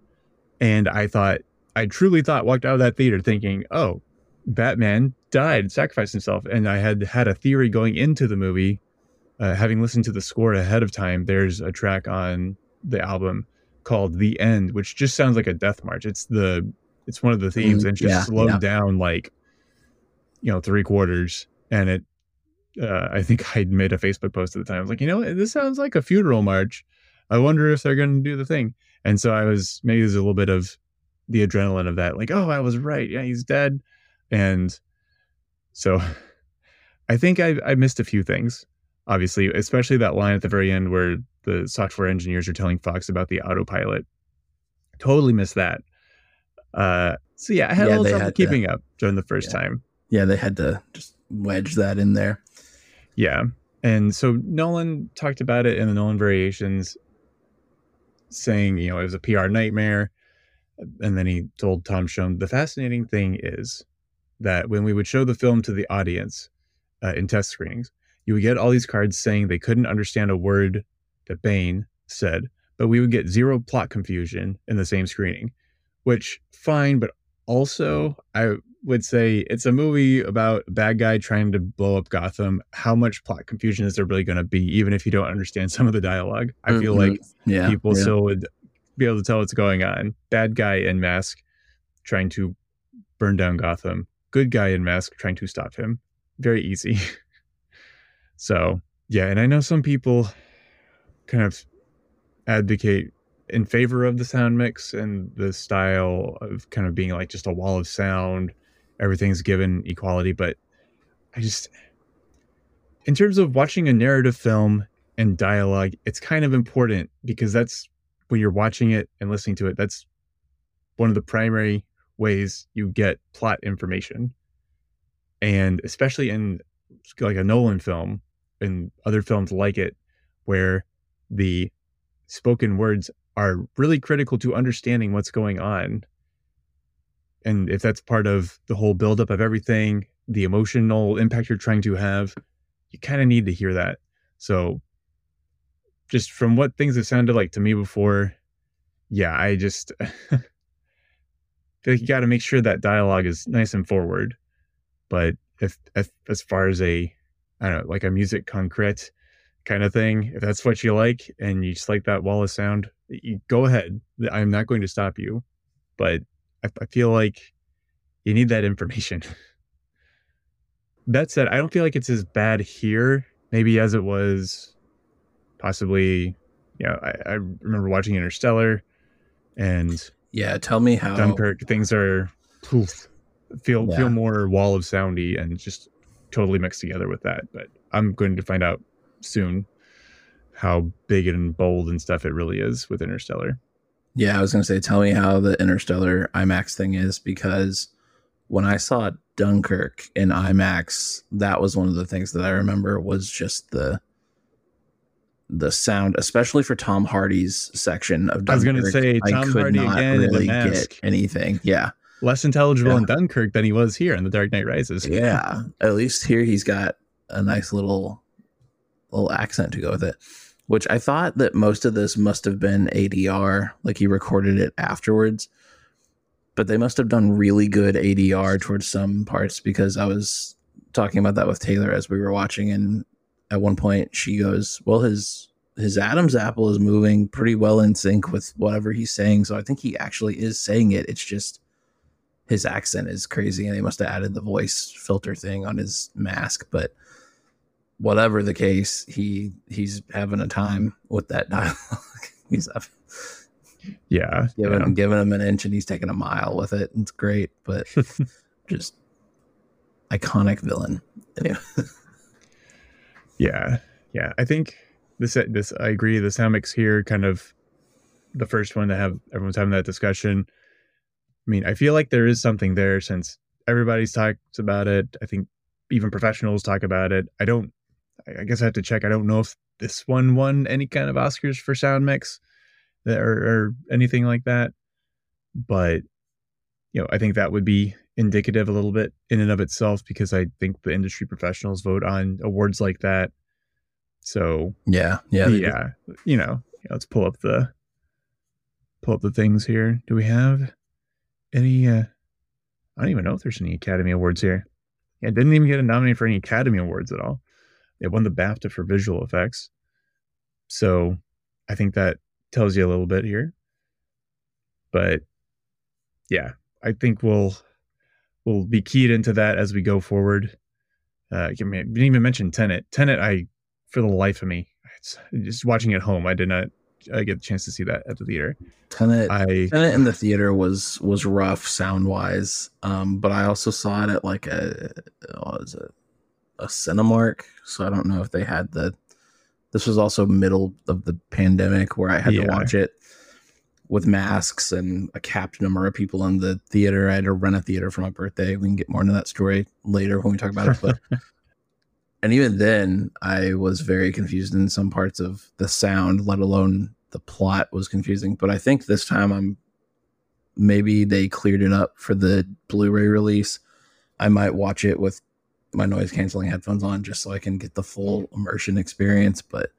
And 0.61 0.89
I 0.89 1.07
thought, 1.07 1.41
I 1.77 1.87
truly 1.87 2.21
thought, 2.21 2.45
walked 2.45 2.65
out 2.65 2.75
of 2.75 2.79
that 2.81 2.97
theater 2.97 3.21
thinking, 3.21 3.65
oh, 3.71 4.03
Batman 4.47 5.15
died, 5.31 5.71
sacrificed 5.73 6.13
himself. 6.13 6.45
And 6.47 6.69
I 6.69 6.79
had 6.79 7.03
had 7.05 7.29
a 7.29 7.35
theory 7.35 7.69
going 7.69 7.95
into 7.97 8.27
the 8.27 8.37
movie, 8.37 8.81
uh, 9.41 9.55
having 9.55 9.81
listened 9.81 10.05
to 10.07 10.13
the 10.13 10.21
score 10.21 10.53
ahead 10.53 10.83
of 10.83 10.91
time. 10.91 11.25
There's 11.25 11.61
a 11.61 11.73
track 11.73 12.07
on 12.09 12.57
the 12.83 13.01
album 13.01 13.47
called 13.85 14.19
The 14.19 14.39
End, 14.41 14.73
which 14.73 14.97
just 14.97 15.15
sounds 15.17 15.37
like 15.37 15.47
a 15.47 15.55
death 15.55 15.85
march. 15.85 16.05
It's 16.05 16.27
the, 16.27 16.71
it's 17.07 17.23
one 17.23 17.33
of 17.33 17.41
the 17.41 17.51
themes 17.51 17.85
Mm, 17.85 17.89
and 17.89 17.97
just 17.97 18.11
yeah, 18.11 18.23
slowed 18.23 18.51
yeah. 18.51 18.59
down 18.59 18.99
like, 18.99 19.33
you 20.41 20.51
know, 20.53 20.61
three 20.61 20.83
quarters. 20.83 21.47
And 21.71 21.89
it, 21.89 22.05
uh, 22.81 23.09
I 23.13 23.23
think 23.23 23.57
I 23.57 23.65
made 23.65 23.93
a 23.93 23.99
Facebook 23.99 24.33
post 24.33 24.57
at 24.57 24.65
the 24.65 24.71
time. 24.71 24.79
I 24.79 24.81
was 24.81 24.91
like, 24.91 25.01
you 25.01 25.07
know, 25.07 25.35
this 25.35 25.53
sounds 25.53 25.79
like 25.79 25.95
a 25.95 26.03
funeral 26.03 26.43
march. 26.43 26.85
I 27.31 27.39
wonder 27.39 27.71
if 27.71 27.83
they're 27.83 27.95
going 27.95 28.23
to 28.23 28.31
do 28.31 28.37
the 28.37 28.45
thing. 28.45 28.75
And 29.05 29.21
so 29.21 29.33
I 29.33 29.45
was 29.45 29.81
maybe 29.85 30.01
there's 30.01 30.15
a 30.15 30.19
little 30.19 30.35
bit 30.35 30.49
of 30.49 30.77
the 31.29 31.47
adrenaline 31.47 31.89
of 31.89 31.97
that, 31.97 32.17
like, 32.17 32.31
oh, 32.31 32.51
I 32.51 32.61
was 32.61 32.77
right. 32.79 33.09
Yeah, 33.09 33.23
he's 33.23 33.45
dead. 33.45 33.81
And 34.31 34.79
so 35.73 36.01
I 37.09 37.17
think 37.17 37.41
I, 37.41 37.57
I 37.65 37.75
missed 37.75 38.01
a 38.01 38.05
few 38.05 38.23
things, 38.23 38.65
obviously, 39.07 39.49
especially 39.53 39.99
that 39.99 40.15
line 40.15 40.35
at 40.35 40.43
the 40.43 40.49
very 40.49 40.71
end 40.71 40.91
where 40.91 41.17
the 41.45 41.67
software 41.69 42.09
engineers 42.09 42.49
are 42.49 42.53
telling 42.53 42.79
Fox 42.79 43.09
about 43.09 43.29
the 43.29 43.41
autopilot. 43.43 44.07
Totally 44.99 45.33
missed 45.33 45.55
that. 45.55 45.83
Uh, 46.73 47.17
so 47.37 47.53
yeah, 47.53 47.71
I 47.71 47.75
had 47.75 47.89
Yeah, 47.89 47.95
a 47.95 47.99
little 47.99 48.05
trouble 48.13 48.25
had 48.25 48.35
to- 48.35 48.43
keeping 48.47 48.67
up 48.69 48.83
during 48.99 49.15
the 49.15 49.23
first 49.23 49.53
Yeah. 49.53 49.61
time. 49.61 49.83
Yeah, 50.09 50.25
they 50.25 50.37
had 50.37 50.57
to 50.59 50.83
just 50.93 51.17
wedge 51.31 51.75
that 51.75 51.99
in 51.99 52.13
there. 52.15 52.43
Yeah. 53.17 53.45
And 53.83 54.15
so 54.15 54.41
Nolan 54.45 55.11
talked 55.15 55.41
about 55.41 55.67
it 55.67 55.79
in 55.79 55.89
the 55.89 55.95
Nolan 55.95 56.19
variations, 56.19 56.97
saying, 58.31 58.79
you 58.79 58.89
know, 58.91 58.99
it 58.99 59.05
was 59.05 59.15
a 59.15 59.19
PR 59.19 59.49
nightmare. 59.49 60.11
And 61.01 61.17
then 61.17 61.27
he 61.27 61.49
told 61.59 61.85
Tom 61.85 62.07
Shone, 62.07 62.39
the 62.39 62.49
fascinating 62.49 63.07
thing 63.07 63.39
is 63.43 63.85
that 64.41 64.69
when 64.69 64.83
we 64.85 64.93
would 64.93 65.07
show 65.07 65.25
the 65.25 65.35
film 65.35 65.63
to 65.63 65.73
the 65.73 65.87
audience 65.89 66.49
uh, 67.03 67.13
in 67.15 67.27
test 67.29 67.51
screenings, 67.51 67.91
you 68.27 68.35
would 68.35 68.43
get 68.43 68.59
all 68.59 68.71
these 68.71 68.87
cards 68.87 69.19
saying 69.19 69.47
they 69.49 69.59
couldn't 69.59 69.87
understand 69.87 70.31
a 70.31 70.37
word 70.37 70.85
that 71.27 71.43
Bane 71.43 71.87
said, 72.07 72.45
but 72.77 72.89
we 72.89 73.01
would 73.01 73.11
get 73.11 73.29
zero 73.29 73.59
plot 73.61 73.91
confusion 73.91 74.59
in 74.69 74.77
the 74.77 74.87
same 74.87 75.07
screening, 75.07 75.53
which 76.05 76.41
fine, 76.53 76.99
but 76.99 77.11
also 77.47 78.17
I 78.35 78.57
would 78.85 79.05
say 79.05 79.39
it's 79.49 79.65
a 79.65 79.73
movie 79.73 80.21
about 80.21 80.65
a 80.69 80.71
bad 80.71 80.99
guy 80.99 81.17
trying 81.19 81.53
to 81.53 81.59
blow 81.59 81.97
up 81.97 82.09
Gotham. 82.11 82.61
How 82.73 82.95
much 82.95 83.25
plot 83.25 83.47
confusion 83.47 83.87
is 83.87 83.97
there 83.97 84.05
really 84.05 84.25
going 84.25 84.37
to 84.37 84.45
be, 84.45 84.63
even 84.77 84.93
if 84.93 85.07
you 85.07 85.13
don't 85.13 85.27
understand 85.27 85.73
some 85.73 85.87
of 85.87 85.93
the 85.95 86.01
dialogue? 86.03 86.53
I 86.65 86.79
feel 86.79 86.95
Mhm. 86.95 87.11
like 87.11 87.21
Yeah, 87.47 87.69
people 87.71 87.97
yeah. 87.97 88.03
still 88.03 88.23
would 88.25 88.47
be 88.99 89.07
able 89.07 89.17
to 89.17 89.23
tell 89.23 89.39
what's 89.39 89.55
going 89.55 89.83
on. 89.83 90.15
Bad 90.31 90.55
guy 90.55 90.75
in 90.77 91.01
mask 91.01 91.43
trying 92.03 92.29
to 92.31 92.55
burn 93.19 93.37
down 93.37 93.57
Gotham. 93.57 94.07
Good 94.33 94.51
guy 94.51 94.69
in 94.69 94.85
mask 94.85 95.13
trying 95.17 95.37
to 95.37 95.47
stop 95.47 95.75
him. 95.77 96.01
Very 96.39 96.63
easy. 96.63 96.99
so 98.37 98.81
yeah, 99.09 99.27
and 99.29 99.39
I 99.41 99.47
know 99.47 99.61
some 99.61 99.83
people 99.83 100.29
kind 101.27 101.43
of 101.43 101.65
advocate 102.47 103.13
in 103.49 103.65
favor 103.65 104.05
of 104.05 104.19
the 104.19 104.25
sound 104.25 104.57
mix 104.57 104.95
and 104.95 105.31
the 105.37 105.53
style 105.53 106.39
of 106.41 106.69
kind 106.71 106.87
of 106.87 106.95
being 106.95 107.11
like 107.11 107.29
just 107.29 107.47
a 107.47 107.53
wall 107.53 107.79
of 107.79 107.87
sound. 107.87 108.53
Everything's 109.01 109.43
given 109.43 109.83
equality, 109.87 110.33
but 110.33 110.57
I 111.37 111.41
just 111.41 111.69
in 113.05 113.15
terms 113.15 113.39
of 113.39 113.55
watching 113.55 113.89
a 113.89 113.93
narrative 113.93 114.37
film 114.37 114.87
and 115.19 115.37
dialogue, 115.37 115.93
it's 116.07 116.21
kind 116.21 116.45
of 116.45 116.55
important 116.55 117.11
because 117.25 117.53
that's 117.53 117.89
when 118.29 118.41
you're 118.41 118.51
watching 118.51 118.93
it 118.93 119.09
and 119.21 119.31
listening 119.31 119.57
to 119.57 119.67
it, 119.67 119.77
that's 119.77 120.07
one 120.97 121.09
of 121.09 121.15
the 121.15 121.23
primary 121.23 121.85
ways 122.17 122.67
you 122.75 122.89
get 122.89 123.19
plot 123.33 123.59
information. 123.63 124.33
And 125.43 125.81
especially 125.85 126.31
in 126.31 126.61
like 127.21 127.37
a 127.37 127.45
Nolan 127.45 127.81
film 127.81 128.23
and 128.61 128.91
other 129.05 129.21
films 129.21 129.53
like 129.53 129.77
it, 129.77 129.97
where 130.45 130.85
the 131.35 131.71
spoken 132.27 132.79
words 132.79 133.11
are 133.37 133.59
really 133.77 133.99
critical 133.99 134.39
to 134.39 134.55
understanding 134.55 135.13
what's 135.13 135.31
going 135.31 135.59
on. 135.61 136.05
And 137.45 137.69
if 137.69 137.83
that's 137.83 138.01
part 138.01 138.27
of 138.27 138.59
the 138.69 138.75
whole 138.75 138.95
buildup 138.95 139.29
of 139.29 139.41
everything, 139.41 140.07
the 140.29 140.45
emotional 140.45 141.19
impact 141.19 141.49
you're 141.49 141.59
trying 141.59 141.83
to 141.83 141.95
have, 141.95 142.35
you 142.91 142.99
kind 142.99 143.21
of 143.21 143.29
need 143.29 143.45
to 143.47 143.53
hear 143.53 143.75
that. 143.75 143.99
So, 144.39 144.81
just 146.09 146.31
from 146.31 146.57
what 146.57 146.77
things 146.77 146.97
have 146.97 147.07
sounded 147.07 147.35
like 147.35 147.53
to 147.53 147.61
me 147.61 147.75
before, 147.75 148.35
yeah, 149.11 149.37
I 149.39 149.57
just 149.57 149.93
feel 150.31 150.41
like 151.87 152.01
you 152.01 152.07
got 152.07 152.21
to 152.21 152.27
make 152.27 152.43
sure 152.43 152.61
that 152.61 152.81
dialogue 152.81 153.27
is 153.27 153.47
nice 153.49 153.75
and 153.75 153.87
forward. 153.87 154.37
But 155.09 155.35
if, 155.61 155.79
if 155.97 156.11
as 156.29 156.41
far 156.41 156.69
as 156.69 156.81
a, 156.81 157.13
I 157.61 157.69
don't 157.69 157.85
know, 157.85 157.91
like 157.91 158.05
a 158.05 158.11
musique 158.11 158.47
concrète 158.47 159.11
kind 159.65 159.83
of 159.83 159.93
thing, 159.93 160.33
if 160.35 160.41
that's 160.41 160.65
what 160.65 160.83
you 160.85 160.95
like 160.95 161.31
and 161.39 161.65
you 161.65 161.75
just 161.75 161.89
like 161.89 162.05
that 162.05 162.23
wall 162.23 162.43
of 162.43 162.51
sound, 162.51 162.91
you 163.09 163.41
go 163.49 163.65
ahead. 163.67 164.01
I'm 164.31 164.51
not 164.51 164.67
going 164.67 164.81
to 164.83 164.89
stop 164.89 165.19
you, 165.19 165.43
but 165.97 166.23
I, 166.65 166.69
I 166.81 166.87
feel 166.87 167.11
like 167.11 167.41
you 168.25 168.35
need 168.35 168.49
that 168.51 168.65
information. 168.65 169.23
that 171.07 171.31
said, 171.31 171.49
I 171.49 171.57
don't 171.57 171.73
feel 171.73 171.85
like 171.85 171.97
it's 171.97 172.11
as 172.11 172.25
bad 172.25 172.61
here, 172.61 173.27
maybe 173.53 173.79
as 173.79 173.95
it 173.95 174.05
was 174.05 174.75
possibly, 175.59 176.37
you 176.79 176.87
know, 176.87 176.99
I, 177.03 177.13
I 177.27 177.33
remember 177.35 177.89
watching 177.89 178.17
Interstellar 178.17 178.83
and 179.57 180.03
Yeah, 180.33 180.59
tell 180.59 180.81
me 180.81 180.97
how. 180.97 181.17
Dunkirk. 181.17 181.61
Things 181.61 181.93
are 181.93 182.31
poof, 182.63 183.09
feel 183.63 183.87
Yeah. 183.89 183.97
feel 183.97 184.11
more 184.11 184.49
wall 184.49 184.75
of 184.75 184.83
soundy 184.83 185.41
and 185.41 185.59
just 185.59 185.89
totally 186.31 186.59
mixed 186.59 186.81
together 186.81 187.09
with 187.09 187.23
that. 187.23 187.45
But 187.53 187.69
I'm 187.93 188.13
going 188.15 188.37
to 188.37 188.43
find 188.43 188.63
out 188.63 188.83
soon 189.25 189.67
how 190.57 190.91
big 191.09 191.27
and 191.27 191.57
bold 191.57 191.89
and 191.89 192.01
stuff 192.01 192.25
it 192.25 192.33
really 192.33 192.61
is 192.61 192.89
with 192.89 193.03
Interstellar. 193.03 193.59
Yeah, 194.15 194.39
I 194.39 194.41
was 194.41 194.53
gonna 194.53 194.65
say, 194.65 194.79
tell 194.81 195.01
me 195.01 195.11
how 195.11 195.41
the 195.41 195.61
Interstellar 195.61 196.31
IMAX 196.35 196.77
thing 196.77 196.95
is 196.95 197.19
because 197.19 197.89
when 198.47 198.65
I 198.65 198.77
saw 198.77 199.11
Dunkirk 199.37 200.09
in 200.15 200.29
IMAX, 200.29 201.23
that 201.33 201.61
was 201.61 201.77
one 201.77 201.89
of 201.89 201.95
the 201.97 202.07
things 202.07 202.33
that 202.33 202.45
I 202.45 202.51
remember 202.51 203.01
was 203.01 203.29
just 203.31 203.71
the 203.73 204.01
the 205.51 205.71
sound, 205.71 206.15
especially 206.19 206.63
for 206.63 206.75
Tom 206.75 207.05
Hardy's 207.05 207.71
section 207.79 208.31
of 208.31 208.45
Dunkirk. 208.45 208.51
I 208.51 208.55
was 208.55 208.65
gonna 208.65 208.91
say, 208.91 209.21
Tom 209.29 209.51
Hardy 209.53 209.79
again 209.81 210.23
in 210.23 210.31
the 210.33 210.47
mask. 210.47 210.99
anything. 211.03 211.61
Yeah, 211.63 211.91
Less 212.23 212.45
intelligible 212.45 212.93
Yeah. 212.93 212.99
in 212.99 213.05
Dunkirk 213.05 213.53
than 213.53 213.65
he 213.65 213.73
was 213.73 213.97
here 213.97 214.15
in 214.15 214.25
The 214.25 214.31
Dark 214.31 214.53
Knight 214.53 214.67
Rises. 214.67 215.07
yeah. 215.07 215.63
At 215.81 215.95
least 215.95 216.25
here 216.25 216.43
he's 216.43 216.65
got 216.65 216.97
a 217.29 217.43
nice 217.43 217.73
little 217.73 218.23
little 219.15 219.33
accent 219.33 219.73
to 219.73 219.81
go 219.81 219.91
with 219.91 220.03
it. 220.03 220.17
Which 220.67 220.87
I 220.89 220.99
thought 220.99 221.37
that 221.39 221.55
most 221.55 221.85
of 221.85 221.95
this 221.95 222.17
must 222.17 222.45
have 222.47 222.59
been 222.59 222.89
ADR, 222.93 223.73
like 223.83 223.99
he 223.99 224.07
recorded 224.07 224.59
it 224.59 224.73
afterwards. 224.79 225.49
But 226.55 226.69
they 226.69 226.79
must 226.79 226.97
have 226.97 227.09
done 227.09 227.33
really 227.33 227.69
good 227.69 227.97
ADR 227.97 228.61
towards 228.61 228.87
some 228.87 229.25
parts 229.25 229.61
because 229.61 229.97
I 229.97 230.07
was 230.07 230.57
talking 230.95 231.19
about 231.19 231.35
that 231.35 231.49
with 231.49 231.59
Taylor 231.59 231.93
as 231.93 232.09
we 232.09 232.19
were 232.19 232.33
watching, 232.33 232.71
and 232.71 233.05
at 233.51 233.61
one 233.61 233.77
point 233.77 234.15
she 234.15 234.39
goes, 234.39 234.81
"Well, 234.87 235.01
his 235.01 235.49
his 235.77 235.99
Adam's 235.99 236.37
apple 236.37 236.71
is 236.71 236.79
moving 236.79 237.29
pretty 237.29 237.57
well 237.57 237.81
in 237.81 237.97
sync 237.97 238.31
with 238.31 238.53
whatever 238.57 238.93
he's 238.93 239.13
saying, 239.13 239.45
so 239.45 239.57
I 239.57 239.63
think 239.63 239.81
he 239.81 239.99
actually 239.99 240.39
is 240.39 240.61
saying 240.61 240.93
it. 240.93 241.09
It's 241.09 241.25
just 241.25 241.61
his 242.47 242.65
accent 242.65 243.09
is 243.09 243.27
crazy, 243.27 243.67
and 243.67 243.77
they 243.77 243.81
must 243.83 243.99
have 243.99 244.09
added 244.09 244.35
the 244.35 244.41
voice 244.41 244.95
filter 244.97 245.35
thing 245.35 245.67
on 245.67 245.77
his 245.77 246.11
mask, 246.15 246.69
but." 246.71 246.95
Whatever 247.99 248.43
the 248.43 248.55
case, 248.55 249.05
he 249.07 249.53
he's 249.69 250.03
having 250.13 250.41
a 250.41 250.47
time 250.49 250.95
with 251.09 251.29
that 251.29 251.49
dialogue. 251.51 251.77
he's 252.51 252.69
up, 252.69 252.83
Yeah. 254.09 254.49
giving 254.57 254.81
yeah. 254.81 254.89
giving 254.91 255.19
him 255.21 255.33
an 255.33 255.41
inch 255.41 255.65
and 255.65 255.73
he's 255.75 255.87
taking 255.87 256.09
a 256.11 256.15
mile 256.15 256.57
with 256.57 256.73
it. 256.73 256.91
It's 256.97 257.11
great, 257.11 257.51
but 257.65 257.87
just 258.69 258.95
iconic 260.11 260.61
villain. 260.61 261.01
Anyway, 261.39 261.59
Yeah, 263.39 263.79
yeah. 264.13 264.33
I 264.39 264.45
think 264.45 264.77
this 265.19 265.37
this 265.49 265.73
I 265.81 265.89
agree. 265.89 266.19
The 266.19 266.31
sound 266.31 266.53
mix 266.53 266.73
here, 266.73 267.03
kind 267.03 267.25
of 267.25 267.53
the 268.35 268.47
first 268.47 268.77
one 268.77 268.89
to 268.89 268.97
have 268.97 269.19
everyone's 269.33 269.57
having 269.57 269.71
that 269.73 269.85
discussion. 269.85 270.47
I 271.47 271.51
mean, 271.51 271.65
I 271.67 271.75
feel 271.75 271.93
like 271.93 272.11
there 272.11 272.27
is 272.27 272.41
something 272.41 272.75
there 272.75 273.01
since 273.01 273.39
everybody's 273.69 274.13
talked 274.13 274.59
about 274.59 274.87
it. 274.89 275.17
I 275.23 275.27
think 275.27 275.49
even 275.91 276.11
professionals 276.11 276.63
talk 276.63 276.83
about 276.83 277.13
it. 277.13 277.27
I 277.41 277.45
don't. 277.45 277.73
I 278.27 278.45
guess 278.45 278.63
I 278.63 278.67
have 278.67 278.75
to 278.75 278.83
check. 278.83 279.05
I 279.05 279.09
don't 279.09 279.27
know 279.27 279.41
if 279.41 279.55
this 279.79 280.03
one 280.07 280.35
won 280.35 280.67
any 280.67 280.87
kind 280.87 281.09
of 281.09 281.17
Oscars 281.17 281.59
for 281.59 281.75
sound 281.75 282.07
mix, 282.07 282.41
or, 283.07 283.15
or 283.15 283.75
anything 283.91 284.25
like 284.25 284.45
that. 284.45 284.73
But 285.55 286.03
you 286.93 287.01
know, 287.01 287.09
I 287.11 287.19
think 287.19 287.35
that 287.35 287.53
would 287.53 287.65
be 287.65 287.95
indicative 288.17 288.69
a 288.69 288.73
little 288.73 288.93
bit 288.93 289.13
in 289.31 289.41
and 289.41 289.51
of 289.51 289.61
itself 289.61 290.03
because 290.07 290.33
I 290.33 290.47
think 290.61 290.83
the 290.83 290.95
industry 290.95 291.27
professionals 291.27 291.83
vote 291.83 292.05
on 292.05 292.39
awards 292.43 292.81
like 292.81 293.01
that. 293.01 293.33
So 294.21 294.75
yeah, 294.87 295.19
yeah, 295.31 295.49
yeah, 295.49 295.89
you 296.25 296.37
know, 296.37 296.63
let's 296.91 297.07
pull 297.07 297.27
up 297.27 297.39
the 297.41 297.73
pull 299.03 299.15
up 299.15 299.21
the 299.21 299.31
things 299.31 299.67
here. 299.67 300.03
Do 300.07 300.15
we 300.15 300.25
have 300.25 300.73
any? 301.53 301.87
uh 301.89 302.05
I 302.97 303.03
don't 303.03 303.11
even 303.11 303.25
know 303.25 303.35
if 303.35 303.43
there's 303.43 303.61
any 303.61 303.75
Academy 303.75 304.13
Awards 304.13 304.41
here. 304.41 304.67
Yeah, 305.21 305.31
didn't 305.31 305.53
even 305.53 305.69
get 305.69 305.81
a 305.81 305.83
nominee 305.83 306.15
for 306.15 306.27
any 306.27 306.37
Academy 306.37 306.79
Awards 306.79 307.11
at 307.13 307.21
all. 307.21 307.41
It 308.05 308.13
won 308.13 308.23
the 308.23 308.31
BAFTA 308.31 308.71
for 308.71 308.85
visual 308.85 309.25
effects. 309.25 309.71
So 310.69 311.17
I 311.69 311.75
think 311.75 311.95
that 311.95 312.19
tells 312.53 312.77
you 312.77 312.87
a 312.87 312.89
little 312.89 313.07
bit 313.07 313.25
here. 313.25 313.53
But 314.93 315.23
yeah, 316.31 316.53
I 316.83 316.93
think 316.93 317.23
we'll 317.23 317.57
we'll 318.45 318.65
be 318.65 318.83
keyed 318.83 319.11
into 319.11 319.33
that 319.33 319.59
as 319.59 319.73
we 319.73 319.83
go 319.83 320.01
forward. 320.01 320.57
Uh, 321.33 321.49
I 321.49 321.55
didn't 321.55 321.97
even 321.97 322.23
mention 322.23 322.51
Tenet. 322.51 322.87
Tenet, 322.93 323.19
I 323.19 323.47
for 323.89 324.01
the 324.03 324.09
life 324.09 324.43
of 324.43 324.49
me, 324.49 324.69
it's, 324.99 325.19
just 325.33 325.65
watching 325.65 325.93
it 325.93 325.97
at 325.97 326.03
home, 326.03 326.27
I 326.27 326.35
did 326.35 326.49
not 326.49 326.67
I 327.13 327.25
get 327.25 327.35
the 327.35 327.41
chance 327.41 327.65
to 327.65 327.73
see 327.73 327.85
that 327.85 328.03
at 328.09 328.19
the 328.19 328.25
theater. 328.25 328.57
Tenet. 328.91 329.31
I 329.31 329.69
Tenet 329.71 329.95
in 329.95 330.05
the 330.05 330.13
theater 330.13 330.55
was 330.55 331.01
was 331.01 331.27
rough 331.27 331.67
sound 331.67 332.07
wise, 332.07 332.71
um, 332.83 333.19
but 333.19 333.33
I 333.33 333.45
also 333.45 333.71
saw 333.71 334.05
it 334.05 334.11
at 334.11 334.25
like 334.25 334.47
a 334.47 334.91
what 335.39 335.61
was 335.61 335.75
it 335.75 335.93
a 336.59 336.67
Cinemark, 336.67 337.43
so 337.65 337.87
I 337.87 337.91
don't 337.91 338.07
know 338.07 338.23
if 338.23 338.31
they 338.31 338.45
had 338.45 338.71
the. 338.73 338.95
This 339.73 339.87
was 339.87 339.99
also 339.99 340.25
middle 340.25 340.73
of 340.87 341.05
the 341.05 341.15
pandemic 341.31 341.97
where 341.99 342.11
I 342.11 342.21
had 342.21 342.35
Yeah. 342.35 342.43
to 342.43 342.49
watch 342.49 342.75
it 342.75 342.93
with 343.89 344.07
masks 344.07 344.71
and 344.73 345.11
a 345.15 345.21
capped 345.21 345.61
number 345.61 345.87
of 345.87 345.95
people 345.95 346.25
in 346.27 346.39
the 346.39 346.61
theater. 346.71 347.11
I 347.11 347.15
had 347.15 347.25
to 347.25 347.33
rent 347.33 347.57
a 347.57 347.61
theater 347.61 347.91
for 347.91 348.01
my 348.01 348.11
birthday. 348.11 348.57
We 348.57 348.69
can 348.69 348.77
get 348.77 348.89
more 348.89 349.01
into 349.01 349.13
that 349.13 349.29
story 349.29 349.67
later 349.85 350.21
when 350.21 350.33
we 350.33 350.39
talk 350.39 350.53
about 350.53 350.69
it. 350.69 350.79
But 350.81 350.99
and 352.23 352.33
even 352.33 352.59
then, 352.59 353.11
I 353.21 353.55
was 353.55 353.81
very 353.81 354.13
confused 354.13 354.55
in 354.55 354.69
some 354.69 354.91
parts 354.91 355.21
of 355.21 355.51
the 355.59 355.69
sound, 355.69 356.25
let 356.25 356.39
alone 356.39 356.95
the 357.11 357.19
plot 357.19 357.69
was 357.73 357.89
confusing. 357.89 358.37
But 358.37 358.51
I 358.51 358.59
think 358.59 358.87
this 358.87 359.05
time 359.05 359.33
I'm 359.33 359.57
maybe 360.57 361.05
they 361.05 361.29
cleared 361.29 361.63
it 361.63 361.73
up 361.73 361.95
for 361.97 362.15
the 362.15 362.49
Blu-ray 362.69 363.07
release. 363.09 363.59
I 364.21 364.29
might 364.29 364.55
watch 364.55 364.85
it 364.85 365.01
with 365.01 365.21
my 365.75 365.87
noise 365.87 366.11
canceling 366.13 366.51
headphones 366.51 366.83
on 366.83 367.03
just 367.03 367.23
so 367.23 367.33
I 367.33 367.39
can 367.39 367.59
get 367.59 367.75
the 367.75 367.83
full 367.83 368.29
immersion 368.35 368.79
experience. 368.79 369.43
But 369.43 369.71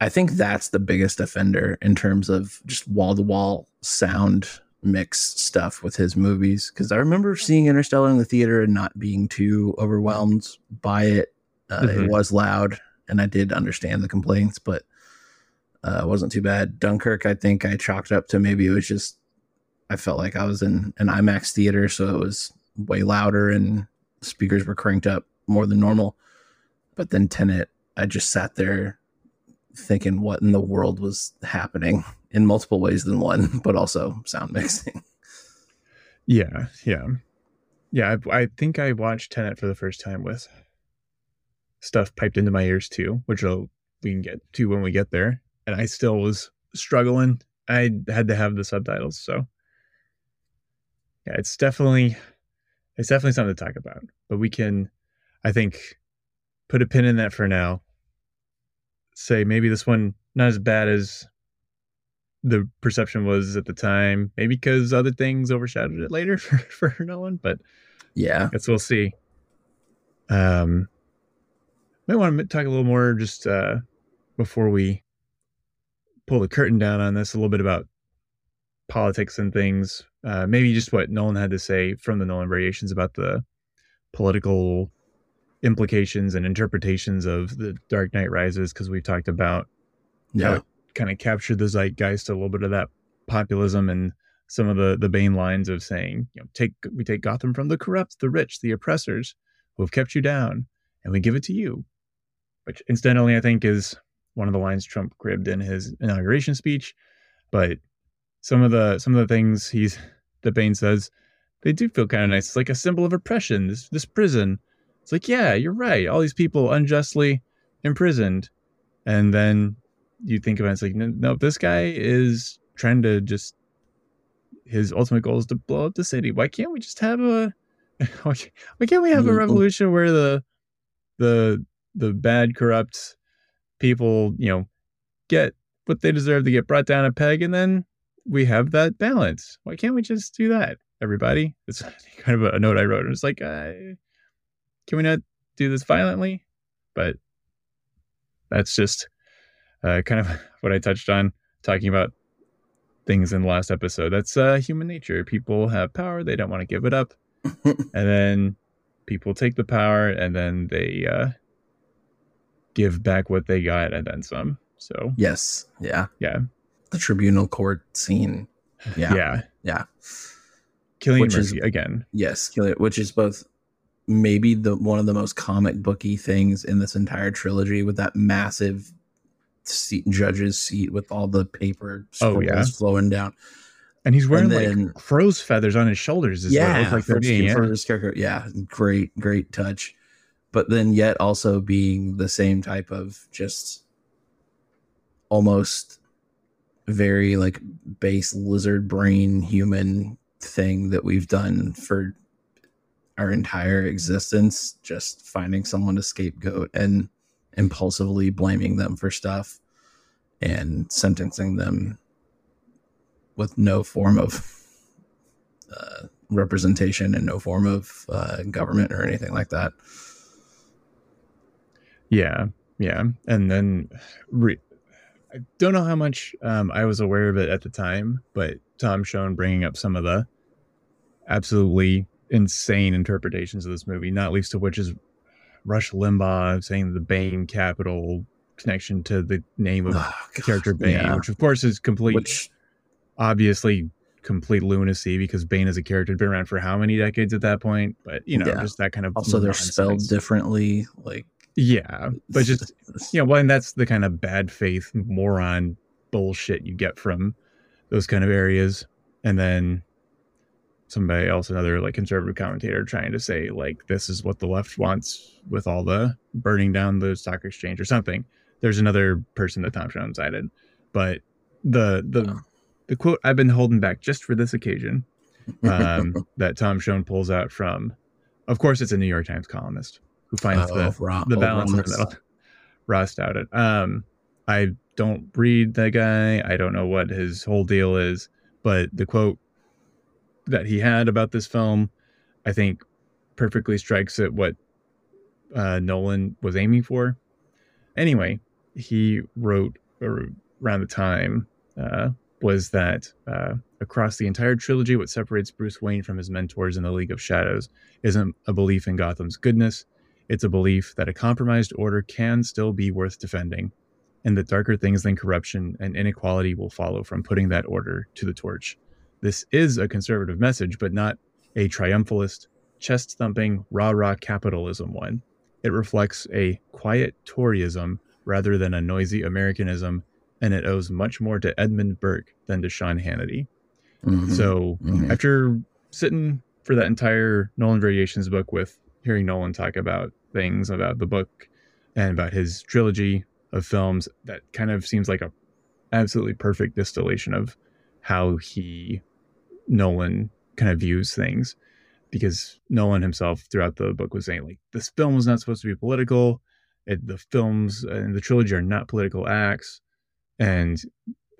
I 0.00 0.08
think 0.08 0.32
that's 0.32 0.68
the 0.68 0.78
biggest 0.78 1.20
offender 1.20 1.78
in 1.80 1.94
terms 1.94 2.28
of 2.28 2.60
just 2.66 2.88
wall 2.88 3.14
to 3.14 3.22
wall 3.22 3.68
sound 3.80 4.48
mix 4.82 5.20
stuff 5.40 5.82
with 5.82 5.96
his 5.96 6.16
movies. 6.16 6.70
Because 6.72 6.90
I 6.90 6.96
remember 6.96 7.36
seeing 7.36 7.66
Interstellar 7.66 8.10
in 8.10 8.18
the 8.18 8.24
theater 8.24 8.62
and 8.62 8.74
not 8.74 8.98
being 8.98 9.28
too 9.28 9.74
overwhelmed 9.78 10.46
by 10.80 11.04
it. 11.04 11.34
Uh, 11.70 11.82
Mhm. 11.82 12.04
It 12.04 12.10
was 12.10 12.32
loud, 12.32 12.78
and 13.08 13.20
I 13.20 13.26
did 13.26 13.52
understand 13.52 14.02
the 14.02 14.08
complaints, 14.08 14.58
but 14.58 14.82
uh, 15.84 16.00
it 16.02 16.06
wasn't 16.08 16.32
too 16.32 16.42
bad. 16.42 16.78
Dunkirk, 16.78 17.24
I 17.26 17.34
think 17.34 17.64
I 17.64 17.76
chalked 17.76 18.12
up 18.12 18.28
to 18.28 18.38
maybe 18.38 18.66
it 18.66 18.70
was 18.70 18.86
just 18.86 19.16
I 19.90 19.96
felt 19.96 20.18
like 20.18 20.36
I 20.36 20.44
was 20.44 20.62
in 20.62 20.94
an 20.98 21.08
IMAX 21.08 21.52
theater, 21.52 21.88
so 21.88 22.14
it 22.14 22.18
was 22.18 22.52
way 22.76 23.02
louder 23.02 23.50
and 23.50 23.86
speakers 24.22 24.66
were 24.66 24.74
cranked 24.74 25.06
up 25.06 25.26
more 25.46 25.66
than 25.66 25.80
normal. 25.80 26.16
But 26.94 27.10
then 27.10 27.28
Tenet, 27.28 27.68
I 27.96 28.06
just 28.06 28.30
sat 28.30 28.54
there 28.54 28.98
thinking 29.74 30.20
what 30.20 30.42
in 30.42 30.52
the 30.52 30.60
world 30.60 31.00
was 31.00 31.32
happening 31.42 32.04
in 32.30 32.46
multiple 32.46 32.80
ways 32.80 33.04
than 33.04 33.20
one, 33.20 33.60
but 33.64 33.76
also 33.76 34.22
sound 34.24 34.52
mixing. 34.52 35.02
Yeah, 36.24 36.66
yeah, 36.84 37.04
yeah. 37.90 38.14
I, 38.30 38.42
I 38.42 38.46
think 38.56 38.78
I 38.78 38.92
watched 38.92 39.32
Tenet 39.32 39.58
for 39.58 39.66
the 39.66 39.74
first 39.74 40.00
time 40.00 40.22
with 40.22 40.46
stuff 41.80 42.14
piped 42.14 42.36
into 42.36 42.52
my 42.52 42.62
ears 42.62 42.88
too, 42.88 43.24
which 43.26 43.42
will 43.42 43.68
we 44.04 44.12
can 44.12 44.22
get 44.22 44.40
to 44.52 44.68
when 44.68 44.82
we 44.82 44.92
get 44.92 45.10
there. 45.10 45.42
And 45.66 45.74
I 45.74 45.86
still 45.86 46.18
was 46.18 46.52
struggling. 46.76 47.42
I 47.68 47.90
had 48.06 48.28
to 48.28 48.36
have 48.36 48.54
the 48.54 48.62
subtitles, 48.62 49.18
so 49.18 49.48
yeah, 51.26 51.34
it's 51.38 51.56
definitely 51.56 52.16
it's 53.02 53.08
definitely 53.08 53.32
something 53.32 53.56
to 53.56 53.64
talk 53.64 53.74
about. 53.74 54.04
But 54.28 54.38
we 54.38 54.48
can, 54.48 54.88
I 55.42 55.50
think, 55.50 55.98
put 56.68 56.82
a 56.82 56.86
pin 56.86 57.04
in 57.04 57.16
that 57.16 57.32
for 57.32 57.48
now. 57.48 57.82
Say 59.16 59.42
maybe 59.42 59.68
this 59.68 59.84
one 59.84 60.14
not 60.36 60.46
as 60.46 60.60
bad 60.60 60.86
as 60.86 61.26
the 62.44 62.68
perception 62.80 63.26
was 63.26 63.56
at 63.56 63.64
the 63.64 63.72
time. 63.72 64.30
Maybe 64.36 64.54
because 64.54 64.92
other 64.92 65.10
things 65.10 65.50
overshadowed 65.50 65.98
it 65.98 66.12
later 66.12 66.38
for, 66.38 66.90
for 66.90 67.04
Nolan, 67.04 67.40
but 67.42 67.58
Yeah. 68.14 68.50
guess 68.52 68.68
we'll 68.68 68.78
see. 68.78 69.10
Um, 70.28 70.86
might 72.06 72.14
want 72.14 72.38
to 72.38 72.44
talk 72.44 72.66
a 72.66 72.70
little 72.70 72.84
more 72.84 73.14
just 73.14 73.48
uh, 73.48 73.78
before 74.36 74.70
we 74.70 75.02
pull 76.28 76.38
the 76.38 76.46
curtain 76.46 76.78
down 76.78 77.00
on 77.00 77.14
this 77.14 77.34
a 77.34 77.36
little 77.36 77.50
bit 77.50 77.60
about 77.60 77.88
politics 78.88 79.38
and 79.38 79.52
things. 79.52 80.02
Uh, 80.24 80.46
maybe 80.46 80.72
just 80.72 80.92
what 80.92 81.10
Nolan 81.10 81.36
had 81.36 81.50
to 81.50 81.58
say 81.58 81.94
from 81.94 82.18
the 82.18 82.24
Nolan 82.24 82.48
variations 82.48 82.92
about 82.92 83.14
the 83.14 83.42
political 84.12 84.90
implications 85.62 86.34
and 86.34 86.44
interpretations 86.44 87.24
of 87.26 87.56
the 87.56 87.76
Dark 87.88 88.12
Knight 88.12 88.30
Rises, 88.30 88.72
because 88.72 88.90
we've 88.90 89.02
talked 89.02 89.28
about 89.28 89.68
Yeah. 90.34 90.60
kind 90.94 91.10
of 91.10 91.18
captured 91.18 91.58
the 91.58 91.68
zeitgeist 91.68 92.28
a 92.28 92.34
little 92.34 92.48
bit 92.48 92.62
of 92.62 92.70
that 92.70 92.88
populism 93.26 93.88
and 93.88 94.12
some 94.48 94.68
of 94.68 94.76
the 94.76 94.98
the 95.00 95.08
Bane 95.08 95.34
lines 95.34 95.68
of 95.68 95.82
saying, 95.82 96.28
you 96.34 96.42
know, 96.42 96.48
take 96.52 96.72
we 96.94 97.04
take 97.04 97.22
Gotham 97.22 97.54
from 97.54 97.68
the 97.68 97.78
corrupt, 97.78 98.20
the 98.20 98.28
rich, 98.28 98.60
the 98.60 98.72
oppressors 98.72 99.34
who 99.76 99.82
have 99.82 99.92
kept 99.92 100.14
you 100.14 100.20
down, 100.20 100.66
and 101.04 101.12
we 101.12 101.20
give 101.20 101.34
it 101.34 101.42
to 101.44 101.52
you. 101.54 101.84
Which 102.64 102.82
incidentally 102.88 103.36
I 103.36 103.40
think 103.40 103.64
is 103.64 103.96
one 104.34 104.48
of 104.48 104.52
the 104.52 104.58
lines 104.60 104.84
Trump 104.84 105.16
cribbed 105.18 105.48
in 105.48 105.60
his 105.60 105.94
inauguration 106.00 106.54
speech. 106.54 106.94
But 107.50 107.78
some 108.42 108.62
of 108.62 108.70
the 108.70 108.98
some 108.98 109.14
of 109.14 109.26
the 109.26 109.32
things 109.34 109.68
he's 109.68 109.98
that 110.42 110.52
Bane 110.52 110.74
says, 110.74 111.10
they 111.62 111.72
do 111.72 111.88
feel 111.88 112.06
kind 112.06 112.24
of 112.24 112.30
nice. 112.30 112.48
It's 112.48 112.56
like 112.56 112.68
a 112.68 112.74
symbol 112.74 113.04
of 113.04 113.12
oppression, 113.12 113.68
this 113.68 113.88
this 113.88 114.04
prison. 114.04 114.58
It's 115.02 115.10
like, 115.12 115.26
yeah, 115.28 115.54
you're 115.54 115.72
right. 115.72 116.06
All 116.06 116.20
these 116.20 116.34
people 116.34 116.72
unjustly 116.72 117.42
imprisoned. 117.82 118.48
And 119.06 119.32
then 119.34 119.74
you 120.24 120.38
think 120.38 120.60
about 120.60 120.68
it, 120.70 120.72
it's 120.74 120.82
like 120.82 120.94
no, 120.94 121.06
no 121.06 121.34
this 121.34 121.58
guy 121.58 121.86
is 121.96 122.58
trying 122.76 123.02
to 123.02 123.20
just 123.20 123.54
his 124.64 124.92
ultimate 124.92 125.22
goal 125.22 125.38
is 125.38 125.46
to 125.46 125.56
blow 125.56 125.86
up 125.86 125.94
the 125.94 126.04
city 126.04 126.30
why 126.30 126.46
can't 126.46 126.70
we 126.70 126.78
just 126.78 126.98
have 127.00 127.20
a 127.20 127.52
why 128.22 128.34
can't- 128.34 129.02
we 129.02 129.10
have 129.10 129.26
a 129.26 129.30
Mhm. 129.30 129.36
revolution 129.38 129.90
where 129.92 130.10
the 130.12 130.44
the 131.18 131.64
the 131.94 132.12
bad 132.12 132.54
corrupt 132.54 133.16
people 133.80 134.34
you 134.38 134.48
know 134.48 134.68
get 135.28 135.54
what 135.86 136.00
they 136.00 136.12
deserve 136.12 136.44
to 136.44 136.50
get 136.50 136.66
brought 136.68 136.86
down 136.86 137.04
a 137.04 137.12
peg 137.12 137.42
and 137.42 137.52
then 137.52 137.84
we 138.28 138.44
have 138.44 138.70
that 138.70 138.98
balance 138.98 139.58
why 139.64 139.76
can't 139.76 139.94
we 139.94 140.02
just 140.02 140.34
do 140.36 140.48
that 140.48 140.78
everybody 141.02 141.54
it's 141.66 141.82
kind 142.18 142.40
of 142.42 142.54
a 142.54 142.58
note 142.58 142.78
i 142.78 142.82
wrote 142.82 143.04
and 143.04 143.12
it's 143.12 143.24
like 143.24 143.42
uh, 143.42 143.72
can 144.86 144.96
we 144.96 145.02
not 145.02 145.18
do 145.56 145.68
this 145.68 145.84
violently 145.84 146.42
but 146.94 147.16
that's 148.50 148.76
just 148.76 149.08
uh, 149.82 150.02
kind 150.02 150.20
of 150.20 150.28
what 150.60 150.72
I 150.72 150.78
touched 150.78 151.08
on 151.08 151.32
talking 151.62 151.88
about 151.88 152.12
things 153.06 153.32
in 153.32 153.42
the 153.42 153.48
last 153.48 153.70
episode. 153.70 154.10
That's 154.10 154.36
uh, 154.36 154.56
human 154.56 154.86
nature. 154.86 155.24
People 155.24 155.68
have 155.68 155.92
power, 155.92 156.22
they 156.22 156.36
don't 156.36 156.50
want 156.50 156.60
to 156.60 156.66
give 156.66 156.84
it 156.84 156.94
up, 156.94 157.14
and 157.64 157.88
then 157.92 158.56
people 159.06 159.34
take 159.34 159.56
the 159.56 159.64
power 159.64 160.08
and 160.08 160.34
then 160.36 160.68
they 160.68 161.06
uh, 161.10 161.28
give 162.74 163.02
back 163.02 163.30
what 163.30 163.46
they 163.46 163.62
got 163.62 163.92
and 163.92 164.06
then 164.06 164.22
some. 164.22 164.58
So 164.78 165.12
yes. 165.16 165.66
Yeah. 165.80 166.06
yeah, 166.18 166.38
The 166.92 166.98
tribunal 166.98 167.48
court 167.48 167.82
scene. 167.96 168.46
Yeah. 168.96 169.14
yeah, 169.14 169.42
Yeah. 169.62 169.84
killing 171.00 171.20
Which 171.22 171.34
is- 171.36 171.52
again. 171.52 172.04
Yes, 172.12 172.50
which 172.56 172.98
is 172.98 173.12
both 173.12 173.44
maybe 174.08 174.54
the 174.54 174.76
one 174.76 174.98
of 174.98 175.06
the 175.06 175.14
most 175.14 175.36
comic 175.36 175.76
booky 175.76 176.16
things 176.16 176.64
in 176.64 176.78
this 176.80 176.94
entire 176.96 177.30
trilogy 177.30 177.82
with 177.82 177.96
that 177.96 178.14
massive 178.16 178.92
seat, 179.64 180.04
judge's 180.08 180.58
seat 180.58 180.92
with 180.92 181.10
all 181.12 181.28
the 181.28 181.44
paper 181.44 182.06
Oh, 182.20 182.40
yeah. 182.40 182.64
flowing 182.64 183.08
down. 183.08 183.32
And 184.04 184.14
he's 184.16 184.28
wearing 184.28 184.48
then- 184.48 184.86
like 184.86 184.94
crow's 184.94 185.40
feathers 185.40 185.76
on 185.76 185.86
his 185.86 185.98
shoulders. 185.98 186.44
Is 186.44 186.52
yeah, 186.52 186.90
like 186.92 187.04
for, 187.04 187.20
being, 187.20 187.44
yeah. 187.44 187.54
his 187.62 187.84
character. 187.84 188.12
Yeah, 188.16 188.48
great, 188.66 189.16
great 189.20 189.52
touch. 189.52 189.94
But 190.50 190.68
then 190.68 190.92
yet 190.92 191.16
also 191.20 191.60
being 191.60 192.16
the 192.16 192.28
same 192.28 192.60
type 192.60 192.90
of 192.90 193.26
just 193.30 193.84
almost 195.28 195.98
very 196.86 197.36
like 197.36 197.60
base 198.00 198.34
lizard 198.34 198.88
brain 198.88 199.40
human 199.40 200.18
thing 200.40 200.90
that 200.90 201.04
we've 201.04 201.28
done 201.28 201.72
for 201.72 202.16
our 203.18 203.30
entire 203.30 203.84
existence 203.84 204.72
just 204.82 205.26
finding 205.26 205.64
someone 205.64 205.94
to 205.94 206.02
scapegoat 206.02 206.70
and 206.74 207.08
impulsively 207.56 208.30
blaming 208.30 208.76
them 208.76 208.96
for 208.96 209.10
stuff 209.10 209.60
and 210.40 210.90
sentencing 210.90 211.56
them 211.56 211.98
with 213.36 213.56
no 213.56 213.82
form 213.82 214.18
of 214.18 214.44
uh, 215.76 216.06
representation 216.30 217.14
and 217.14 217.26
no 217.26 217.38
form 217.38 217.66
of 217.66 218.06
uh, 218.08 218.42
government 218.50 218.92
or 218.92 219.04
anything 219.04 219.32
like 219.32 219.50
that. 219.50 219.72
Yeah, 222.08 222.46
yeah, 222.78 223.04
and 223.26 223.50
then 223.50 223.88
re- 224.30 224.58
I 225.34 225.38
don't 225.58 225.72
know 225.72 225.84
how 225.84 225.96
much 225.96 226.34
um, 226.42 226.70
I 226.70 226.84
was 226.84 227.00
aware 227.00 227.28
of 227.28 227.36
it 227.36 227.48
at 227.48 227.62
the 227.62 227.68
time, 227.70 228.20
but 228.34 228.54
Tom 228.78 229.02
Shone 229.04 229.34
bringing 229.34 229.64
up 229.64 229.76
some 229.76 229.96
of 229.96 230.04
the 230.04 230.26
absolutely 231.28 232.06
insane 232.30 232.94
interpretations 232.94 233.66
of 233.66 233.72
this 233.72 233.86
movie, 233.86 234.10
not 234.10 234.32
least 234.32 234.54
of 234.54 234.60
which 234.62 234.78
is 234.78 234.92
Rush 235.64 235.92
Limbaugh 235.92 236.62
saying 236.62 236.94
the 236.94 237.00
Bane 237.00 237.46
capital 237.46 238.26
connection 238.56 239.02
to 239.04 239.22
the 239.22 239.42
name 239.58 239.86
of 239.86 239.94
Oh, 239.96 240.12
character 240.34 240.74
Bane, 240.74 240.90
yeah. 240.92 241.14
which 241.16 241.28
of 241.28 241.38
course 241.38 241.64
is 241.64 241.78
complete, 241.78 242.14
Which 242.14 242.50
obviously 243.18 243.88
complete 244.22 244.62
lunacy 244.62 245.18
because 245.18 245.44
Bane 245.44 245.66
as 245.68 245.76
a 245.76 245.82
character 245.82 246.12
had 246.12 246.18
been 246.18 246.28
around 246.28 246.46
for 246.46 246.58
how 246.58 246.76
many 246.78 246.96
decades 246.96 247.32
at 247.32 247.40
that 247.40 247.60
point, 247.60 247.96
but 248.04 248.26
you 248.26 248.38
know, 248.38 248.46
Yeah. 248.46 248.60
just 248.62 248.78
that 248.78 248.92
kind 248.92 249.06
of 249.06 249.16
also 249.16 249.40
they're 249.40 249.52
spelled 249.52 250.06
differently. 250.08 250.86
Like, 250.96 251.26
Yeah, 251.54 252.10
but 252.30 252.44
just 252.44 252.72
you 253.12 253.20
know, 253.20 253.24
well, 253.26 253.40
and 253.40 253.50
that's 253.50 253.72
the 253.72 253.84
kind 253.84 254.04
of 254.04 254.20
bad 254.20 254.50
faith 254.50 254.90
moron 254.94 255.76
bullshit 256.10 256.64
you 256.64 256.74
get 256.74 256.98
from 256.98 257.34
those 257.90 258.06
kind 258.06 258.24
of 258.24 258.30
areas. 258.30 258.86
And 259.24 259.38
then 259.38 259.82
somebody 260.88 261.28
else, 261.28 261.50
another 261.50 261.80
like 261.80 261.94
conservative 261.94 262.36
commentator, 262.36 262.84
trying 262.84 263.12
to 263.12 263.20
say 263.20 263.50
like 263.50 263.86
this 263.86 264.08
is 264.08 264.24
what 264.24 264.38
the 264.38 264.46
left 264.46 264.78
wants 264.78 265.40
with 265.48 265.66
all 265.66 265.84
the 265.84 266.16
burning 266.34 266.72
down 266.72 266.98
the 266.98 267.14
stock 267.16 267.44
exchange 267.44 267.80
or 267.80 267.84
something. 267.84 268.24
There's 268.60 268.78
another 268.78 269.22
person 269.34 269.62
that 269.62 269.74
Tom 269.74 269.90
Shone 269.90 270.14
cited, 270.14 270.50
but 270.92 271.20
the 271.64 272.04
the 272.08 272.30
oh. 272.30 272.40
the 272.86 272.96
quote 272.96 273.18
I've 273.24 273.36
been 273.36 273.48
holding 273.48 273.80
back 273.80 274.00
just 274.00 274.24
for 274.24 274.34
this 274.34 274.54
occasion 274.54 275.04
um, 275.64 276.14
that 276.38 276.56
Tom 276.56 276.80
Shone 276.80 277.04
pulls 277.04 277.30
out 277.30 277.50
from, 277.52 277.92
of 278.48 278.58
course, 278.58 278.80
it's 278.80 278.92
a 278.92 278.96
New 278.96 279.06
York 279.06 279.26
Times 279.26 279.46
columnist 279.46 280.00
who 280.32 280.38
finds 280.38 280.70
oh, 280.72 280.74
the 280.74 280.96
Ra- 280.98 281.24
the 281.28 281.36
balance 281.36 281.70
oh, 281.70 281.76
in 281.76 281.82
the 281.82 281.90
middle. 281.90 282.12
Ross 282.86 283.14
Douthat. 283.14 283.54
Um, 283.54 284.02
I 284.48 284.70
don't 284.96 285.28
read 285.36 285.74
that 285.74 285.90
guy. 285.90 286.42
I 286.50 286.56
don't 286.56 286.72
know 286.72 286.86
what 286.86 287.10
his 287.10 287.44
whole 287.44 287.64
deal 287.64 287.96
is, 287.96 288.28
but 288.62 288.88
the 288.94 289.06
quote 289.06 289.38
that 290.46 290.66
he 290.66 290.80
had 290.80 291.06
about 291.06 291.30
this 291.32 291.46
film, 291.46 291.90
I 292.46 292.52
think, 292.52 292.82
perfectly 293.36 293.76
strikes 293.78 294.18
at 294.18 294.32
what 294.32 294.56
uh, 295.54 295.78
Nolan 295.80 296.34
was 296.42 296.56
aiming 296.56 296.82
for. 296.82 297.16
Anyway, 297.96 298.40
he 298.74 299.20
wrote 299.36 299.76
around 300.00 300.80
the 300.80 300.86
time 300.86 301.46
uh, 301.78 302.08
was 302.40 302.70
that 302.70 303.06
uh, 303.26 303.54
across 303.80 304.16
the 304.16 304.26
entire 304.26 304.56
trilogy, 304.56 304.96
what 304.96 305.10
separates 305.10 305.50
Bruce 305.50 305.82
Wayne 305.82 306.02
from 306.02 306.16
his 306.16 306.30
mentors 306.30 306.76
in 306.76 306.82
the 306.82 306.90
League 306.90 307.12
of 307.12 307.20
Shadows 307.20 307.68
isn't 308.02 308.34
a 308.46 308.52
belief 308.52 308.88
in 308.88 308.96
Gotham's 308.96 309.36
goodness. 309.36 309.84
It's 310.28 310.44
a 310.44 310.48
belief 310.48 310.94
that 310.96 311.08
a 311.08 311.12
compromised 311.12 311.72
order 311.76 312.02
can 312.02 312.42
still 312.42 312.72
be 312.72 312.90
worth 312.90 313.18
defending, 313.18 313.72
and 314.24 314.36
that 314.38 314.48
darker 314.48 314.76
things 314.76 315.02
than 315.02 315.16
corruption 315.16 315.76
and 315.80 315.96
inequality 315.96 316.54
will 316.54 316.70
follow 316.70 317.02
from 317.02 317.22
putting 317.22 317.48
that 317.48 317.66
order 317.66 318.08
to 318.14 318.26
the 318.26 318.32
torch. 318.32 318.78
This 319.20 319.44
is 319.52 319.78
a 319.78 319.88
conservative 319.88 320.40
message, 320.40 320.78
but 320.78 320.92
not 320.92 321.18
a 321.56 321.68
triumphalist, 321.68 322.48
chest 322.80 323.18
thumping, 323.18 323.64
rah 323.70 323.90
rah 323.90 324.14
capitalism 324.14 324.92
one. 324.92 325.22
It 325.62 325.72
reflects 325.72 326.26
a 326.32 326.60
quiet 326.72 327.14
Toryism 327.24 327.98
rather 328.24 328.58
than 328.58 328.74
a 328.74 328.80
noisy 328.80 329.22
Americanism, 329.22 330.02
and 330.40 330.52
it 330.52 330.66
owes 330.66 330.90
much 330.90 331.20
more 331.20 331.38
to 331.38 331.58
Edmund 331.60 332.00
Burke 332.00 332.34
than 332.46 332.62
to 332.62 332.68
Sean 332.68 332.98
Hannity. 332.98 333.46
Mm-hmm. 334.04 334.32
So 334.32 334.78
mm-hmm. 334.82 335.10
after 335.10 335.60
sitting 335.90 336.42
for 336.64 336.74
that 336.74 336.86
entire 336.86 337.50
Nolan 337.56 337.80
Variations 337.80 338.28
book 338.28 338.52
with 338.52 338.78
hearing 339.04 339.26
Nolan 339.26 339.52
talk 339.52 339.76
about 339.76 340.12
things 340.32 340.70
about 340.70 340.98
the 340.98 341.06
book 341.06 341.48
and 341.96 342.10
about 342.10 342.32
his 342.32 342.62
trilogy 342.62 343.24
of 343.52 343.66
films, 343.66 344.08
that 344.24 344.40
kind 344.52 344.70
of 344.70 344.86
seems 344.86 345.08
like 345.08 345.20
a 345.20 345.32
absolutely 345.92 346.34
perfect 346.34 346.74
distillation 346.74 347.34
of 347.34 347.56
how 348.00 348.36
he 348.36 349.00
Nolan 349.68 350.30
kind 350.56 350.70
of 350.70 350.80
views 350.80 351.14
things. 351.14 351.56
Because 352.10 352.60
Nolan 352.68 353.00
himself 353.00 353.44
throughout 353.50 353.76
the 353.76 353.94
book 353.94 354.12
was 354.12 354.26
saying 354.26 354.44
like 354.44 354.58
this 354.72 354.90
film 354.96 355.14
was 355.14 355.26
not 355.26 355.40
supposed 355.40 355.62
to 355.62 355.68
be 355.68 355.74
political. 355.74 356.42
It, 356.86 357.06
the 357.06 357.16
films 357.16 357.84
and 357.84 358.14
the 358.14 358.20
trilogy 358.20 358.54
are 358.54 358.60
not 358.60 358.88
political 358.88 359.28
acts. 359.28 359.80
And 360.38 360.78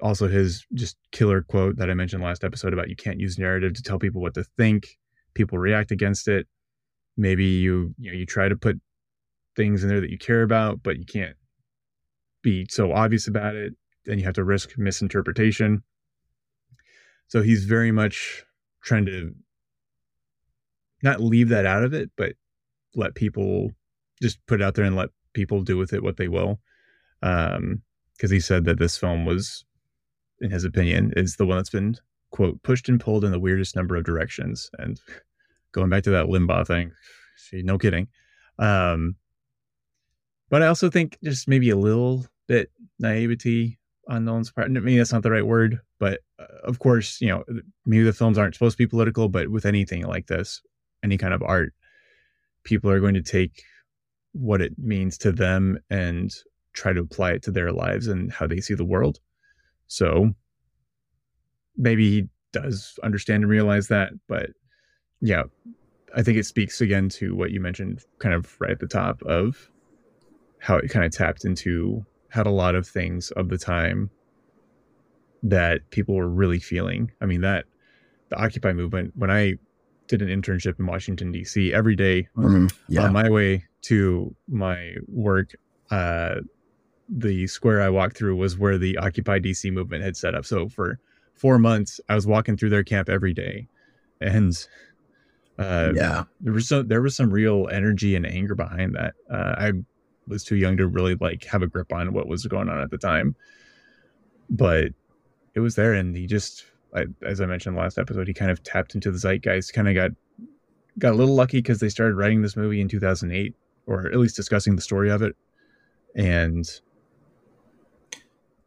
also 0.03 0.29
his 0.29 0.67
just 0.73 0.97
killer 1.11 1.43
quote 1.43 1.77
that 1.77 1.91
I 1.91 1.95
mentioned 1.95 2.23
last 2.23 2.43
episode 2.43 2.73
about 2.73 2.89
you 2.89 2.97
can't 2.97 3.21
use 3.21 3.39
narrative 3.39 3.75
to 3.75 3.83
tell 3.83 3.99
people 3.99 4.23
what 4.23 4.35
to 4.35 4.45
think. 4.57 4.99
People 5.35 5.59
react 5.59 5.91
against 5.91 6.27
it. 6.27 6.47
Maybe 7.17 7.45
you 7.45 7.95
you 7.99 8.11
know 8.11 8.17
you 8.17 8.27
try 8.27 8.49
to 8.49 8.57
put 8.57 8.81
things 9.57 9.83
in 9.83 9.89
there 9.89 10.01
that 10.01 10.11
you 10.11 10.19
care 10.19 10.43
about, 10.43 10.83
but 10.83 10.99
you 10.99 11.05
can't 11.05 11.37
be 12.43 12.67
so 12.71 12.93
obvious 12.93 13.29
about 13.29 13.55
it, 13.55 13.75
and 14.07 14.19
you 14.19 14.25
have 14.25 14.35
to 14.35 14.45
risk 14.45 14.77
misinterpretation. 14.79 15.83
So 17.29 17.43
he's 17.43 17.65
very 17.65 17.93
much 17.93 18.45
trying 18.83 19.07
to 19.07 19.35
not 21.03 21.21
leave 21.21 21.49
that 21.49 21.67
out 21.67 21.85
of 21.85 21.95
it, 21.95 22.11
but 22.17 22.33
let 22.95 23.15
people 23.15 23.71
just 24.21 24.45
put 24.47 24.61
it 24.61 24.65
out 24.65 24.75
there 24.75 24.85
and 24.85 24.97
let 24.97 25.09
people 25.33 25.63
do 25.63 25.77
with 25.77 25.93
it 25.93 26.03
what 26.03 26.17
they 26.17 26.29
will. 26.29 26.61
Um, 27.23 27.83
because 28.17 28.31
he 28.31 28.41
said 28.41 28.65
that 28.67 28.79
this 28.79 28.97
film 28.97 29.25
was 29.25 29.65
in 30.43 30.51
his 30.51 30.65
opinion, 30.65 31.13
is 31.17 31.37
the 31.37 31.47
one 31.47 31.57
that's 31.57 31.71
been 31.71 31.97
quote 32.31 32.63
pushed 32.63 32.89
and 32.89 33.01
pulled 33.01 33.25
in 33.25 33.31
the 33.31 33.39
weirdest 33.39 33.77
number 33.77 33.97
of 33.97 34.05
directions. 34.05 34.69
And 34.79 35.01
going 35.73 35.91
back 35.91 36.05
to 36.05 36.11
that 36.11 36.27
Limbaugh 36.27 36.67
thing, 36.67 36.93
see, 37.37 37.63
no 37.63 37.79
kidding. 37.79 38.09
Um, 38.59 39.17
but 40.51 40.63
I 40.63 40.67
also 40.67 40.91
think 40.91 41.19
just 41.25 41.49
maybe 41.49 41.71
a 41.71 41.77
little 41.77 42.27
bit 42.47 42.71
naivety 42.99 43.79
on 44.09 44.25
Nolan's 44.25 44.51
part. 44.51 44.71
Mean, 44.71 44.99
that's 44.99 45.13
not 45.13 45.23
the 45.23 45.31
right 45.31 45.47
word, 45.47 45.81
but 45.99 46.21
uh, 46.39 46.45
of 46.65 46.79
course, 46.79 47.21
you 47.21 47.29
know, 47.29 47.45
maybe 47.87 48.03
the 48.03 48.13
films 48.13 48.37
aren't 48.37 48.55
supposed 48.55 48.75
to 48.77 48.83
be 48.83 48.87
political, 48.87 49.29
but 49.29 49.49
with 49.49 49.65
anything 49.65 50.07
like 50.07 50.27
this, 50.27 50.61
any 51.03 51.17
kind 51.17 51.35
of 51.35 51.43
art, 51.43 51.73
people 52.65 52.91
are 52.91 53.01
going 53.01 53.15
to 53.15 53.23
take 53.23 53.63
what 54.33 54.61
it 54.61 54.73
means 54.79 55.19
to 55.19 55.33
them 55.33 55.79
and 55.91 56.35
try 56.73 56.93
to 56.93 57.01
apply 57.01 57.33
it 57.33 57.43
to 57.43 57.51
their 57.51 57.73
lives 57.73 58.07
and 58.07 58.33
how 58.33 58.47
they 58.47 58.61
see 58.61 58.75
the 58.75 58.85
world. 58.85 59.21
So 59.87 60.33
maybe 61.77 62.11
he 62.11 62.29
does 62.53 62.99
understand 63.03 63.45
and 63.45 63.51
realize 63.51 63.89
that. 63.89 64.13
But 64.29 64.51
yeah, 65.23 65.45
I 66.15 66.23
think 66.23 66.37
it 66.37 66.45
speaks 66.45 66.81
again 66.81 67.09
to 67.11 67.35
what 67.35 67.53
you 67.53 67.61
mentioned 67.61 68.05
kind 68.19 68.35
of 68.35 68.55
right 68.61 68.73
at 68.73 68.81
the 68.81 68.87
top 68.87 69.23
of 69.23 69.71
how 70.59 70.77
it 70.77 70.91
kind 70.91 71.05
of 71.05 71.13
tapped 71.13 71.45
into 71.45 72.05
had 72.29 72.47
a 72.47 72.51
lot 72.51 72.75
of 72.75 72.87
things 72.87 73.31
of 73.33 73.49
the 73.49 73.59
time 73.59 74.11
that 75.43 75.89
people 75.91 76.15
were 76.15 76.29
really 76.29 76.59
feeling. 76.59 77.11
I 77.21 77.27
mean, 77.27 77.41
that 77.41 77.65
the 78.29 78.37
Occupy 78.37 78.73
movement, 78.73 79.13
when 79.17 79.31
I 79.31 79.55
did 80.09 80.23
an 80.23 80.29
internship 80.29 80.79
in 80.79 80.87
Washington, 80.87 81.33
D.C., 81.33 81.73
every 81.73 81.97
day 81.97 82.29
mm-hmm. 82.37 82.67
yeah. 82.89 83.03
on 83.03 83.13
my 83.13 83.29
way 83.29 83.65
to 83.83 84.35
my 84.49 84.95
work, 85.09 85.55
uh, 85.91 86.37
the 87.09 87.47
square 87.47 87.83
I 87.83 87.91
walked 87.91 88.17
through 88.17 88.37
was 88.37 88.57
where 88.57 88.79
the 88.79 88.97
Occupy 88.99 89.41
DC 89.41 89.71
movement 89.73 90.03
had 90.03 90.17
set 90.17 90.35
up. 90.35 90.47
So 90.47 90.69
for 90.69 90.99
four 91.35 91.59
months, 91.59 92.01
I 92.09 92.15
was 92.15 92.27
walking 92.27 92.57
through 92.57 92.71
their 92.71 92.85
camp 92.85 93.09
every 93.09 93.35
day, 93.35 93.69
and 94.21 94.57
uh, 95.63 95.93
yeah, 95.95 96.25
there 96.41 96.53
was 96.53 96.69
so 96.69 96.83
there 96.83 97.03
was 97.03 97.17
some 97.17 97.31
real 97.31 97.69
energy 97.71 98.17
and 98.17 98.27
anger 98.27 98.55
behind 98.55 98.95
that. 98.95 99.15
Uh, 99.31 99.55
I 99.57 99.73
was 100.27 100.45
too 100.45 100.57
young 100.57 100.77
to 100.77 100.87
really 100.87 101.15
like 101.17 101.45
have 101.45 101.63
a 101.63 101.67
grip 101.67 101.93
on 101.93 102.13
what 102.13 102.27
was 102.27 102.47
going 102.47 102.69
on 102.69 102.81
at 102.81 102.91
the 102.91 102.99
time, 102.99 103.35
but 104.51 104.87
it 105.55 105.61
was 105.61 105.75
there, 105.75 105.93
and 105.93 106.17
he 106.17 106.27
just, 106.27 106.65
I, 106.95 107.07
as 107.23 107.41
I 107.41 107.47
mentioned 107.47 107.77
last 107.77 107.99
episode, 107.99 108.29
he 108.29 108.35
kind 108.35 108.51
of 108.51 108.63
tapped 108.63 108.95
into 108.95 109.11
the 109.11 109.19
zeitgeist. 109.19 109.73
Kind 109.73 109.89
of 109.89 109.95
got 109.95 110.11
got 110.99 111.13
a 111.13 111.17
little 111.17 111.35
lucky 111.35 111.59
because 111.59 111.81
they 111.81 111.89
started 111.89 112.17
writing 112.17 112.43
this 112.43 112.57
movie 112.57 112.81
in 112.81 112.89
2008, 112.89 113.55
or 113.87 114.07
at 114.07 114.17
least 114.17 114.37
discussing 114.37 114.77
the 114.77 114.83
story 114.83 115.11
of 115.11 115.23
it, 115.23 115.37
and 116.15 116.69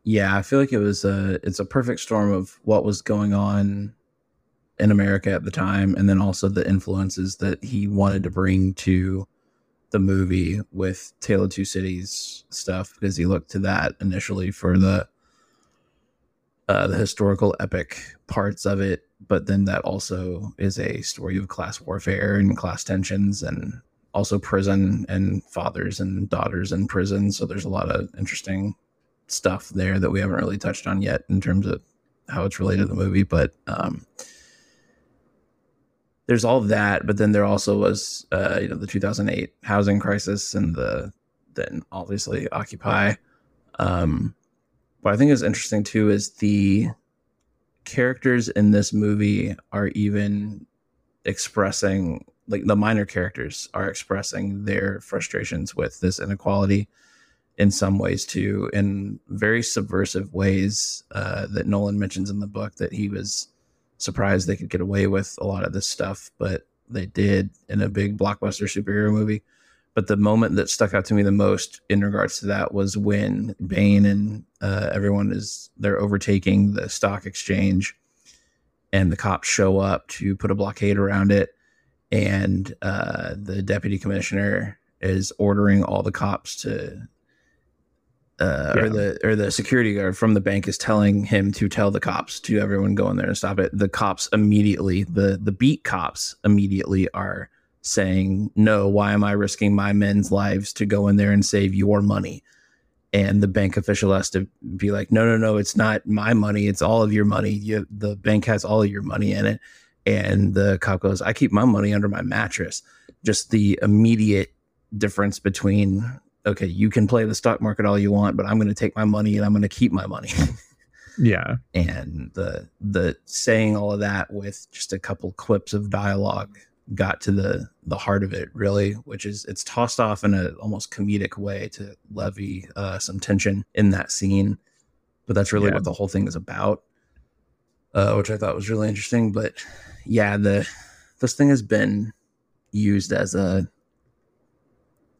yeah, 0.03 0.37
I 0.37 0.43
feel 0.43 0.59
like 0.59 0.71
it 0.71 0.77
was 0.77 1.03
a 1.03 1.39
it's 1.43 1.59
a 1.59 1.65
perfect 1.65 1.99
storm 1.99 2.31
of 2.31 2.59
what 2.63 2.85
was 2.85 3.01
going 3.01 3.33
on 3.33 3.95
in 4.79 4.91
America 4.91 5.31
at 5.31 5.43
the 5.43 5.51
time, 5.51 5.95
and 5.95 6.09
then 6.09 6.21
also 6.21 6.49
the 6.49 6.67
influences 6.67 7.37
that 7.37 7.63
he 7.63 7.87
wanted 7.87 8.23
to 8.23 8.29
bring 8.29 8.73
to 8.73 9.27
the 9.91 9.99
movie 9.99 10.59
with 10.71 11.13
Tale 11.21 11.43
of 11.43 11.51
Two 11.51 11.65
Cities 11.65 12.43
stuff, 12.49 12.93
because 12.93 13.15
he 13.15 13.25
looked 13.25 13.51
to 13.51 13.59
that 13.59 13.93
initially 14.01 14.51
for 14.51 14.77
the 14.77 15.07
uh, 16.67 16.87
the 16.87 16.97
historical 16.97 17.55
epic 17.59 18.01
parts 18.27 18.65
of 18.65 18.81
it, 18.81 19.03
but 19.27 19.45
then 19.45 19.65
that 19.65 19.81
also 19.81 20.51
is 20.57 20.79
a 20.79 21.01
story 21.03 21.37
of 21.37 21.47
class 21.47 21.79
warfare 21.79 22.35
and 22.35 22.57
class 22.57 22.83
tensions 22.83 23.43
and 23.43 23.73
also 24.13 24.39
prison 24.39 25.05
and 25.07 25.43
fathers 25.43 25.99
and 25.99 26.29
daughters 26.29 26.71
in 26.71 26.87
prison. 26.87 27.31
So 27.31 27.45
there's 27.45 27.65
a 27.65 27.69
lot 27.69 27.89
of 27.89 28.09
interesting 28.17 28.73
stuff 29.27 29.69
there 29.69 29.99
that 29.99 30.09
we 30.09 30.19
haven't 30.19 30.37
really 30.37 30.57
touched 30.57 30.87
on 30.87 31.01
yet 31.01 31.21
in 31.29 31.39
terms 31.39 31.67
of 31.67 31.81
how 32.29 32.45
it's 32.45 32.59
related 32.59 32.83
to 32.83 32.87
the 32.87 32.95
movie, 32.95 33.23
but 33.23 33.53
um, 33.67 34.05
there's 36.27 36.45
all 36.45 36.61
that. 36.61 37.05
But 37.05 37.17
then 37.17 37.31
there 37.31 37.45
also 37.45 37.77
was, 37.77 38.25
uh, 38.31 38.59
you 38.61 38.67
know, 38.67 38.75
the 38.75 38.87
2008 38.87 39.53
housing 39.63 39.99
crisis 39.99 40.53
and 40.53 40.75
the 40.75 41.11
then 41.53 41.83
obviously 41.91 42.49
Occupy. 42.49 43.13
Um, 43.79 44.35
what 45.01 45.13
I 45.13 45.17
think 45.17 45.31
is 45.31 45.43
interesting 45.43 45.83
too 45.83 46.09
is 46.09 46.33
the 46.33 46.89
characters 47.85 48.49
in 48.49 48.71
this 48.71 48.91
movie 48.91 49.55
are 49.71 49.87
even 49.89 50.65
expressing 51.25 52.25
like 52.47 52.65
the 52.65 52.75
minor 52.75 53.05
characters 53.05 53.69
are 53.73 53.89
expressing 53.89 54.65
their 54.65 54.99
frustrations 55.01 55.75
with 55.75 55.99
this 55.99 56.19
inequality 56.19 56.87
in 57.57 57.71
some 57.71 57.97
ways 57.97 58.25
too, 58.25 58.69
in 58.73 59.19
very 59.29 59.63
subversive 59.63 60.33
ways 60.33 61.03
uh, 61.11 61.47
that 61.51 61.67
Nolan 61.67 61.97
mentions 61.97 62.29
in 62.29 62.39
the 62.39 62.47
book 62.47 62.75
that 62.75 62.93
he 62.93 63.07
was 63.09 63.47
surprised 63.97 64.47
they 64.47 64.57
could 64.57 64.69
get 64.69 64.81
away 64.81 65.07
with 65.07 65.35
a 65.39 65.45
lot 65.45 65.63
of 65.63 65.73
this 65.73 65.87
stuff, 65.87 66.31
but 66.37 66.67
they 66.89 67.05
did 67.05 67.49
in 67.69 67.81
a 67.81 67.89
big 67.89 68.17
blockbuster 68.17 68.65
superhero 68.65 69.11
movie. 69.11 69.41
But 69.93 70.07
the 70.07 70.17
moment 70.17 70.57
that 70.57 70.69
stuck 70.69 70.93
out 70.93 71.05
to 71.05 71.13
me 71.13 71.23
the 71.23 71.31
most 71.31 71.79
in 71.89 72.01
regards 72.01 72.39
to 72.39 72.47
that 72.47 72.73
was 72.73 72.97
when 72.97 73.55
Bane 73.65 74.05
and 74.05 74.43
uh, 74.61 74.89
everyone 74.93 75.31
is 75.31 75.69
they're 75.77 75.99
overtaking 75.99 76.73
the 76.73 76.89
stock 76.89 77.25
exchange, 77.25 77.95
and 78.91 79.11
the 79.11 79.17
cops 79.17 79.47
show 79.47 79.79
up 79.79 80.07
to 80.09 80.35
put 80.35 80.51
a 80.51 80.55
blockade 80.55 80.97
around 80.97 81.31
it, 81.31 81.55
and 82.11 82.75
uh, 82.81 83.35
the 83.37 83.61
deputy 83.61 83.97
commissioner 83.97 84.77
is 84.99 85.31
ordering 85.37 85.83
all 85.83 86.03
the 86.03 86.11
cops 86.11 86.55
to 86.57 87.07
uh, 88.39 88.73
Yeah. 88.75 88.81
or 88.81 88.89
the 88.89 89.19
or 89.23 89.35
the 89.35 89.51
security 89.51 89.93
guard 89.93 90.17
from 90.17 90.33
the 90.33 90.41
bank 90.41 90.67
is 90.67 90.77
telling 90.77 91.23
him 91.25 91.51
to 91.53 91.69
tell 91.69 91.91
the 91.91 91.99
cops 91.99 92.39
to 92.41 92.59
everyone 92.59 92.95
go 92.95 93.09
in 93.09 93.17
there 93.17 93.27
and 93.27 93.37
stop 93.37 93.59
it. 93.59 93.77
The 93.77 93.89
cops 93.89 94.27
immediately, 94.33 95.03
the 95.03 95.39
the 95.41 95.51
beat 95.51 95.83
cops 95.83 96.35
immediately 96.43 97.09
are 97.13 97.49
saying, 97.81 98.51
"No, 98.55 98.87
why 98.87 99.13
am 99.13 99.23
I 99.23 99.31
risking 99.31 99.75
my 99.75 99.93
men's 99.93 100.31
lives 100.31 100.73
to 100.73 100.85
go 100.85 101.07
in 101.07 101.15
there 101.15 101.31
and 101.31 101.45
save 101.45 101.73
your 101.73 102.01
money?" 102.01 102.43
And 103.13 103.41
the 103.41 103.47
bank 103.47 103.77
official 103.77 104.13
has 104.13 104.29
to 104.31 104.47
be 104.75 104.91
like, 104.91 105.11
"No, 105.11 105.25
no, 105.25 105.37
no, 105.37 105.55
it's 105.57 105.77
not 105.77 106.05
my 106.05 106.33
money. 106.33 106.67
It's 106.67 106.81
all 106.81 107.01
of 107.03 107.13
your 107.13 107.25
money. 107.25 107.51
You, 107.51 107.87
the 107.89 108.17
bank 108.17 108.45
has 108.45 108.65
all 108.65 108.83
of 108.83 108.89
your 108.89 109.03
money 109.03 109.31
in 109.31 109.45
it." 109.45 109.59
And 110.05 110.53
the 110.53 110.77
cop 110.81 110.99
goes, 110.99 111.21
"I 111.21 111.31
keep 111.31 111.51
my 111.53 111.63
money 111.63 111.93
under 111.93 112.09
my 112.09 112.21
mattress." 112.21 112.83
Just 113.23 113.51
the 113.51 113.79
immediate 113.81 114.53
difference 114.97 115.39
between 115.39 116.19
okay, 116.45 116.65
you 116.65 116.89
can 116.89 117.07
play 117.07 117.25
the 117.25 117.35
stock 117.35 117.61
market 117.61 117.85
all 117.85 117.97
you 117.97 118.11
want, 118.11 118.37
but 118.37 118.45
I'm 118.45 118.57
going 118.57 118.67
to 118.67 118.73
take 118.73 118.95
my 118.95 119.05
money 119.05 119.35
and 119.37 119.45
I'm 119.45 119.51
going 119.53 119.61
to 119.63 119.69
keep 119.69 119.91
my 119.91 120.05
money. 120.07 120.29
Yeah. 121.17 121.55
and 121.73 122.29
the 122.33 122.67
the 122.81 123.15
saying 123.23 123.77
all 123.77 123.93
of 123.93 124.01
that 124.01 124.33
with 124.33 124.67
just 124.73 124.91
a 124.91 124.99
couple 124.99 125.31
clips 125.31 125.71
of 125.71 125.89
dialogue 125.89 126.57
got 126.93 127.21
to 127.21 127.31
the 127.31 127.69
the 127.85 127.97
heart 127.97 128.21
of 128.21 128.33
it 128.33 128.49
really 128.53 128.91
which 129.05 129.25
is 129.25 129.45
it's 129.45 129.63
tossed 129.63 130.01
off 130.01 130.25
in 130.25 130.33
a 130.33 130.49
almost 130.61 130.91
comedic 130.91 131.37
way 131.37 131.69
to 131.69 131.95
levy 132.13 132.67
uh, 132.75 132.99
some 132.99 133.17
tension 133.17 133.63
in 133.75 133.91
that 133.91 134.11
scene 134.11 134.57
but 135.25 135.35
that's 135.35 135.53
really 135.53 135.67
Yeah. 135.69 135.75
what 135.75 135.85
the 135.85 135.93
whole 135.93 136.09
thing 136.09 136.27
is 136.27 136.35
about 136.35 136.83
uh, 137.93 138.13
which 138.15 138.29
i 138.29 138.35
thought 138.35 138.53
was 138.53 138.69
really 138.69 138.89
interesting 138.89 139.31
but 139.31 139.53
yeah 140.05 140.35
the 140.35 140.67
this 141.21 141.33
thing 141.33 141.47
has 141.47 141.61
been 141.61 142.11
used 142.71 143.13
as 143.13 143.33
a 143.35 143.65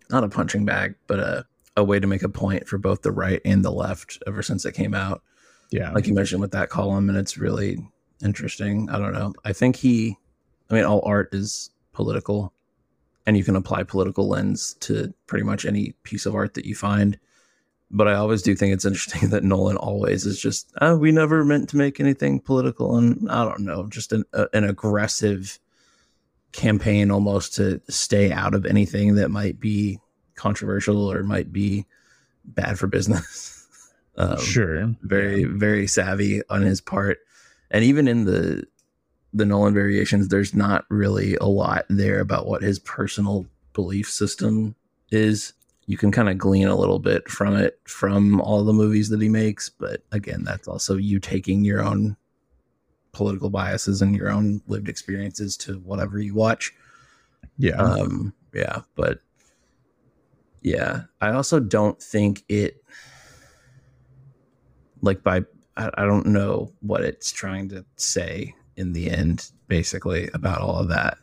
not 0.09 0.23
a 0.23 0.29
punching 0.29 0.65
bag 0.65 0.95
but 1.07 1.19
a 1.19 1.45
a 1.77 1.83
way 1.83 1.99
to 1.99 2.07
make 2.07 2.23
a 2.23 2.29
point 2.29 2.67
for 2.67 2.77
both 2.77 3.01
the 3.01 3.11
right 3.11 3.41
and 3.43 3.63
the 3.63 3.71
left 3.71 4.21
ever 4.27 4.41
since 4.41 4.65
it 4.65 4.73
came 4.73 4.93
out. 4.93 5.21
Yeah. 5.71 5.91
like 5.91 6.07
you 6.07 6.13
mentioned 6.13 6.41
with 6.41 6.51
that 6.51 6.69
column 6.69 7.09
and 7.09 7.17
it's 7.17 7.37
really 7.37 7.79
interesting. 8.23 8.89
I 8.89 8.97
don't 8.97 9.13
know. 9.13 9.33
I 9.43 9.53
think 9.53 9.75
he 9.75 10.17
i 10.69 10.73
mean 10.73 10.83
all 10.83 11.01
art 11.05 11.33
is 11.33 11.69
political 11.93 12.53
and 13.25 13.37
you 13.37 13.43
can 13.43 13.55
apply 13.55 13.83
political 13.83 14.27
lens 14.27 14.75
to 14.81 15.13
pretty 15.27 15.43
much 15.43 15.65
any 15.65 15.93
piece 16.03 16.25
of 16.25 16.35
art 16.35 16.53
that 16.53 16.65
you 16.65 16.75
find. 16.75 17.19
But 17.91 18.07
i 18.07 18.13
always 18.13 18.41
do 18.41 18.55
think 18.55 18.73
it's 18.73 18.85
interesting 18.85 19.29
that 19.29 19.43
nolan 19.43 19.77
always 19.77 20.25
is 20.25 20.39
just 20.39 20.71
oh, 20.81 20.97
we 20.97 21.11
never 21.11 21.43
meant 21.45 21.69
to 21.69 21.77
make 21.77 21.99
anything 21.99 22.39
political 22.39 22.97
and 22.97 23.29
i 23.29 23.45
don't 23.45 23.59
know 23.59 23.87
just 23.87 24.11
an, 24.11 24.23
a, 24.33 24.47
an 24.53 24.63
aggressive 24.63 25.59
campaign 26.55 27.11
almost 27.11 27.53
to 27.55 27.81
stay 27.89 28.31
out 28.31 28.55
of 28.55 28.65
anything 28.65 29.15
that 29.15 29.29
might 29.29 29.59
be 29.59 29.99
controversial 30.35 31.11
or 31.11 31.21
might 31.23 31.51
be 31.51 31.85
bad 32.43 32.79
for 32.79 32.87
business. 32.87 33.51
Um, 34.17 34.39
sure. 34.39 34.95
very 35.01 35.43
very 35.43 35.87
savvy 35.87 36.41
on 36.49 36.61
his 36.61 36.79
part. 36.79 37.17
And 37.69 37.83
even 37.83 38.07
in 38.07 38.23
the 38.23 38.65
the 39.33 39.43
nolan 39.43 39.73
variations 39.73 40.29
there's 40.29 40.53
not 40.53 40.85
really 40.89 41.35
a 41.41 41.47
lot 41.47 41.83
there 41.89 42.21
about 42.21 42.47
what 42.47 42.63
his 42.63 42.79
personal 42.79 43.45
belief 43.73 44.09
system 44.09 44.73
is. 45.11 45.51
You 45.87 45.97
can 45.97 46.13
kind 46.13 46.29
of 46.29 46.37
glean 46.37 46.69
a 46.69 46.77
little 46.77 46.99
bit 46.99 47.27
from 47.27 47.57
it 47.57 47.77
from 47.83 48.39
all 48.39 48.63
the 48.63 48.71
movies 48.71 49.09
that 49.09 49.21
he 49.21 49.27
makes 49.27 49.67
but 49.67 50.03
again 50.13 50.45
that's 50.45 50.69
also 50.69 50.95
you 50.95 51.19
taking 51.19 51.65
your 51.65 51.83
own 51.83 52.15
political 53.15 53.49
biases 53.49 54.01
and 54.01 54.13
your 54.13 54.29
own 54.29 54.61
lived 54.67 54.89
experiences 54.89 55.55
to 55.55 55.79
whatever 55.79 56.19
you 56.19 56.35
watch 56.35 56.73
Yeah. 57.57 57.77
um 57.77 58.33
yeah 58.53 58.81
but 58.95 59.19
yeah 60.61 61.03
i 61.21 61.31
also 61.31 61.61
don't 61.61 62.01
think 62.03 62.43
it 62.49 62.83
like 65.01 65.23
by 65.23 65.43
I, 65.77 65.89
I 65.97 66.05
don't 66.05 66.25
know 66.27 66.73
what 66.81 67.01
it's 67.03 67.31
trying 67.31 67.69
to 67.69 67.85
say 67.95 68.53
in 68.75 68.91
the 68.91 69.09
end 69.09 69.49
basically 69.69 70.29
about 70.33 70.59
all 70.59 70.77
of 70.77 70.89
that 70.89 71.17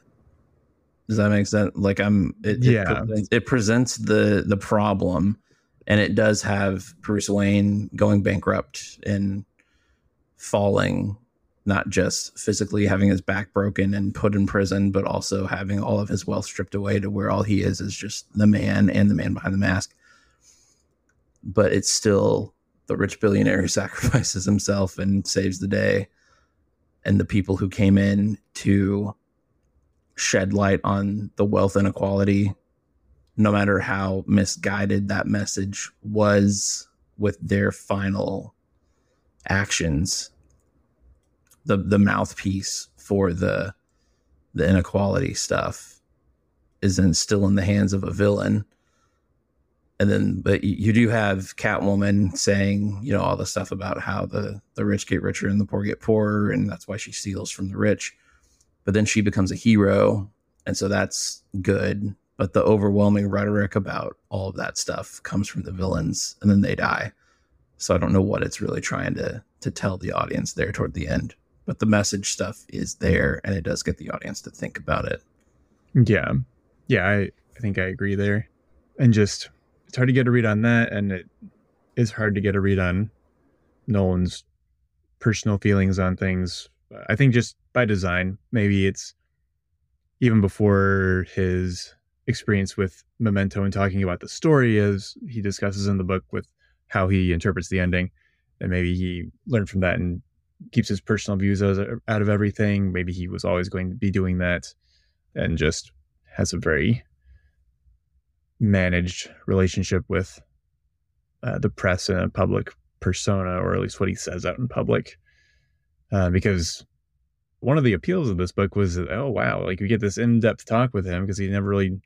does 1.09 1.19
that 1.19 1.29
make 1.29 1.47
sense 1.47 1.73
like 1.75 2.01
i'm 2.01 2.35
it, 2.43 2.65
Yeah. 2.65 2.83
it, 2.91 3.07
presents, 3.07 3.29
it 3.31 3.47
presents 3.47 3.97
the 3.97 4.45
the 4.47 4.57
problem 4.57 5.39
and 5.87 6.01
it 6.01 6.15
does 6.15 6.41
have 6.41 6.95
bruce 7.03 7.29
wayne 7.29 7.91
going 7.97 8.23
bankrupt 8.23 8.99
and 9.05 9.45
falling 10.37 11.17
not 11.65 11.89
just 11.89 12.37
physically 12.39 12.87
having 12.87 13.09
his 13.09 13.21
back 13.21 13.53
broken 13.53 13.95
and 13.95 14.15
put 14.15 14.35
in 14.35 14.47
prison, 14.47 14.91
but 14.91 15.05
also 15.05 15.47
having 15.47 15.81
all 15.81 16.01
of 16.01 16.09
his 16.09 16.27
wealth 16.27 16.47
stripped 16.47 16.75
away 16.75 16.99
to 16.99 17.11
where 17.11 17.31
all 17.31 17.43
he 17.43 17.63
is 17.63 17.81
is 17.81 17.97
just 17.97 18.27
the 18.37 18.47
man 18.47 18.91
and 18.91 19.11
the 19.11 19.15
man 19.15 19.35
behind 19.35 19.55
the 19.55 19.59
mask. 19.59 19.95
But 21.45 21.73
it's 21.73 21.91
still 21.91 22.55
the 22.87 22.97
rich 22.97 23.21
billionaire 23.21 23.61
who 23.61 23.69
sacrifices 23.69 24.45
himself 24.45 24.99
and 24.99 25.27
saves 25.27 25.61
the 25.61 25.69
day, 25.69 26.09
and 27.05 27.19
the 27.19 27.25
people 27.25 27.57
who 27.57 27.69
came 27.69 27.97
in 27.97 28.39
to 28.55 29.15
shed 30.17 30.53
light 30.53 30.81
on 30.85 31.31
the 31.37 31.45
wealth 31.45 31.77
inequality, 31.77 32.55
no 33.37 33.53
matter 33.53 33.79
how 33.79 34.25
misguided 34.27 35.09
that 35.09 35.27
message 35.27 35.91
was 36.03 36.89
with 37.19 37.39
their 37.41 37.71
final 37.71 38.55
actions 39.49 40.31
the 41.65 41.77
the 41.77 41.99
mouthpiece 41.99 42.89
for 42.97 43.33
the 43.33 43.75
the 44.55 44.69
inequality 44.69 45.35
stuff 45.35 46.01
is 46.83 46.99
in 46.99 47.15
still 47.15 47.47
in 47.47 47.55
the 47.55 47.65
hands 47.65 47.93
of 47.93 48.05
a 48.05 48.11
villain. 48.11 48.65
And 50.01 50.11
then 50.11 50.41
but 50.41 50.65
you, 50.65 50.75
you 50.87 50.93
do 50.93 51.09
have 51.09 51.57
catwoman 51.57 52.37
saying 52.37 53.01
you 53.03 53.13
know 53.13 53.23
all 53.23 53.37
the 53.37 53.47
stuff 53.47 53.71
about 53.71 54.01
how 54.01 54.27
the 54.27 54.61
the 54.75 54.85
rich 54.85 55.07
get 55.07 55.23
richer 55.23 55.49
and 55.49 55.61
the 55.61 55.65
poor 55.65 55.85
get 55.85 56.01
poorer 56.01 56.51
and 56.51 56.69
that's 56.69 56.89
why 56.89 56.97
she 56.97 57.13
steals 57.13 57.51
from 57.51 57.69
the 57.69 57.77
rich. 57.77 58.15
But 58.85 58.95
then 58.95 59.05
she 59.05 59.21
becomes 59.21 59.53
a 59.53 59.57
hero 59.57 60.31
and 60.67 60.77
so 60.77 60.89
that's 60.89 61.43
good. 61.61 62.15
But 62.37 62.55
the 62.55 62.63
overwhelming 62.63 63.29
rhetoric 63.29 63.77
about 63.77 64.17
all 64.29 64.49
of 64.49 64.57
that 64.57 64.77
stuff 64.77 65.23
comes 65.23 65.47
from 65.47 65.63
the 65.63 65.73
villains 65.73 66.37
and 66.43 66.51
then 66.51 66.63
they 66.63 66.75
die. 66.75 67.13
So 67.77 67.95
i 67.95 67.99
don't 67.99 68.13
know 68.13 68.23
what 68.23 68.43
it's 68.43 68.61
really 68.61 68.81
trying 68.81 69.15
to 69.15 69.43
to 69.61 69.71
tell 69.71 69.99
the 69.99 70.13
audience 70.13 70.53
there 70.55 70.73
toward 70.73 70.95
the 70.95 71.07
end 71.07 71.37
but 71.73 71.79
the 71.79 71.87
message 71.87 72.31
stuff 72.31 72.67
is 72.69 72.97
there 72.97 73.41
and 73.45 73.55
it 73.55 73.65
does 73.65 73.83
get 73.83 73.97
the 73.97 74.11
audience 74.11 74.43
to 74.43 74.51
think 74.51 74.77
about 74.77 75.07
it 75.07 75.23
Yeah. 75.95 76.33
Yeah, 76.87 77.09
I, 77.09 77.17
I 77.57 77.61
think 77.61 77.79
I 77.79 77.85
agree 77.85 78.15
there. 78.15 78.47
And 78.99 79.15
just 79.15 79.49
it's 79.87 79.97
hard 79.97 80.09
to 80.09 80.13
get 80.13 80.29
a 80.29 80.31
read 80.31 80.45
on 80.45 80.61
that 80.61 80.93
and 80.93 81.13
it 81.13 81.31
is 81.97 82.13
hard 82.13 82.35
to 82.35 82.43
get 82.43 82.55
a 82.55 82.61
read 82.61 82.79
on 82.79 83.11
Nolan's 83.87 84.45
personal 85.19 85.57
feelings 85.57 85.99
on 85.99 86.15
things. 86.15 86.69
I 87.09 87.17
think 87.17 87.33
just 87.33 87.57
by 87.73 87.87
design, 87.87 88.37
maybe 88.51 88.87
it's 88.87 89.15
even 90.21 90.43
before 90.43 91.25
his 91.35 91.95
experience 92.27 92.77
with 92.77 93.03
Memento 93.19 93.65
and 93.65 93.73
talking 93.73 94.03
about 94.03 94.21
the 94.21 94.29
story 94.29 94.79
as 94.79 95.17
he 95.27 95.41
discusses 95.41 95.87
in 95.87 95.97
the 95.97 96.05
book 96.05 96.25
with 96.33 96.49
how 96.89 97.09
he 97.09 97.33
interprets 97.33 97.71
the 97.71 97.81
ending. 97.81 98.11
And 98.61 98.71
maybe 98.71 98.95
he 98.95 99.31
learned 99.47 99.71
from 99.71 99.81
that 99.81 99.99
and 99.99 100.21
keeps 100.71 100.89
his 100.89 101.01
personal 101.01 101.39
views 101.39 101.63
out 101.63 102.23
of 102.23 102.29
everything. 102.29 102.93
Maybe 102.93 103.13
he 103.13 103.29
was 103.29 103.45
always 103.45 103.69
going 103.69 103.91
to 103.91 103.97
be 103.97 104.11
doing 104.11 104.39
that 104.39 104.73
and 105.35 105.59
just 105.59 105.93
has 106.37 106.53
a 106.53 106.59
very 106.59 107.03
managed 108.61 109.31
relationship 109.47 110.05
with 110.09 110.41
uh, 111.43 111.59
the 111.59 111.71
press 111.71 112.09
and 112.09 112.21
a 112.21 112.29
public 112.29 112.73
persona, 113.01 113.61
or 113.61 113.75
at 113.75 113.81
least 113.81 113.99
what 113.99 114.09
he 114.09 114.15
says 114.15 114.47
out 114.47 114.59
in 114.59 114.69
public. 114.69 115.19
Uh, 116.13 116.31
because 116.31 116.87
one 117.61 117.79
of 117.79 117.85
the 117.85 117.93
appeals 117.93 118.29
of 118.29 118.37
this 118.37 118.53
book 118.53 118.77
was, 118.77 118.99
oh 118.99 119.29
wow, 119.29 119.65
like 119.65 119.81
we 119.81 119.89
get 119.89 120.01
this 120.01 120.19
in-depth 120.19 120.65
talk 120.67 120.93
with 120.95 121.07
him 121.07 121.23
because 121.23 121.39
he 121.39 121.49
never 121.49 121.69
really 121.69 122.01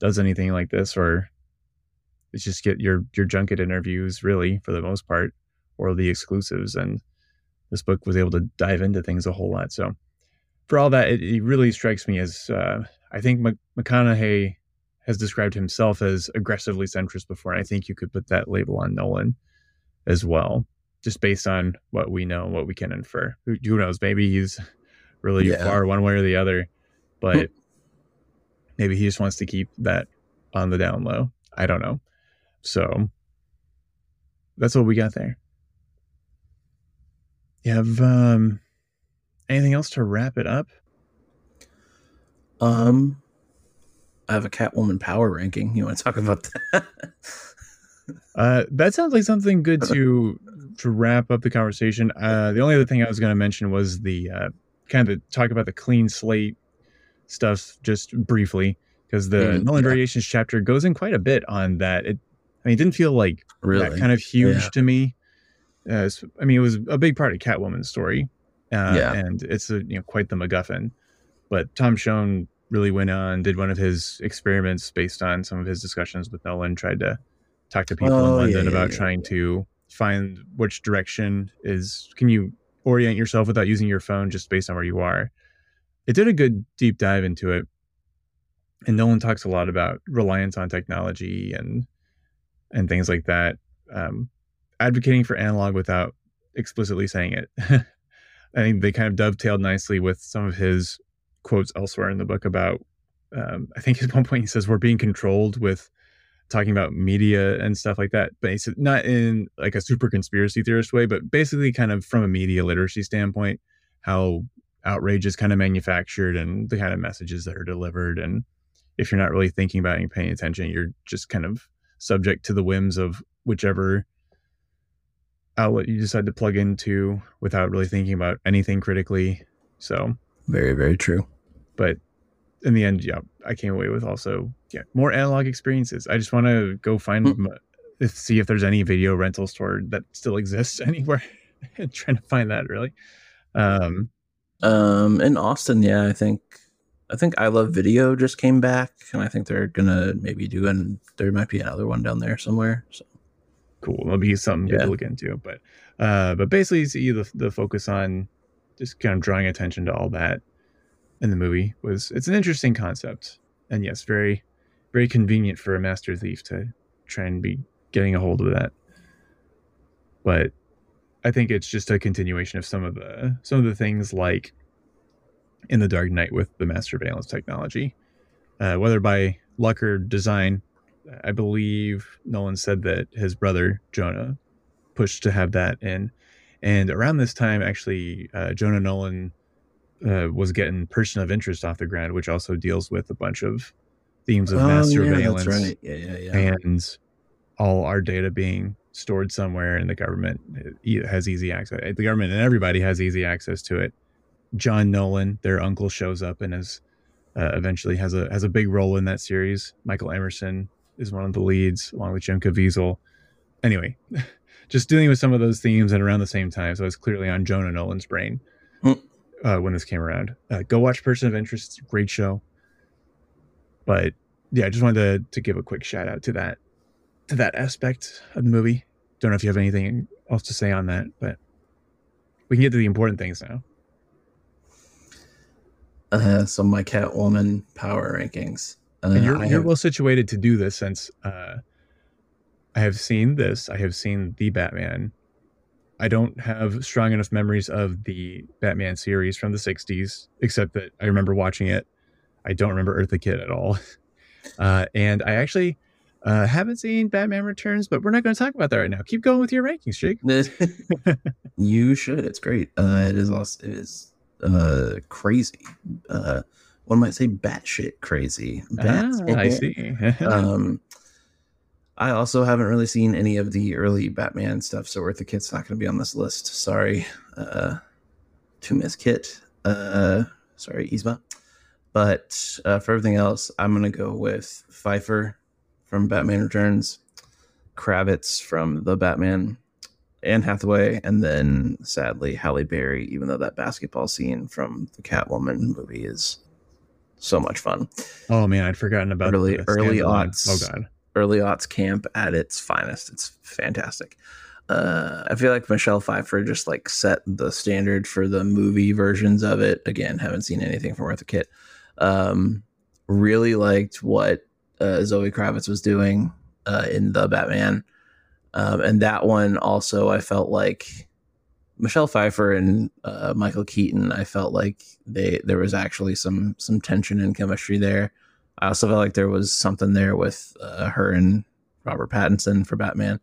does 0.00 0.18
anything 0.18 0.52
like 0.52 0.70
this, 0.70 0.96
or 0.96 1.28
it's 2.32 2.44
just 2.44 2.64
get 2.64 2.80
your 2.80 3.04
your 3.16 3.26
junket 3.26 3.60
interviews 3.60 4.24
really 4.24 4.60
for 4.64 4.72
the 4.72 4.82
most 4.82 5.06
part, 5.06 5.32
or 5.78 5.94
the 5.94 6.10
exclusives. 6.10 6.74
And 6.74 7.00
this 7.74 7.82
book 7.82 8.06
was 8.06 8.16
able 8.16 8.30
to 8.30 8.38
dive 8.56 8.82
into 8.82 9.02
things 9.02 9.26
a 9.26 9.32
whole 9.32 9.50
lot. 9.50 9.72
So 9.72 9.96
for 10.68 10.78
all 10.78 10.90
that, 10.90 11.08
it, 11.08 11.20
it 11.20 11.42
really 11.42 11.72
strikes 11.72 12.06
me 12.06 12.20
as 12.20 12.48
uh, 12.48 12.84
I 13.10 13.20
think 13.20 13.40
Mc- 13.40 13.58
McConaughey 13.76 14.54
has 15.08 15.16
described 15.16 15.54
himself 15.54 16.00
as 16.00 16.30
aggressively 16.36 16.86
centrist 16.86 17.26
before, 17.26 17.50
and 17.52 17.60
I 17.60 17.64
think 17.64 17.88
you 17.88 17.96
could 17.96 18.12
put 18.12 18.28
that 18.28 18.46
label 18.46 18.78
on 18.78 18.94
Nolan 18.94 19.34
as 20.06 20.24
well, 20.24 20.64
just 21.02 21.20
based 21.20 21.48
on 21.48 21.74
what 21.90 22.12
we 22.12 22.24
know, 22.24 22.46
what 22.46 22.68
we 22.68 22.74
can 22.76 22.92
infer. 22.92 23.34
Who, 23.44 23.56
who 23.64 23.76
knows? 23.76 24.00
Maybe 24.00 24.30
he's 24.30 24.60
really 25.22 25.48
Yeah. 25.50 25.64
far 25.64 25.84
one 25.84 26.02
way 26.02 26.12
or 26.12 26.22
the 26.22 26.36
other, 26.36 26.68
but 27.18 27.50
maybe 28.78 28.94
he 28.94 29.04
just 29.04 29.18
wants 29.18 29.34
to 29.38 29.46
keep 29.46 29.68
that 29.78 30.06
on 30.54 30.70
the 30.70 30.78
down 30.78 31.02
low. 31.02 31.32
I 31.56 31.66
don't 31.66 31.82
know. 31.82 31.98
So 32.62 33.10
that's 34.58 34.76
what 34.76 34.86
we 34.86 34.94
got 34.94 35.12
there. 35.14 35.38
You 37.64 37.72
have 37.72 38.00
um 38.00 38.60
anything 39.48 39.72
else 39.72 39.90
to 39.90 40.02
wrap 40.04 40.38
it 40.38 40.46
up? 40.46 40.68
Um, 42.60 43.20
I 44.28 44.34
have 44.34 44.44
a 44.44 44.50
Catwoman 44.50 45.00
power 45.00 45.30
ranking. 45.30 45.76
You 45.76 45.84
want 45.86 45.98
to 45.98 46.04
talk 46.04 46.16
about 46.16 46.48
that? 46.72 46.84
Uh, 48.34 48.64
that 48.70 48.92
sounds 48.92 49.14
like 49.14 49.22
something 49.22 49.62
good 49.62 49.80
to 49.80 50.38
to 50.76 50.90
wrap 50.90 51.30
up 51.30 51.40
the 51.40 51.48
conversation. 51.48 52.12
Uh, 52.20 52.52
the 52.52 52.60
only 52.60 52.74
other 52.74 52.84
thing 52.84 53.02
I 53.02 53.08
was 53.08 53.18
going 53.18 53.30
to 53.30 53.34
mention 53.36 53.70
was 53.70 54.00
the 54.02 54.28
uh, 54.30 54.48
kind 54.90 55.08
of 55.08 55.18
the, 55.20 55.22
talk 55.32 55.50
about 55.50 55.64
the 55.64 55.72
clean 55.72 56.10
slate 56.10 56.54
stuff 57.28 57.78
just 57.82 58.14
briefly 58.26 58.76
because 59.06 59.30
the 59.30 59.36
Mm, 59.36 59.64
Nolan 59.64 59.84
yeah. 59.84 59.88
Variations 59.88 60.26
chapter 60.26 60.60
goes 60.60 60.84
in 60.84 60.92
quite 60.92 61.14
a 61.14 61.18
bit 61.18 61.48
on 61.48 61.78
that. 61.78 62.04
It, 62.04 62.18
I 62.64 62.68
mean, 62.68 62.74
it 62.74 62.76
didn't 62.76 62.94
feel 62.94 63.12
like 63.12 63.46
really? 63.62 63.88
that 63.88 63.98
kind 63.98 64.12
of 64.12 64.18
huge 64.20 64.64
Yeah. 64.64 64.68
to 64.74 64.82
me. 64.82 65.14
Uh, 65.90 66.08
I 66.40 66.44
mean, 66.44 66.56
it 66.56 66.60
was 66.60 66.78
a 66.88 66.98
big 66.98 67.16
part 67.16 67.32
of 67.32 67.38
Catwoman's 67.40 67.88
story, 67.88 68.28
uh, 68.72 68.94
Yeah. 68.96 69.12
and 69.12 69.42
it's 69.42 69.70
a, 69.70 69.84
you 69.84 69.96
know 69.96 70.02
quite 70.02 70.28
the 70.28 70.36
MacGuffin. 70.36 70.90
But 71.50 71.74
Tom 71.76 71.96
Shone 71.96 72.48
really 72.70 72.90
went 72.90 73.10
on, 73.10 73.42
did 73.42 73.56
one 73.56 73.70
of 73.70 73.76
his 73.76 74.20
experiments 74.24 74.90
based 74.90 75.22
on 75.22 75.44
some 75.44 75.58
of 75.58 75.66
his 75.66 75.80
discussions 75.82 76.30
with 76.30 76.44
Nolan, 76.44 76.74
tried 76.74 77.00
to 77.00 77.18
talk 77.70 77.86
to 77.86 77.96
people 77.96 78.14
Oh, 78.14 78.24
in 78.24 78.36
London 78.36 78.64
yeah, 78.64 78.70
about 78.70 78.90
yeah, 78.90 78.96
trying 78.96 79.22
to 79.24 79.66
find 79.88 80.38
which 80.56 80.82
direction 80.82 81.50
is 81.62 82.12
can 82.16 82.28
you 82.28 82.52
orient 82.84 83.16
yourself 83.16 83.46
without 83.46 83.66
using 83.66 83.86
your 83.88 84.00
phone 84.00 84.30
just 84.30 84.48
based 84.50 84.68
on 84.70 84.76
where 84.76 84.84
you 84.84 84.98
are. 84.98 85.30
It 86.06 86.14
did 86.14 86.28
a 86.28 86.32
good 86.32 86.64
deep 86.76 86.98
dive 86.98 87.24
into 87.24 87.50
it. 87.50 87.66
And 88.86 88.96
Nolan 88.96 89.20
talks 89.20 89.44
a 89.44 89.48
lot 89.48 89.68
about 89.70 90.02
reliance 90.08 90.56
on 90.58 90.68
technology 90.68 91.52
and 91.52 91.86
and 92.72 92.88
things 92.88 93.08
like 93.08 93.24
that. 93.26 93.56
Um, 93.92 94.28
advocating 94.80 95.24
for 95.24 95.36
analog 95.36 95.74
without 95.74 96.14
explicitly 96.56 97.06
saying 97.06 97.32
it. 97.32 97.48
I 98.56 98.60
think 98.60 98.82
they 98.82 98.92
kind 98.92 99.08
of 99.08 99.16
dovetailed 99.16 99.60
nicely 99.60 99.98
with 99.98 100.20
some 100.20 100.46
of 100.46 100.54
his 100.54 100.98
quotes 101.42 101.72
elsewhere 101.76 102.10
in 102.10 102.18
the 102.18 102.24
book 102.24 102.44
about. 102.44 102.84
Um, 103.36 103.68
I 103.76 103.80
think 103.80 104.02
at 104.02 104.14
one 104.14 104.24
point 104.24 104.44
he 104.44 104.46
says 104.46 104.68
we're 104.68 104.78
being 104.78 104.98
controlled 104.98 105.60
with 105.60 105.90
talking 106.50 106.70
about 106.70 106.92
media 106.92 107.58
and 107.60 107.76
stuff 107.76 107.98
like 107.98 108.10
that, 108.12 108.30
but 108.40 108.50
it's 108.50 108.68
not 108.76 109.04
in 109.04 109.48
like 109.58 109.74
a 109.74 109.80
super 109.80 110.08
conspiracy 110.10 110.62
theorist 110.62 110.92
way, 110.92 111.06
but 111.06 111.30
basically 111.30 111.72
kind 111.72 111.90
of 111.90 112.04
from 112.04 112.22
a 112.22 112.28
media 112.28 112.64
literacy 112.64 113.02
standpoint, 113.02 113.60
how 114.02 114.42
outrage 114.84 115.26
is 115.26 115.36
kind 115.36 115.52
of 115.52 115.58
manufactured 115.58 116.36
and 116.36 116.68
the 116.68 116.76
kind 116.76 116.92
of 116.92 117.00
messages 117.00 117.44
that 117.44 117.56
are 117.56 117.64
delivered. 117.64 118.18
And 118.18 118.44
if 118.98 119.10
you're 119.10 119.20
not 119.20 119.30
really 119.30 119.48
thinking 119.48 119.80
about 119.80 119.98
it 119.98 120.02
and 120.02 120.10
paying 120.10 120.30
attention, 120.30 120.70
you're 120.70 120.90
just 121.06 121.28
kind 121.28 121.44
of 121.44 121.66
subject 121.98 122.44
to 122.46 122.52
the 122.52 122.62
whims 122.62 122.98
of 122.98 123.22
whichever 123.44 124.06
outlet 125.58 125.88
you 125.88 126.00
decide 126.00 126.26
to 126.26 126.32
plug 126.32 126.56
into 126.56 127.20
without 127.40 127.70
really 127.70 127.86
thinking 127.86 128.14
about 128.14 128.38
anything 128.44 128.80
critically. 128.80 129.42
So, 129.78 130.16
Very, 130.48 130.72
very 130.72 130.96
true. 130.96 131.26
but 131.76 131.96
in 132.62 132.72
the 132.74 132.84
end, 132.84 133.04
yeah, 133.04 133.18
I 133.46 133.54
came 133.54 133.74
away 133.74 133.88
with 133.88 134.04
also 134.04 134.52
yeah 134.72 134.82
more 134.94 135.12
analog 135.12 135.46
experiences. 135.46 136.06
I 136.06 136.16
just 136.18 136.32
want 136.32 136.46
to 136.46 136.76
go 136.82 136.98
find 136.98 137.28
Hmm. 137.28 137.46
m- 137.46 137.58
if 138.00 138.10
see 138.16 138.38
if 138.40 138.46
there's 138.46 138.64
any 138.64 138.82
video 138.82 139.14
rental 139.14 139.46
store 139.46 139.80
that 139.90 140.02
still 140.12 140.36
exists 140.38 140.80
anywhere. 140.90 141.22
trying 141.92 142.16
to 142.16 142.22
find 142.22 142.50
that 142.50 142.68
really. 142.68 142.92
Um, 143.54 144.08
Um, 144.62 145.20
in 145.20 145.36
Austin, 145.36 145.82
yeah, 145.82 146.06
I 146.06 146.12
think 146.12 146.40
I 147.10 147.16
think 147.16 147.34
I 147.38 147.48
Luv 147.48 147.70
Video 147.74 148.16
just 148.16 148.38
came 148.38 148.60
back, 148.62 148.90
and 149.12 149.20
I 149.22 149.28
think 149.28 149.46
they're 149.46 149.66
gonna 149.68 150.14
maybe 150.14 150.48
do 150.48 150.66
and 150.66 150.98
there 151.18 151.30
might 151.32 151.48
be 151.50 151.60
another 151.60 151.86
one 151.86 152.02
down 152.02 152.18
there 152.20 152.38
somewhere. 152.38 152.84
So 152.90 153.04
cool. 153.84 154.00
It'll 154.06 154.18
be 154.18 154.34
something 154.36 154.66
good 154.68 154.80
Yeah. 154.80 154.84
to 154.86 154.90
look 154.90 155.02
into. 155.02 155.36
But 155.36 155.60
uh, 155.98 156.34
but 156.34 156.48
basically, 156.50 156.80
you 156.80 156.86
see 156.86 157.10
the 157.12 157.30
the 157.34 157.50
focus 157.50 157.88
on 157.88 158.28
just 158.78 158.98
kind 159.00 159.14
of 159.14 159.20
drawing 159.20 159.46
attention 159.46 159.84
to 159.86 159.94
all 159.94 160.08
that 160.10 160.40
in 161.20 161.30
the 161.30 161.36
movie 161.36 161.74
was 161.82 162.10
it's 162.10 162.26
an 162.28 162.34
interesting 162.34 162.74
concept, 162.74 163.38
and 163.70 163.84
yes, 163.84 164.02
very 164.02 164.42
very 164.92 165.08
convenient 165.08 165.58
for 165.58 165.74
a 165.74 165.80
master 165.80 166.16
thief 166.16 166.42
to 166.44 166.66
try 167.06 167.24
and 167.26 167.42
be 167.42 167.58
getting 167.92 168.14
a 168.14 168.20
hold 168.20 168.40
of 168.40 168.50
that. 168.52 168.72
But 170.24 170.52
I 171.24 171.30
think 171.30 171.50
it's 171.50 171.68
just 171.68 171.90
a 171.90 171.98
continuation 171.98 172.58
of 172.58 172.64
some 172.66 172.84
of 172.84 172.94
the 172.94 173.36
some 173.42 173.58
of 173.58 173.64
the 173.64 173.74
things 173.74 174.12
like 174.12 174.52
in 175.68 175.80
the 175.80 175.88
Dark 175.88 176.10
Knight 176.10 176.32
with 176.32 176.56
the 176.58 176.66
mass 176.66 176.88
surveillance 176.90 177.26
technology, 177.26 177.94
uh, 178.60 178.76
whether 178.76 179.00
by 179.00 179.38
luck 179.58 179.82
or 179.82 179.98
design. 179.98 180.62
I 181.22 181.32
believe 181.32 182.06
Nolan 182.24 182.56
said 182.56 182.82
that 182.82 183.08
his 183.12 183.34
brother 183.34 183.80
Jonah 183.92 184.36
pushed 184.94 185.22
to 185.24 185.30
have 185.30 185.52
that 185.52 185.82
in, 185.82 186.10
and 186.62 186.90
around 186.90 187.18
this 187.18 187.34
time, 187.34 187.62
actually, 187.62 188.28
uh, 188.32 188.54
Jonah 188.54 188.80
Nolan 188.80 189.32
uh, 190.06 190.28
was 190.32 190.52
getting 190.52 190.86
Person 190.86 191.22
of 191.22 191.30
Interest 191.30 191.64
off 191.64 191.78
the 191.78 191.86
ground, 191.86 192.12
which 192.12 192.28
also 192.28 192.56
deals 192.56 192.90
with 192.90 193.10
a 193.10 193.14
bunch 193.14 193.42
of 193.42 193.72
themes 194.26 194.52
of 194.52 194.60
mass 194.60 194.86
Oh, 194.86 194.88
yeah, 194.88 194.94
surveillance 194.96 195.46
right. 195.46 195.78
Yeah, 195.82 195.94
yeah, 195.94 196.16
yeah. 196.16 196.36
and 196.36 196.98
all 197.58 197.84
our 197.84 198.00
data 198.00 198.30
being 198.30 198.76
stored 198.92 199.32
somewhere 199.32 199.76
and 199.76 199.90
the 199.90 199.94
government 199.94 200.40
uh, 200.56 201.06
has 201.08 201.28
easy 201.28 201.50
access 201.50 201.80
the 201.96 202.02
government 202.02 202.32
and 202.32 202.40
everybody 202.40 202.80
has 202.80 203.00
easy 203.00 203.24
access 203.24 203.60
to 203.60 203.78
it 203.78 203.92
john 204.56 204.90
nolan 204.90 205.38
their 205.42 205.60
uncle 205.60 205.88
shows 205.88 206.22
up 206.22 206.40
and 206.40 206.54
is 206.54 206.80
uh, 207.36 207.50
eventually 207.54 207.96
has 207.96 208.14
a 208.14 208.28
has 208.30 208.44
a 208.44 208.48
big 208.48 208.68
role 208.68 208.96
in 208.96 209.04
that 209.04 209.20
series 209.20 209.74
michael 209.84 210.12
emerson 210.12 210.68
is 210.98 211.12
one 211.12 211.24
of 211.24 211.32
the 211.32 211.40
leads 211.40 211.92
along 211.92 212.12
with 212.12 212.22
jim 212.22 212.40
caviezel 212.40 212.98
anyway 213.62 213.96
just 214.68 214.88
dealing 214.88 215.08
with 215.08 215.18
some 215.18 215.32
of 215.32 215.40
those 215.40 215.60
themes 215.60 215.92
and 215.92 216.02
around 216.02 216.20
the 216.20 216.26
same 216.26 216.50
time 216.50 216.74
so 216.74 216.84
it's 216.84 216.96
clearly 216.96 217.28
on 217.28 217.44
jonah 217.44 217.70
nolan's 217.72 218.06
brain 218.06 218.40
Hmm. 218.82 218.92
uh, 219.44 219.56
when 219.58 219.72
this 219.72 219.84
came 219.84 220.00
around 220.00 220.34
uh, 220.50 220.62
go 220.68 220.78
watch 220.78 221.02
person 221.02 221.28
of 221.28 221.34
interest 221.34 221.80
great 221.88 222.10
show 222.10 222.42
but 223.86 224.12
yeah 224.52 224.66
i 224.66 224.70
just 224.70 224.82
wanted 224.82 225.24
to, 225.24 225.30
to 225.30 225.40
give 225.40 225.56
a 225.56 225.62
quick 225.62 225.84
shout 225.84 226.08
out 226.08 226.22
to 226.24 226.32
that 226.32 226.58
to 227.28 227.36
that 227.36 227.54
aspect 227.54 228.22
of 228.34 228.44
the 228.44 228.50
movie. 228.50 228.84
Don't 229.20 229.30
know 229.30 229.34
if 229.34 229.42
you 229.42 229.48
have 229.48 229.56
anything 229.56 230.06
else 230.30 230.42
to 230.42 230.52
say 230.54 230.70
on 230.72 230.86
that, 230.86 231.06
but 231.20 231.38
we 232.48 232.56
can 232.56 232.62
get 232.62 232.72
to 232.72 232.76
the 232.76 232.84
important 232.84 233.18
things 233.18 233.42
now. 233.42 233.62
Uh, 236.12 236.44
so 236.44 236.62
my 236.62 236.82
Catwoman 236.82 237.62
power 237.74 238.18
rankings. 238.20 238.76
Uh, 239.04 239.10
And 239.10 239.24
you're 239.24 239.36
I 239.36 239.46
you're 239.46 239.62
well 239.62 239.76
situated 239.76 240.26
to 240.28 240.36
do 240.36 240.56
this 240.56 240.76
since 240.76 241.10
uh, 241.24 241.56
I 242.74 242.80
have 242.80 242.98
seen 242.98 243.34
this. 243.36 243.68
I 243.68 243.76
have 243.76 243.94
seen 243.94 244.34
the 244.38 244.50
Batman. 244.50 245.12
I 246.00 246.08
don't 246.08 246.40
have 246.40 246.84
strong 246.84 247.12
enough 247.12 247.30
memories 247.30 247.68
of 247.68 248.02
the 248.04 248.44
Batman 248.60 248.96
series 248.96 249.36
from 249.36 249.52
the 249.52 249.58
'60s, 249.58 250.28
except 250.40 250.72
that 250.74 250.90
I 251.00 251.06
remember 251.06 251.34
watching 251.34 251.68
it. 251.68 251.86
I 252.44 252.52
don't 252.52 252.70
remember 252.70 253.00
Eartha 253.00 253.20
Kitt 253.20 253.38
at 253.40 253.50
all, 253.50 253.78
uh, 254.58 254.86
and 254.94 255.22
I 255.24 255.34
actually 255.34 255.78
uh, 256.22 256.46
haven't 256.46 256.76
seen 256.76 257.08
Batman 257.08 257.44
Returns. 257.44 257.86
But 257.86 258.02
we're 258.02 258.10
not 258.10 258.22
going 258.24 258.34
to 258.34 258.38
talk 258.38 258.54
about 258.54 258.70
that 258.70 258.78
right 258.78 258.90
now. 258.90 259.02
Keep 259.06 259.20
going 259.20 259.38
with 259.38 259.52
your 259.52 259.62
rankings, 259.62 259.98
Jake. 259.98 260.18
you 261.56 261.94
should. 261.94 262.24
It's 262.24 262.38
great. 262.40 262.70
Uh, 262.76 263.06
it 263.08 263.16
is 263.16 263.30
also 263.30 263.66
it 263.66 263.74
is 263.74 264.12
uh 264.42 264.94
crazy. 265.08 265.60
One 266.86 266.98
might 267.00 267.14
say 267.14 267.28
batshit 267.28 267.92
crazy. 268.00 268.62
Bat- 268.70 269.06
Ah, 269.28 269.34
I 269.36 269.48
see. 269.48 269.96
um, 270.20 270.80
I 271.96 272.10
also 272.10 272.44
haven't 272.44 272.66
really 272.66 272.86
seen 272.86 273.14
any 273.14 273.36
of 273.36 273.52
the 273.52 273.76
early 273.76 274.08
Batman 274.08 274.60
stuff, 274.60 274.88
so 274.88 275.00
Eartha 275.00 275.26
Kitt's 275.26 275.52
not 275.52 275.66
going 275.66 275.78
to 275.78 275.82
be 275.82 275.86
on 275.86 275.96
this 275.98 276.14
list. 276.14 276.46
Sorry, 276.48 277.06
uh, 277.36 277.76
to 278.62 278.74
Miss 278.74 278.96
Kitt. 278.96 279.40
Uh, 279.64 280.24
sorry, 280.56 280.88
Yzma. 280.88 281.20
But 281.92 282.58
uh, 282.64 282.80
for 282.80 282.92
everything 282.92 283.14
else, 283.14 283.50
I'm 283.58 283.72
going 283.72 283.90
to 283.90 283.96
go 283.96 284.12
with 284.12 284.64
Pfeiffer 284.68 285.38
from 285.84 286.08
Batman 286.08 286.42
Returns, 286.42 286.98
Kravitz 287.76 288.42
from 288.42 288.82
The 288.82 288.96
Batman, 288.96 289.56
Anne 290.24 290.42
Hathaway, 290.42 291.00
and 291.04 291.22
then 291.22 291.76
sadly 291.84 292.34
Halle 292.34 292.64
Berry. 292.64 293.06
Even 293.06 293.28
though 293.28 293.36
that 293.36 293.54
basketball 293.54 294.08
scene 294.08 294.48
from 294.48 294.88
the 294.96 295.02
Catwoman 295.02 295.76
movie 295.76 296.04
is 296.04 296.38
so 297.24 297.40
much 297.40 297.58
fun. 297.58 297.88
oh 298.30 298.46
man, 298.46 298.64
I'd 298.64 298.76
forgotten 298.76 299.12
about 299.12 299.34
Early- 299.34 299.58
early 299.66 299.98
aughts. 299.98 300.46
Oh 300.48 300.72
god. 300.72 300.86
early 301.16 301.38
aughts 301.38 301.68
camp 301.68 302.06
at 302.14 302.34
its 302.34 302.60
finest. 302.60 303.10
It's 303.10 303.36
fantastic. 303.42 304.16
Uh, 304.68 305.24
I 305.30 305.34
feel 305.34 305.52
like 305.52 305.68
Michelle 305.68 306.00
Pfeiffer 306.00 306.42
just 306.42 306.66
like 306.66 306.88
set 306.88 307.18
the 307.26 307.52
standard 307.52 308.06
for 308.06 308.26
the 308.26 308.44
movie 308.44 308.92
versions 308.92 309.42
of 309.42 309.60
it. 309.60 309.82
Again, 309.86 310.18
haven't 310.18 310.42
seen 310.42 310.62
anything 310.62 310.94
from 310.94 311.06
Eartha 311.06 311.26
Kitt. 311.26 311.48
Um, 311.98 312.62
really 313.06 313.54
liked 313.56 314.02
what 314.02 314.46
uh, 314.80 315.04
Zoe 315.04 315.30
Kravitz 315.30 315.68
was 315.68 315.82
doing 315.82 316.32
uh, 316.66 316.86
in 316.90 317.12
the 317.12 317.28
Batman, 317.28 317.84
um, 318.54 318.80
and 318.80 319.02
that 319.02 319.26
one 319.26 319.58
also 319.58 320.08
I 320.08 320.20
felt 320.20 320.48
like 320.48 320.86
Michelle 321.78 322.06
Pfeiffer 322.06 322.52
and 322.52 322.90
uh, 323.02 323.34
Michael 323.36 323.64
Keaton. 323.64 324.12
I 324.12 324.24
felt 324.24 324.52
like 324.52 324.82
they 325.06 325.40
there 325.44 325.58
was 325.58 325.74
actually 325.74 326.14
some 326.14 326.54
some 326.58 326.80
tension 326.80 327.20
and 327.20 327.36
chemistry 327.36 327.78
there. 327.78 328.12
I 328.58 328.68
also 328.68 328.86
felt 328.86 328.98
like 328.98 329.14
there 329.14 329.28
was 329.28 329.52
something 329.52 329.94
there 329.94 330.16
with 330.16 330.56
uh, 330.60 330.88
her 330.90 331.10
and 331.10 331.44
Robert 331.84 332.10
Pattinson 332.10 332.66
for 332.66 332.76
Batman. 332.76 333.20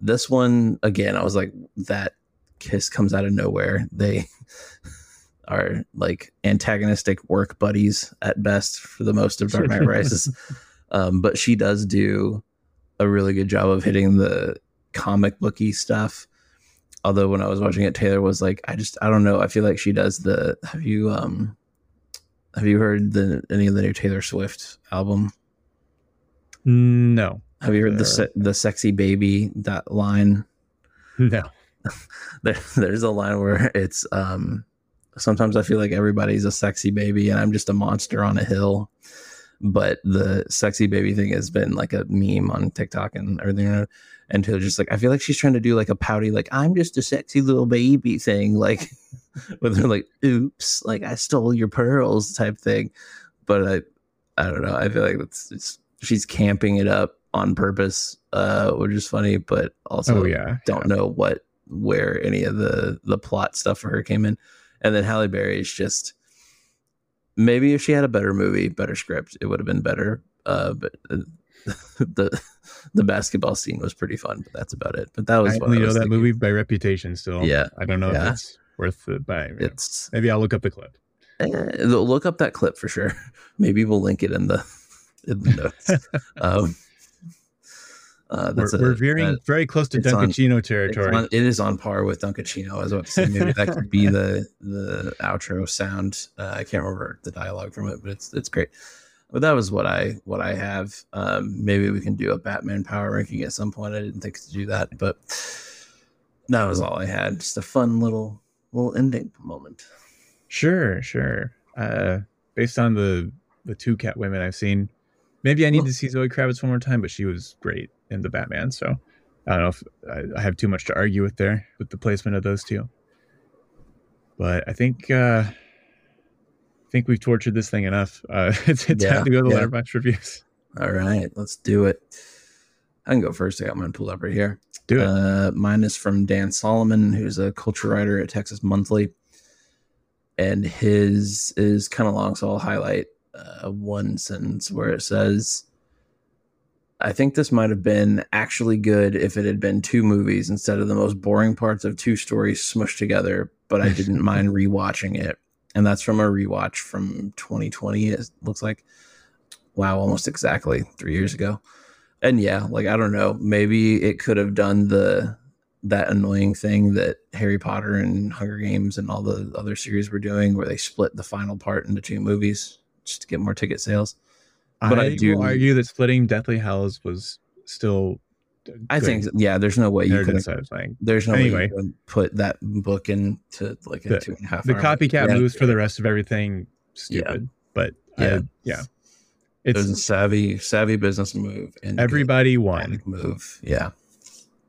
This 0.00 0.30
one, 0.30 0.78
again, 0.82 1.16
I 1.16 1.24
was 1.24 1.36
like, 1.36 1.52
that 1.76 2.14
kiss 2.60 2.88
comes 2.88 3.12
out 3.12 3.24
of 3.24 3.32
nowhere. 3.32 3.86
They 3.92 4.26
are 5.48 5.84
like 5.94 6.32
antagonistic 6.44 7.18
work 7.28 7.58
buddies 7.58 8.14
at 8.22 8.42
best 8.42 8.80
for 8.80 9.04
the 9.04 9.12
most 9.12 9.42
of 9.42 9.50
Dark 9.50 9.68
Knight 9.68 9.86
Rises. 9.86 10.34
Um, 10.92 11.20
but 11.20 11.38
she 11.38 11.54
does 11.54 11.86
do 11.86 12.42
a 12.98 13.06
really 13.06 13.32
good 13.32 13.46
job 13.46 13.68
of 13.68 13.84
hitting 13.84 14.16
the 14.16 14.56
comic 14.92 15.38
booky 15.38 15.70
stuff. 15.70 16.26
Although 17.04 17.28
when 17.28 17.40
I 17.40 17.48
was 17.48 17.60
watching 17.60 17.84
it, 17.84 17.94
Taylor 17.94 18.20
was 18.20 18.42
like, 18.42 18.60
I 18.68 18.76
just 18.76 18.98
I 19.00 19.08
don't 19.08 19.24
know. 19.24 19.40
I 19.40 19.46
feel 19.46 19.64
like 19.64 19.78
she 19.78 19.92
does 19.92 20.18
the 20.18 20.56
have 20.64 20.82
you 20.82 21.10
um 21.10 21.56
have 22.54 22.66
you 22.66 22.78
heard 22.78 23.12
the 23.12 23.42
any 23.50 23.66
of 23.66 23.74
the 23.74 23.82
new 23.82 23.92
Taylor 23.92 24.22
Swift 24.22 24.78
album? 24.92 25.32
No. 26.64 27.40
Have 27.62 27.74
you 27.74 27.82
heard 27.82 27.98
the 27.98 28.04
se- 28.04 28.32
the 28.36 28.54
sexy 28.54 28.90
baby 28.90 29.50
that 29.56 29.90
line? 29.92 30.44
No. 31.18 31.42
There, 32.42 32.56
there's 32.76 33.02
a 33.02 33.10
line 33.10 33.40
where 33.40 33.70
it's 33.74 34.06
um 34.12 34.64
sometimes 35.16 35.56
I 35.56 35.62
feel 35.62 35.78
like 35.78 35.92
everybody's 35.92 36.44
a 36.44 36.52
sexy 36.52 36.90
baby 36.90 37.30
and 37.30 37.40
I'm 37.40 37.52
just 37.52 37.68
a 37.68 37.72
monster 37.74 38.22
on 38.22 38.38
a 38.38 38.44
hill. 38.44 38.90
But 39.60 40.00
the 40.04 40.44
sexy 40.48 40.86
baby 40.86 41.12
thing 41.12 41.32
has 41.32 41.50
been 41.50 41.72
like 41.72 41.92
a 41.92 42.04
meme 42.08 42.50
on 42.50 42.70
TikTok 42.70 43.14
and 43.14 43.40
everything. 43.40 43.86
And 44.30 44.44
Taylor 44.44 44.60
just 44.60 44.78
like 44.78 44.90
I 44.90 44.96
feel 44.96 45.10
like 45.10 45.20
she's 45.20 45.36
trying 45.38 45.52
to 45.54 45.60
do 45.60 45.74
like 45.74 45.88
a 45.88 45.96
pouty, 45.96 46.30
like 46.30 46.48
I'm 46.52 46.74
just 46.74 46.96
a 46.96 47.02
sexy 47.02 47.40
little 47.40 47.66
baby 47.66 48.18
thing, 48.18 48.54
like 48.54 48.88
with 49.60 49.76
her 49.76 49.88
like, 49.88 50.06
oops, 50.24 50.82
like 50.84 51.02
I 51.02 51.14
stole 51.14 51.52
your 51.52 51.68
pearls 51.68 52.32
type 52.32 52.58
thing. 52.58 52.90
But 53.46 53.68
I 53.68 53.82
I 54.42 54.50
don't 54.50 54.62
know. 54.62 54.76
I 54.76 54.88
feel 54.88 55.02
like 55.02 55.18
it's, 55.20 55.50
it's 55.52 55.78
she's 56.00 56.24
camping 56.24 56.76
it 56.76 56.86
up 56.86 57.16
on 57.34 57.54
purpose, 57.54 58.16
uh, 58.32 58.70
which 58.72 58.92
is 58.92 59.06
funny, 59.06 59.36
but 59.36 59.74
also 59.86 60.22
Oh 60.22 60.24
yeah. 60.24 60.56
don't 60.64 60.86
know 60.86 61.06
what 61.06 61.44
where 61.68 62.24
any 62.24 62.42
of 62.44 62.56
the 62.56 62.98
the 63.04 63.18
plot 63.18 63.56
stuff 63.56 63.78
for 63.78 63.90
her 63.90 64.02
came 64.02 64.24
in. 64.24 64.38
And 64.80 64.94
then 64.94 65.04
Halle 65.04 65.26
Berry 65.28 65.60
is 65.60 65.70
just 65.72 66.14
maybe 67.44 67.74
if 67.74 67.82
she 67.82 67.92
had 67.92 68.04
a 68.04 68.08
better 68.08 68.32
movie, 68.34 68.68
better 68.68 68.94
script, 68.94 69.36
it 69.40 69.46
would 69.46 69.58
have 69.60 69.66
been 69.66 69.82
better. 69.82 70.22
Uh, 70.46 70.72
but 70.74 70.94
uh, 71.10 71.16
the 71.98 72.40
the 72.94 73.04
basketball 73.04 73.54
scene 73.54 73.78
was 73.78 73.92
pretty 73.94 74.16
fun, 74.16 74.40
but 74.42 74.52
that's 74.52 74.72
about 74.72 74.94
it. 74.96 75.10
But 75.14 75.26
that 75.26 75.38
was 75.38 75.54
I 75.54 75.58
only 75.64 75.78
know 75.78 75.86
was 75.86 75.94
that 75.94 76.00
thinking. 76.02 76.18
movie 76.18 76.32
by 76.32 76.50
reputation 76.50 77.16
still. 77.16 77.44
Yeah. 77.44 77.68
I 77.78 77.84
don't 77.84 78.00
know 78.00 78.12
Yeah. 78.12 78.28
if 78.28 78.32
it's 78.34 78.58
worth 78.78 79.08
it, 79.08 79.26
but 79.26 79.48
you 79.50 79.54
know, 79.56 79.66
It's 79.66 80.08
maybe 80.12 80.30
I'll 80.30 80.40
look 80.40 80.54
up 80.54 80.62
the 80.62 80.70
clip. 80.70 80.96
eh, 81.40 81.46
look 81.84 82.24
up 82.26 82.38
that 82.38 82.52
clip 82.54 82.76
for 82.78 82.88
sure. 82.88 83.12
Maybe 83.58 83.84
we'll 83.84 84.00
link 84.00 84.22
it 84.22 84.30
in 84.32 84.46
the 84.48 84.64
in 85.28 85.40
the 85.40 85.50
notes. 85.90 86.08
um, 86.40 86.74
uh, 88.30 88.52
We're, 88.56 88.64
a- 88.66 88.80
we're 88.80 88.94
veering 88.94 89.26
that- 89.32 89.44
very 89.46 89.66
close 89.66 89.88
to 89.88 89.98
Dunkachino 89.98 90.62
territory. 90.62 91.14
on, 91.14 91.24
it 91.26 91.42
is 91.42 91.58
on 91.60 91.76
par 91.76 92.04
with 92.04 92.20
Dunkachino. 92.20 92.70
I 92.72 92.76
was 92.82 92.92
about 92.92 93.06
to 93.06 93.12
say 93.12 93.26
maybe 93.26 93.52
that 93.52 93.68
could 93.72 93.90
be 93.90 94.06
the 94.18 94.46
the 94.60 95.14
outro 95.20 95.68
sound. 95.68 96.28
Uh, 96.38 96.52
I 96.56 96.64
can't 96.64 96.82
remember 96.84 97.18
the 97.24 97.30
dialogue 97.32 97.74
from 97.74 97.88
it, 97.88 98.00
but 98.02 98.10
it's 98.12 98.32
it's 98.32 98.48
great. 98.48 98.68
But 99.32 99.42
that 99.42 99.52
was 99.52 99.70
what 99.70 99.86
I 99.86 100.14
what 100.24 100.40
I 100.40 100.54
have. 100.54 100.94
Um, 101.12 101.64
maybe 101.64 101.90
we 101.90 102.00
can 102.00 102.14
do 102.14 102.32
a 102.32 102.38
Batman 102.38 102.82
power 102.84 103.12
ranking 103.12 103.42
at 103.42 103.52
some 103.52 103.70
point. 103.72 103.94
I 103.94 104.00
didn't 104.00 104.20
think 104.20 104.40
to 104.40 104.50
do 104.52 104.66
that, 104.66 104.96
but 104.98 105.18
that 106.48 106.64
was 106.64 106.80
all 106.80 106.98
I 106.98 107.06
had. 107.06 107.40
Just 107.40 107.56
a 107.56 107.62
fun 107.62 108.00
little 108.00 108.40
little 108.72 108.96
ending 108.96 109.32
moment. 109.40 109.82
Sure, 110.48 111.00
sure. 111.02 111.52
Uh, 111.76 112.18
based 112.54 112.78
on 112.78 112.94
the 112.94 113.30
the 113.64 113.74
two 113.74 113.96
cat 113.96 114.16
women 114.16 114.40
I've 114.40 114.54
seen, 114.54 114.88
maybe 115.42 115.66
I 115.66 115.70
need 115.70 115.84
to 115.84 115.92
see 115.92 116.08
Zoe 116.08 116.28
Kravitz 116.28 116.62
one 116.62 116.70
more 116.70 116.78
time, 116.80 117.00
but 117.00 117.10
she 117.10 117.24
was 117.24 117.56
great 117.60 117.90
in 118.10 118.20
the 118.22 118.28
Batman. 118.30 118.70
So 118.70 118.96
I 119.46 119.56
don't 119.56 119.62
know 119.62 119.68
if 119.68 119.82
I, 120.10 120.38
I 120.38 120.42
have 120.42 120.56
too 120.56 120.68
much 120.68 120.84
to 120.86 120.94
argue 120.96 121.22
with 121.22 121.36
there 121.36 121.66
with 121.78 121.90
the 121.90 121.96
placement 121.96 122.36
of 122.36 122.42
those 122.42 122.64
two. 122.64 122.88
But 124.38 124.64
I 124.68 124.72
think 124.72 125.10
uh, 125.10 125.44
I 125.46 125.54
think 126.90 127.08
we've 127.08 127.20
tortured 127.20 127.54
this 127.54 127.70
thing 127.70 127.84
enough. 127.84 128.24
Uh, 128.28 128.52
it's, 128.66 128.88
it's 128.88 129.04
Yeah, 129.04 129.14
time 129.14 129.24
to 129.24 129.30
go 129.30 129.42
to 129.42 129.48
the 129.48 129.54
yeah. 129.54 129.62
Letterboxd 129.62 129.94
reviews. 129.94 130.44
All 130.80 130.90
right, 130.90 131.28
let's 131.36 131.56
do 131.56 131.84
it. 131.86 132.00
I 133.06 133.12
can 133.12 133.20
go 133.20 133.32
first. 133.32 133.60
I 133.62 133.66
got 133.66 133.76
mine 133.76 133.92
pulled 133.92 134.10
up 134.10 134.22
right 134.22 134.32
here. 134.32 134.60
Do 134.86 135.00
it. 135.00 135.04
Uh, 135.06 135.50
mine 135.54 135.82
is 135.84 135.96
from 135.96 136.26
Dan 136.26 136.52
Solomon, 136.52 137.12
who's 137.12 137.38
a 137.38 137.52
culture 137.52 137.88
writer 137.88 138.20
at 138.20 138.28
Texas 138.28 138.62
Monthly. 138.62 139.08
And 140.38 140.64
his 140.64 141.52
is 141.56 141.88
kind 141.88 142.08
of 142.08 142.14
long, 142.14 142.34
so 142.34 142.48
I'll 142.50 142.58
highlight 142.58 143.06
uh, 143.34 143.70
one 143.70 144.16
sentence 144.16 144.70
where 144.70 144.90
it 144.90 145.02
says, 145.02 145.64
I 147.00 147.12
think 147.12 147.34
this 147.34 147.50
might 147.50 147.70
have 147.70 147.82
been 147.82 148.24
actually 148.32 148.76
good 148.76 149.14
if 149.14 149.36
it 149.36 149.44
had 149.44 149.60
been 149.60 149.82
two 149.82 150.02
movies 150.02 150.50
instead 150.50 150.78
of 150.78 150.88
the 150.88 150.94
most 150.94 151.20
boring 151.20 151.56
parts 151.56 151.84
of 151.84 151.96
two 151.96 152.16
stories 152.16 152.60
smushed 152.62 152.98
together, 152.98 153.50
but 153.68 153.80
I 153.80 153.88
didn't 153.94 154.22
mind 154.22 154.48
rewatching 154.48 155.18
it. 155.18 155.38
And 155.74 155.86
that's 155.86 156.02
from 156.02 156.20
a 156.20 156.24
rewatch 156.24 156.76
from 156.76 157.32
2020, 157.36 158.08
it 158.08 158.30
looks 158.42 158.62
like. 158.62 158.84
Wow, 159.76 159.98
almost 159.98 160.28
exactly 160.28 160.82
three 160.98 161.14
years 161.14 161.32
ago 161.32 161.60
and 162.22 162.40
yeah, 162.40 162.66
like 162.68 162.86
I 162.86 162.96
don't 162.96 163.12
know, 163.12 163.34
maybe 163.34 164.02
it 164.02 164.18
could 164.18 164.36
have 164.36 164.54
done 164.54 164.88
the 164.88 165.36
that 165.82 166.10
annoying 166.10 166.54
thing 166.54 166.92
that 166.94 167.16
Harry 167.32 167.58
Potter 167.58 167.94
and 167.94 168.32
Hunger 168.32 168.58
Games 168.58 168.98
and 168.98 169.10
all 169.10 169.22
the 169.22 169.50
other 169.56 169.74
series 169.74 170.10
were 170.10 170.18
doing, 170.18 170.54
where 170.54 170.66
they 170.66 170.76
split 170.76 171.16
the 171.16 171.22
final 171.22 171.56
part 171.56 171.86
into 171.86 172.02
two 172.02 172.20
movies 172.20 172.78
just 173.04 173.22
to 173.22 173.26
get 173.26 173.40
more 173.40 173.54
ticket 173.54 173.80
sales. 173.80 174.16
But 174.80 174.98
I 174.98 175.04
I, 175.06 175.16
do- 175.16 175.40
argue 175.40 175.74
that 175.74 175.86
splitting 175.86 176.26
Deathly 176.26 176.58
Hallows 176.58 177.02
was 177.04 177.38
still. 177.64 178.20
I 178.90 179.00
think, 179.00 179.24
yeah, 179.34 179.56
there's 179.58 179.78
no 179.78 179.90
way 179.90 180.04
you 180.04 180.22
could. 180.24 180.44
There's 181.00 181.26
no 181.26 181.32
way 181.34 181.48
you 181.64 181.68
could 181.74 181.94
put 182.06 182.36
that 182.36 182.56
book 182.60 183.08
into 183.08 183.76
like 183.86 184.04
a 184.04 184.10
The- 184.10 184.20
two 184.20 184.34
and 184.36 184.44
a 184.44 184.48
half. 184.48 184.64
The 184.64 184.74
copycat 184.74 185.28
Yeah, 185.28 185.34
moves 185.34 185.54
for 185.56 185.66
the 185.66 185.74
rest 185.76 185.98
of 185.98 186.06
everything 186.06 186.66
stupid, 186.94 187.48
but 187.74 187.94
Yeah. 188.18 188.24
yeah, 188.26 188.40
yeah, 188.64 188.82
It 189.64 189.76
was 189.76 189.90
a 189.90 189.96
savvy, 189.96 190.58
savvy 190.58 190.96
business 190.96 191.34
move, 191.34 191.74
and 191.82 191.98
everybody 191.98 192.58
won. 192.58 193.00
move. 193.06 193.58
Yeah, 193.62 193.90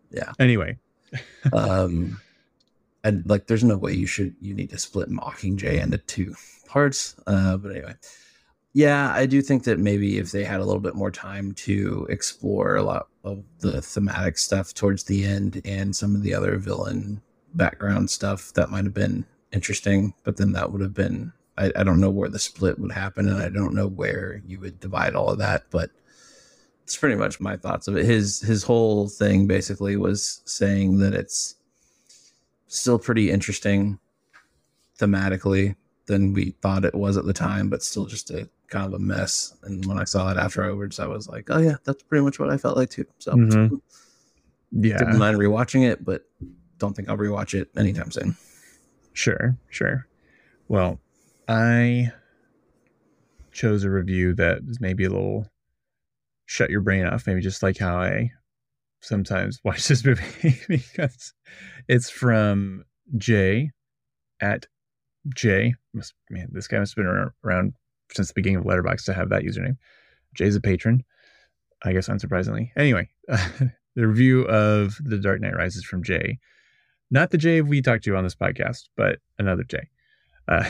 Yeah. 0.09 0.31
Anyway, 0.39 0.77
um 1.53 2.19
and 3.03 3.23
like 3.29 3.47
there's 3.47 3.63
no 3.63 3.77
way 3.77 3.93
you 3.93 4.07
should 4.07 4.33
you 4.39 4.53
need 4.53 4.69
to 4.69 4.77
split 4.77 5.09
mockingjay 5.09 5.81
into 5.81 5.97
two 5.97 6.33
parts 6.67 7.15
uh 7.27 7.57
but 7.57 7.71
anyway 7.71 7.93
yeah 8.73 9.11
i 9.13 9.25
do 9.25 9.41
think 9.41 9.63
that 9.63 9.79
maybe 9.79 10.17
if 10.17 10.31
they 10.31 10.43
had 10.43 10.59
a 10.59 10.65
little 10.65 10.81
bit 10.81 10.95
more 10.95 11.11
time 11.11 11.53
to 11.53 12.05
explore 12.09 12.75
a 12.75 12.83
lot 12.83 13.07
of 13.23 13.43
the 13.59 13.81
thematic 13.81 14.37
stuff 14.37 14.73
towards 14.73 15.03
the 15.03 15.25
end 15.25 15.61
and 15.65 15.95
some 15.95 16.15
of 16.15 16.23
the 16.23 16.33
other 16.33 16.57
villain 16.57 17.21
background 17.53 18.09
stuff 18.09 18.53
that 18.53 18.69
might 18.69 18.85
have 18.85 18.93
been 18.93 19.25
interesting 19.51 20.13
but 20.23 20.37
then 20.37 20.53
that 20.53 20.71
would 20.71 20.81
have 20.81 20.93
been 20.93 21.31
I, 21.57 21.71
I 21.75 21.83
don't 21.83 21.99
know 21.99 22.09
where 22.09 22.29
the 22.29 22.39
split 22.39 22.79
would 22.79 22.93
happen 22.93 23.27
and 23.27 23.41
i 23.41 23.49
don't 23.49 23.75
know 23.75 23.87
where 23.87 24.41
you 24.45 24.59
would 24.61 24.79
divide 24.79 25.15
all 25.15 25.29
of 25.29 25.39
that 25.39 25.63
but 25.69 25.91
it's 26.91 26.97
pretty 26.97 27.15
much 27.15 27.39
my 27.39 27.55
thoughts 27.55 27.87
of 27.87 27.95
it. 27.95 28.05
His 28.05 28.41
his 28.41 28.63
whole 28.63 29.07
thing 29.07 29.47
basically 29.47 29.95
was 29.95 30.41
saying 30.43 30.97
that 30.99 31.13
it's 31.13 31.55
still 32.67 32.99
pretty 32.99 33.31
interesting 33.31 33.97
thematically 34.99 35.77
than 36.07 36.33
we 36.33 36.51
thought 36.61 36.83
it 36.83 36.93
was 36.93 37.15
at 37.15 37.23
the 37.23 37.31
time, 37.31 37.69
but 37.69 37.81
still 37.81 38.05
just 38.05 38.29
a 38.29 38.49
kind 38.71 38.87
of 38.87 38.93
a 38.93 38.99
mess. 38.99 39.55
And 39.63 39.85
when 39.85 39.99
I 39.99 40.05
saw 40.05 40.31
it 40.31 40.37
afterwards, 40.37 40.99
I 40.99 41.05
was 41.05 41.27
like, 41.27 41.49
oh 41.51 41.59
yeah, 41.59 41.75
that's 41.83 42.01
pretty 42.03 42.23
much 42.23 42.39
what 42.39 42.49
I 42.49 42.57
felt 42.57 42.77
like 42.77 42.89
too. 42.89 43.05
So 43.19 43.31
Mhm. 43.35 43.79
yeah, 44.71 44.97
didn't 44.97 45.19
mind 45.19 45.37
rewatching 45.37 45.87
it, 45.87 46.03
but 46.03 46.23
don't 46.79 46.95
think 46.95 47.09
I'll 47.09 47.17
rewatch 47.17 47.53
it 47.53 47.69
anytime 47.77 48.09
soon. 48.11 48.35
Sure, 49.13 49.55
sure. 49.69 50.07
Well, 50.67 50.99
I 51.47 52.11
chose 53.51 53.83
a 53.83 53.89
review 53.89 54.33
that 54.35 54.65
was 54.65 54.79
maybe 54.79 55.03
a 55.03 55.09
little 55.09 55.45
shut 56.45 56.69
your 56.69 56.81
brain 56.81 57.05
off, 57.05 57.27
maybe 57.27 57.41
just 57.41 57.61
like 57.61 57.77
how 57.77 57.97
I 57.97 58.31
sometimes 59.01 59.59
watch 59.65 59.87
this 59.87 60.05
movie 60.05 60.59
because 60.69 61.33
it's 61.87 62.09
from 62.09 62.85
Jay 63.17 63.71
at 64.39 64.65
Jay. 65.35 65.75
Must 65.93 66.13
man, 66.29 66.47
this 66.51 66.67
guy 66.67 66.79
must 66.79 66.95
have 66.95 67.03
been 67.05 67.31
around 67.43 67.73
since 68.13 68.27
the 68.29 68.33
beginning 68.33 68.57
of 68.57 68.65
Letterboxd 68.65 69.05
to 69.05 69.13
have 69.13 69.29
that 69.29 69.43
username. 69.43 69.77
Jay's 70.33 70.55
a 70.55 70.61
patron, 70.61 71.03
I 71.83 71.93
guess 71.93 72.07
unsurprisingly. 72.07 72.71
Anyway, 72.75 73.09
the 73.27 74.07
review 74.07 74.43
of 74.43 74.97
The 75.03 75.17
Dark 75.17 75.41
Knight 75.41 75.55
Rises 75.55 75.83
from 75.83 76.03
Jay 76.03 76.39
not 77.11 77.29
the 77.29 77.37
Jay 77.37 77.61
we 77.61 77.81
talked 77.81 78.05
to 78.05 78.15
on 78.15 78.23
this 78.23 78.35
podcast, 78.35 78.87
but 78.95 79.19
another 79.37 79.63
Jay. 79.63 79.89
Uh, 80.47 80.67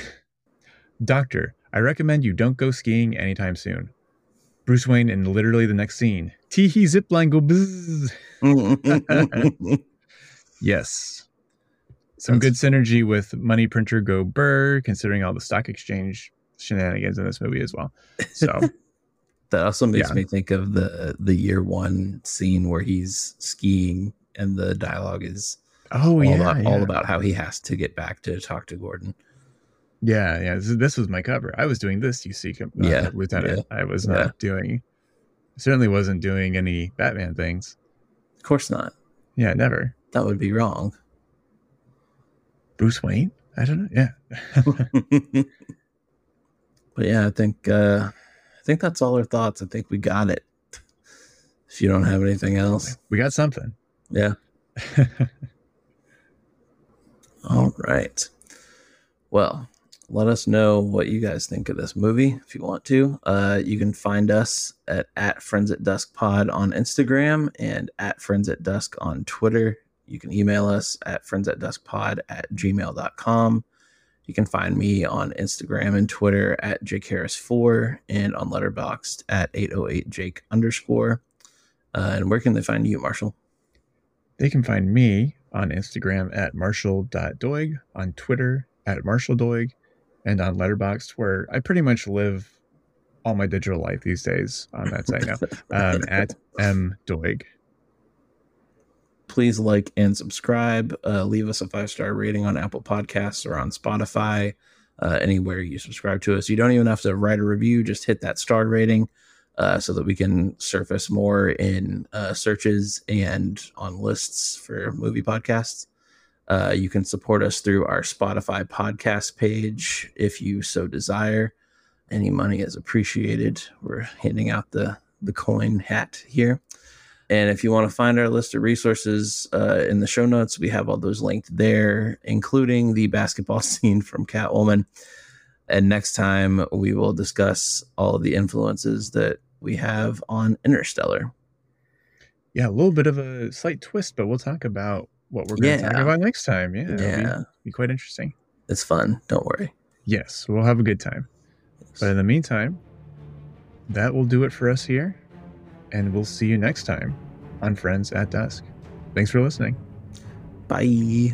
Doctor, 1.05 1.55
I 1.72 1.80
recommend 1.80 2.23
you 2.23 2.34
don't 2.34 2.57
go 2.57 2.72
skiing 2.72 3.15
anytime 3.15 3.55
soon. 3.55 3.91
Bruce 4.65 4.88
Wayne 4.88 5.09
in 5.09 5.34
literally 5.34 5.65
the 5.65 5.73
next 5.73 5.97
scene. 5.97 6.31
Tee 6.49 6.68
hee 6.68 6.85
zipline 6.85 7.30
go 7.30 7.39
bzzz. 7.41 8.11
Yes. 10.63 11.27
Some 12.19 12.38
good 12.38 12.53
synergy 12.53 13.03
with 13.03 13.34
Money 13.34 13.65
Printer 13.65 13.99
Go 13.99 14.23
Burr, 14.23 14.80
considering 14.81 15.23
all 15.23 15.34
the 15.34 15.41
stock 15.41 15.69
exchange 15.69 16.31
shenanigans 16.61 17.17
in 17.17 17.25
this 17.25 17.41
movie 17.41 17.61
as 17.61 17.73
well. 17.73 17.91
So 18.33 18.59
that 19.49 19.65
also 19.65 19.85
makes 19.85 20.09
Yeah. 20.09 20.15
me 20.15 20.23
think 20.23 20.51
of 20.51 20.73
the 20.73 21.15
the 21.19 21.35
year 21.35 21.61
one 21.63 22.21
scene 22.23 22.69
where 22.69 22.81
he's 22.81 23.35
skiing 23.39 24.13
and 24.35 24.57
the 24.57 24.73
dialogue 24.75 25.23
is 25.23 25.57
Oh 25.91 26.13
all 26.13 26.23
yeah, 26.23 26.35
about 26.35 26.63
yeah. 26.63 26.69
all 26.69 26.83
about 26.83 27.05
how 27.05 27.19
he 27.19 27.33
has 27.33 27.59
to 27.61 27.75
get 27.75 27.95
back 27.95 28.21
to 28.21 28.39
talk 28.39 28.65
to 28.67 28.75
Gordon. 28.77 29.13
Yeah, 30.01 30.39
yeah. 30.41 30.55
This, 30.55 30.75
this 30.77 30.97
was 30.97 31.09
my 31.09 31.21
cover. 31.21 31.53
I 31.57 31.65
was 31.65 31.77
doing 31.79 31.99
this, 31.99 32.25
you 32.25 32.33
see, 32.33 32.55
uh, 32.61 32.65
Yeah, 32.75 33.09
Lieutenant. 33.13 33.67
I 33.69 33.83
was 33.83 34.07
yeah. 34.07 34.13
not 34.13 34.39
doing, 34.39 34.81
certainly 35.57 35.88
wasn't 35.89 36.21
doing 36.21 36.55
any 36.57 36.91
Batman 36.97 37.35
things. 37.35 37.77
Of 38.38 38.43
course 38.43 38.69
not. 38.71 38.93
Yeah, 39.35 39.53
never. 39.53 39.93
That 40.13 40.25
would 40.25 40.39
be 40.39 40.53
wrong. 40.53 40.93
Bruce 42.77 43.03
Wayne? 43.03 43.31
I 43.57 43.65
don't 43.65 43.91
know. 43.91 44.07
Yeah. 45.35 45.43
but 46.95 47.05
yeah, 47.05 47.27
I 47.27 47.30
think 47.30 47.68
uh 47.68 48.09
I 48.09 48.63
think 48.63 48.80
that's 48.80 49.01
all 49.01 49.18
our 49.18 49.23
thoughts. 49.23 49.61
I 49.61 49.65
think 49.65 49.89
we 49.89 49.97
got 49.97 50.30
it. 50.30 50.43
If 51.69 51.81
you 51.81 51.88
don't 51.88 52.03
have 52.03 52.22
anything 52.22 52.57
else. 52.57 52.97
we 53.09 53.18
got 53.18 53.34
something. 53.34 53.73
Yeah. 54.09 54.34
All 57.49 57.73
right. 57.77 58.30
Well, 59.31 59.68
let 60.09 60.27
us 60.27 60.45
know 60.45 60.80
what 60.80 61.07
you 61.07 61.22
guys 61.22 61.47
think 61.47 61.69
of 61.69 61.77
this 61.77 61.95
movie 61.95 62.39
if 62.45 62.53
you 62.53 62.61
want 62.61 62.84
to. 62.85 63.19
Uh, 63.23 63.61
you 63.63 63.80
can 63.80 63.93
find 63.93 64.30
us 64.30 64.73
at, 64.88 65.07
at 65.15 65.41
Friends 65.41 65.72
at 65.72 65.81
Dusk 65.81 66.13
Pod 66.13 66.49
on 66.49 66.72
Instagram 66.73 67.49
and 67.57 67.89
at 67.97 68.22
Friends 68.22 68.49
at 68.49 68.61
Dusk 68.61 68.95
on 68.99 69.23
Twitter. 69.23 69.77
You 70.11 70.19
can 70.19 70.34
email 70.34 70.68
us 70.68 70.97
at 71.05 71.26
friends 71.26 71.47
at 71.47 71.59
duskpod 71.59 72.19
at 72.27 72.51
gmail.com. 72.53 73.63
You 74.26 74.34
can 74.34 74.45
find 74.45 74.77
me 74.77 75.03
on 75.03 75.31
Instagram 75.31 75.95
and 75.95 76.07
Twitter 76.07 76.56
at 76.64 76.84
jakeharris4 76.85 77.99
and 78.07 78.35
on 78.35 78.49
Letterboxd 78.49 79.23
at 79.27 79.49
808 79.53 80.10
jake 80.10 80.43
underscore. 80.52 81.22
Uh, 81.93 82.14
and 82.15 82.30
where 82.30 82.39
can 82.39 82.53
they 82.53 82.61
find 82.61 82.88
you, 82.88 82.99
Marshall? 82.99 83.35
They 84.38 84.49
can 84.49 84.64
find 84.64 84.93
me 84.93 85.35
on 85.53 85.69
Instagram 85.69 86.35
at 86.35 86.53
marshall.doig, 86.56 87.80
on 87.95 88.14
Twitter 88.14 88.68
at 88.85 88.99
marshalldoig, 88.99 89.72
and 90.26 90.39
on 90.39 90.56
Letterboxd, 90.56 91.11
where 91.11 91.48
I 91.52 91.60
pretty 91.60 91.81
much 91.81 92.07
live 92.07 92.57
all 93.26 93.35
my 93.35 93.48
digital 93.48 93.81
life 93.81 94.02
these 94.02 94.23
days 94.23 94.68
on 94.73 94.89
that 94.91 95.07
site 95.07 95.26
now, 95.26 95.35
um, 95.72 96.02
at 96.07 96.34
mdoig. 96.60 97.43
Please 99.32 99.60
like 99.60 99.91
and 99.95 100.16
subscribe. 100.16 100.94
Uh, 101.06 101.24
leave 101.24 101.48
us 101.48 101.62
a 101.62 101.68
five 101.68 101.90
star 101.90 102.14
rating 102.14 102.45
on 102.45 102.58
Apple 102.58 102.82
Podcasts 102.82 103.45
or 103.45 103.58
on 103.58 103.72
Spotify, 103.72 104.53
uh, 104.99 105.18
anywhere 105.22 105.62
you 105.62 105.80
subscribe 105.80 106.22
to 106.22 106.36
us. 106.36 106.49
You 106.49 106.58
don't 106.58 106.74
even 106.74 106.88
have 106.88 107.02
to 107.02 107.16
write 107.16 107.40
a 107.40 107.44
review, 107.44 107.82
just 107.82 108.06
hit 108.06 108.20
that 108.22 108.38
star 108.38 108.66
rating 108.68 109.08
uh, 109.58 109.80
so 109.80 109.94
that 109.94 110.06
we 110.06 110.16
can 110.16 110.60
surface 110.60 111.10
more 111.10 111.49
in 111.49 112.06
uh, 112.12 112.34
searches 112.34 113.02
and 113.08 113.72
on 113.78 113.99
lists 113.99 114.58
for 114.58 114.91
movie 114.91 115.24
podcasts. 115.24 115.88
Uh, 116.49 116.74
you 116.76 116.90
can 116.90 117.06
support 117.06 117.41
us 117.41 117.62
through 117.62 117.86
our 117.86 118.02
Spotify 118.02 118.66
podcast 118.66 119.38
page 119.38 120.12
if 120.18 120.41
you 120.41 120.62
so 120.62 120.88
desire. 120.88 121.53
Any 122.10 122.30
money 122.30 122.60
is 122.60 122.76
appreciated. 122.76 123.64
We're 123.82 124.02
handing 124.02 124.49
out 124.49 124.72
the 124.72 124.98
the 125.22 125.32
coin 125.32 125.80
hat 125.80 126.22
here. 126.28 126.60
And 127.32 127.49
if 127.49 127.64
you 127.64 127.72
want 127.72 127.90
to 127.90 127.95
find 127.95 128.20
our 128.20 128.28
list 128.28 128.53
of 128.56 128.62
resources 128.62 129.48
uh, 129.53 129.86
in 129.90 130.02
the 130.02 130.06
show 130.08 130.26
notes, 130.26 130.60
we 130.60 130.68
have 130.70 130.90
all 130.90 130.98
those 130.98 131.22
linked 131.22 131.56
there, 131.56 132.20
including 132.24 132.94
the 132.94 133.08
basketball 133.08 133.62
scene 133.72 134.02
from 134.02 134.26
Catwoman. 134.26 134.86
And 135.70 135.88
next 135.88 136.12
time, 136.14 136.66
we 136.74 136.94
will 136.94 137.14
discuss 137.14 137.84
all 137.98 138.16
of 138.16 138.24
the 138.24 138.36
influences 138.36 139.12
that 139.12 139.38
we 139.62 139.78
have 139.78 140.22
on 140.28 140.58
Interstellar. 140.66 141.32
Yeah, 142.53 142.68
a 142.68 142.72
little 142.72 142.91
bit 142.91 143.08
of 143.08 143.18
a 143.18 143.53
slight 143.53 143.80
twist, 143.80 144.18
but 144.18 144.28
we'll 144.28 144.38
talk 144.38 144.66
about 144.66 145.08
what 145.30 145.48
we're 145.48 145.56
going 145.56 145.80
to 145.80 145.86
talk 145.90 145.94
about 146.02 146.20
next 146.20 146.44
time. 146.44 146.76
Yeah, 146.76 146.82
it'll 146.84 146.98
be- 146.98 147.03
Yeah, 147.03 147.41
be 147.64 147.72
quite 147.72 147.90
interesting. 147.90 148.34
it's 148.68 148.84
fun. 148.84 149.22
Don't 149.30 149.45
worry. 149.45 149.74
Yes, 150.03 150.48
we'll 150.49 150.66
have 150.66 150.80
a 150.80 150.84
good 150.84 150.99
time. 150.99 151.30
But 152.02 152.10
in 152.10 152.18
the 152.18 152.24
meantime, 152.26 152.78
that 153.88 154.14
will 154.14 154.26
do 154.26 154.44
it 154.44 154.52
for 154.52 154.70
us 154.70 154.84
here. 154.84 155.16
And 155.91 156.13
we'll 156.13 156.26
see 156.26 156.47
you 156.47 156.57
next 156.57 156.84
time 156.84 157.15
on 157.61 157.76
Friends 157.76 158.11
at 158.11 158.31
Dusk. 158.31 158.63
Thanks 159.13 159.31
for 159.31 159.41
listening. 159.41 159.76
Bye. 160.68 161.34